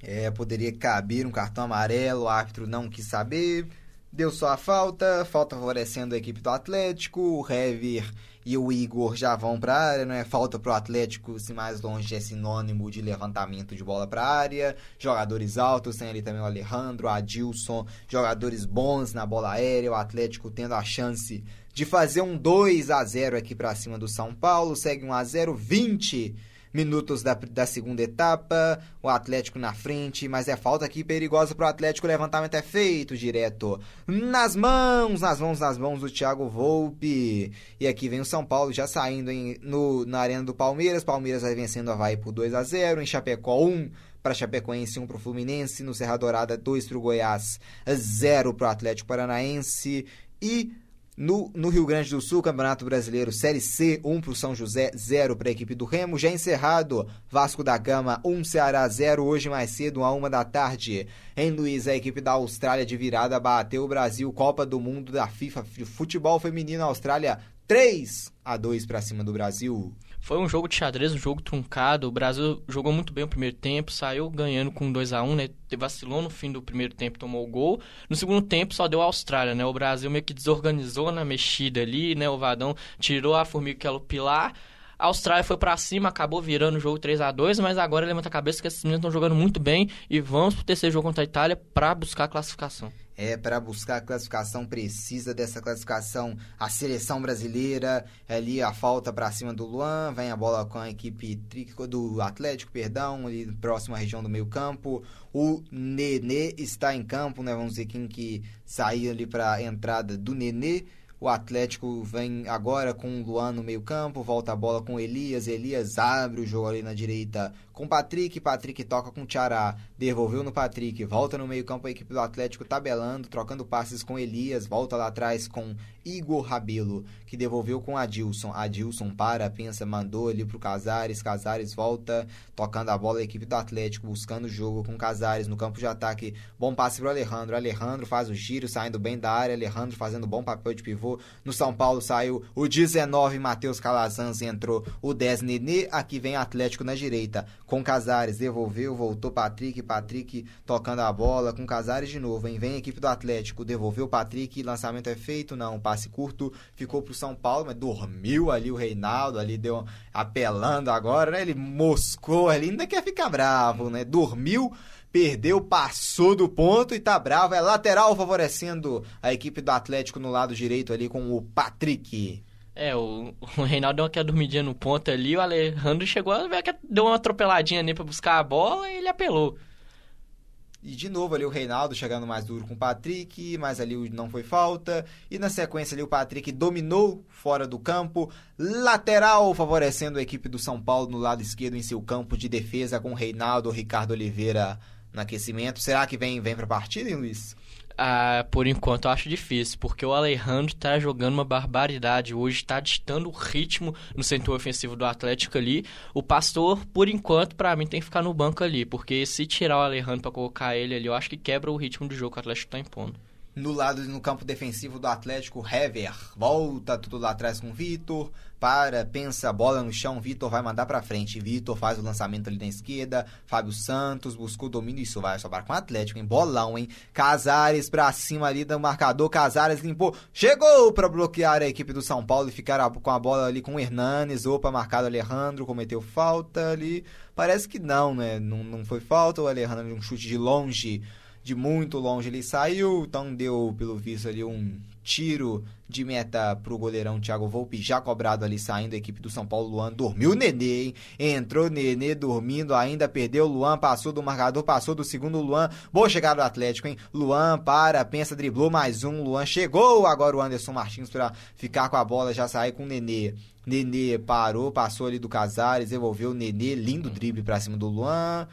É, 0.02 0.30
poderia 0.30 0.72
caber 0.72 1.26
um 1.26 1.30
cartão 1.30 1.64
amarelo, 1.64 2.24
o 2.24 2.28
árbitro 2.28 2.66
não 2.66 2.88
quis 2.90 3.06
saber. 3.06 3.66
Deu 4.12 4.30
só 4.30 4.48
a 4.48 4.56
falta, 4.56 5.24
falta 5.24 5.56
favorecendo 5.56 6.14
a 6.14 6.18
equipe 6.18 6.40
do 6.40 6.50
Atlético, 6.50 7.20
o 7.20 7.52
Hever 7.52 8.04
e 8.44 8.58
o 8.58 8.70
Igor 8.70 9.16
já 9.16 9.34
vão 9.36 9.58
para 9.58 9.74
área, 9.74 10.04
não 10.04 10.14
é 10.14 10.24
falta 10.24 10.58
para 10.58 10.72
o 10.72 10.74
Atlético, 10.74 11.38
se 11.38 11.54
mais 11.54 11.80
longe 11.80 12.14
é 12.14 12.20
sinônimo 12.20 12.90
de 12.90 13.00
levantamento 13.00 13.74
de 13.74 13.82
bola 13.82 14.06
para 14.06 14.24
área. 14.24 14.76
Jogadores 14.98 15.56
altos, 15.56 15.96
tem 15.96 16.08
ali 16.08 16.20
também 16.20 16.42
o 16.42 16.44
Alejandro, 16.44 17.06
o 17.06 17.10
Adilson, 17.10 17.86
jogadores 18.08 18.64
bons 18.64 19.14
na 19.14 19.24
bola 19.24 19.52
aérea, 19.52 19.90
o 19.90 19.94
Atlético 19.94 20.50
tendo 20.50 20.74
a 20.74 20.84
chance 20.84 21.42
de 21.72 21.84
fazer 21.84 22.20
um 22.20 22.36
2 22.36 22.90
a 22.90 23.04
0 23.04 23.36
aqui 23.36 23.54
para 23.54 23.74
cima 23.74 23.98
do 23.98 24.08
São 24.08 24.34
Paulo, 24.34 24.76
segue 24.76 25.04
1 25.04 25.12
a 25.12 25.24
0, 25.24 25.54
20 25.54 26.53
minutos 26.74 27.22
da, 27.22 27.34
da 27.34 27.64
segunda 27.64 28.02
etapa, 28.02 28.80
o 29.00 29.08
Atlético 29.08 29.60
na 29.60 29.72
frente, 29.72 30.26
mas 30.26 30.48
é 30.48 30.56
falta 30.56 30.84
aqui 30.84 31.04
perigosa 31.04 31.54
para 31.54 31.66
o 31.66 31.68
Atlético, 31.68 32.08
o 32.08 32.10
levantamento 32.10 32.54
é 32.54 32.62
feito 32.62 33.16
direto. 33.16 33.80
Nas 34.08 34.56
mãos, 34.56 35.20
nas 35.20 35.40
mãos, 35.40 35.60
nas 35.60 35.78
mãos 35.78 36.00
do 36.00 36.10
Thiago 36.10 36.48
Volpe. 36.48 37.52
E 37.78 37.86
aqui 37.86 38.08
vem 38.08 38.20
o 38.20 38.24
São 38.24 38.44
Paulo 38.44 38.72
já 38.72 38.88
saindo 38.88 39.30
em, 39.30 39.56
no, 39.62 40.04
na 40.04 40.18
arena 40.18 40.42
do 40.42 40.52
Palmeiras, 40.52 41.04
Palmeiras 41.04 41.42
vai 41.42 41.54
vencendo 41.54 41.90
a 41.90 41.94
Havaí 41.94 42.16
por 42.16 42.32
2 42.32 42.52
a 42.52 42.64
0 42.64 43.00
em 43.00 43.06
Chapecó 43.06 43.64
1 43.64 43.90
para 44.20 44.34
Chapecoense, 44.34 44.98
1 44.98 45.06
para 45.06 45.16
o 45.16 45.20
Fluminense, 45.20 45.82
no 45.82 45.94
Serra 45.94 46.16
Dourada 46.16 46.56
2 46.56 46.88
para 46.88 46.98
o 46.98 47.00
Goiás, 47.00 47.60
0 47.88 48.54
para 48.54 48.66
o 48.66 48.70
Atlético 48.70 49.06
Paranaense. 49.06 50.06
E 50.40 50.72
no, 51.16 51.50
no, 51.54 51.68
Rio 51.68 51.86
Grande 51.86 52.10
do 52.10 52.20
Sul, 52.20 52.42
Campeonato 52.42 52.84
Brasileiro 52.84 53.30
Série 53.30 53.60
C, 53.60 54.00
1 54.04 54.20
para 54.20 54.30
o 54.30 54.34
São 54.34 54.54
José, 54.54 54.90
0 54.96 55.36
para 55.36 55.48
a 55.48 55.52
equipe 55.52 55.74
do 55.74 55.84
Remo. 55.84 56.18
Já 56.18 56.28
encerrado, 56.28 57.08
Vasco 57.30 57.62
da 57.62 57.78
Gama, 57.78 58.20
1 58.24 58.44
Ceará 58.44 58.88
0, 58.88 59.24
hoje 59.24 59.48
mais 59.48 59.70
cedo, 59.70 60.02
a 60.02 60.12
1 60.12 60.28
da 60.28 60.44
tarde. 60.44 61.06
Em 61.36 61.50
Luiz, 61.50 61.86
a 61.86 61.94
equipe 61.94 62.20
da 62.20 62.32
Austrália 62.32 62.84
de 62.84 62.96
virada 62.96 63.38
bateu 63.38 63.84
o 63.84 63.88
Brasil, 63.88 64.32
Copa 64.32 64.66
do 64.66 64.80
Mundo 64.80 65.12
da 65.12 65.28
FIFA 65.28 65.64
Futebol 65.84 66.40
Feminino 66.40 66.82
Austrália, 66.82 67.38
3 67.66 68.32
a 68.44 68.56
2 68.56 68.84
para 68.84 69.00
cima 69.00 69.22
do 69.22 69.32
Brasil. 69.32 69.94
Foi 70.24 70.38
um 70.38 70.48
jogo 70.48 70.66
de 70.66 70.74
xadrez, 70.74 71.12
um 71.12 71.18
jogo 71.18 71.42
truncado. 71.42 72.08
O 72.08 72.10
Brasil 72.10 72.62
jogou 72.66 72.90
muito 72.90 73.12
bem 73.12 73.24
o 73.24 73.28
primeiro 73.28 73.54
tempo, 73.56 73.92
saiu 73.92 74.30
ganhando 74.30 74.72
com 74.72 74.90
2 74.90 75.12
a 75.12 75.22
1 75.22 75.30
um, 75.30 75.34
né? 75.34 75.50
Vacilou 75.76 76.22
no 76.22 76.30
fim 76.30 76.50
do 76.50 76.62
primeiro 76.62 76.94
tempo, 76.94 77.18
tomou 77.18 77.44
o 77.44 77.46
gol. 77.46 77.78
No 78.08 78.16
segundo 78.16 78.40
tempo 78.40 78.72
só 78.72 78.88
deu 78.88 79.02
a 79.02 79.04
Austrália, 79.04 79.54
né? 79.54 79.66
O 79.66 79.72
Brasil 79.74 80.10
meio 80.10 80.24
que 80.24 80.32
desorganizou 80.32 81.12
na 81.12 81.26
mexida 81.26 81.82
ali, 81.82 82.14
né? 82.14 82.26
O 82.26 82.38
Vadão 82.38 82.74
tirou 82.98 83.34
a 83.34 83.44
formiga 83.44 83.78
que 83.80 83.86
era 83.86 83.94
o 83.94 84.00
pilar. 84.00 84.54
A 84.98 85.08
Austrália 85.08 85.44
foi 85.44 85.58
para 85.58 85.76
cima, 85.76 86.08
acabou 86.08 86.40
virando 86.40 86.78
o 86.78 86.80
jogo 86.80 86.98
3 86.98 87.20
a 87.20 87.30
2 87.30 87.60
mas 87.60 87.76
agora 87.76 88.06
levanta 88.06 88.28
a 88.28 88.32
cabeça 88.32 88.62
que 88.62 88.68
esses 88.68 88.82
meninos 88.82 89.00
estão 89.00 89.10
jogando 89.10 89.34
muito 89.34 89.60
bem 89.60 89.90
e 90.08 90.22
vamos 90.22 90.54
pro 90.54 90.64
terceiro 90.64 90.90
jogo 90.90 91.06
contra 91.06 91.22
a 91.22 91.26
Itália 91.26 91.54
para 91.54 91.94
buscar 91.94 92.24
a 92.24 92.28
classificação 92.28 92.90
é 93.16 93.36
para 93.36 93.60
buscar 93.60 93.96
a 93.96 94.00
classificação 94.00 94.66
precisa 94.66 95.32
dessa 95.32 95.60
classificação. 95.60 96.36
A 96.58 96.68
seleção 96.68 97.20
brasileira 97.20 98.04
ali 98.28 98.60
a 98.60 98.72
falta 98.72 99.12
para 99.12 99.30
cima 99.30 99.52
do 99.52 99.64
Luan 99.64 100.12
vem 100.12 100.30
a 100.30 100.36
bola 100.36 100.64
com 100.66 100.78
a 100.78 100.90
equipe 100.90 101.36
do 101.88 102.20
Atlético 102.20 102.72
perdão 102.72 103.26
ali 103.26 103.50
próxima 103.52 103.96
região 103.96 104.22
do 104.22 104.28
meio 104.28 104.46
campo. 104.46 105.02
O 105.32 105.62
Nenê 105.70 106.54
está 106.58 106.94
em 106.94 107.02
campo 107.02 107.42
né? 107.42 107.54
Vamos 107.54 107.76
ver 107.76 107.86
quem 107.86 108.06
que 108.08 108.42
saiu 108.64 109.10
ali 109.10 109.26
para 109.26 109.52
a 109.52 109.62
entrada 109.62 110.16
do 110.16 110.34
Nenê. 110.34 110.84
O 111.20 111.28
Atlético 111.28 112.02
vem 112.02 112.46
agora 112.48 112.92
com 112.92 113.08
o 113.08 113.24
Luan 113.24 113.52
no 113.52 113.62
meio-campo, 113.62 114.22
volta 114.22 114.52
a 114.52 114.56
bola 114.56 114.82
com 114.82 115.00
Elias. 115.00 115.46
Elias 115.46 115.96
abre 115.96 116.42
o 116.42 116.46
jogo 116.46 116.68
ali 116.68 116.82
na 116.82 116.92
direita 116.92 117.50
com 117.74 117.86
Patrick. 117.86 118.40
Patrick 118.40 118.84
toca 118.84 119.10
com 119.10 119.26
Tiará, 119.26 119.76
devolveu 119.98 120.42
no 120.42 120.52
Patrick, 120.52 121.04
volta 121.04 121.36
no 121.36 121.46
meio-campo 121.46 121.86
a 121.86 121.90
equipe 121.90 122.12
do 122.12 122.20
Atlético 122.20 122.64
tabelando, 122.64 123.28
trocando 123.28 123.66
passes 123.66 124.02
com 124.02 124.18
Elias, 124.18 124.66
volta 124.66 124.96
lá 124.96 125.08
atrás 125.08 125.46
com 125.46 125.74
Igor 126.04 126.42
Rabelo, 126.42 127.04
que 127.26 127.36
devolveu 127.36 127.80
com 127.80 127.96
Adilson. 127.96 128.52
Adilson 128.52 129.10
para, 129.10 129.48
pensa, 129.48 129.86
mandou 129.86 130.28
ali 130.28 130.44
pro 130.44 130.58
Casares. 130.58 131.22
Casares 131.22 131.74
volta, 131.74 132.26
tocando 132.54 132.90
a 132.90 132.98
bola 132.98 133.20
a 133.20 133.22
equipe 133.22 133.46
do 133.46 133.54
Atlético, 133.54 134.06
buscando 134.06 134.44
o 134.44 134.48
jogo 134.48 134.84
com 134.84 134.96
Casares 134.98 135.48
no 135.48 135.56
campo 135.56 135.78
de 135.78 135.86
ataque. 135.86 136.34
Bom 136.58 136.74
passe 136.74 137.00
pro 137.00 137.08
Alejandro. 137.08 137.56
Alejandro 137.56 138.06
faz 138.06 138.28
o 138.28 138.34
giro, 138.34 138.68
saindo 138.68 138.98
bem 138.98 139.18
da 139.18 139.32
área. 139.32 139.54
Alejandro 139.54 139.96
fazendo 139.96 140.26
bom 140.26 140.44
papel 140.44 140.74
de 140.74 140.82
pivô. 140.82 141.18
No 141.44 141.52
São 141.52 141.74
Paulo 141.74 142.00
saiu 142.00 142.44
o 142.54 142.68
19, 142.68 143.38
Matheus 143.38 143.80
Calazans 143.80 144.42
entrou 144.42 144.86
o 145.00 145.14
10, 145.14 145.42
Nenê. 145.42 145.88
Aqui 145.90 146.18
vem 146.18 146.36
Atlético 146.36 146.84
na 146.84 146.94
direita, 146.94 147.46
com 147.66 147.82
Casares. 147.82 148.38
Devolveu, 148.38 148.94
voltou 148.94 149.30
Patrick. 149.30 149.82
Patrick 149.82 150.46
tocando 150.64 151.00
a 151.00 151.12
bola 151.12 151.52
com 151.52 151.66
Casares 151.66 152.08
de 152.08 152.20
novo, 152.20 152.46
hein? 152.48 152.58
Vem 152.58 152.74
a 152.74 152.78
equipe 152.78 153.00
do 153.00 153.08
Atlético, 153.08 153.64
devolveu 153.64 154.08
Patrick. 154.08 154.62
Lançamento 154.62 155.08
é 155.08 155.14
feito, 155.14 155.56
não. 155.56 155.80
Passe 155.80 156.08
curto 156.08 156.52
ficou 156.74 157.02
pro 157.02 157.14
São 157.14 157.34
Paulo, 157.34 157.66
mas 157.66 157.76
dormiu 157.76 158.50
ali 158.50 158.70
o 158.70 158.76
Reinaldo, 158.76 159.38
ali 159.38 159.56
deu 159.56 159.84
apelando 160.12 160.90
agora, 160.90 161.30
né? 161.32 161.42
Ele 161.42 161.54
moscou 161.54 162.48
ali, 162.48 162.70
ainda 162.70 162.86
quer 162.86 163.02
ficar 163.02 163.28
bravo, 163.28 163.90
né? 163.90 164.04
Dormiu 164.04 164.72
perdeu, 165.14 165.60
passou 165.60 166.34
do 166.34 166.48
ponto 166.48 166.92
e 166.92 166.98
tá 166.98 167.16
bravo. 167.20 167.54
É 167.54 167.60
lateral 167.60 168.16
favorecendo 168.16 169.04
a 169.22 169.32
equipe 169.32 169.60
do 169.60 169.70
Atlético 169.70 170.18
no 170.18 170.28
lado 170.28 170.56
direito 170.56 170.92
ali 170.92 171.08
com 171.08 171.32
o 171.32 171.40
Patrick. 171.40 172.43
É, 172.76 172.94
o, 172.96 173.32
o 173.56 173.62
Reinaldo 173.62 173.96
deu 173.96 174.04
uma 174.06 174.24
dormidinha 174.24 174.62
no 174.62 174.74
ponto 174.74 175.10
ali, 175.10 175.36
o 175.36 175.40
Alejandro 175.40 176.06
chegou, 176.06 176.34
deu 176.82 177.04
uma 177.04 177.14
atropeladinha 177.14 177.80
ali 177.80 177.94
pra 177.94 178.04
buscar 178.04 178.38
a 178.38 178.42
bola 178.42 178.90
e 178.90 178.96
ele 178.96 179.08
apelou. 179.08 179.56
E 180.82 180.94
de 180.94 181.08
novo 181.08 181.34
ali 181.34 181.46
o 181.46 181.48
Reinaldo 181.48 181.94
chegando 181.94 182.26
mais 182.26 182.44
duro 182.44 182.66
com 182.66 182.74
o 182.74 182.76
Patrick, 182.76 183.56
mas 183.56 183.80
ali 183.80 184.10
não 184.10 184.28
foi 184.28 184.42
falta. 184.42 185.06
E 185.30 185.38
na 185.38 185.48
sequência 185.48 185.94
ali 185.94 186.02
o 186.02 186.06
Patrick 186.06 186.52
dominou 186.52 187.24
fora 187.30 187.66
do 187.66 187.78
campo. 187.78 188.30
Lateral 188.58 189.54
favorecendo 189.54 190.18
a 190.18 190.22
equipe 190.22 190.46
do 190.46 190.58
São 190.58 190.78
Paulo 190.78 191.08
no 191.08 191.16
lado 191.16 191.40
esquerdo 191.40 191.74
em 191.74 191.82
seu 191.82 192.02
campo 192.02 192.36
de 192.36 192.50
defesa 192.50 193.00
com 193.00 193.12
o 193.12 193.14
Reinaldo, 193.14 193.70
Ricardo 193.70 194.10
Oliveira 194.10 194.78
no 195.10 195.22
aquecimento. 195.22 195.80
Será 195.80 196.06
que 196.06 196.18
vem, 196.18 196.38
vem 196.42 196.54
pra 196.54 196.66
partida, 196.66 197.08
hein, 197.08 197.16
Luiz? 197.16 197.56
Ah, 197.96 198.44
por 198.50 198.66
enquanto 198.66 199.04
eu 199.04 199.10
acho 199.12 199.28
difícil, 199.28 199.78
porque 199.78 200.04
o 200.04 200.12
Alejandro 200.12 200.74
tá 200.74 200.98
jogando 200.98 201.34
uma 201.34 201.44
barbaridade 201.44 202.34
hoje, 202.34 202.64
tá 202.64 202.80
ditando 202.80 203.28
o 203.28 203.32
ritmo 203.32 203.94
no 204.16 204.24
setor 204.24 204.56
ofensivo 204.56 204.96
do 204.96 205.04
Atlético 205.04 205.58
ali. 205.58 205.84
O 206.12 206.22
Pastor, 206.22 206.84
por 206.86 207.08
enquanto, 207.08 207.54
para 207.54 207.76
mim 207.76 207.86
tem 207.86 208.00
que 208.00 208.06
ficar 208.06 208.22
no 208.22 208.34
banco 208.34 208.64
ali, 208.64 208.84
porque 208.84 209.24
se 209.24 209.46
tirar 209.46 209.78
o 209.78 209.82
Alejandro 209.82 210.22
para 210.22 210.32
colocar 210.32 210.76
ele 210.76 210.94
ali, 210.94 211.06
eu 211.06 211.14
acho 211.14 211.30
que 211.30 211.36
quebra 211.36 211.70
o 211.70 211.76
ritmo 211.76 212.08
do 212.08 212.16
jogo 212.16 212.32
que 212.32 212.38
o 212.38 212.40
Atlético 212.40 212.72
tá 212.72 212.80
impondo. 212.80 213.14
No 213.54 213.70
lado 213.70 214.02
no 214.02 214.20
campo 214.20 214.44
defensivo 214.44 214.98
do 214.98 215.06
Atlético, 215.06 215.64
Hever 215.64 216.12
volta 216.36 216.98
tudo 216.98 217.18
lá 217.18 217.30
atrás 217.30 217.60
com 217.60 217.70
o 217.70 217.72
Vitor, 217.72 218.32
para, 218.64 219.04
pensa, 219.04 219.52
bola 219.52 219.82
no 219.82 219.92
chão, 219.92 220.18
Vitor 220.18 220.48
vai 220.48 220.62
mandar 220.62 220.86
para 220.86 221.02
frente. 221.02 221.38
Vitor 221.38 221.76
faz 221.76 221.98
o 221.98 222.02
lançamento 222.02 222.48
ali 222.48 222.56
na 222.56 222.64
esquerda, 222.64 223.26
Fábio 223.44 223.74
Santos 223.74 224.34
buscou 224.34 224.70
domínio, 224.70 225.02
isso 225.02 225.20
vai 225.20 225.38
sobrar 225.38 225.66
com 225.66 225.74
o 225.74 225.76
Atlético, 225.76 226.18
em 226.18 226.24
bolão, 226.24 226.78
hein? 226.78 226.88
Casares 227.12 227.90
pra 227.90 228.10
cima 228.10 228.46
ali 228.46 228.64
do 228.64 228.80
marcador, 228.80 229.28
Casares 229.28 229.80
limpou, 229.80 230.16
chegou 230.32 230.90
para 230.94 231.10
bloquear 231.10 231.60
a 231.60 231.66
equipe 231.66 231.92
do 231.92 232.00
São 232.00 232.24
Paulo 232.24 232.48
e 232.48 232.52
ficar 232.52 232.88
com 232.88 233.10
a 233.10 233.18
bola 233.18 233.48
ali 233.48 233.60
com 233.60 233.74
o 233.74 233.78
Hernanes, 233.78 234.46
opa, 234.46 234.70
marcado 234.70 235.08
Alejandro, 235.08 235.66
cometeu 235.66 236.00
falta 236.00 236.70
ali. 236.70 237.04
Parece 237.34 237.68
que 237.68 237.78
não, 237.78 238.14
né? 238.14 238.40
Não, 238.40 238.64
não 238.64 238.82
foi 238.82 239.00
falta, 239.00 239.42
o 239.42 239.46
Alejandro 239.46 239.94
um 239.94 240.00
chute 240.00 240.26
de 240.26 240.38
longe 240.38 241.02
de 241.42 241.54
muito 241.54 241.98
longe 241.98 242.30
ele 242.30 242.42
saiu, 242.42 243.04
então 243.04 243.34
deu, 243.34 243.74
pelo 243.76 243.94
visto, 243.98 244.26
ali 244.26 244.42
um 244.42 244.80
tiro 245.04 245.62
de 245.86 246.02
meta 246.02 246.56
pro 246.56 246.78
goleirão 246.78 247.20
Thiago 247.20 247.46
Volpe, 247.46 247.76
já 247.76 248.00
cobrado 248.00 248.44
ali 248.44 248.58
saindo 248.58 248.92
da 248.92 248.96
equipe 248.96 249.20
do 249.20 249.28
São 249.28 249.46
Paulo. 249.46 249.68
Luan 249.68 249.92
dormiu 249.92 250.30
o 250.30 250.34
Nenê, 250.34 250.84
hein? 250.84 250.94
Entrou 251.18 251.68
Nenê 251.70 252.14
dormindo, 252.14 252.74
ainda 252.74 253.06
perdeu. 253.06 253.46
Luan 253.46 253.76
passou 253.78 254.10
do 254.10 254.22
marcador, 254.22 254.64
passou 254.64 254.94
do 254.94 255.04
segundo 255.04 255.40
Luan. 255.40 255.68
Boa 255.92 256.08
chegada 256.08 256.42
do 256.42 256.46
Atlético, 256.46 256.88
hein? 256.88 256.96
Luan 257.12 257.58
para, 257.58 258.04
pensa, 258.04 258.34
driblou 258.34 258.70
mais 258.70 259.04
um. 259.04 259.22
Luan 259.22 259.44
chegou 259.44 260.06
agora 260.06 260.36
o 260.36 260.40
Anderson 260.40 260.72
Martins 260.72 261.10
para 261.10 261.32
ficar 261.54 261.88
com 261.90 261.96
a 261.96 262.04
bola, 262.04 262.32
já 262.32 262.48
sair 262.48 262.72
com 262.72 262.82
o 262.82 262.86
Nenê. 262.86 263.34
Nenê 263.66 264.18
parou, 264.18 264.72
passou 264.72 265.06
ali 265.06 265.18
do 265.18 265.28
Casares, 265.28 265.90
devolveu 265.90 266.30
o 266.30 266.34
Nenê, 266.34 266.74
lindo 266.74 267.08
drible 267.10 267.42
para 267.42 267.60
cima 267.60 267.76
do 267.76 267.88
Luan 267.88 268.48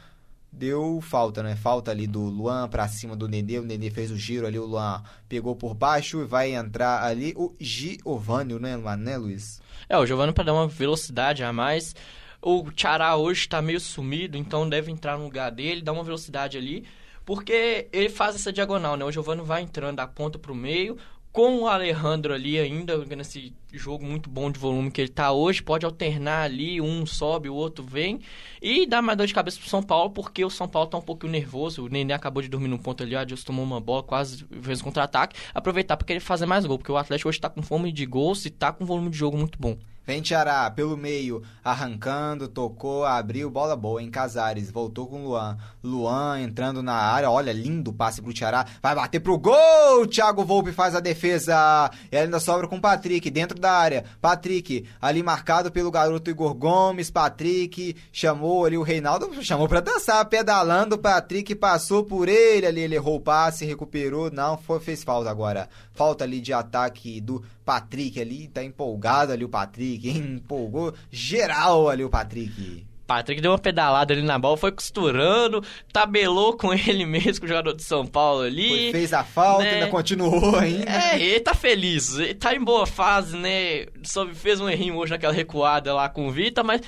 deu 0.52 1.00
falta, 1.00 1.42
né? 1.42 1.56
Falta 1.56 1.90
ali 1.90 2.06
do 2.06 2.20
Luan 2.20 2.68
pra 2.68 2.86
cima 2.86 3.16
do 3.16 3.26
Nenê. 3.26 3.58
O 3.58 3.64
Nenê 3.64 3.90
fez 3.90 4.10
o 4.10 4.16
giro 4.16 4.46
ali, 4.46 4.58
o 4.58 4.66
Luan 4.66 5.02
pegou 5.28 5.56
por 5.56 5.74
baixo 5.74 6.20
e 6.20 6.26
vai 6.26 6.54
entrar 6.54 7.02
ali 7.02 7.32
o 7.36 7.54
Giovanni, 7.58 8.58
né, 8.58 8.76
né 8.76 9.16
Luiz? 9.16 9.62
É, 9.88 9.96
o 9.96 10.04
Giovanni 10.04 10.32
para 10.32 10.44
dar 10.44 10.52
uma 10.52 10.68
velocidade 10.68 11.42
a 11.42 11.52
mais. 11.52 11.96
O 12.40 12.70
Tchará 12.70 13.16
hoje 13.16 13.48
tá 13.48 13.62
meio 13.62 13.80
sumido, 13.80 14.36
então 14.36 14.68
deve 14.68 14.90
entrar 14.90 15.16
no 15.16 15.24
lugar 15.24 15.50
dele, 15.50 15.80
dar 15.80 15.92
uma 15.92 16.04
velocidade 16.04 16.58
ali. 16.58 16.84
Porque 17.24 17.88
ele 17.92 18.08
faz 18.08 18.34
essa 18.34 18.52
diagonal, 18.52 18.96
né? 18.96 19.04
O 19.04 19.12
Giovanni 19.12 19.42
vai 19.42 19.62
entrando 19.62 19.96
da 19.96 20.08
ponta 20.08 20.38
pro 20.38 20.54
meio, 20.54 20.98
com 21.32 21.60
o 21.60 21.66
Alejandro 21.66 22.34
ali 22.34 22.58
ainda, 22.58 22.98
nesse 23.06 23.54
jogo 23.72 24.04
muito 24.04 24.28
bom 24.28 24.50
de 24.50 24.60
volume 24.60 24.90
que 24.90 25.00
ele 25.00 25.08
tá 25.08 25.32
hoje, 25.32 25.62
pode 25.62 25.86
alternar 25.86 26.42
ali, 26.42 26.78
um 26.78 27.06
sobe, 27.06 27.48
o 27.48 27.54
outro 27.54 27.82
vem, 27.82 28.20
e 28.60 28.86
dá 28.86 29.00
mais 29.00 29.16
dor 29.16 29.26
de 29.26 29.32
cabeça 29.32 29.58
pro 29.58 29.68
São 29.68 29.82
Paulo, 29.82 30.10
porque 30.10 30.44
o 30.44 30.50
São 30.50 30.68
Paulo 30.68 30.90
tá 30.90 30.98
um 30.98 31.02
pouquinho 31.02 31.32
nervoso, 31.32 31.84
o 31.84 31.88
Nenê 31.88 32.12
acabou 32.12 32.42
de 32.42 32.50
dormir 32.50 32.68
num 32.68 32.76
ponto 32.76 33.02
ali, 33.02 33.14
o 33.14 33.18
Adilson 33.18 33.46
tomou 33.46 33.64
uma 33.64 33.80
bola, 33.80 34.02
quase 34.02 34.44
fez 34.60 34.82
um 34.82 34.84
contra-ataque, 34.84 35.34
aproveitar 35.54 35.96
para 35.96 36.12
ele 36.12 36.20
fazer 36.20 36.44
mais 36.44 36.66
gol, 36.66 36.76
porque 36.76 36.92
o 36.92 36.96
Atlético 36.98 37.30
hoje 37.30 37.40
tá 37.40 37.48
com 37.48 37.62
fome 37.62 37.90
de 37.90 38.04
gols 38.04 38.44
e 38.44 38.50
tá 38.50 38.70
com 38.70 38.84
volume 38.84 39.08
de 39.08 39.16
jogo 39.16 39.38
muito 39.38 39.58
bom. 39.58 39.78
Vem 40.04 40.20
Tiará, 40.20 40.68
pelo 40.68 40.96
meio, 40.96 41.42
arrancando, 41.62 42.48
tocou, 42.48 43.04
abriu, 43.04 43.48
bola 43.48 43.76
boa 43.76 44.02
em 44.02 44.10
Casares, 44.10 44.68
voltou 44.68 45.06
com 45.06 45.24
Luan. 45.24 45.56
Luan 45.82 46.40
entrando 46.40 46.82
na 46.82 46.94
área, 46.94 47.30
olha, 47.30 47.52
lindo 47.52 47.92
passe 47.92 48.20
pro 48.20 48.32
Tiará, 48.32 48.66
vai 48.82 48.96
bater 48.96 49.20
pro 49.20 49.38
gol! 49.38 50.06
Thiago 50.08 50.44
Volpe 50.44 50.72
faz 50.72 50.96
a 50.96 51.00
defesa, 51.00 51.88
e 52.10 52.16
ainda 52.16 52.40
sobra 52.40 52.66
com 52.66 52.76
o 52.76 52.80
Patrick, 52.80 53.30
dentro 53.30 53.60
da 53.60 53.70
área. 53.70 54.04
Patrick, 54.20 54.84
ali 55.00 55.22
marcado 55.22 55.70
pelo 55.70 55.90
garoto 55.90 56.30
Igor 56.30 56.54
Gomes, 56.54 57.08
Patrick 57.08 57.94
chamou 58.10 58.64
ali 58.64 58.76
o 58.76 58.82
Reinaldo, 58.82 59.30
chamou 59.44 59.68
pra 59.68 59.80
dançar, 59.80 60.24
pedalando, 60.24 60.98
Patrick 60.98 61.54
passou 61.54 62.02
por 62.02 62.28
ele 62.28 62.66
ali, 62.66 62.80
ele 62.80 62.96
errou 62.96 63.16
o 63.16 63.20
passe, 63.20 63.64
recuperou, 63.64 64.32
não, 64.32 64.58
foi, 64.58 64.80
fez 64.80 65.04
falta 65.04 65.30
agora. 65.30 65.68
Falta 65.94 66.24
ali 66.24 66.40
de 66.40 66.52
ataque 66.52 67.20
do 67.20 67.44
Patrick 67.64 68.20
ali, 68.20 68.48
tá 68.48 68.64
empolgado 68.64 69.32
ali 69.32 69.44
o 69.44 69.48
Patrick, 69.48 69.91
hein? 70.04 70.36
empolgou 70.36 70.94
geral 71.10 71.88
ali 71.88 72.04
o 72.04 72.10
Patrick. 72.10 72.84
Patrick 73.06 73.42
deu 73.42 73.50
uma 73.50 73.58
pedalada 73.58 74.14
ali 74.14 74.22
na 74.22 74.38
bola, 74.38 74.56
foi 74.56 74.72
costurando, 74.72 75.62
tabelou 75.92 76.56
com 76.56 76.72
ele 76.74 77.04
mesmo, 77.04 77.40
com 77.40 77.44
o 77.46 77.48
jogador 77.48 77.74
de 77.74 77.82
São 77.82 78.06
Paulo 78.06 78.42
ali. 78.42 78.68
Foi, 78.68 78.92
fez 78.92 79.12
a 79.12 79.22
falta, 79.22 79.64
né? 79.64 79.74
ainda 79.74 79.88
continuou 79.88 80.56
ainda. 80.56 80.90
É, 80.90 81.20
ele 81.20 81.40
tá 81.40 81.54
feliz, 81.54 82.16
ele 82.16 82.34
tá 82.34 82.54
em 82.54 82.62
boa 82.62 82.86
fase, 82.86 83.36
né? 83.36 83.86
Só 84.02 84.26
fez 84.28 84.60
um 84.60 84.68
errinho 84.68 84.96
hoje 84.96 85.12
naquela 85.12 85.32
recuada 85.32 85.92
lá 85.94 86.08
com 86.08 86.26
o 86.26 86.30
Vita, 86.30 86.62
mas 86.62 86.80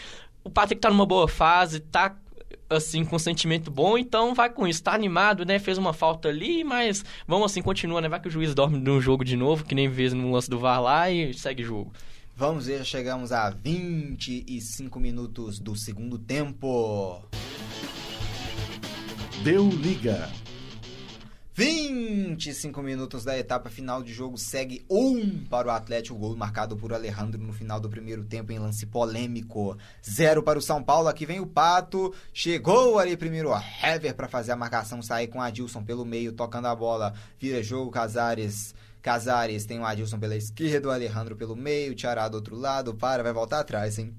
o 0.43 0.51
Patrick 0.51 0.81
tá 0.81 0.89
numa 0.89 1.07
boa 1.07 1.29
fase, 1.29 1.81
tá 1.81 2.17
assim, 2.71 3.05
com 3.05 3.17
um 3.17 3.19
sentimento 3.19 3.71
bom, 3.71 3.99
então 3.99 4.35
vai 4.35 4.49
com 4.49 4.67
isso. 4.67 4.83
Tá 4.83 4.95
animado, 4.95 5.45
né? 5.45 5.59
Fez 5.59 5.79
uma 5.79 5.93
falta 5.93 6.29
ali, 6.29 6.65
mas 6.65 7.05
vamos 7.27 7.51
assim, 7.51 7.63
continua, 7.63 8.01
né? 8.01 8.09
Vai 8.09 8.21
que 8.21 8.29
o 8.29 8.31
juiz 8.31 8.55
dorme 8.55 8.79
no 8.79 9.01
jogo 9.01 9.25
de 9.25 9.37
novo, 9.37 9.65
que 9.65 9.75
nem 9.75 9.91
fez 9.91 10.13
no 10.13 10.33
lance 10.33 10.49
do 10.49 10.59
VAR 10.59 10.81
lá 10.81 11.11
e 11.11 11.35
segue 11.35 11.63
o 11.63 11.67
jogo. 11.67 11.93
Vamos 12.37 12.67
ver, 12.67 12.85
chegamos 12.85 13.31
a 13.31 13.49
25 13.49 14.99
minutos 14.99 15.61
do 15.61 15.77
segundo 15.77 16.19
tempo. 16.19 17.23
Deu 19.45 19.69
liga. 19.69 20.29
25 21.55 22.83
minutos 22.83 23.23
da 23.23 23.39
etapa 23.39 23.71
final 23.71 24.03
de 24.03 24.13
jogo 24.13 24.37
segue 24.37 24.85
um 24.91 25.45
para 25.45 25.69
o 25.69 25.71
Atlético, 25.71 26.19
gol 26.19 26.35
marcado 26.35 26.77
por 26.77 26.93
Alejandro 26.93 27.41
no 27.41 27.53
final 27.53 27.79
do 27.79 27.89
primeiro 27.89 28.25
tempo 28.25 28.51
em 28.51 28.59
lance 28.59 28.85
polêmico. 28.85 29.79
Zero 30.05 30.43
para 30.43 30.59
o 30.59 30.63
São 30.63 30.83
Paulo, 30.83 31.07
aqui 31.07 31.25
vem 31.25 31.39
o 31.39 31.47
Pato, 31.47 32.13
chegou 32.33 32.99
ali 32.99 33.17
primeiro 33.17 33.53
a 33.53 33.63
Hever 33.81 34.13
para 34.13 34.27
fazer 34.27 34.51
a 34.51 34.57
marcação, 34.57 35.01
sair 35.01 35.29
com 35.29 35.41
Adilson 35.41 35.85
pelo 35.85 36.05
meio, 36.05 36.33
tocando 36.33 36.67
a 36.67 36.75
bola, 36.75 37.15
vira 37.39 37.63
jogo, 37.63 37.93
Casares... 37.93 38.75
Casares 39.05 39.67
tem 39.67 39.79
o 39.79 39.85
Adilson 39.85 40.19
pela 40.19 40.35
esquerda, 40.35 40.89
o 40.89 40.91
Alejandro 40.91 41.37
pelo 41.37 41.55
meio, 41.55 41.93
o 41.93 41.95
Tiará 41.95 42.27
do 42.27 42.37
outro 42.37 42.57
lado, 42.57 42.95
para, 42.95 43.23
vai 43.23 43.35
voltar 43.35 43.61
atrás, 43.61 43.99
hein? 43.99 44.17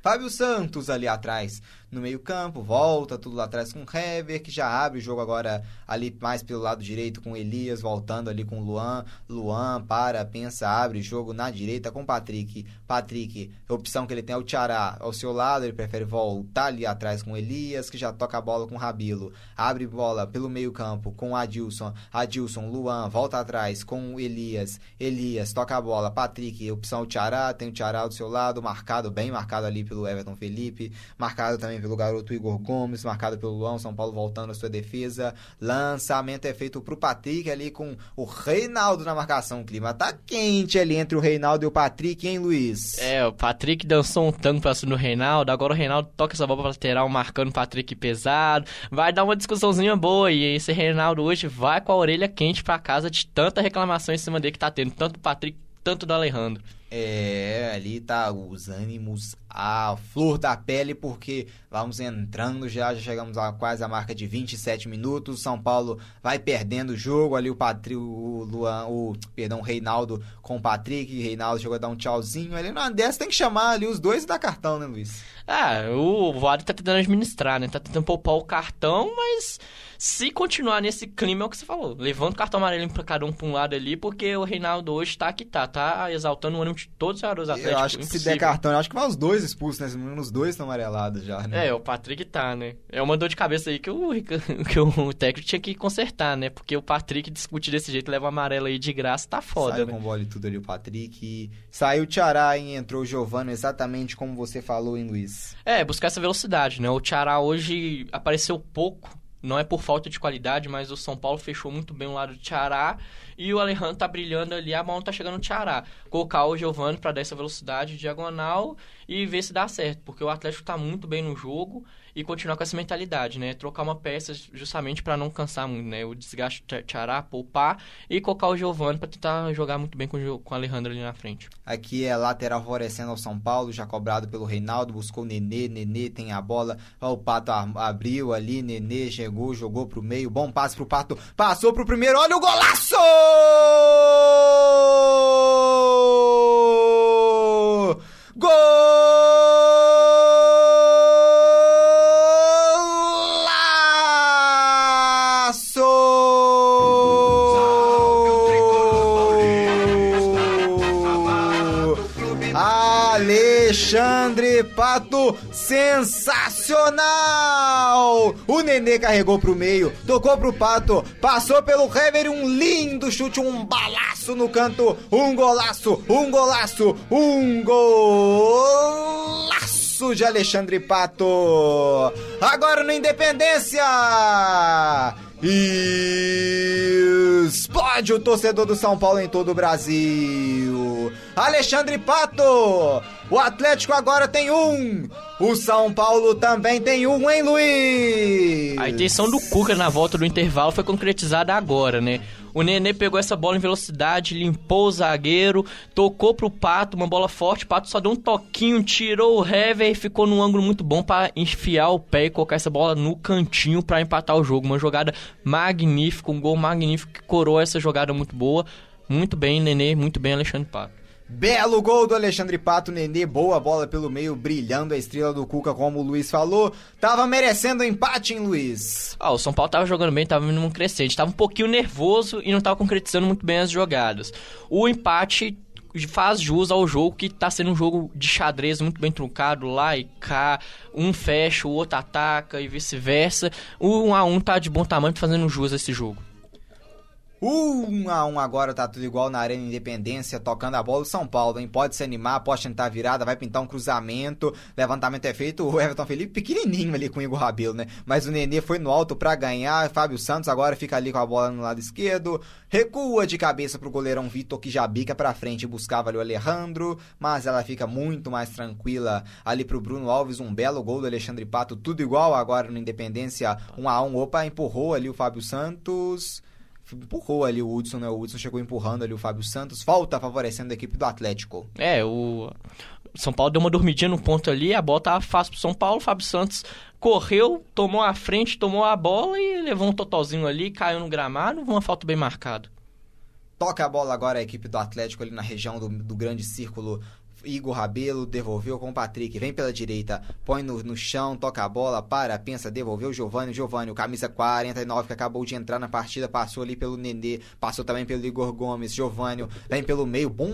Fábio 0.00 0.30
Santos 0.30 0.88
ali 0.88 1.06
atrás, 1.06 1.60
no 1.90 2.00
meio-campo, 2.00 2.62
volta 2.62 3.16
tudo 3.16 3.36
lá 3.36 3.44
atrás 3.44 3.72
com 3.72 3.80
o 3.80 3.96
Hever, 3.96 4.42
que 4.42 4.50
já 4.50 4.68
abre 4.68 4.98
o 4.98 5.02
jogo 5.02 5.20
agora 5.20 5.64
ali 5.86 6.14
mais 6.20 6.42
pelo 6.42 6.60
lado 6.60 6.82
direito 6.82 7.20
com 7.22 7.36
Elias, 7.36 7.80
voltando 7.80 8.28
ali 8.28 8.44
com 8.44 8.60
o 8.60 8.64
Luan. 8.64 9.04
Luan 9.28 9.82
para, 9.82 10.24
pensa, 10.24 10.68
abre 10.68 10.98
o 10.98 11.02
jogo 11.02 11.32
na 11.32 11.50
direita 11.50 11.90
com 11.90 12.02
o 12.02 12.06
Patrick. 12.06 12.66
Patrick, 12.86 13.50
a 13.66 13.72
opção 13.72 14.06
que 14.06 14.12
ele 14.12 14.22
tem 14.22 14.34
é 14.34 14.36
o 14.36 14.42
Tiará 14.42 14.98
ao 15.00 15.12
seu 15.12 15.32
lado, 15.32 15.64
ele 15.64 15.72
prefere 15.72 16.04
voltar 16.04 16.66
ali 16.66 16.84
atrás 16.84 17.22
com 17.22 17.36
Elias, 17.36 17.88
que 17.88 17.96
já 17.96 18.12
toca 18.12 18.36
a 18.36 18.40
bola 18.40 18.66
com 18.66 18.74
o 18.74 18.78
Rabilo. 18.78 19.32
Abre 19.56 19.86
bola 19.86 20.26
pelo 20.26 20.48
meio-campo 20.50 21.12
com 21.12 21.30
o 21.30 21.36
Adilson. 21.36 21.94
Adilson, 22.12 22.68
Luan, 22.68 23.08
volta 23.08 23.40
atrás 23.40 23.82
com 23.82 24.20
Elias. 24.20 24.78
Elias, 25.00 25.54
toca 25.54 25.76
a 25.76 25.80
bola. 25.80 26.10
Patrick, 26.10 26.70
opção 26.70 27.02
o 27.02 27.06
Tiará, 27.06 27.52
tem 27.54 27.68
o 27.68 27.72
Tiará 27.72 28.06
do 28.06 28.12
seu 28.12 28.28
lado, 28.28 28.62
marcado, 28.62 29.10
bem 29.10 29.30
marcado 29.30 29.66
ali 29.66 29.82
pelo 29.82 30.06
Everton 30.06 30.36
Felipe, 30.36 30.92
marcado 31.16 31.56
também 31.56 31.77
também 31.78 31.80
pelo 31.80 31.96
garoto 31.96 32.34
Igor 32.34 32.58
Gomes, 32.58 33.04
marcado 33.04 33.38
pelo 33.38 33.52
Luan, 33.52 33.78
São 33.78 33.94
Paulo 33.94 34.12
voltando 34.12 34.50
à 34.50 34.54
sua 34.54 34.68
defesa. 34.68 35.34
Lançamento 35.60 36.44
é 36.44 36.52
feito 36.52 36.80
pro 36.80 36.96
Patrick 36.96 37.50
ali 37.50 37.70
com 37.70 37.96
o 38.16 38.24
Reinaldo 38.24 39.04
na 39.04 39.14
marcação. 39.14 39.62
O 39.62 39.64
clima 39.64 39.94
tá 39.94 40.12
quente 40.26 40.78
ali 40.78 40.96
entre 40.96 41.16
o 41.16 41.20
Reinaldo 41.20 41.64
e 41.64 41.66
o 41.66 41.70
Patrick, 41.70 42.26
hein, 42.26 42.38
Luiz? 42.38 42.98
É, 42.98 43.24
o 43.24 43.32
Patrick 43.32 43.86
dançou 43.86 44.28
um 44.28 44.32
tanto 44.32 44.60
pra 44.60 44.74
cima 44.74 44.90
do 44.90 44.96
Reinaldo, 44.96 45.50
agora 45.50 45.72
o 45.72 45.76
Reinaldo 45.76 46.10
toca 46.16 46.34
essa 46.34 46.46
bola 46.46 46.60
pra 46.60 46.68
lateral, 46.70 47.08
marcando 47.08 47.48
o 47.48 47.52
Patrick 47.52 47.94
pesado. 47.94 48.66
Vai 48.90 49.12
dar 49.12 49.24
uma 49.24 49.36
discussãozinha 49.36 49.96
boa 49.96 50.30
e 50.30 50.56
esse 50.56 50.72
Reinaldo 50.72 51.22
hoje 51.22 51.46
vai 51.46 51.80
com 51.80 51.92
a 51.92 51.96
orelha 51.96 52.28
quente 52.28 52.62
pra 52.62 52.78
casa 52.78 53.10
de 53.10 53.26
tanta 53.26 53.60
reclamação 53.60 54.14
em 54.14 54.18
cima 54.18 54.40
dele 54.40 54.52
que 54.52 54.58
tá 54.58 54.70
tendo, 54.70 54.92
tanto 54.92 55.14
do 55.14 55.18
Patrick, 55.20 55.56
tanto 55.84 56.04
do 56.04 56.12
Alejandro. 56.12 56.62
É, 56.90 57.72
ali 57.74 58.00
tá 58.00 58.32
os 58.32 58.68
ânimos 58.68 59.36
a 59.48 59.96
flor 60.12 60.38
da 60.38 60.56
pele, 60.56 60.94
porque 60.94 61.46
vamos 61.70 62.00
entrando 62.00 62.68
já, 62.68 62.94
já 62.94 63.00
chegamos 63.00 63.36
a 63.36 63.52
quase 63.52 63.82
a 63.82 63.88
marca 63.88 64.14
de 64.14 64.26
27 64.26 64.88
minutos. 64.88 65.40
São 65.40 65.60
Paulo 65.60 65.98
vai 66.22 66.38
perdendo 66.38 66.90
o 66.90 66.96
jogo. 66.96 67.36
Ali 67.36 67.50
o 67.50 67.56
Patrick, 67.56 67.96
o 67.96 68.46
Luan, 68.50 68.86
o 68.86 69.16
perdão, 69.34 69.60
o 69.60 69.62
Reinaldo 69.62 70.22
com 70.40 70.56
o 70.56 70.60
Patrick. 70.60 71.20
Reinaldo 71.20 71.60
chegou 71.60 71.74
a 71.74 71.78
dar 71.78 71.88
um 71.88 71.96
tchauzinho. 71.96 72.56
Ali 72.56 72.72
na 72.72 72.88
dessa 72.90 73.18
tem 73.18 73.28
que 73.28 73.34
chamar 73.34 73.70
ali 73.70 73.86
os 73.86 73.98
dois 74.00 74.24
e 74.24 74.26
dar 74.26 74.38
cartão, 74.38 74.78
né, 74.78 74.86
Luiz? 74.86 75.22
Ah, 75.46 75.90
o 75.94 76.38
Vale 76.38 76.62
tá 76.62 76.74
tentando 76.74 76.98
administrar, 76.98 77.58
né? 77.58 77.68
Tá 77.68 77.80
tentando 77.80 78.04
poupar 78.04 78.34
o 78.34 78.44
cartão, 78.44 79.14
mas 79.16 79.58
se 79.96 80.30
continuar 80.30 80.80
nesse 80.80 81.06
clima, 81.06 81.44
é 81.44 81.46
o 81.46 81.50
que 81.50 81.56
você 81.56 81.64
falou. 81.64 81.96
Levando 81.98 82.34
o 82.34 82.36
cartão 82.36 82.58
amarelo 82.58 82.88
pra 82.90 83.02
cada 83.02 83.24
um 83.26 83.32
pra 83.32 83.46
um 83.46 83.52
lado 83.52 83.74
ali, 83.74 83.96
porque 83.96 84.36
o 84.36 84.44
Reinaldo 84.44 84.92
hoje 84.92 85.16
tá 85.16 85.32
que 85.32 85.44
tá. 85.44 85.66
Tá 85.66 86.12
exaltando 86.12 86.56
o 86.56 86.62
ânimo 86.62 86.77
todos 86.86 87.16
os 87.16 87.20
jogadores 87.20 87.48
atléticos. 87.50 87.72
Eu 87.72 87.84
acho 87.84 87.98
que 87.98 88.06
se 88.06 88.24
der 88.24 88.38
cartão, 88.38 88.72
eu 88.72 88.78
acho 88.78 88.88
que 88.88 88.94
vai 88.94 89.06
os 89.06 89.16
dois 89.16 89.42
expulsos, 89.42 89.94
né? 89.94 90.14
Os 90.18 90.30
dois 90.30 90.50
estão 90.50 90.66
amarelados 90.66 91.24
já, 91.24 91.46
né? 91.46 91.68
É, 91.68 91.74
o 91.74 91.80
Patrick 91.80 92.24
tá, 92.24 92.54
né? 92.54 92.76
É 92.88 93.00
uma 93.02 93.16
dor 93.16 93.28
de 93.28 93.36
cabeça 93.36 93.70
aí 93.70 93.78
que 93.78 93.90
o, 93.90 94.10
que 94.22 94.78
o 94.78 95.12
técnico 95.12 95.48
tinha 95.48 95.60
que 95.60 95.74
consertar, 95.74 96.36
né? 96.36 96.50
Porque 96.50 96.76
o 96.76 96.82
Patrick 96.82 97.30
discutir 97.30 97.70
desse 97.70 97.90
jeito, 97.90 98.10
leva 98.10 98.28
amarelo 98.28 98.66
aí 98.66 98.78
de 98.78 98.92
graça, 98.92 99.28
tá 99.28 99.40
foda, 99.40 99.76
Saiu 99.76 99.86
né? 99.86 99.92
com 99.92 99.98
bola 99.98 100.20
e 100.20 100.26
tudo 100.26 100.46
ali 100.46 100.58
o 100.58 100.62
Patrick. 100.62 101.50
Saiu 101.70 102.02
o 102.04 102.06
Tiará 102.06 102.56
e 102.56 102.74
entrou 102.74 103.02
o 103.02 103.06
Giovanni, 103.06 103.52
exatamente 103.52 104.16
como 104.16 104.34
você 104.34 104.60
falou, 104.60 104.96
hein, 104.96 105.06
Luiz? 105.08 105.56
É, 105.64 105.84
buscar 105.84 106.08
essa 106.08 106.20
velocidade, 106.20 106.80
né? 106.80 106.90
O 106.90 107.00
Tiará 107.00 107.40
hoje 107.40 108.06
apareceu 108.12 108.58
pouco, 108.58 109.16
não 109.42 109.58
é 109.58 109.64
por 109.64 109.82
falta 109.82 110.10
de 110.10 110.18
qualidade, 110.18 110.68
mas 110.68 110.90
o 110.90 110.96
São 110.96 111.16
Paulo 111.16 111.38
fechou 111.38 111.70
muito 111.70 111.94
bem 111.94 112.08
o 112.08 112.14
lado 112.14 112.32
do 112.32 112.38
Tiará 112.38 112.98
e 113.38 113.54
o 113.54 113.60
Alejandro 113.60 113.94
tá 113.94 114.08
brilhando 114.08 114.54
ali, 114.54 114.74
a 114.74 114.82
mão 114.82 115.00
tá 115.00 115.12
chegando 115.12 115.34
no 115.34 115.40
Tiará. 115.40 115.84
Colocar 116.10 116.44
o 116.44 116.56
Giovani 116.56 116.98
para 116.98 117.12
dar 117.12 117.20
essa 117.20 117.36
velocidade 117.36 117.96
diagonal 117.96 118.76
e 119.06 119.24
ver 119.24 119.42
se 119.42 119.52
dá 119.52 119.68
certo, 119.68 120.02
porque 120.04 120.24
o 120.24 120.28
Atlético 120.28 120.64
tá 120.64 120.76
muito 120.76 121.06
bem 121.06 121.22
no 121.22 121.36
jogo 121.36 121.84
e 122.18 122.24
continuar 122.24 122.56
com 122.56 122.64
essa 122.64 122.76
mentalidade, 122.76 123.38
né? 123.38 123.54
Trocar 123.54 123.84
uma 123.84 123.94
peça 123.94 124.34
justamente 124.52 125.04
para 125.04 125.16
não 125.16 125.30
cansar 125.30 125.68
muito, 125.68 125.86
né? 125.86 126.04
O 126.04 126.16
desgaste 126.16 126.64
Tiará, 126.84 127.22
poupar 127.22 127.80
e 128.10 128.20
colocar 128.20 128.48
o 128.48 128.56
Giovani 128.56 128.98
para 128.98 129.06
tentar 129.06 129.52
jogar 129.52 129.78
muito 129.78 129.96
bem 129.96 130.08
com 130.08 130.16
o, 130.16 130.40
com 130.40 130.52
o 130.52 130.56
Alejandro 130.56 130.90
ali 130.90 131.00
na 131.00 131.12
frente. 131.12 131.48
Aqui 131.64 132.04
é 132.04 132.16
lateral 132.16 132.60
favorecendo 132.60 133.12
ao 133.12 133.16
São 133.16 133.38
Paulo, 133.38 133.70
já 133.70 133.86
cobrado 133.86 134.26
pelo 134.26 134.44
Reinaldo, 134.44 134.92
buscou 134.92 135.22
o 135.22 135.26
Nenê, 135.26 135.68
Nenê 135.68 136.10
tem 136.10 136.32
a 136.32 136.42
bola, 136.42 136.76
o 137.00 137.16
Pato 137.16 137.52
abriu 137.52 138.32
ali, 138.32 138.62
Nenê 138.62 139.12
chegou, 139.12 139.54
jogou 139.54 139.86
pro 139.86 140.02
meio, 140.02 140.28
bom 140.28 140.50
passe 140.50 140.74
pro 140.74 140.86
Pato, 140.86 141.16
passou 141.36 141.72
pro 141.72 141.86
primeiro, 141.86 142.18
olha 142.18 142.36
o 142.36 142.40
golaço! 142.40 142.96
Alexandre 148.38 149.17
Pato, 164.98 165.38
sensacional! 165.52 167.04
O 168.48 168.60
Nenê 168.62 168.98
carregou 168.98 169.38
pro 169.38 169.54
meio, 169.54 169.92
tocou 170.04 170.36
pro 170.36 170.52
Pato, 170.52 171.04
passou 171.20 171.62
pelo 171.62 171.84
Hever, 171.84 172.28
um 172.28 172.48
lindo 172.48 173.12
chute, 173.12 173.38
um 173.38 173.64
balaço 173.64 174.34
no 174.34 174.48
canto, 174.48 174.96
um 175.12 175.36
golaço, 175.36 176.02
um 176.08 176.28
golaço, 176.32 176.96
um 177.08 177.62
golaço 177.62 178.88
de 180.16 180.24
Alexandre 180.24 180.80
Pato. 180.80 182.12
Agora 182.40 182.82
no 182.82 182.90
Independência! 182.90 183.84
E 185.40 186.98
explode 187.46 188.12
o 188.12 188.18
torcedor 188.18 188.66
do 188.66 188.74
São 188.74 188.98
Paulo 188.98 189.20
em 189.20 189.28
todo 189.28 189.52
o 189.52 189.54
Brasil. 189.54 190.67
Alexandre 191.36 191.98
Pato, 191.98 192.42
o 193.30 193.38
Atlético 193.38 193.92
agora 193.92 194.26
tem 194.26 194.50
um. 194.50 195.08
O 195.38 195.54
São 195.54 195.92
Paulo 195.92 196.34
também 196.34 196.80
tem 196.80 197.06
um, 197.06 197.30
hein, 197.30 197.42
Luiz? 197.42 198.78
A 198.78 198.88
intenção 198.88 199.30
do 199.30 199.38
Cuca 199.50 199.74
na 199.74 199.88
volta 199.88 200.18
do 200.18 200.24
intervalo 200.24 200.72
foi 200.72 200.82
concretizada 200.82 201.54
agora, 201.54 202.00
né? 202.00 202.20
O 202.54 202.62
Nenê 202.62 202.92
pegou 202.92 203.20
essa 203.20 203.36
bola 203.36 203.56
em 203.56 203.60
velocidade, 203.60 204.34
limpou 204.34 204.86
o 204.86 204.90
zagueiro, 204.90 205.64
tocou 205.94 206.34
pro 206.34 206.50
Pato, 206.50 206.96
uma 206.96 207.06
bola 207.06 207.28
forte. 207.28 207.64
O 207.64 207.68
Pato 207.68 207.88
só 207.88 208.00
deu 208.00 208.10
um 208.10 208.16
toquinho, 208.16 208.82
tirou 208.82 209.40
o 209.40 209.46
Hever 209.46 209.90
e 209.90 209.94
ficou 209.94 210.26
num 210.26 210.42
ângulo 210.42 210.62
muito 210.62 210.82
bom 210.82 211.02
para 211.02 211.30
enfiar 211.36 211.90
o 211.90 212.00
pé 212.00 212.24
e 212.24 212.30
colocar 212.30 212.56
essa 212.56 212.70
bola 212.70 212.94
no 212.96 213.14
cantinho 213.14 213.82
para 213.82 214.00
empatar 214.00 214.36
o 214.36 214.42
jogo. 214.42 214.66
Uma 214.66 214.78
jogada 214.78 215.14
magnífica, 215.44 216.32
um 216.32 216.40
gol 216.40 216.56
magnífico 216.56 217.12
que 217.12 217.22
coroa 217.22 217.62
essa 217.62 217.78
jogada 217.78 218.12
muito 218.12 218.34
boa. 218.34 218.64
Muito 219.08 219.36
bem, 219.36 219.60
Nenê, 219.60 219.94
muito 219.94 220.18
bem, 220.18 220.32
Alexandre 220.32 220.68
Pato. 220.68 220.97
Belo 221.30 221.82
gol 221.82 222.06
do 222.06 222.14
Alexandre 222.14 222.56
Pato, 222.56 222.90
Nenê, 222.90 223.26
boa 223.26 223.60
bola 223.60 223.86
pelo 223.86 224.08
meio, 224.08 224.34
brilhando 224.34 224.94
a 224.94 224.96
estrela 224.96 225.34
do 225.34 225.46
Cuca, 225.46 225.74
como 225.74 225.98
o 225.98 226.02
Luiz 226.02 226.30
falou. 226.30 226.72
Tava 226.98 227.26
merecendo 227.26 227.84
empate, 227.84 228.32
hein, 228.32 228.40
Luiz? 228.40 229.14
Ah, 229.20 229.30
o 229.30 229.38
São 229.38 229.52
Paulo 229.52 229.70
tava 229.70 229.84
jogando 229.84 230.10
bem, 230.10 230.24
tava 230.24 230.46
vindo 230.46 230.58
um 230.58 230.70
crescente. 230.70 231.14
Tava 231.14 231.28
um 231.28 231.34
pouquinho 231.34 231.68
nervoso 231.68 232.40
e 232.42 232.50
não 232.50 232.62
tava 232.62 232.76
concretizando 232.76 233.26
muito 233.26 233.44
bem 233.44 233.58
as 233.58 233.70
jogadas. 233.70 234.32
O 234.70 234.88
empate 234.88 235.58
faz 236.08 236.40
jus 236.40 236.70
ao 236.70 236.86
jogo 236.86 237.16
que 237.16 237.28
tá 237.28 237.50
sendo 237.50 237.72
um 237.72 237.76
jogo 237.76 238.10
de 238.14 238.26
xadrez 238.26 238.80
muito 238.80 238.98
bem 238.98 239.12
truncado, 239.12 239.66
lá 239.66 239.98
e 239.98 240.04
cá, 240.18 240.58
um 240.94 241.12
fecha, 241.12 241.68
o 241.68 241.72
outro 241.72 241.98
ataca 241.98 242.58
e 242.58 242.68
vice-versa. 242.68 243.50
O 243.78 244.02
1 244.04 244.14
a 244.14 244.24
1 244.24 244.40
tá 244.40 244.58
de 244.58 244.70
bom 244.70 244.84
tamanho 244.84 245.14
fazendo 245.14 245.46
jus 245.46 245.74
a 245.74 245.76
esse 245.76 245.92
jogo. 245.92 246.27
Um 247.40 248.10
a 248.10 248.26
um 248.26 248.40
agora 248.40 248.74
tá 248.74 248.88
tudo 248.88 249.04
igual 249.04 249.30
na 249.30 249.38
Arena 249.38 249.62
Independência, 249.62 250.40
tocando 250.40 250.74
a 250.74 250.82
bola. 250.82 251.02
O 251.02 251.04
São 251.04 251.24
Paulo, 251.24 251.60
hein? 251.60 251.68
Pode 251.68 251.94
se 251.94 252.02
animar, 252.02 252.40
pode 252.40 252.62
tentar 252.62 252.88
virada, 252.88 253.24
vai 253.24 253.36
pintar 253.36 253.62
um 253.62 253.66
cruzamento. 253.66 254.52
Levantamento 254.76 255.24
é 255.24 255.32
feito. 255.32 255.64
O 255.64 255.80
Everton 255.80 256.04
Felipe 256.04 256.32
pequenininho 256.32 256.94
ali 256.94 257.08
com 257.08 257.20
o 257.20 257.22
Igor 257.22 257.38
Rabelo, 257.38 257.74
né? 257.74 257.86
Mas 258.04 258.26
o 258.26 258.32
Nenê 258.32 258.60
foi 258.60 258.80
no 258.80 258.90
alto 258.90 259.14
para 259.14 259.36
ganhar. 259.36 259.88
Fábio 259.90 260.18
Santos 260.18 260.48
agora 260.48 260.74
fica 260.74 260.96
ali 260.96 261.12
com 261.12 261.18
a 261.18 261.26
bola 261.26 261.50
no 261.50 261.62
lado 261.62 261.78
esquerdo. 261.78 262.40
Recua 262.68 263.24
de 263.24 263.38
cabeça 263.38 263.78
pro 263.78 263.90
goleirão 263.90 264.28
Vitor, 264.28 264.58
que 264.58 264.68
já 264.68 264.84
bica 264.86 265.14
pra 265.14 265.32
frente 265.32 265.62
e 265.62 265.66
buscava 265.66 266.10
ali 266.10 266.18
o 266.18 266.20
Alejandro. 266.20 266.98
Mas 267.20 267.46
ela 267.46 267.62
fica 267.62 267.86
muito 267.86 268.32
mais 268.32 268.50
tranquila 268.50 269.22
ali 269.44 269.64
pro 269.64 269.80
Bruno 269.80 270.10
Alves. 270.10 270.40
Um 270.40 270.52
belo 270.52 270.82
gol 270.82 271.00
do 271.00 271.06
Alexandre 271.06 271.44
Pato, 271.44 271.76
tudo 271.76 272.02
igual 272.02 272.34
agora 272.34 272.68
no 272.68 272.78
Independência. 272.78 273.56
Um 273.76 273.88
a 273.88 274.02
um. 274.02 274.16
Opa, 274.16 274.44
empurrou 274.44 274.92
ali 274.92 275.08
o 275.08 275.14
Fábio 275.14 275.40
Santos 275.40 276.42
empurrou 276.92 277.44
ali 277.44 277.62
o 277.62 277.72
Hudson, 277.72 277.98
né? 277.98 278.08
O 278.08 278.20
Hudson 278.20 278.38
chegou 278.38 278.60
empurrando 278.60 279.02
ali 279.04 279.12
o 279.12 279.18
Fábio 279.18 279.42
Santos. 279.42 279.82
Falta 279.82 280.18
favorecendo 280.18 280.72
a 280.72 280.74
equipe 280.74 280.96
do 280.96 281.04
Atlético. 281.04 281.66
É, 281.76 282.04
o 282.04 282.50
São 283.14 283.32
Paulo 283.32 283.50
deu 283.50 283.60
uma 283.60 283.70
dormidinha 283.70 284.08
no 284.08 284.20
ponto 284.20 284.50
ali, 284.50 284.74
a 284.74 284.82
bola 284.82 285.00
tava 285.00 285.20
fácil 285.20 285.52
pro 285.52 285.60
São 285.60 285.74
Paulo, 285.74 285.98
o 285.98 286.00
Fábio 286.00 286.24
Santos 286.24 286.64
correu, 287.00 287.64
tomou 287.74 288.02
a 288.02 288.14
frente, 288.14 288.58
tomou 288.58 288.84
a 288.84 288.96
bola 288.96 289.38
e 289.38 289.62
levou 289.62 289.88
um 289.88 289.92
totalzinho 289.92 290.46
ali, 290.46 290.70
caiu 290.70 291.00
no 291.00 291.08
gramado, 291.08 291.60
uma 291.60 291.80
falta 291.80 292.06
bem 292.06 292.16
marcada. 292.16 292.68
Toca 293.58 293.84
a 293.84 293.88
bola 293.88 294.14
agora 294.14 294.38
a 294.38 294.42
equipe 294.42 294.68
do 294.68 294.78
Atlético 294.78 295.24
ali 295.24 295.32
na 295.32 295.42
região 295.42 295.80
do, 295.80 295.88
do 295.88 296.14
grande 296.14 296.44
círculo 296.44 297.02
Igor 297.44 297.74
Rabelo 297.74 298.26
devolveu 298.26 298.78
com 298.78 298.90
o 298.90 298.92
Patrick, 298.92 299.38
vem 299.38 299.52
pela 299.52 299.72
direita, 299.72 300.22
põe 300.44 300.62
no, 300.62 300.82
no 300.82 300.96
chão, 300.96 301.36
toca 301.36 301.64
a 301.64 301.68
bola, 301.68 302.02
para, 302.02 302.38
pensa, 302.38 302.70
devolveu 302.70 303.12
Giovanni, 303.12 303.54
Giovanni, 303.54 303.94
camisa 303.94 304.28
49 304.28 305.06
que 305.06 305.12
acabou 305.12 305.44
de 305.44 305.54
entrar 305.54 305.78
na 305.78 305.88
partida, 305.88 306.28
passou 306.28 306.62
ali 306.62 306.74
pelo 306.74 306.96
Nenê, 306.96 307.40
passou 307.60 307.84
também 307.84 308.04
pelo 308.04 308.24
Igor 308.26 308.52
Gomes, 308.52 308.92
Giovanni, 308.92 309.46
vem 309.68 309.82
pelo 309.82 310.06
meio, 310.06 310.28
bom 310.28 310.52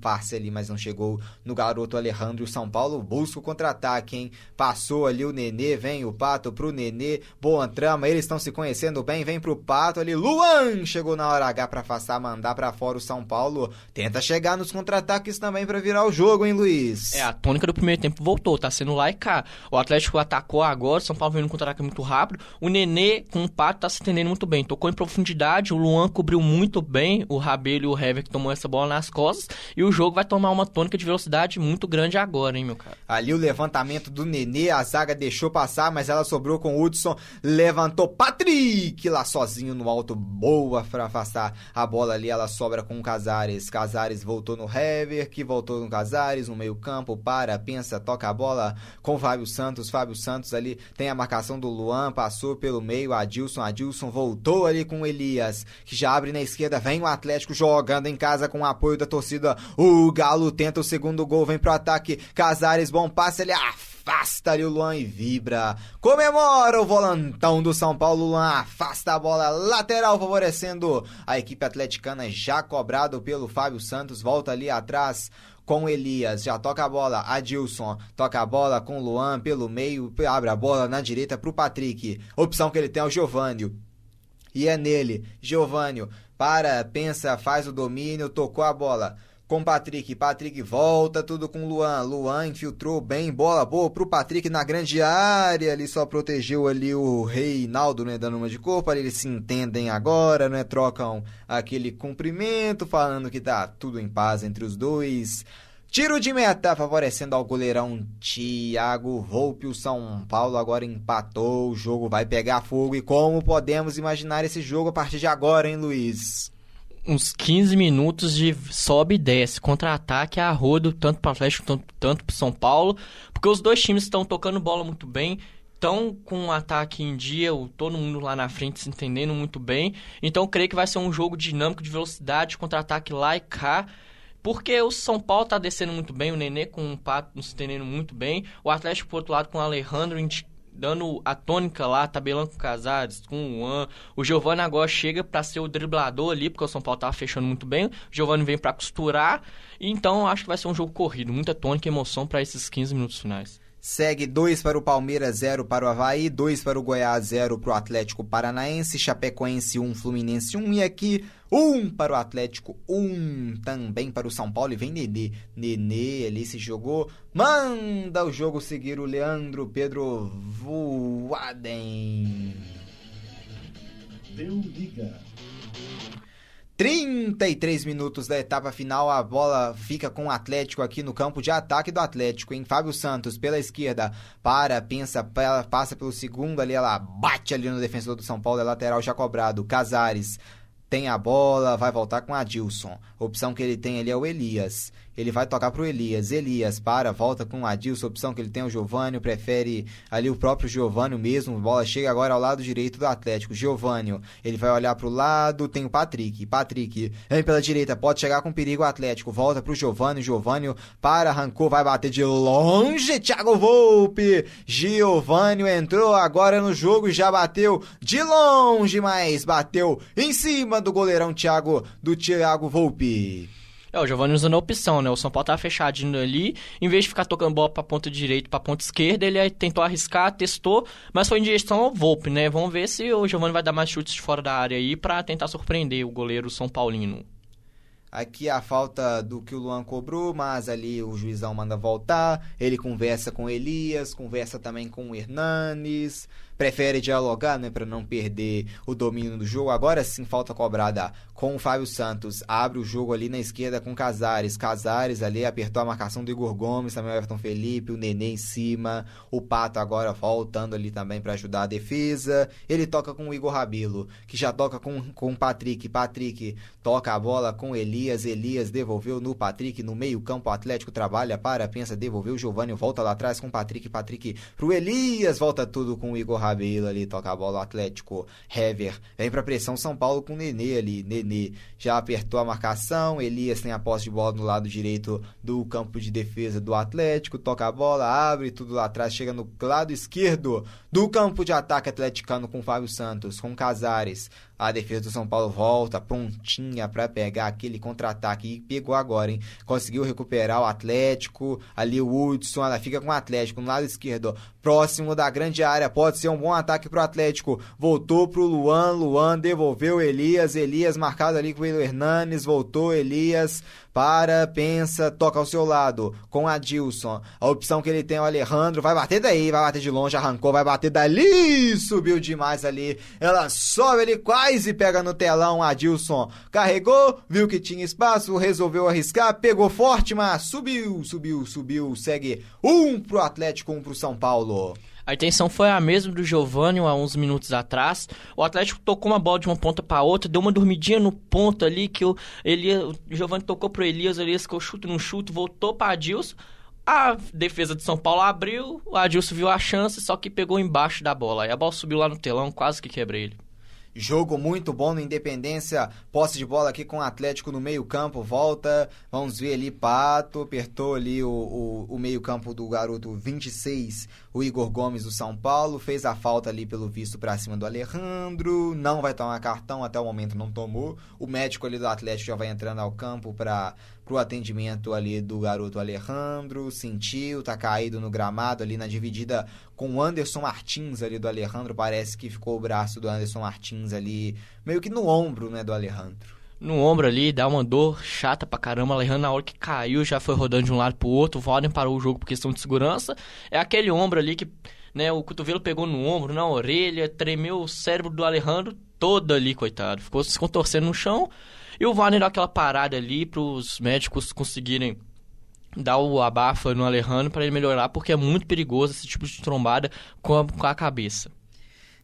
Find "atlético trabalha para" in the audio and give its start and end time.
270.52-271.68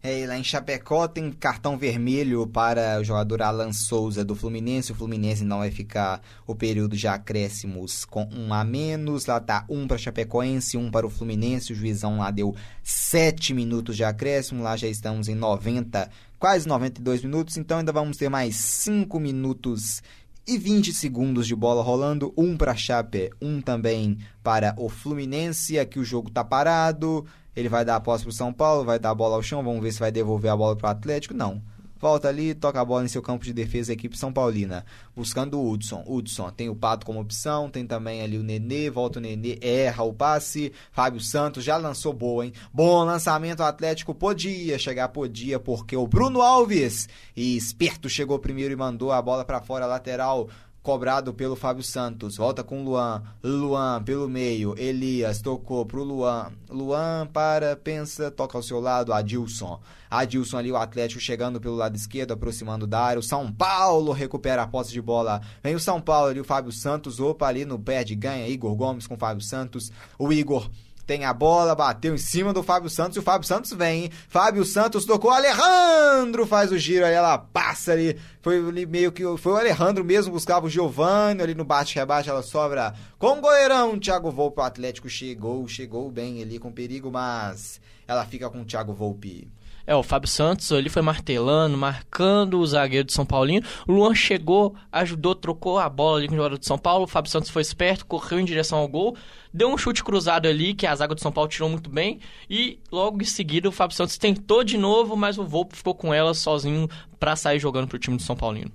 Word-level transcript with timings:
É, 0.06 0.26
lá 0.26 0.36
em 0.36 0.44
Chapecó 0.44 1.08
tem 1.08 1.32
cartão 1.32 1.78
vermelho 1.78 2.46
para 2.46 3.00
o 3.00 3.04
jogador 3.04 3.40
Alan 3.40 3.72
Souza 3.72 4.22
do 4.22 4.36
Fluminense. 4.36 4.92
O 4.92 4.94
Fluminense 4.94 5.42
não 5.42 5.60
vai 5.60 5.70
ficar 5.70 6.20
o 6.46 6.54
período 6.54 6.94
de 6.94 7.08
acréscimos 7.08 8.04
com 8.04 8.28
um 8.30 8.52
a 8.52 8.62
menos. 8.64 9.24
Lá 9.24 9.40
tá 9.40 9.64
um 9.66 9.88
para 9.88 9.96
Chapecoense, 9.96 10.76
um 10.76 10.90
para 10.90 11.06
o 11.06 11.10
Fluminense. 11.10 11.72
O 11.72 11.74
juizão 11.74 12.18
lá 12.18 12.30
deu 12.30 12.54
sete 12.82 13.54
minutos 13.54 13.96
de 13.96 14.04
acréscimo. 14.04 14.62
Lá 14.62 14.76
já 14.76 14.88
estamos 14.88 15.26
em 15.26 15.34
90, 15.34 16.10
quase 16.38 16.68
92 16.68 17.24
minutos. 17.24 17.56
Então 17.56 17.78
ainda 17.78 17.90
vamos 17.90 18.18
ter 18.18 18.28
mais 18.28 18.56
cinco 18.56 19.18
minutos 19.18 20.02
e 20.46 20.58
20 20.58 20.92
segundos 20.92 21.46
de 21.46 21.56
bola 21.56 21.82
rolando, 21.82 22.30
um 22.36 22.58
para 22.58 22.76
Chape, 22.76 23.30
um 23.40 23.62
também 23.62 24.18
para 24.42 24.74
o 24.76 24.90
Fluminense. 24.90 25.78
Aqui 25.78 25.98
o 25.98 26.04
jogo 26.04 26.30
tá 26.30 26.44
parado. 26.44 27.24
Ele 27.56 27.68
vai 27.68 27.84
dar 27.84 27.96
a 27.96 28.00
posse 28.00 28.24
pro 28.24 28.32
São 28.32 28.52
Paulo, 28.52 28.84
vai 28.84 28.98
dar 28.98 29.10
a 29.10 29.14
bola 29.14 29.36
ao 29.36 29.42
chão, 29.42 29.62
vamos 29.62 29.82
ver 29.82 29.92
se 29.92 30.00
vai 30.00 30.10
devolver 30.10 30.50
a 30.50 30.56
bola 30.56 30.76
pro 30.76 30.88
Atlético. 30.88 31.34
Não. 31.34 31.62
Volta 32.04 32.28
ali, 32.28 32.52
toca 32.52 32.78
a 32.78 32.84
bola 32.84 33.02
em 33.04 33.08
seu 33.08 33.22
campo 33.22 33.46
de 33.46 33.52
defesa, 33.54 33.90
a 33.90 33.94
equipe 33.94 34.18
São 34.18 34.30
Paulina. 34.30 34.84
Buscando 35.16 35.58
o 35.58 35.70
Hudson. 35.70 36.04
Hudson 36.06 36.50
tem 36.50 36.68
o 36.68 36.74
Pato 36.76 37.06
como 37.06 37.18
opção, 37.18 37.70
tem 37.70 37.86
também 37.86 38.20
ali 38.20 38.36
o 38.36 38.42
Nenê, 38.42 38.90
volta 38.90 39.18
o 39.18 39.22
Nenê, 39.22 39.58
erra 39.62 40.02
o 40.02 40.12
passe. 40.12 40.70
Fábio 40.92 41.18
Santos 41.18 41.64
já 41.64 41.78
lançou 41.78 42.12
boa, 42.12 42.44
hein? 42.44 42.52
Bom 42.70 43.04
lançamento, 43.04 43.60
o 43.60 43.64
Atlético 43.64 44.14
podia 44.14 44.78
chegar, 44.78 45.08
podia, 45.08 45.58
porque 45.58 45.96
o 45.96 46.06
Bruno 46.06 46.42
Alves, 46.42 47.08
e 47.34 47.56
esperto, 47.56 48.06
chegou 48.06 48.38
primeiro 48.38 48.74
e 48.74 48.76
mandou 48.76 49.10
a 49.10 49.22
bola 49.22 49.42
para 49.42 49.62
fora, 49.62 49.86
lateral 49.86 50.50
cobrado 50.84 51.32
pelo 51.32 51.56
Fábio 51.56 51.82
Santos. 51.82 52.36
Volta 52.36 52.62
com 52.62 52.84
Luan. 52.84 53.22
Luan 53.42 54.04
pelo 54.04 54.28
meio. 54.28 54.74
Elias 54.78 55.40
tocou 55.40 55.86
pro 55.86 56.04
Luan. 56.04 56.52
Luan 56.68 57.26
para, 57.32 57.74
pensa, 57.74 58.30
toca 58.30 58.58
ao 58.58 58.62
seu 58.62 58.78
lado. 58.80 59.10
Adilson. 59.10 59.80
Adilson 60.10 60.58
ali, 60.58 60.70
o 60.70 60.76
Atlético 60.76 61.22
chegando 61.22 61.58
pelo 61.58 61.74
lado 61.74 61.96
esquerdo, 61.96 62.32
aproximando 62.32 62.86
da 62.86 63.00
área. 63.00 63.18
O 63.18 63.22
São 63.22 63.50
Paulo 63.50 64.12
recupera 64.12 64.62
a 64.62 64.66
posse 64.66 64.92
de 64.92 65.00
bola. 65.00 65.40
Vem 65.62 65.74
o 65.74 65.80
São 65.80 66.02
Paulo 66.02 66.28
ali, 66.28 66.40
o 66.40 66.44
Fábio 66.44 66.70
Santos. 66.70 67.18
Opa, 67.18 67.46
ali 67.48 67.64
no 67.64 67.78
pé 67.78 68.04
de 68.04 68.14
ganha. 68.14 68.46
Igor 68.46 68.76
Gomes 68.76 69.06
com 69.06 69.14
o 69.14 69.18
Fábio 69.18 69.42
Santos. 69.42 69.90
O 70.18 70.30
Igor 70.34 70.70
tem 71.06 71.24
a 71.24 71.32
bola, 71.32 71.74
bateu 71.74 72.14
em 72.14 72.18
cima 72.18 72.52
do 72.52 72.62
Fábio 72.62 72.88
Santos 72.88 73.16
e 73.16 73.20
o 73.20 73.22
Fábio 73.22 73.46
Santos 73.46 73.72
vem. 73.72 74.10
Fábio 74.28 74.64
Santos 74.64 75.04
tocou, 75.04 75.30
Alejandro 75.30 76.46
faz 76.46 76.72
o 76.72 76.78
giro, 76.78 77.04
aí 77.04 77.12
ela 77.12 77.38
passa 77.38 77.92
ali. 77.92 78.18
Foi 78.40 78.58
ali 78.58 78.86
meio 78.86 79.12
que 79.12 79.22
foi 79.38 79.52
o 79.52 79.56
Alejandro 79.56 80.04
mesmo, 80.04 80.32
buscava 80.32 80.66
o 80.66 80.70
Giovanni 80.70 81.42
ali 81.42 81.54
no 81.54 81.64
bate-rebate, 81.64 82.30
ela 82.30 82.42
sobra 82.42 82.94
com 83.18 83.38
o 83.38 83.40
goleirão. 83.40 83.98
Thiago 83.98 84.30
Volpe, 84.30 84.60
o 84.60 84.64
Atlético 84.64 85.08
chegou, 85.08 85.66
chegou 85.68 86.10
bem 86.10 86.42
ali 86.42 86.58
com 86.58 86.72
perigo, 86.72 87.10
mas 87.10 87.80
ela 88.06 88.24
fica 88.24 88.48
com 88.48 88.62
o 88.62 88.64
Thiago 88.64 88.92
Volpe. 88.92 89.48
É, 89.86 89.94
o 89.94 90.02
Fábio 90.02 90.28
Santos 90.28 90.72
ali 90.72 90.88
foi 90.88 91.02
martelando, 91.02 91.76
marcando 91.76 92.58
o 92.58 92.66
zagueiro 92.66 93.06
de 93.06 93.12
São 93.12 93.26
Paulino. 93.26 93.66
O 93.86 93.92
Luan 93.92 94.14
chegou, 94.14 94.74
ajudou, 94.90 95.34
trocou 95.34 95.78
a 95.78 95.88
bola 95.88 96.18
ali 96.18 96.28
com 96.28 96.34
o 96.34 96.36
jogador 96.36 96.58
de 96.58 96.66
São 96.66 96.78
Paulo. 96.78 97.04
O 97.04 97.08
Fábio 97.08 97.30
Santos 97.30 97.50
foi 97.50 97.60
esperto, 97.60 98.06
correu 98.06 98.40
em 98.40 98.44
direção 98.44 98.78
ao 98.78 98.88
gol, 98.88 99.14
deu 99.52 99.68
um 99.68 99.76
chute 99.76 100.02
cruzado 100.02 100.48
ali 100.48 100.72
que 100.74 100.86
a 100.86 100.94
zaga 100.94 101.14
do 101.14 101.20
São 101.20 101.30
Paulo 101.30 101.50
tirou 101.50 101.68
muito 101.68 101.90
bem. 101.90 102.20
E 102.48 102.80
logo 102.90 103.20
em 103.20 103.26
seguida 103.26 103.68
o 103.68 103.72
Fábio 103.72 103.96
Santos 103.96 104.16
tentou 104.16 104.64
de 104.64 104.78
novo, 104.78 105.16
mas 105.16 105.36
o 105.36 105.44
Volpe 105.44 105.76
ficou 105.76 105.94
com 105.94 106.14
ela 106.14 106.32
sozinho 106.32 106.88
para 107.20 107.36
sair 107.36 107.58
jogando 107.58 107.86
pro 107.86 107.98
time 107.98 108.16
do 108.16 108.22
São 108.22 108.36
Paulino. 108.36 108.72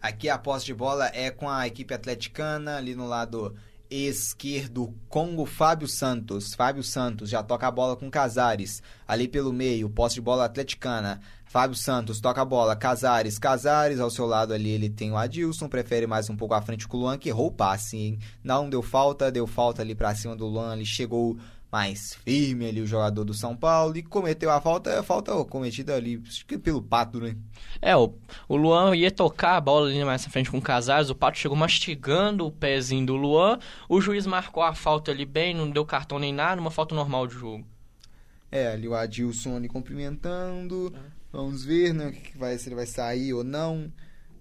Aqui 0.00 0.28
a 0.28 0.38
posse 0.38 0.64
de 0.64 0.74
bola 0.74 1.10
é 1.12 1.30
com 1.30 1.48
a 1.48 1.66
equipe 1.66 1.92
atleticana, 1.92 2.76
ali 2.76 2.94
no 2.94 3.06
lado 3.06 3.54
esquerdo 3.90 4.94
com 5.08 5.36
o 5.36 5.44
Fábio 5.44 5.88
Santos. 5.88 6.54
Fábio 6.54 6.82
Santos 6.84 7.28
já 7.28 7.42
toca 7.42 7.66
a 7.66 7.70
bola 7.70 7.96
com 7.96 8.10
Casares. 8.10 8.82
Ali 9.06 9.26
pelo 9.26 9.52
meio, 9.52 9.90
posse 9.90 10.14
de 10.14 10.20
bola 10.20 10.44
atleticana. 10.44 11.20
Fábio 11.44 11.76
Santos 11.76 12.20
toca 12.20 12.40
a 12.40 12.44
bola, 12.44 12.76
Casares, 12.76 13.36
Casares, 13.36 13.98
ao 13.98 14.08
seu 14.08 14.24
lado 14.24 14.54
ali 14.54 14.70
ele 14.70 14.88
tem 14.88 15.10
o 15.10 15.16
Adilson, 15.16 15.68
prefere 15.68 16.06
mais 16.06 16.30
um 16.30 16.36
pouco 16.36 16.54
à 16.54 16.62
frente 16.62 16.86
com 16.86 16.96
o 16.96 17.00
Luan, 17.00 17.18
que 17.18 17.28
errou 17.28 17.48
o 17.48 17.52
passe, 17.52 17.96
hein? 17.96 18.18
Não 18.44 18.70
deu 18.70 18.80
falta, 18.82 19.32
deu 19.32 19.48
falta 19.48 19.82
ali 19.82 19.96
pra 19.96 20.14
cima 20.14 20.36
do 20.36 20.46
Luan, 20.46 20.74
ele 20.74 20.84
chegou 20.84 21.36
mais 21.70 22.14
firme 22.24 22.66
ali 22.66 22.80
o 22.80 22.86
jogador 22.86 23.24
do 23.24 23.32
São 23.32 23.56
Paulo 23.56 23.96
e 23.96 24.02
cometeu 24.02 24.50
a 24.50 24.60
falta, 24.60 24.98
a 24.98 25.02
falta 25.02 25.32
cometida 25.44 25.94
ali 25.94 26.22
pelo 26.62 26.82
Pato, 26.82 27.20
né? 27.20 27.36
É, 27.80 27.96
o, 27.96 28.12
o 28.48 28.56
Luan 28.56 28.94
ia 28.96 29.10
tocar 29.10 29.56
a 29.56 29.60
bola 29.60 29.88
ali 29.88 30.04
mais 30.04 30.24
na 30.24 30.30
frente 30.30 30.50
com 30.50 30.58
o 30.58 30.62
Casares, 30.62 31.10
o 31.10 31.14
Pato 31.14 31.38
chegou 31.38 31.56
mastigando 31.56 32.46
o 32.46 32.50
pezinho 32.50 33.06
do 33.06 33.16
Luan, 33.16 33.58
o 33.88 34.00
juiz 34.00 34.26
marcou 34.26 34.62
a 34.62 34.74
falta 34.74 35.10
ali 35.10 35.24
bem, 35.24 35.54
não 35.54 35.70
deu 35.70 35.84
cartão 35.84 36.18
nem 36.18 36.32
nada, 36.32 36.60
uma 36.60 36.70
falta 36.70 36.94
normal 36.94 37.26
de 37.26 37.34
jogo. 37.34 37.64
É, 38.50 38.68
ali 38.68 38.88
o 38.88 38.94
Adilson 38.94 39.56
ali 39.56 39.68
cumprimentando, 39.68 40.92
vamos 41.32 41.64
ver, 41.64 41.94
né, 41.94 42.10
que 42.10 42.36
vai, 42.36 42.58
se 42.58 42.68
ele 42.68 42.74
vai 42.74 42.86
sair 42.86 43.32
ou 43.32 43.44
não 43.44 43.92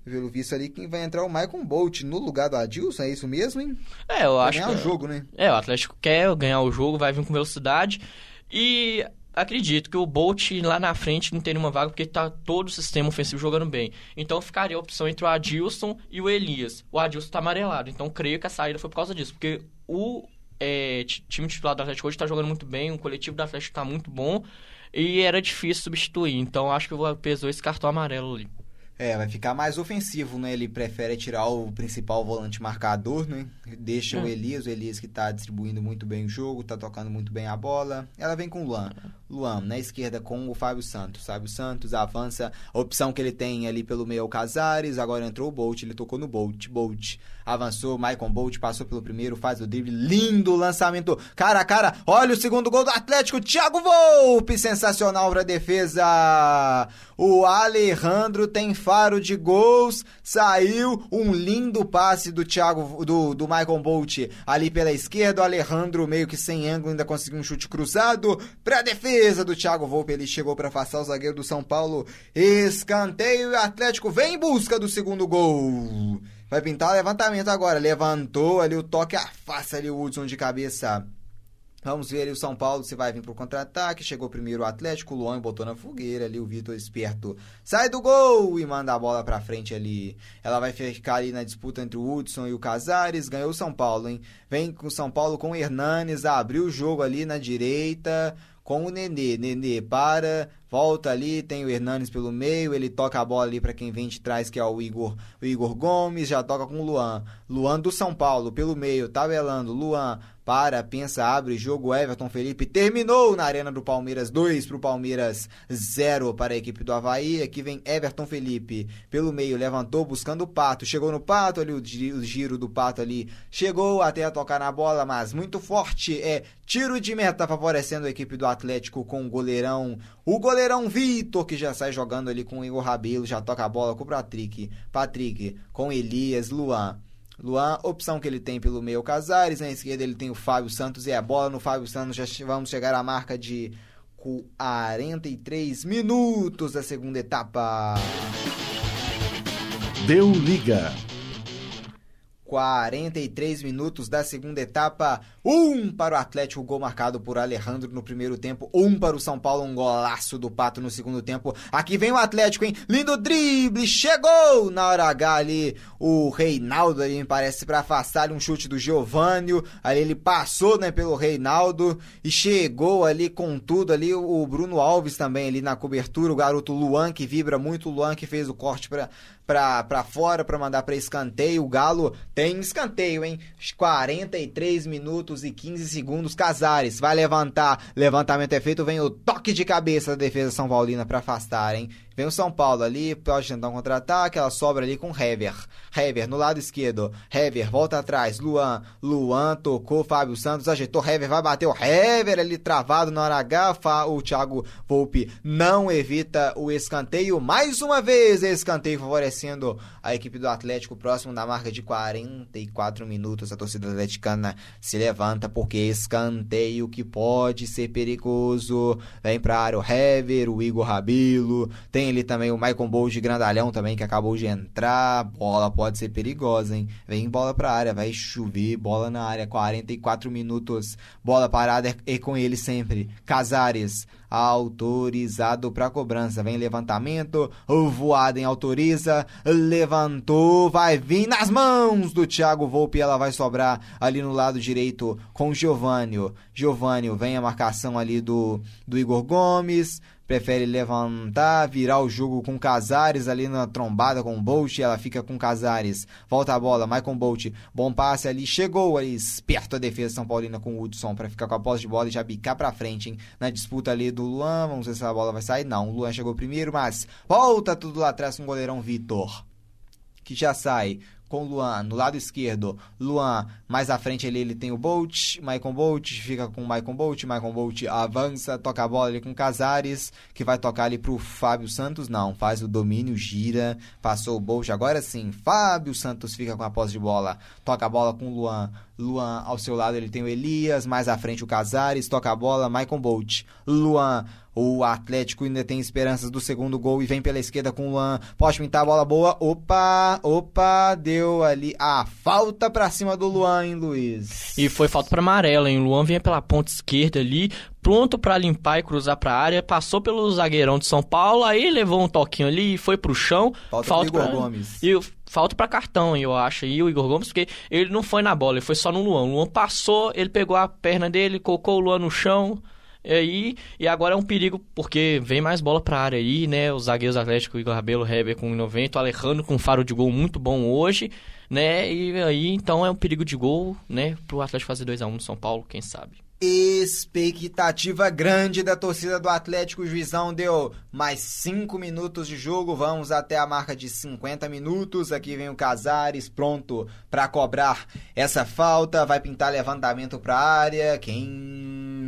pelo 0.10 0.30
visto 0.30 0.54
ali, 0.56 0.70
quem 0.70 0.88
vai 0.88 1.04
entrar 1.04 1.22
é 1.22 1.26
o 1.26 1.30
Michael 1.30 1.64
Bolt 1.66 2.02
no 2.02 2.18
lugar 2.20 2.50
do 2.50 2.56
Adilson, 2.58 3.04
é 3.04 3.10
isso 3.10 3.28
mesmo, 3.28 3.62
hein? 3.62 3.78
É, 4.08 4.26
eu 4.26 4.34
Pra 4.36 4.44
acho 4.46 4.60
ganhar 4.60 4.70
que... 4.72 4.76
o 4.76 4.84
jogo, 4.84 5.08
né? 5.08 5.26
É, 5.38 5.52
o 5.52 5.56
Atlético 5.56 5.96
quer 6.02 6.36
ganhar 6.36 6.62
o 6.62 6.72
jogo, 6.72 6.98
vai 6.98 7.12
vir 7.14 7.26
com 7.26 7.34
velocidade 7.34 8.02
e 8.52 9.06
acredito 9.34 9.90
que 9.90 9.96
o 9.98 10.06
Bolt 10.06 10.52
lá 10.64 10.80
na 10.80 10.94
frente 10.94 11.34
não 11.34 11.40
teria 11.40 11.60
uma 11.60 11.72
vaga 11.72 11.90
porque 11.92 12.06
tá 12.06 12.30
todo 12.30 12.68
o 12.68 12.72
sistema 12.72 13.08
ofensivo 13.10 13.40
jogando 13.40 13.66
bem. 13.66 13.92
Então 14.18 14.42
ficaria 14.42 14.76
a 14.76 14.80
opção 14.80 15.08
entre 15.08 15.24
o 15.24 15.28
Adilson 15.28 15.98
e 16.12 16.20
o 16.20 16.30
Elias. 16.30 16.84
O 16.92 17.00
Adilson 17.00 17.30
tá 17.30 17.40
amarelado, 17.40 17.90
então 17.90 18.10
creio 18.10 18.40
que 18.40 18.48
a 18.48 18.50
saída 18.50 18.80
foi 18.80 18.90
por 18.90 18.96
causa 18.98 19.16
disso, 19.16 19.34
porque 19.34 19.62
o 19.88 20.28
é, 20.60 21.04
ti- 21.06 21.24
time 21.30 21.48
titular 21.48 21.74
do 21.76 21.82
Atlético 21.84 22.08
hoje 22.08 22.18
tá 22.18 22.28
jogando 22.28 22.48
muito 22.48 22.66
bem, 22.66 22.92
o 22.92 22.98
coletivo 22.98 23.38
do 23.38 23.44
Atlético 23.44 23.74
tá 23.74 23.86
muito 23.86 24.12
bom 24.12 24.44
e 24.94 25.22
era 25.22 25.42
difícil 25.42 25.84
substituir. 25.84 26.36
Então 26.36 26.70
acho 26.72 26.90
que 26.90 26.96
pesou 27.22 27.50
esse 27.50 27.62
cartão 27.62 27.90
amarelo 27.90 28.36
ali. 28.36 28.48
É, 29.02 29.16
vai 29.16 29.30
ficar 29.30 29.54
mais 29.54 29.78
ofensivo, 29.78 30.38
né? 30.38 30.52
Ele 30.52 30.68
prefere 30.68 31.16
tirar 31.16 31.48
o 31.48 31.72
principal 31.72 32.26
volante 32.26 32.62
marcador, 32.62 33.26
né? 33.26 33.48
Deixa 33.80 34.18
o 34.18 34.24
Hum. 34.24 34.28
Elias, 34.28 34.66
o 34.66 34.70
Elias 34.70 35.00
que 35.00 35.08
tá 35.08 35.32
distribuindo 35.32 35.82
muito 35.82 36.06
bem 36.06 36.26
o 36.26 36.30
jogo, 36.30 36.66
tá 36.66 36.76
tocando 36.76 37.10
muito 37.10 37.32
bem 37.32 37.48
a 37.48 37.56
bola. 37.56 38.10
Ela 38.18 38.36
vem 38.36 38.50
com 38.50 38.62
o 38.62 38.68
Luan. 38.68 38.92
Luan, 39.30 39.62
na 39.62 39.80
esquerda 39.80 40.20
com 40.20 40.50
o 40.50 40.54
Fábio 40.54 40.84
Santos. 40.84 41.26
Fábio 41.26 41.48
Santos 41.48 41.94
avança. 41.94 42.52
A 42.74 42.78
opção 42.78 43.14
que 43.14 43.22
ele 43.22 43.32
tem 43.32 43.70
ali 43.70 43.84
pelo 43.84 44.06
meio 44.06 44.20
é 44.20 44.24
o 44.24 44.28
Casares. 44.28 44.98
Agora 44.98 45.26
entrou 45.26 45.48
o 45.48 45.52
Bolt, 45.52 45.82
ele 45.82 45.94
tocou 45.94 46.20
no 46.20 46.28
Bolt. 46.28 46.68
Bolt 46.68 47.16
avançou, 47.50 47.98
Maicon 47.98 48.32
Bolt 48.32 48.60
passou 48.60 48.86
pelo 48.86 49.02
primeiro, 49.02 49.36
faz 49.36 49.60
o 49.60 49.68
drible. 49.68 49.92
Lindo 49.92 50.56
lançamento, 50.56 51.18
cara 51.36 51.60
a 51.60 51.66
cara. 51.66 51.96
Olha 52.06 52.34
o 52.34 52.38
segundo 52.38 52.70
gol 52.70 52.84
do 52.84 52.92
Atlético. 52.92 53.42
Thiago 53.42 53.82
Volpe, 53.82 54.58
sensacional 54.58 55.30
pra 55.32 55.44
defesa. 55.44 56.88
O 57.18 57.46
Alejandro 57.46 58.48
tem 58.48 58.74
faro 58.74 59.20
de 59.20 59.36
gols. 59.36 60.06
Saiu 60.24 61.04
um 61.12 61.34
lindo 61.34 61.84
passe 61.84 62.32
do 62.32 62.46
Thiago 62.46 63.04
do, 63.04 63.34
do 63.34 63.48
Michael 63.48 63.80
Bolt 63.80 64.20
ali 64.46 64.70
pela 64.70 64.92
esquerda. 64.92 65.42
O 65.42 65.46
Alejandro 65.46 66.08
meio 66.08 66.28
que 66.28 66.38
sem 66.38 66.70
ângulo 66.70 66.92
ainda 66.92 67.04
conseguiu 67.04 67.40
um 67.40 67.44
chute 67.44 67.68
cruzado 67.68 68.40
pra 68.64 68.82
defesa 68.82 69.44
do 69.44 69.56
Thiago 69.56 69.88
Volpe. 69.88 70.14
Ele 70.14 70.28
chegou 70.28 70.56
pra 70.56 70.68
afastar 70.68 71.02
o 71.02 71.04
zagueiro 71.04 71.36
do 71.36 71.44
São 71.44 71.64
Paulo. 71.64 72.06
Escanteio 72.36 73.52
e 73.52 73.54
o 73.54 73.58
Atlético 73.58 74.12
vem 74.12 74.36
em 74.36 74.40
busca 74.40 74.80
do 74.80 74.88
segundo 74.88 75.28
gol. 75.28 76.22
Vai 76.50 76.62
pintar 76.62 76.90
o 76.90 76.94
levantamento 76.94 77.48
agora. 77.50 77.78
Levantou 77.78 78.60
ali 78.60 78.76
o 78.76 78.82
toque, 78.82 79.16
afasta 79.16 79.78
ali 79.78 79.90
o 79.90 80.02
Hudson 80.02 80.26
de 80.26 80.36
cabeça. 80.36 81.06
Vamos 81.82 82.12
ver 82.12 82.24
ali 82.24 82.32
o 82.32 82.36
São 82.36 82.56
Paulo 82.56 82.84
se 82.84 82.94
vai 82.94 83.14
vir 83.14 83.22
pro 83.22 83.36
contra-ataque. 83.36 84.04
Chegou 84.04 84.30
primeiro 84.30 84.64
o 84.64 84.66
Atlético, 84.66 85.14
o 85.14 85.18
Luan 85.18 85.40
botou 85.40 85.66
na 85.66 85.76
fogueira 85.76 86.26
ali, 86.26 86.40
o 86.40 86.46
Vitor 86.46 86.76
esperto 86.76 87.38
sai 87.64 87.88
do 87.88 88.02
gol 88.02 88.60
e 88.60 88.66
manda 88.66 88.94
a 88.94 89.00
bola 89.00 89.24
pra 89.24 89.40
frente 89.40 89.74
ali. 89.74 90.18
Ela 90.44 90.60
vai 90.60 90.74
ficar 90.74 91.16
ali 91.16 91.32
na 91.32 91.44
disputa 91.44 91.82
entre 91.82 91.98
o 91.98 92.14
Hudson 92.16 92.48
e 92.48 92.54
o 92.54 92.60
Casares. 92.60 93.30
Ganhou 93.30 93.52
o 93.52 93.54
São 93.54 93.72
Paulo, 93.72 94.10
hein? 94.10 94.20
Vem 94.50 94.74
com 94.74 94.88
o 94.88 94.92
São 94.92 95.10
Paulo 95.10 95.38
com 95.38 95.52
o 95.52 95.56
Hernanes, 95.56 96.26
abriu 96.26 96.66
o 96.66 96.72
jogo 96.72 97.04
ali 97.04 97.26
na 97.26 97.38
direita 97.38 98.36
com 98.62 98.86
o 98.86 98.90
Nenê. 98.90 99.38
Nenê 99.38 99.82
para, 99.82 100.50
volta 100.70 101.10
ali, 101.10 101.42
tem 101.42 101.66
o 101.66 101.70
Hernanes 101.70 102.10
pelo 102.10 102.32
meio, 102.32 102.74
ele 102.74 102.90
toca 102.90 103.20
a 103.20 103.26
bola 103.26 103.44
ali 103.44 103.60
para 103.60 103.74
quem 103.74 103.92
vem 103.92 104.08
de 104.08 104.22
trás, 104.22 104.50
que 104.50 104.60
é 104.60 104.64
o 104.64 104.82
Igor, 104.82 105.16
o 105.42 105.46
Igor 105.46 105.74
Gomes, 105.76 106.28
já 106.28 106.44
toca 106.44 106.68
com 106.68 106.80
o 106.80 106.86
Luan. 106.86 107.24
Luan 107.50 107.80
do 107.80 107.92
São 107.92 108.14
Paulo, 108.14 108.52
pelo 108.52 108.76
meio, 108.76 109.10
tabelando, 109.10 109.74
Luan 109.74 110.20
para, 110.46 110.82
pensa, 110.84 111.26
abre, 111.26 111.58
jogo 111.58 111.94
Everton 111.94 112.28
Felipe 112.28 112.66
terminou 112.66 113.36
na 113.36 113.44
Arena 113.44 113.72
do 113.72 113.82
Palmeiras 113.82 114.30
2 114.32 114.66
para 114.66 114.76
o 114.78 114.80
Palmeiras 114.80 115.48
0 115.72 116.34
para 116.34 116.54
a 116.54 116.58
equipe 116.58 116.84
do 116.84 116.92
Havaí. 116.92 117.42
Aqui 117.42 117.62
vem 117.62 117.82
Everton 117.86 118.26
Felipe 118.26 118.88
pelo 119.10 119.32
meio, 119.32 119.58
levantou 119.58 120.04
buscando 120.04 120.42
o 120.44 120.48
Pato, 120.48 120.86
chegou 120.86 121.12
no 121.12 121.20
Pato 121.20 121.62
ali, 121.62 121.72
o 121.72 121.84
gi- 121.86 122.14
o 122.14 122.24
giro 122.24 122.58
do 122.58 122.68
Pato 122.68 123.02
ali, 123.02 123.30
chegou 123.52 124.02
até 124.02 124.24
a 124.24 124.32
tocar 124.32 124.60
na 124.60 124.72
bola, 124.72 125.06
mas 125.06 125.34
muito 125.34 125.60
forte, 125.60 126.20
é 126.22 126.44
tiro 126.66 127.00
de 127.00 127.14
meta 127.14 127.48
favorecendo 127.48 128.08
a 128.08 128.10
equipe 128.10 128.36
do 128.36 128.46
Atlético 128.48 129.06
com 129.06 129.26
o 129.26 129.30
goleirão, 129.30 129.98
o 130.26 130.40
goleirão 130.40 130.90
Vitor, 130.90 131.46
que 131.46 131.58
já 131.58 131.74
sai 131.74 131.92
jogando 131.92 132.30
ali 132.30 132.44
com 132.44 132.60
o 132.60 132.66
Igor 132.66 132.82
Rabelo, 132.84 133.26
já 133.26 133.42
toca 133.42 133.64
a 133.66 133.70
bola 133.70 133.96
com 133.96 134.04
o 134.04 134.08
Patrick, 134.08 134.70
Patrick 134.92 135.58
com 135.72 135.92
Elias, 135.92 136.50
Luan. 136.50 137.00
Luan, 137.42 137.78
opção 137.84 138.20
que 138.20 138.28
ele 138.28 138.40
tem 138.40 138.60
pelo 138.60 138.82
meio 138.82 139.02
Casares, 139.02 139.62
na 139.62 139.72
esquerda 139.72 140.04
ele 140.04 140.16
tem 140.16 140.30
o 140.30 140.36
Fábio 140.36 140.70
Santos 140.70 141.08
e 141.08 141.14
a 141.14 141.22
bola 141.22 141.50
no 141.50 141.60
Fábio 141.60 141.88
Santos 141.88 142.16
já 142.16 142.26
vamos 142.46 142.70
chegar 142.70 142.94
à 142.94 143.02
marca 143.02 143.38
de 143.38 143.72
43 144.18 145.86
minutos 145.86 146.74
da 146.74 146.84
segunda 146.84 147.20
etapa. 147.20 147.96
Deu 150.06 150.32
liga. 150.32 150.92
43 152.50 153.62
minutos 153.62 154.10
da 154.10 154.24
segunda 154.24 154.60
etapa. 154.60 155.22
Um 155.46 155.92
para 155.92 156.16
o 156.16 156.18
Atlético, 156.18 156.64
gol 156.64 156.80
marcado 156.80 157.20
por 157.20 157.38
Alejandro 157.38 157.92
no 157.92 158.02
primeiro 158.02 158.38
tempo. 158.40 158.70
Um 158.74 159.00
para 159.00 159.16
o 159.16 159.20
São 159.20 159.38
Paulo, 159.38 159.64
um 159.64 159.76
golaço 159.76 160.40
do 160.40 160.50
Pato 160.50 160.82
no 160.82 160.90
segundo 160.90 161.22
tempo. 161.22 161.56
Aqui 161.72 161.96
vem 161.96 162.12
o 162.12 162.18
Atlético, 162.18 162.66
hein? 162.66 162.76
Lindo 162.90 163.16
drible, 163.18 163.86
chegou 163.86 164.72
na 164.72 164.88
hora 164.88 165.06
H 165.06 165.36
ali. 165.36 165.76
O 166.00 166.30
Reinaldo 166.30 167.04
ali, 167.04 167.18
me 167.18 167.26
parece, 167.26 167.68
para 167.68 167.80
afastar 167.80 168.24
ali 168.24 168.34
um 168.34 168.40
chute 168.40 168.68
do 168.68 168.80
Giovânio. 168.80 169.64
Ali 169.84 170.00
ele 170.00 170.16
passou, 170.16 170.80
né, 170.80 170.90
pelo 170.90 171.16
Reinaldo 171.16 172.00
e 172.24 172.32
chegou 172.32 173.06
ali 173.06 173.30
com 173.30 173.60
tudo 173.60 173.94
ali. 173.94 174.12
O 174.12 174.48
Bruno 174.48 174.80
Alves 174.80 175.16
também 175.16 175.48
ali 175.48 175.62
na 175.62 175.76
cobertura. 175.76 176.34
O 176.34 176.36
garoto 176.36 176.74
Luan, 176.74 177.14
que 177.14 177.28
vibra 177.28 177.60
muito. 177.60 177.90
O 177.90 177.92
Luan 177.92 178.16
que 178.16 178.26
fez 178.26 178.50
o 178.50 178.56
corte 178.56 178.90
para 178.90 179.08
pra, 179.50 179.84
pra 179.84 180.04
fora 180.04 180.46
pra 180.46 180.60
mandar 180.60 180.84
pra 180.84 180.96
escanteio. 180.96 181.64
O 181.64 181.68
Galo 181.68 182.14
tem 182.36 182.60
escanteio, 182.60 183.26
hein? 183.26 183.40
43 183.76 184.86
minutos 184.86 185.44
e 185.44 185.50
15 185.50 185.90
segundos. 185.90 186.36
Casares 186.36 187.00
vai 187.00 187.16
levantar. 187.16 187.84
Levantamento 187.96 188.54
é 188.54 188.60
feito. 188.60 188.86
Vem 188.86 189.00
o 189.00 189.10
toque 189.10 189.52
de 189.52 189.66
cabeça 189.66 190.12
da 190.12 190.18
defesa 190.18 190.52
São 190.52 190.70
Paulina 190.70 191.04
pra 191.04 191.18
afastar, 191.18 191.74
hein? 191.74 191.90
Vem 192.20 192.26
o 192.26 192.32
São 192.32 192.52
Paulo 192.52 192.84
ali, 192.84 193.16
pode 193.16 193.48
tentar 193.48 193.70
um 193.70 193.72
contra-ataque, 193.72 194.38
ela 194.38 194.50
sobra 194.50 194.84
ali 194.84 194.98
com 194.98 195.18
Hever. 195.18 195.56
Hever 195.96 196.28
no 196.28 196.36
lado 196.36 196.60
esquerdo. 196.60 197.14
Hever 197.34 197.72
volta 197.72 198.00
atrás. 198.00 198.40
Luan. 198.40 198.82
Luan 199.02 199.56
tocou. 199.56 200.04
Fábio 200.04 200.36
Santos 200.36 200.68
ajeitou. 200.68 201.06
Hever 201.06 201.30
vai 201.30 201.42
bater. 201.42 201.66
O 201.66 201.76
Hever 201.76 202.40
ali 202.40 202.58
travado 202.58 203.10
na 203.10 203.24
hora 203.24 203.38
H. 203.38 204.06
O 204.08 204.22
Thiago 204.22 204.66
Volpe 204.88 205.32
não 205.44 205.92
evita 205.92 206.54
o 206.56 206.70
escanteio. 206.70 207.40
Mais 207.40 207.82
uma 207.82 208.02
vez, 208.02 208.44
escanteio 208.44 209.00
favorecendo 209.00 209.80
a 210.04 210.14
equipe 210.14 210.38
do 210.38 210.48
Atlético 210.48 210.96
próximo 210.96 211.34
da 211.34 211.46
marca 211.46 211.72
de 211.72 211.82
44 211.82 213.08
minutos. 213.08 213.52
A 213.52 213.58
torcida 213.58 213.90
atleticana 213.90 214.56
se 214.82 214.98
levanta 214.98 215.48
porque 215.48 215.78
escanteio 215.78 216.90
que 216.90 217.04
pode 217.04 217.66
ser 217.66 217.88
perigoso. 217.90 219.00
Vem 219.24 219.40
pra 219.40 219.60
área 219.60 219.80
o 219.80 219.84
Hever, 219.84 220.50
o 220.50 220.62
Igor 220.62 220.86
Rabilo. 220.86 221.70
Tem 221.92 222.09
ali 222.10 222.24
também 222.24 222.52
o 222.52 222.58
Michael 222.58 222.88
Bowl 222.88 223.10
de 223.10 223.22
grandalhão 223.22 223.72
também 223.72 223.96
que 223.96 224.04
acabou 224.04 224.36
de 224.36 224.46
entrar. 224.46 225.24
Bola 225.24 225.72
pode 225.72 225.98
ser 225.98 226.10
perigosa, 226.10 226.76
hein? 226.76 226.88
Vem 227.08 227.30
bola 227.30 227.54
pra 227.54 227.72
área, 227.72 227.94
vai 227.94 228.12
chover. 228.12 228.78
Bola 228.78 229.10
na 229.10 229.24
área, 229.24 229.48
44 229.48 230.30
minutos. 230.30 230.98
Bola 231.24 231.48
parada 231.48 231.96
e 232.06 232.18
com 232.18 232.36
ele 232.36 232.58
sempre. 232.58 233.10
Casares 233.26 234.08
autorizado 234.30 235.72
para 235.72 235.90
cobrança. 235.90 236.44
Vem 236.44 236.58
levantamento, 236.58 237.50
o 237.68 237.90
Voaden 237.90 238.46
autoriza, 238.46 239.26
levantou, 239.44 240.70
vai 240.70 240.98
vir 240.98 241.28
nas 241.28 241.50
mãos 241.50 242.14
do 242.14 242.28
Thiago 242.28 242.68
Volpe, 242.68 243.02
ela 243.02 243.18
vai 243.18 243.32
sobrar 243.32 243.82
ali 244.00 244.22
no 244.22 244.32
lado 244.32 244.60
direito 244.60 245.18
com 245.34 245.50
o 245.50 245.56
Giovânio. 245.56 246.34
Giovânio 246.54 247.16
vem 247.16 247.36
a 247.36 247.42
marcação 247.42 247.98
ali 247.98 248.22
do, 248.22 248.62
do 248.88 248.98
Igor 248.98 249.24
Gomes, 249.24 250.02
prefere 250.30 250.64
levantar, 250.64 251.68
virar 251.68 252.00
o 252.02 252.08
jogo 252.08 252.44
com 252.44 252.60
Casares 252.60 253.28
ali 253.28 253.48
na 253.48 253.66
trombada 253.66 254.22
com 254.22 254.38
o 254.38 254.40
Bolt, 254.40 254.78
ela 254.78 254.96
fica 254.96 255.24
com 255.24 255.40
Casares, 255.40 256.08
volta 256.30 256.54
a 256.54 256.60
bola, 256.60 256.86
Michael 256.86 257.16
Bolt, 257.16 257.48
bom 257.74 257.92
passe 257.92 258.28
ali, 258.28 258.46
chegou 258.46 259.00
ali, 259.00 259.16
esperto 259.16 259.78
a 259.78 259.80
defesa 259.80 260.14
São 260.14 260.28
Paulina 260.28 260.60
com 260.60 260.78
o 260.78 260.84
Hudson 260.84 261.16
para 261.16 261.32
ficar 261.32 261.48
com 261.48 261.56
a 261.56 261.60
posse 261.60 261.82
de 261.82 261.88
bola 261.88 262.10
e 262.10 262.12
já 262.12 262.22
bicar 262.22 262.56
pra 262.56 262.72
frente, 262.72 263.10
hein? 263.10 263.18
Na 263.40 263.50
disputa 263.50 263.90
ali 263.90 264.12
do 264.12 264.22
Luan, 264.22 264.68
vamos 264.68 264.86
ver 264.86 264.94
se 264.94 265.04
a 265.04 265.12
bola 265.12 265.32
vai 265.32 265.42
sair, 265.42 265.64
não, 265.64 265.90
o 265.90 265.96
Luan 265.96 266.14
chegou 266.14 266.36
primeiro, 266.36 266.72
mas 266.72 267.08
volta 267.28 267.76
tudo 267.76 268.00
lá 268.00 268.10
atrás 268.10 268.38
com 268.38 268.44
o 268.44 268.46
goleirão 268.46 268.84
Vitor, 268.84 269.44
que 270.24 270.36
já 270.36 270.54
sai 270.54 271.00
com 271.30 271.44
Luan 271.44 271.84
no 271.84 271.96
lado 271.96 272.18
esquerdo. 272.18 272.78
Luan 273.00 273.48
mais 273.68 273.90
à 273.90 273.98
frente 273.98 274.28
ali 274.28 274.40
ele 274.40 274.56
tem 274.56 274.72
o 274.72 274.78
Bolt, 274.78 275.40
Maicon 275.42 275.72
Bolt, 275.72 276.12
fica 276.22 276.48
com 276.48 276.64
o 276.64 276.68
Maicon 276.68 276.96
Bolt, 276.96 277.24
Maicon 277.24 277.54
Bolt 277.54 277.84
avança, 277.84 278.58
toca 278.58 278.84
a 278.84 278.88
bola 278.88 279.08
ali 279.08 279.22
com 279.22 279.34
Casares, 279.34 280.12
que 280.34 280.44
vai 280.44 280.58
tocar 280.58 280.86
ali 280.86 280.98
pro 280.98 281.18
Fábio 281.20 281.70
Santos, 281.70 282.10
não, 282.10 282.34
faz 282.34 282.64
o 282.64 282.68
domínio, 282.68 283.16
gira, 283.16 283.78
passou 284.02 284.36
o 284.36 284.42
Bolt, 284.42 284.70
agora 284.70 285.02
sim, 285.02 285.32
Fábio 285.32 285.94
Santos 285.94 286.36
fica 286.36 286.58
com 286.58 286.64
a 286.64 286.70
posse 286.70 286.94
de 286.94 287.00
bola, 287.00 287.38
toca 287.64 287.86
a 287.86 287.90
bola 287.90 288.14
com 288.14 288.28
o 288.28 288.34
Luan, 288.34 288.72
Luan 289.00 289.44
ao 289.46 289.58
seu 289.58 289.76
lado 289.76 289.96
ele 289.96 290.10
tem 290.10 290.22
o 290.22 290.28
Elias, 290.28 290.86
mais 290.86 291.08
à 291.08 291.18
frente 291.18 291.44
o 291.44 291.48
Casares, 291.48 292.08
toca 292.08 292.30
a 292.30 292.36
bola, 292.36 292.70
Maicon 292.70 293.00
Bolt, 293.00 293.44
Luan 293.66 294.26
o 294.62 294.84
Atlético 294.84 295.46
ainda 295.46 295.64
tem 295.64 295.80
esperanças 295.80 296.30
do 296.30 296.42
segundo 296.42 296.78
gol 296.78 297.02
e 297.02 297.06
vem 297.06 297.22
pela 297.22 297.40
esquerda 297.40 297.72
com 297.72 297.88
o 297.88 297.92
Luan. 297.92 298.20
Pode 298.38 298.58
pintar 298.58 298.82
a 298.82 298.86
bola 298.86 299.06
boa. 299.06 299.38
Opa, 299.40 300.20
opa, 300.22 300.96
deu 300.96 301.44
ali 301.44 301.74
a 301.80 302.06
falta 302.06 302.70
pra 302.70 302.90
cima 302.90 303.16
do 303.16 303.28
Luan, 303.28 303.66
hein, 303.66 303.76
Luiz? 303.76 304.58
E 304.58 304.68
foi 304.68 304.88
falta 304.88 305.10
pra 305.10 305.20
amarela, 305.20 305.70
hein? 305.70 305.80
O 305.80 305.86
Luan 305.86 306.04
vinha 306.04 306.20
pela 306.20 306.42
ponta 306.42 306.72
esquerda 306.72 307.20
ali, 307.20 307.52
pronto 307.82 308.18
para 308.18 308.38
limpar 308.38 308.80
e 308.80 308.84
cruzar 308.84 309.16
pra 309.16 309.34
área. 309.34 309.64
Passou 309.64 310.02
pelo 310.02 310.30
zagueirão 310.30 310.78
de 310.78 310.88
São 310.88 311.02
Paulo, 311.02 311.44
aí 311.44 311.70
levou 311.70 312.04
um 312.04 312.10
toquinho 312.10 312.50
ali 312.50 312.74
e 312.74 312.78
foi 312.78 312.98
pro 312.98 313.16
chão. 313.16 313.54
Falta, 313.70 313.88
falta 313.88 314.12
pro 314.12 314.22
Igor 314.22 314.30
pra... 314.30 314.40
Gomes. 314.42 314.84
E 314.84 315.00
falta 315.30 315.56
pra 315.56 315.68
cartão, 315.68 316.18
eu 316.18 316.36
acho. 316.36 316.66
E 316.66 316.82
o 316.82 316.90
Igor 316.90 317.08
Gomes, 317.08 317.28
porque 317.28 317.48
ele 317.70 317.92
não 317.92 318.02
foi 318.02 318.24
na 318.24 318.34
bola, 318.34 318.58
ele 318.58 318.66
foi 318.66 318.76
só 318.76 318.92
no 318.92 319.04
Luan. 319.04 319.24
O 319.24 319.36
Luan 319.36 319.48
passou, 319.48 320.12
ele 320.16 320.30
pegou 320.30 320.58
a 320.58 320.68
perna 320.68 321.10
dele, 321.10 321.40
colocou 321.40 321.78
o 321.78 321.80
Luan 321.80 322.00
no 322.00 322.10
chão. 322.10 322.62
E 323.04 323.14
aí, 323.14 323.56
e 323.80 323.88
agora 323.88 324.16
é 324.16 324.18
um 324.18 324.24
perigo, 324.24 324.60
porque 324.74 325.22
vem 325.24 325.40
mais 325.40 325.62
bola 325.62 325.80
pra 325.80 326.00
área 326.00 326.18
aí, 326.18 326.48
né? 326.48 326.74
Os 326.74 326.86
zagueiros 326.86 327.16
Atlético, 327.16 327.60
Igor 327.60 327.74
Rabelo, 327.74 328.06
Heber 328.06 328.36
com 328.36 328.54
90, 328.54 328.98
o 328.98 329.02
Alejandro 329.02 329.44
com 329.44 329.58
faro 329.58 329.86
de 329.86 329.94
gol 329.94 330.12
muito 330.12 330.40
bom 330.40 330.66
hoje, 330.66 331.12
né? 331.50 331.92
E 331.94 332.22
aí, 332.24 332.48
então 332.48 332.86
é 332.86 332.90
um 332.90 332.96
perigo 332.96 333.24
de 333.24 333.38
gol, 333.38 333.78
né? 333.88 334.18
Pro 334.28 334.42
Atlético 334.42 334.68
fazer 334.68 334.84
2x1 334.86 335.12
no 335.12 335.22
São 335.22 335.38
Paulo, 335.38 335.64
quem 335.70 335.82
sabe. 335.82 336.18
Expectativa 336.42 338.10
grande 338.10 338.64
da 338.64 338.74
torcida 338.74 339.20
do 339.20 339.28
Atlético. 339.28 339.82
O 339.82 339.86
juizão 339.86 340.34
deu 340.34 340.74
mais 340.90 341.20
5 341.20 341.78
minutos 341.78 342.30
de 342.30 342.38
jogo. 342.38 342.78
Vamos 342.78 343.12
até 343.12 343.38
a 343.38 343.46
marca 343.46 343.76
de 343.76 343.90
50 343.90 344.48
minutos. 344.48 345.12
Aqui 345.12 345.36
vem 345.36 345.50
o 345.50 345.56
Casares 345.56 346.30
pronto 346.30 346.88
para 347.12 347.28
cobrar 347.28 347.86
essa 348.16 348.46
falta. 348.46 349.06
Vai 349.06 349.20
pintar 349.20 349.52
levantamento 349.52 350.18
para 350.18 350.38
área. 350.40 350.98
Quem 350.98 351.28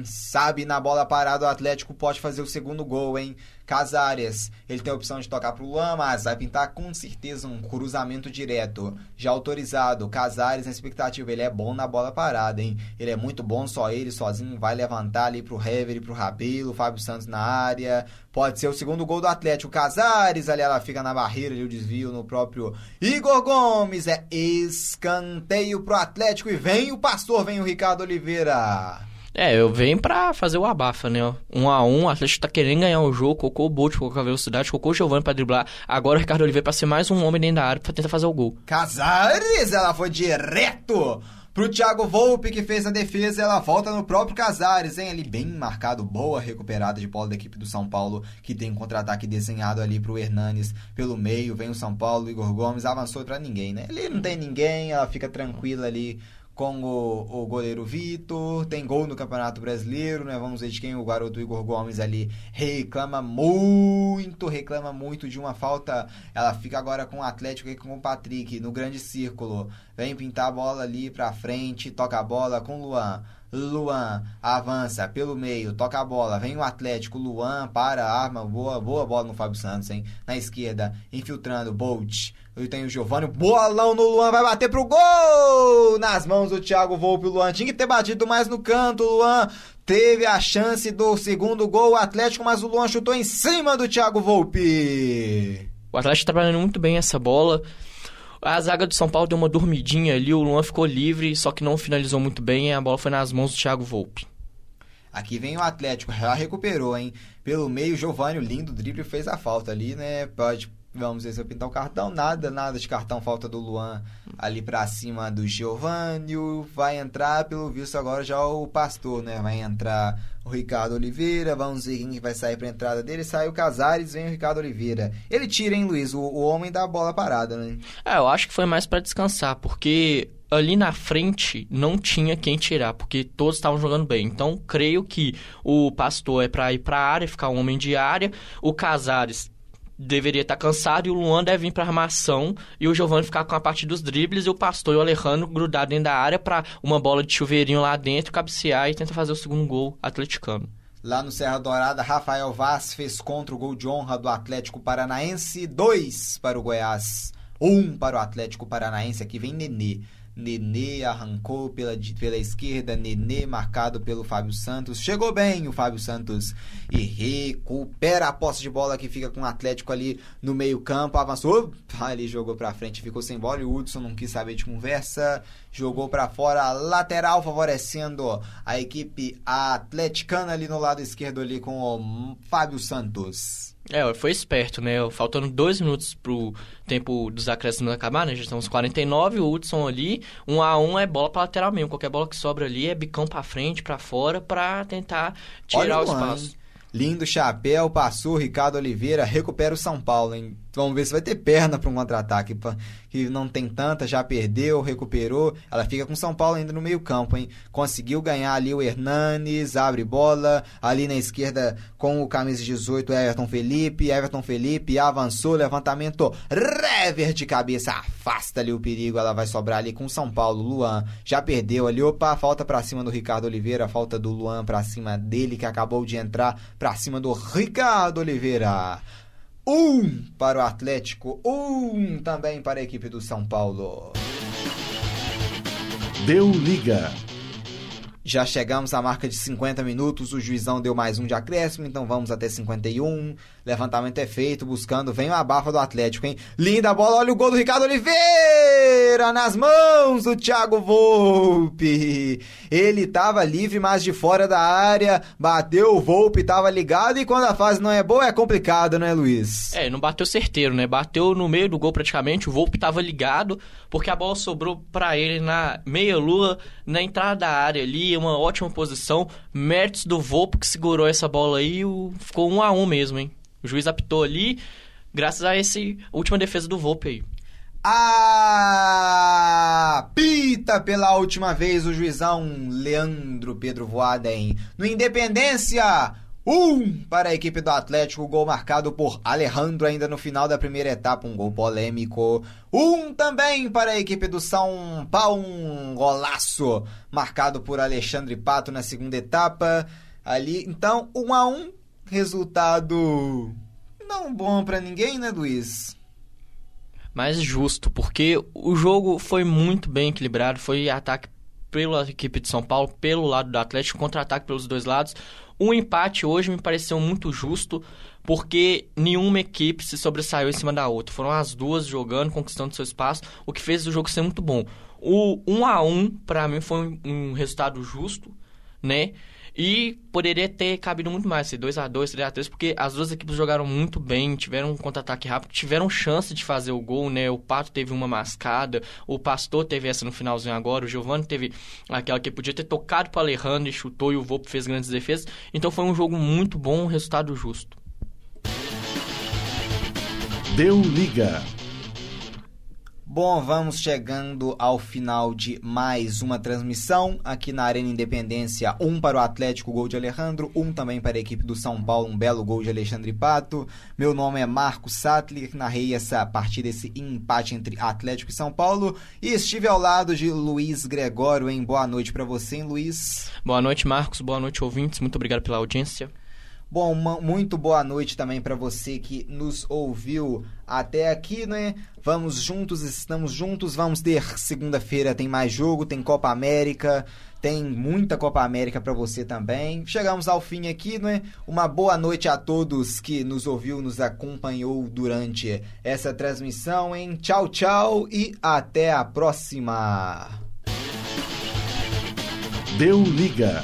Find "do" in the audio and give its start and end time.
19.21-19.27, 47.57-47.65, 86.49-86.59, 90.91-91.15, 93.77-93.87, 98.85-98.93, 103.51-103.57, 113.47-113.59, 115.29-115.47, 154.17-154.29, 223.03-223.09, 224.17-224.31, 227.21-227.31, 233.07-233.21, 245.71-245.77, 247.51-247.57, 250.23-250.35, 261.69-261.77, 270.03-270.19, 276.67-276.77, 287.61-287.69, 294.27-294.39, 313.49-313.57, 361.45-361.53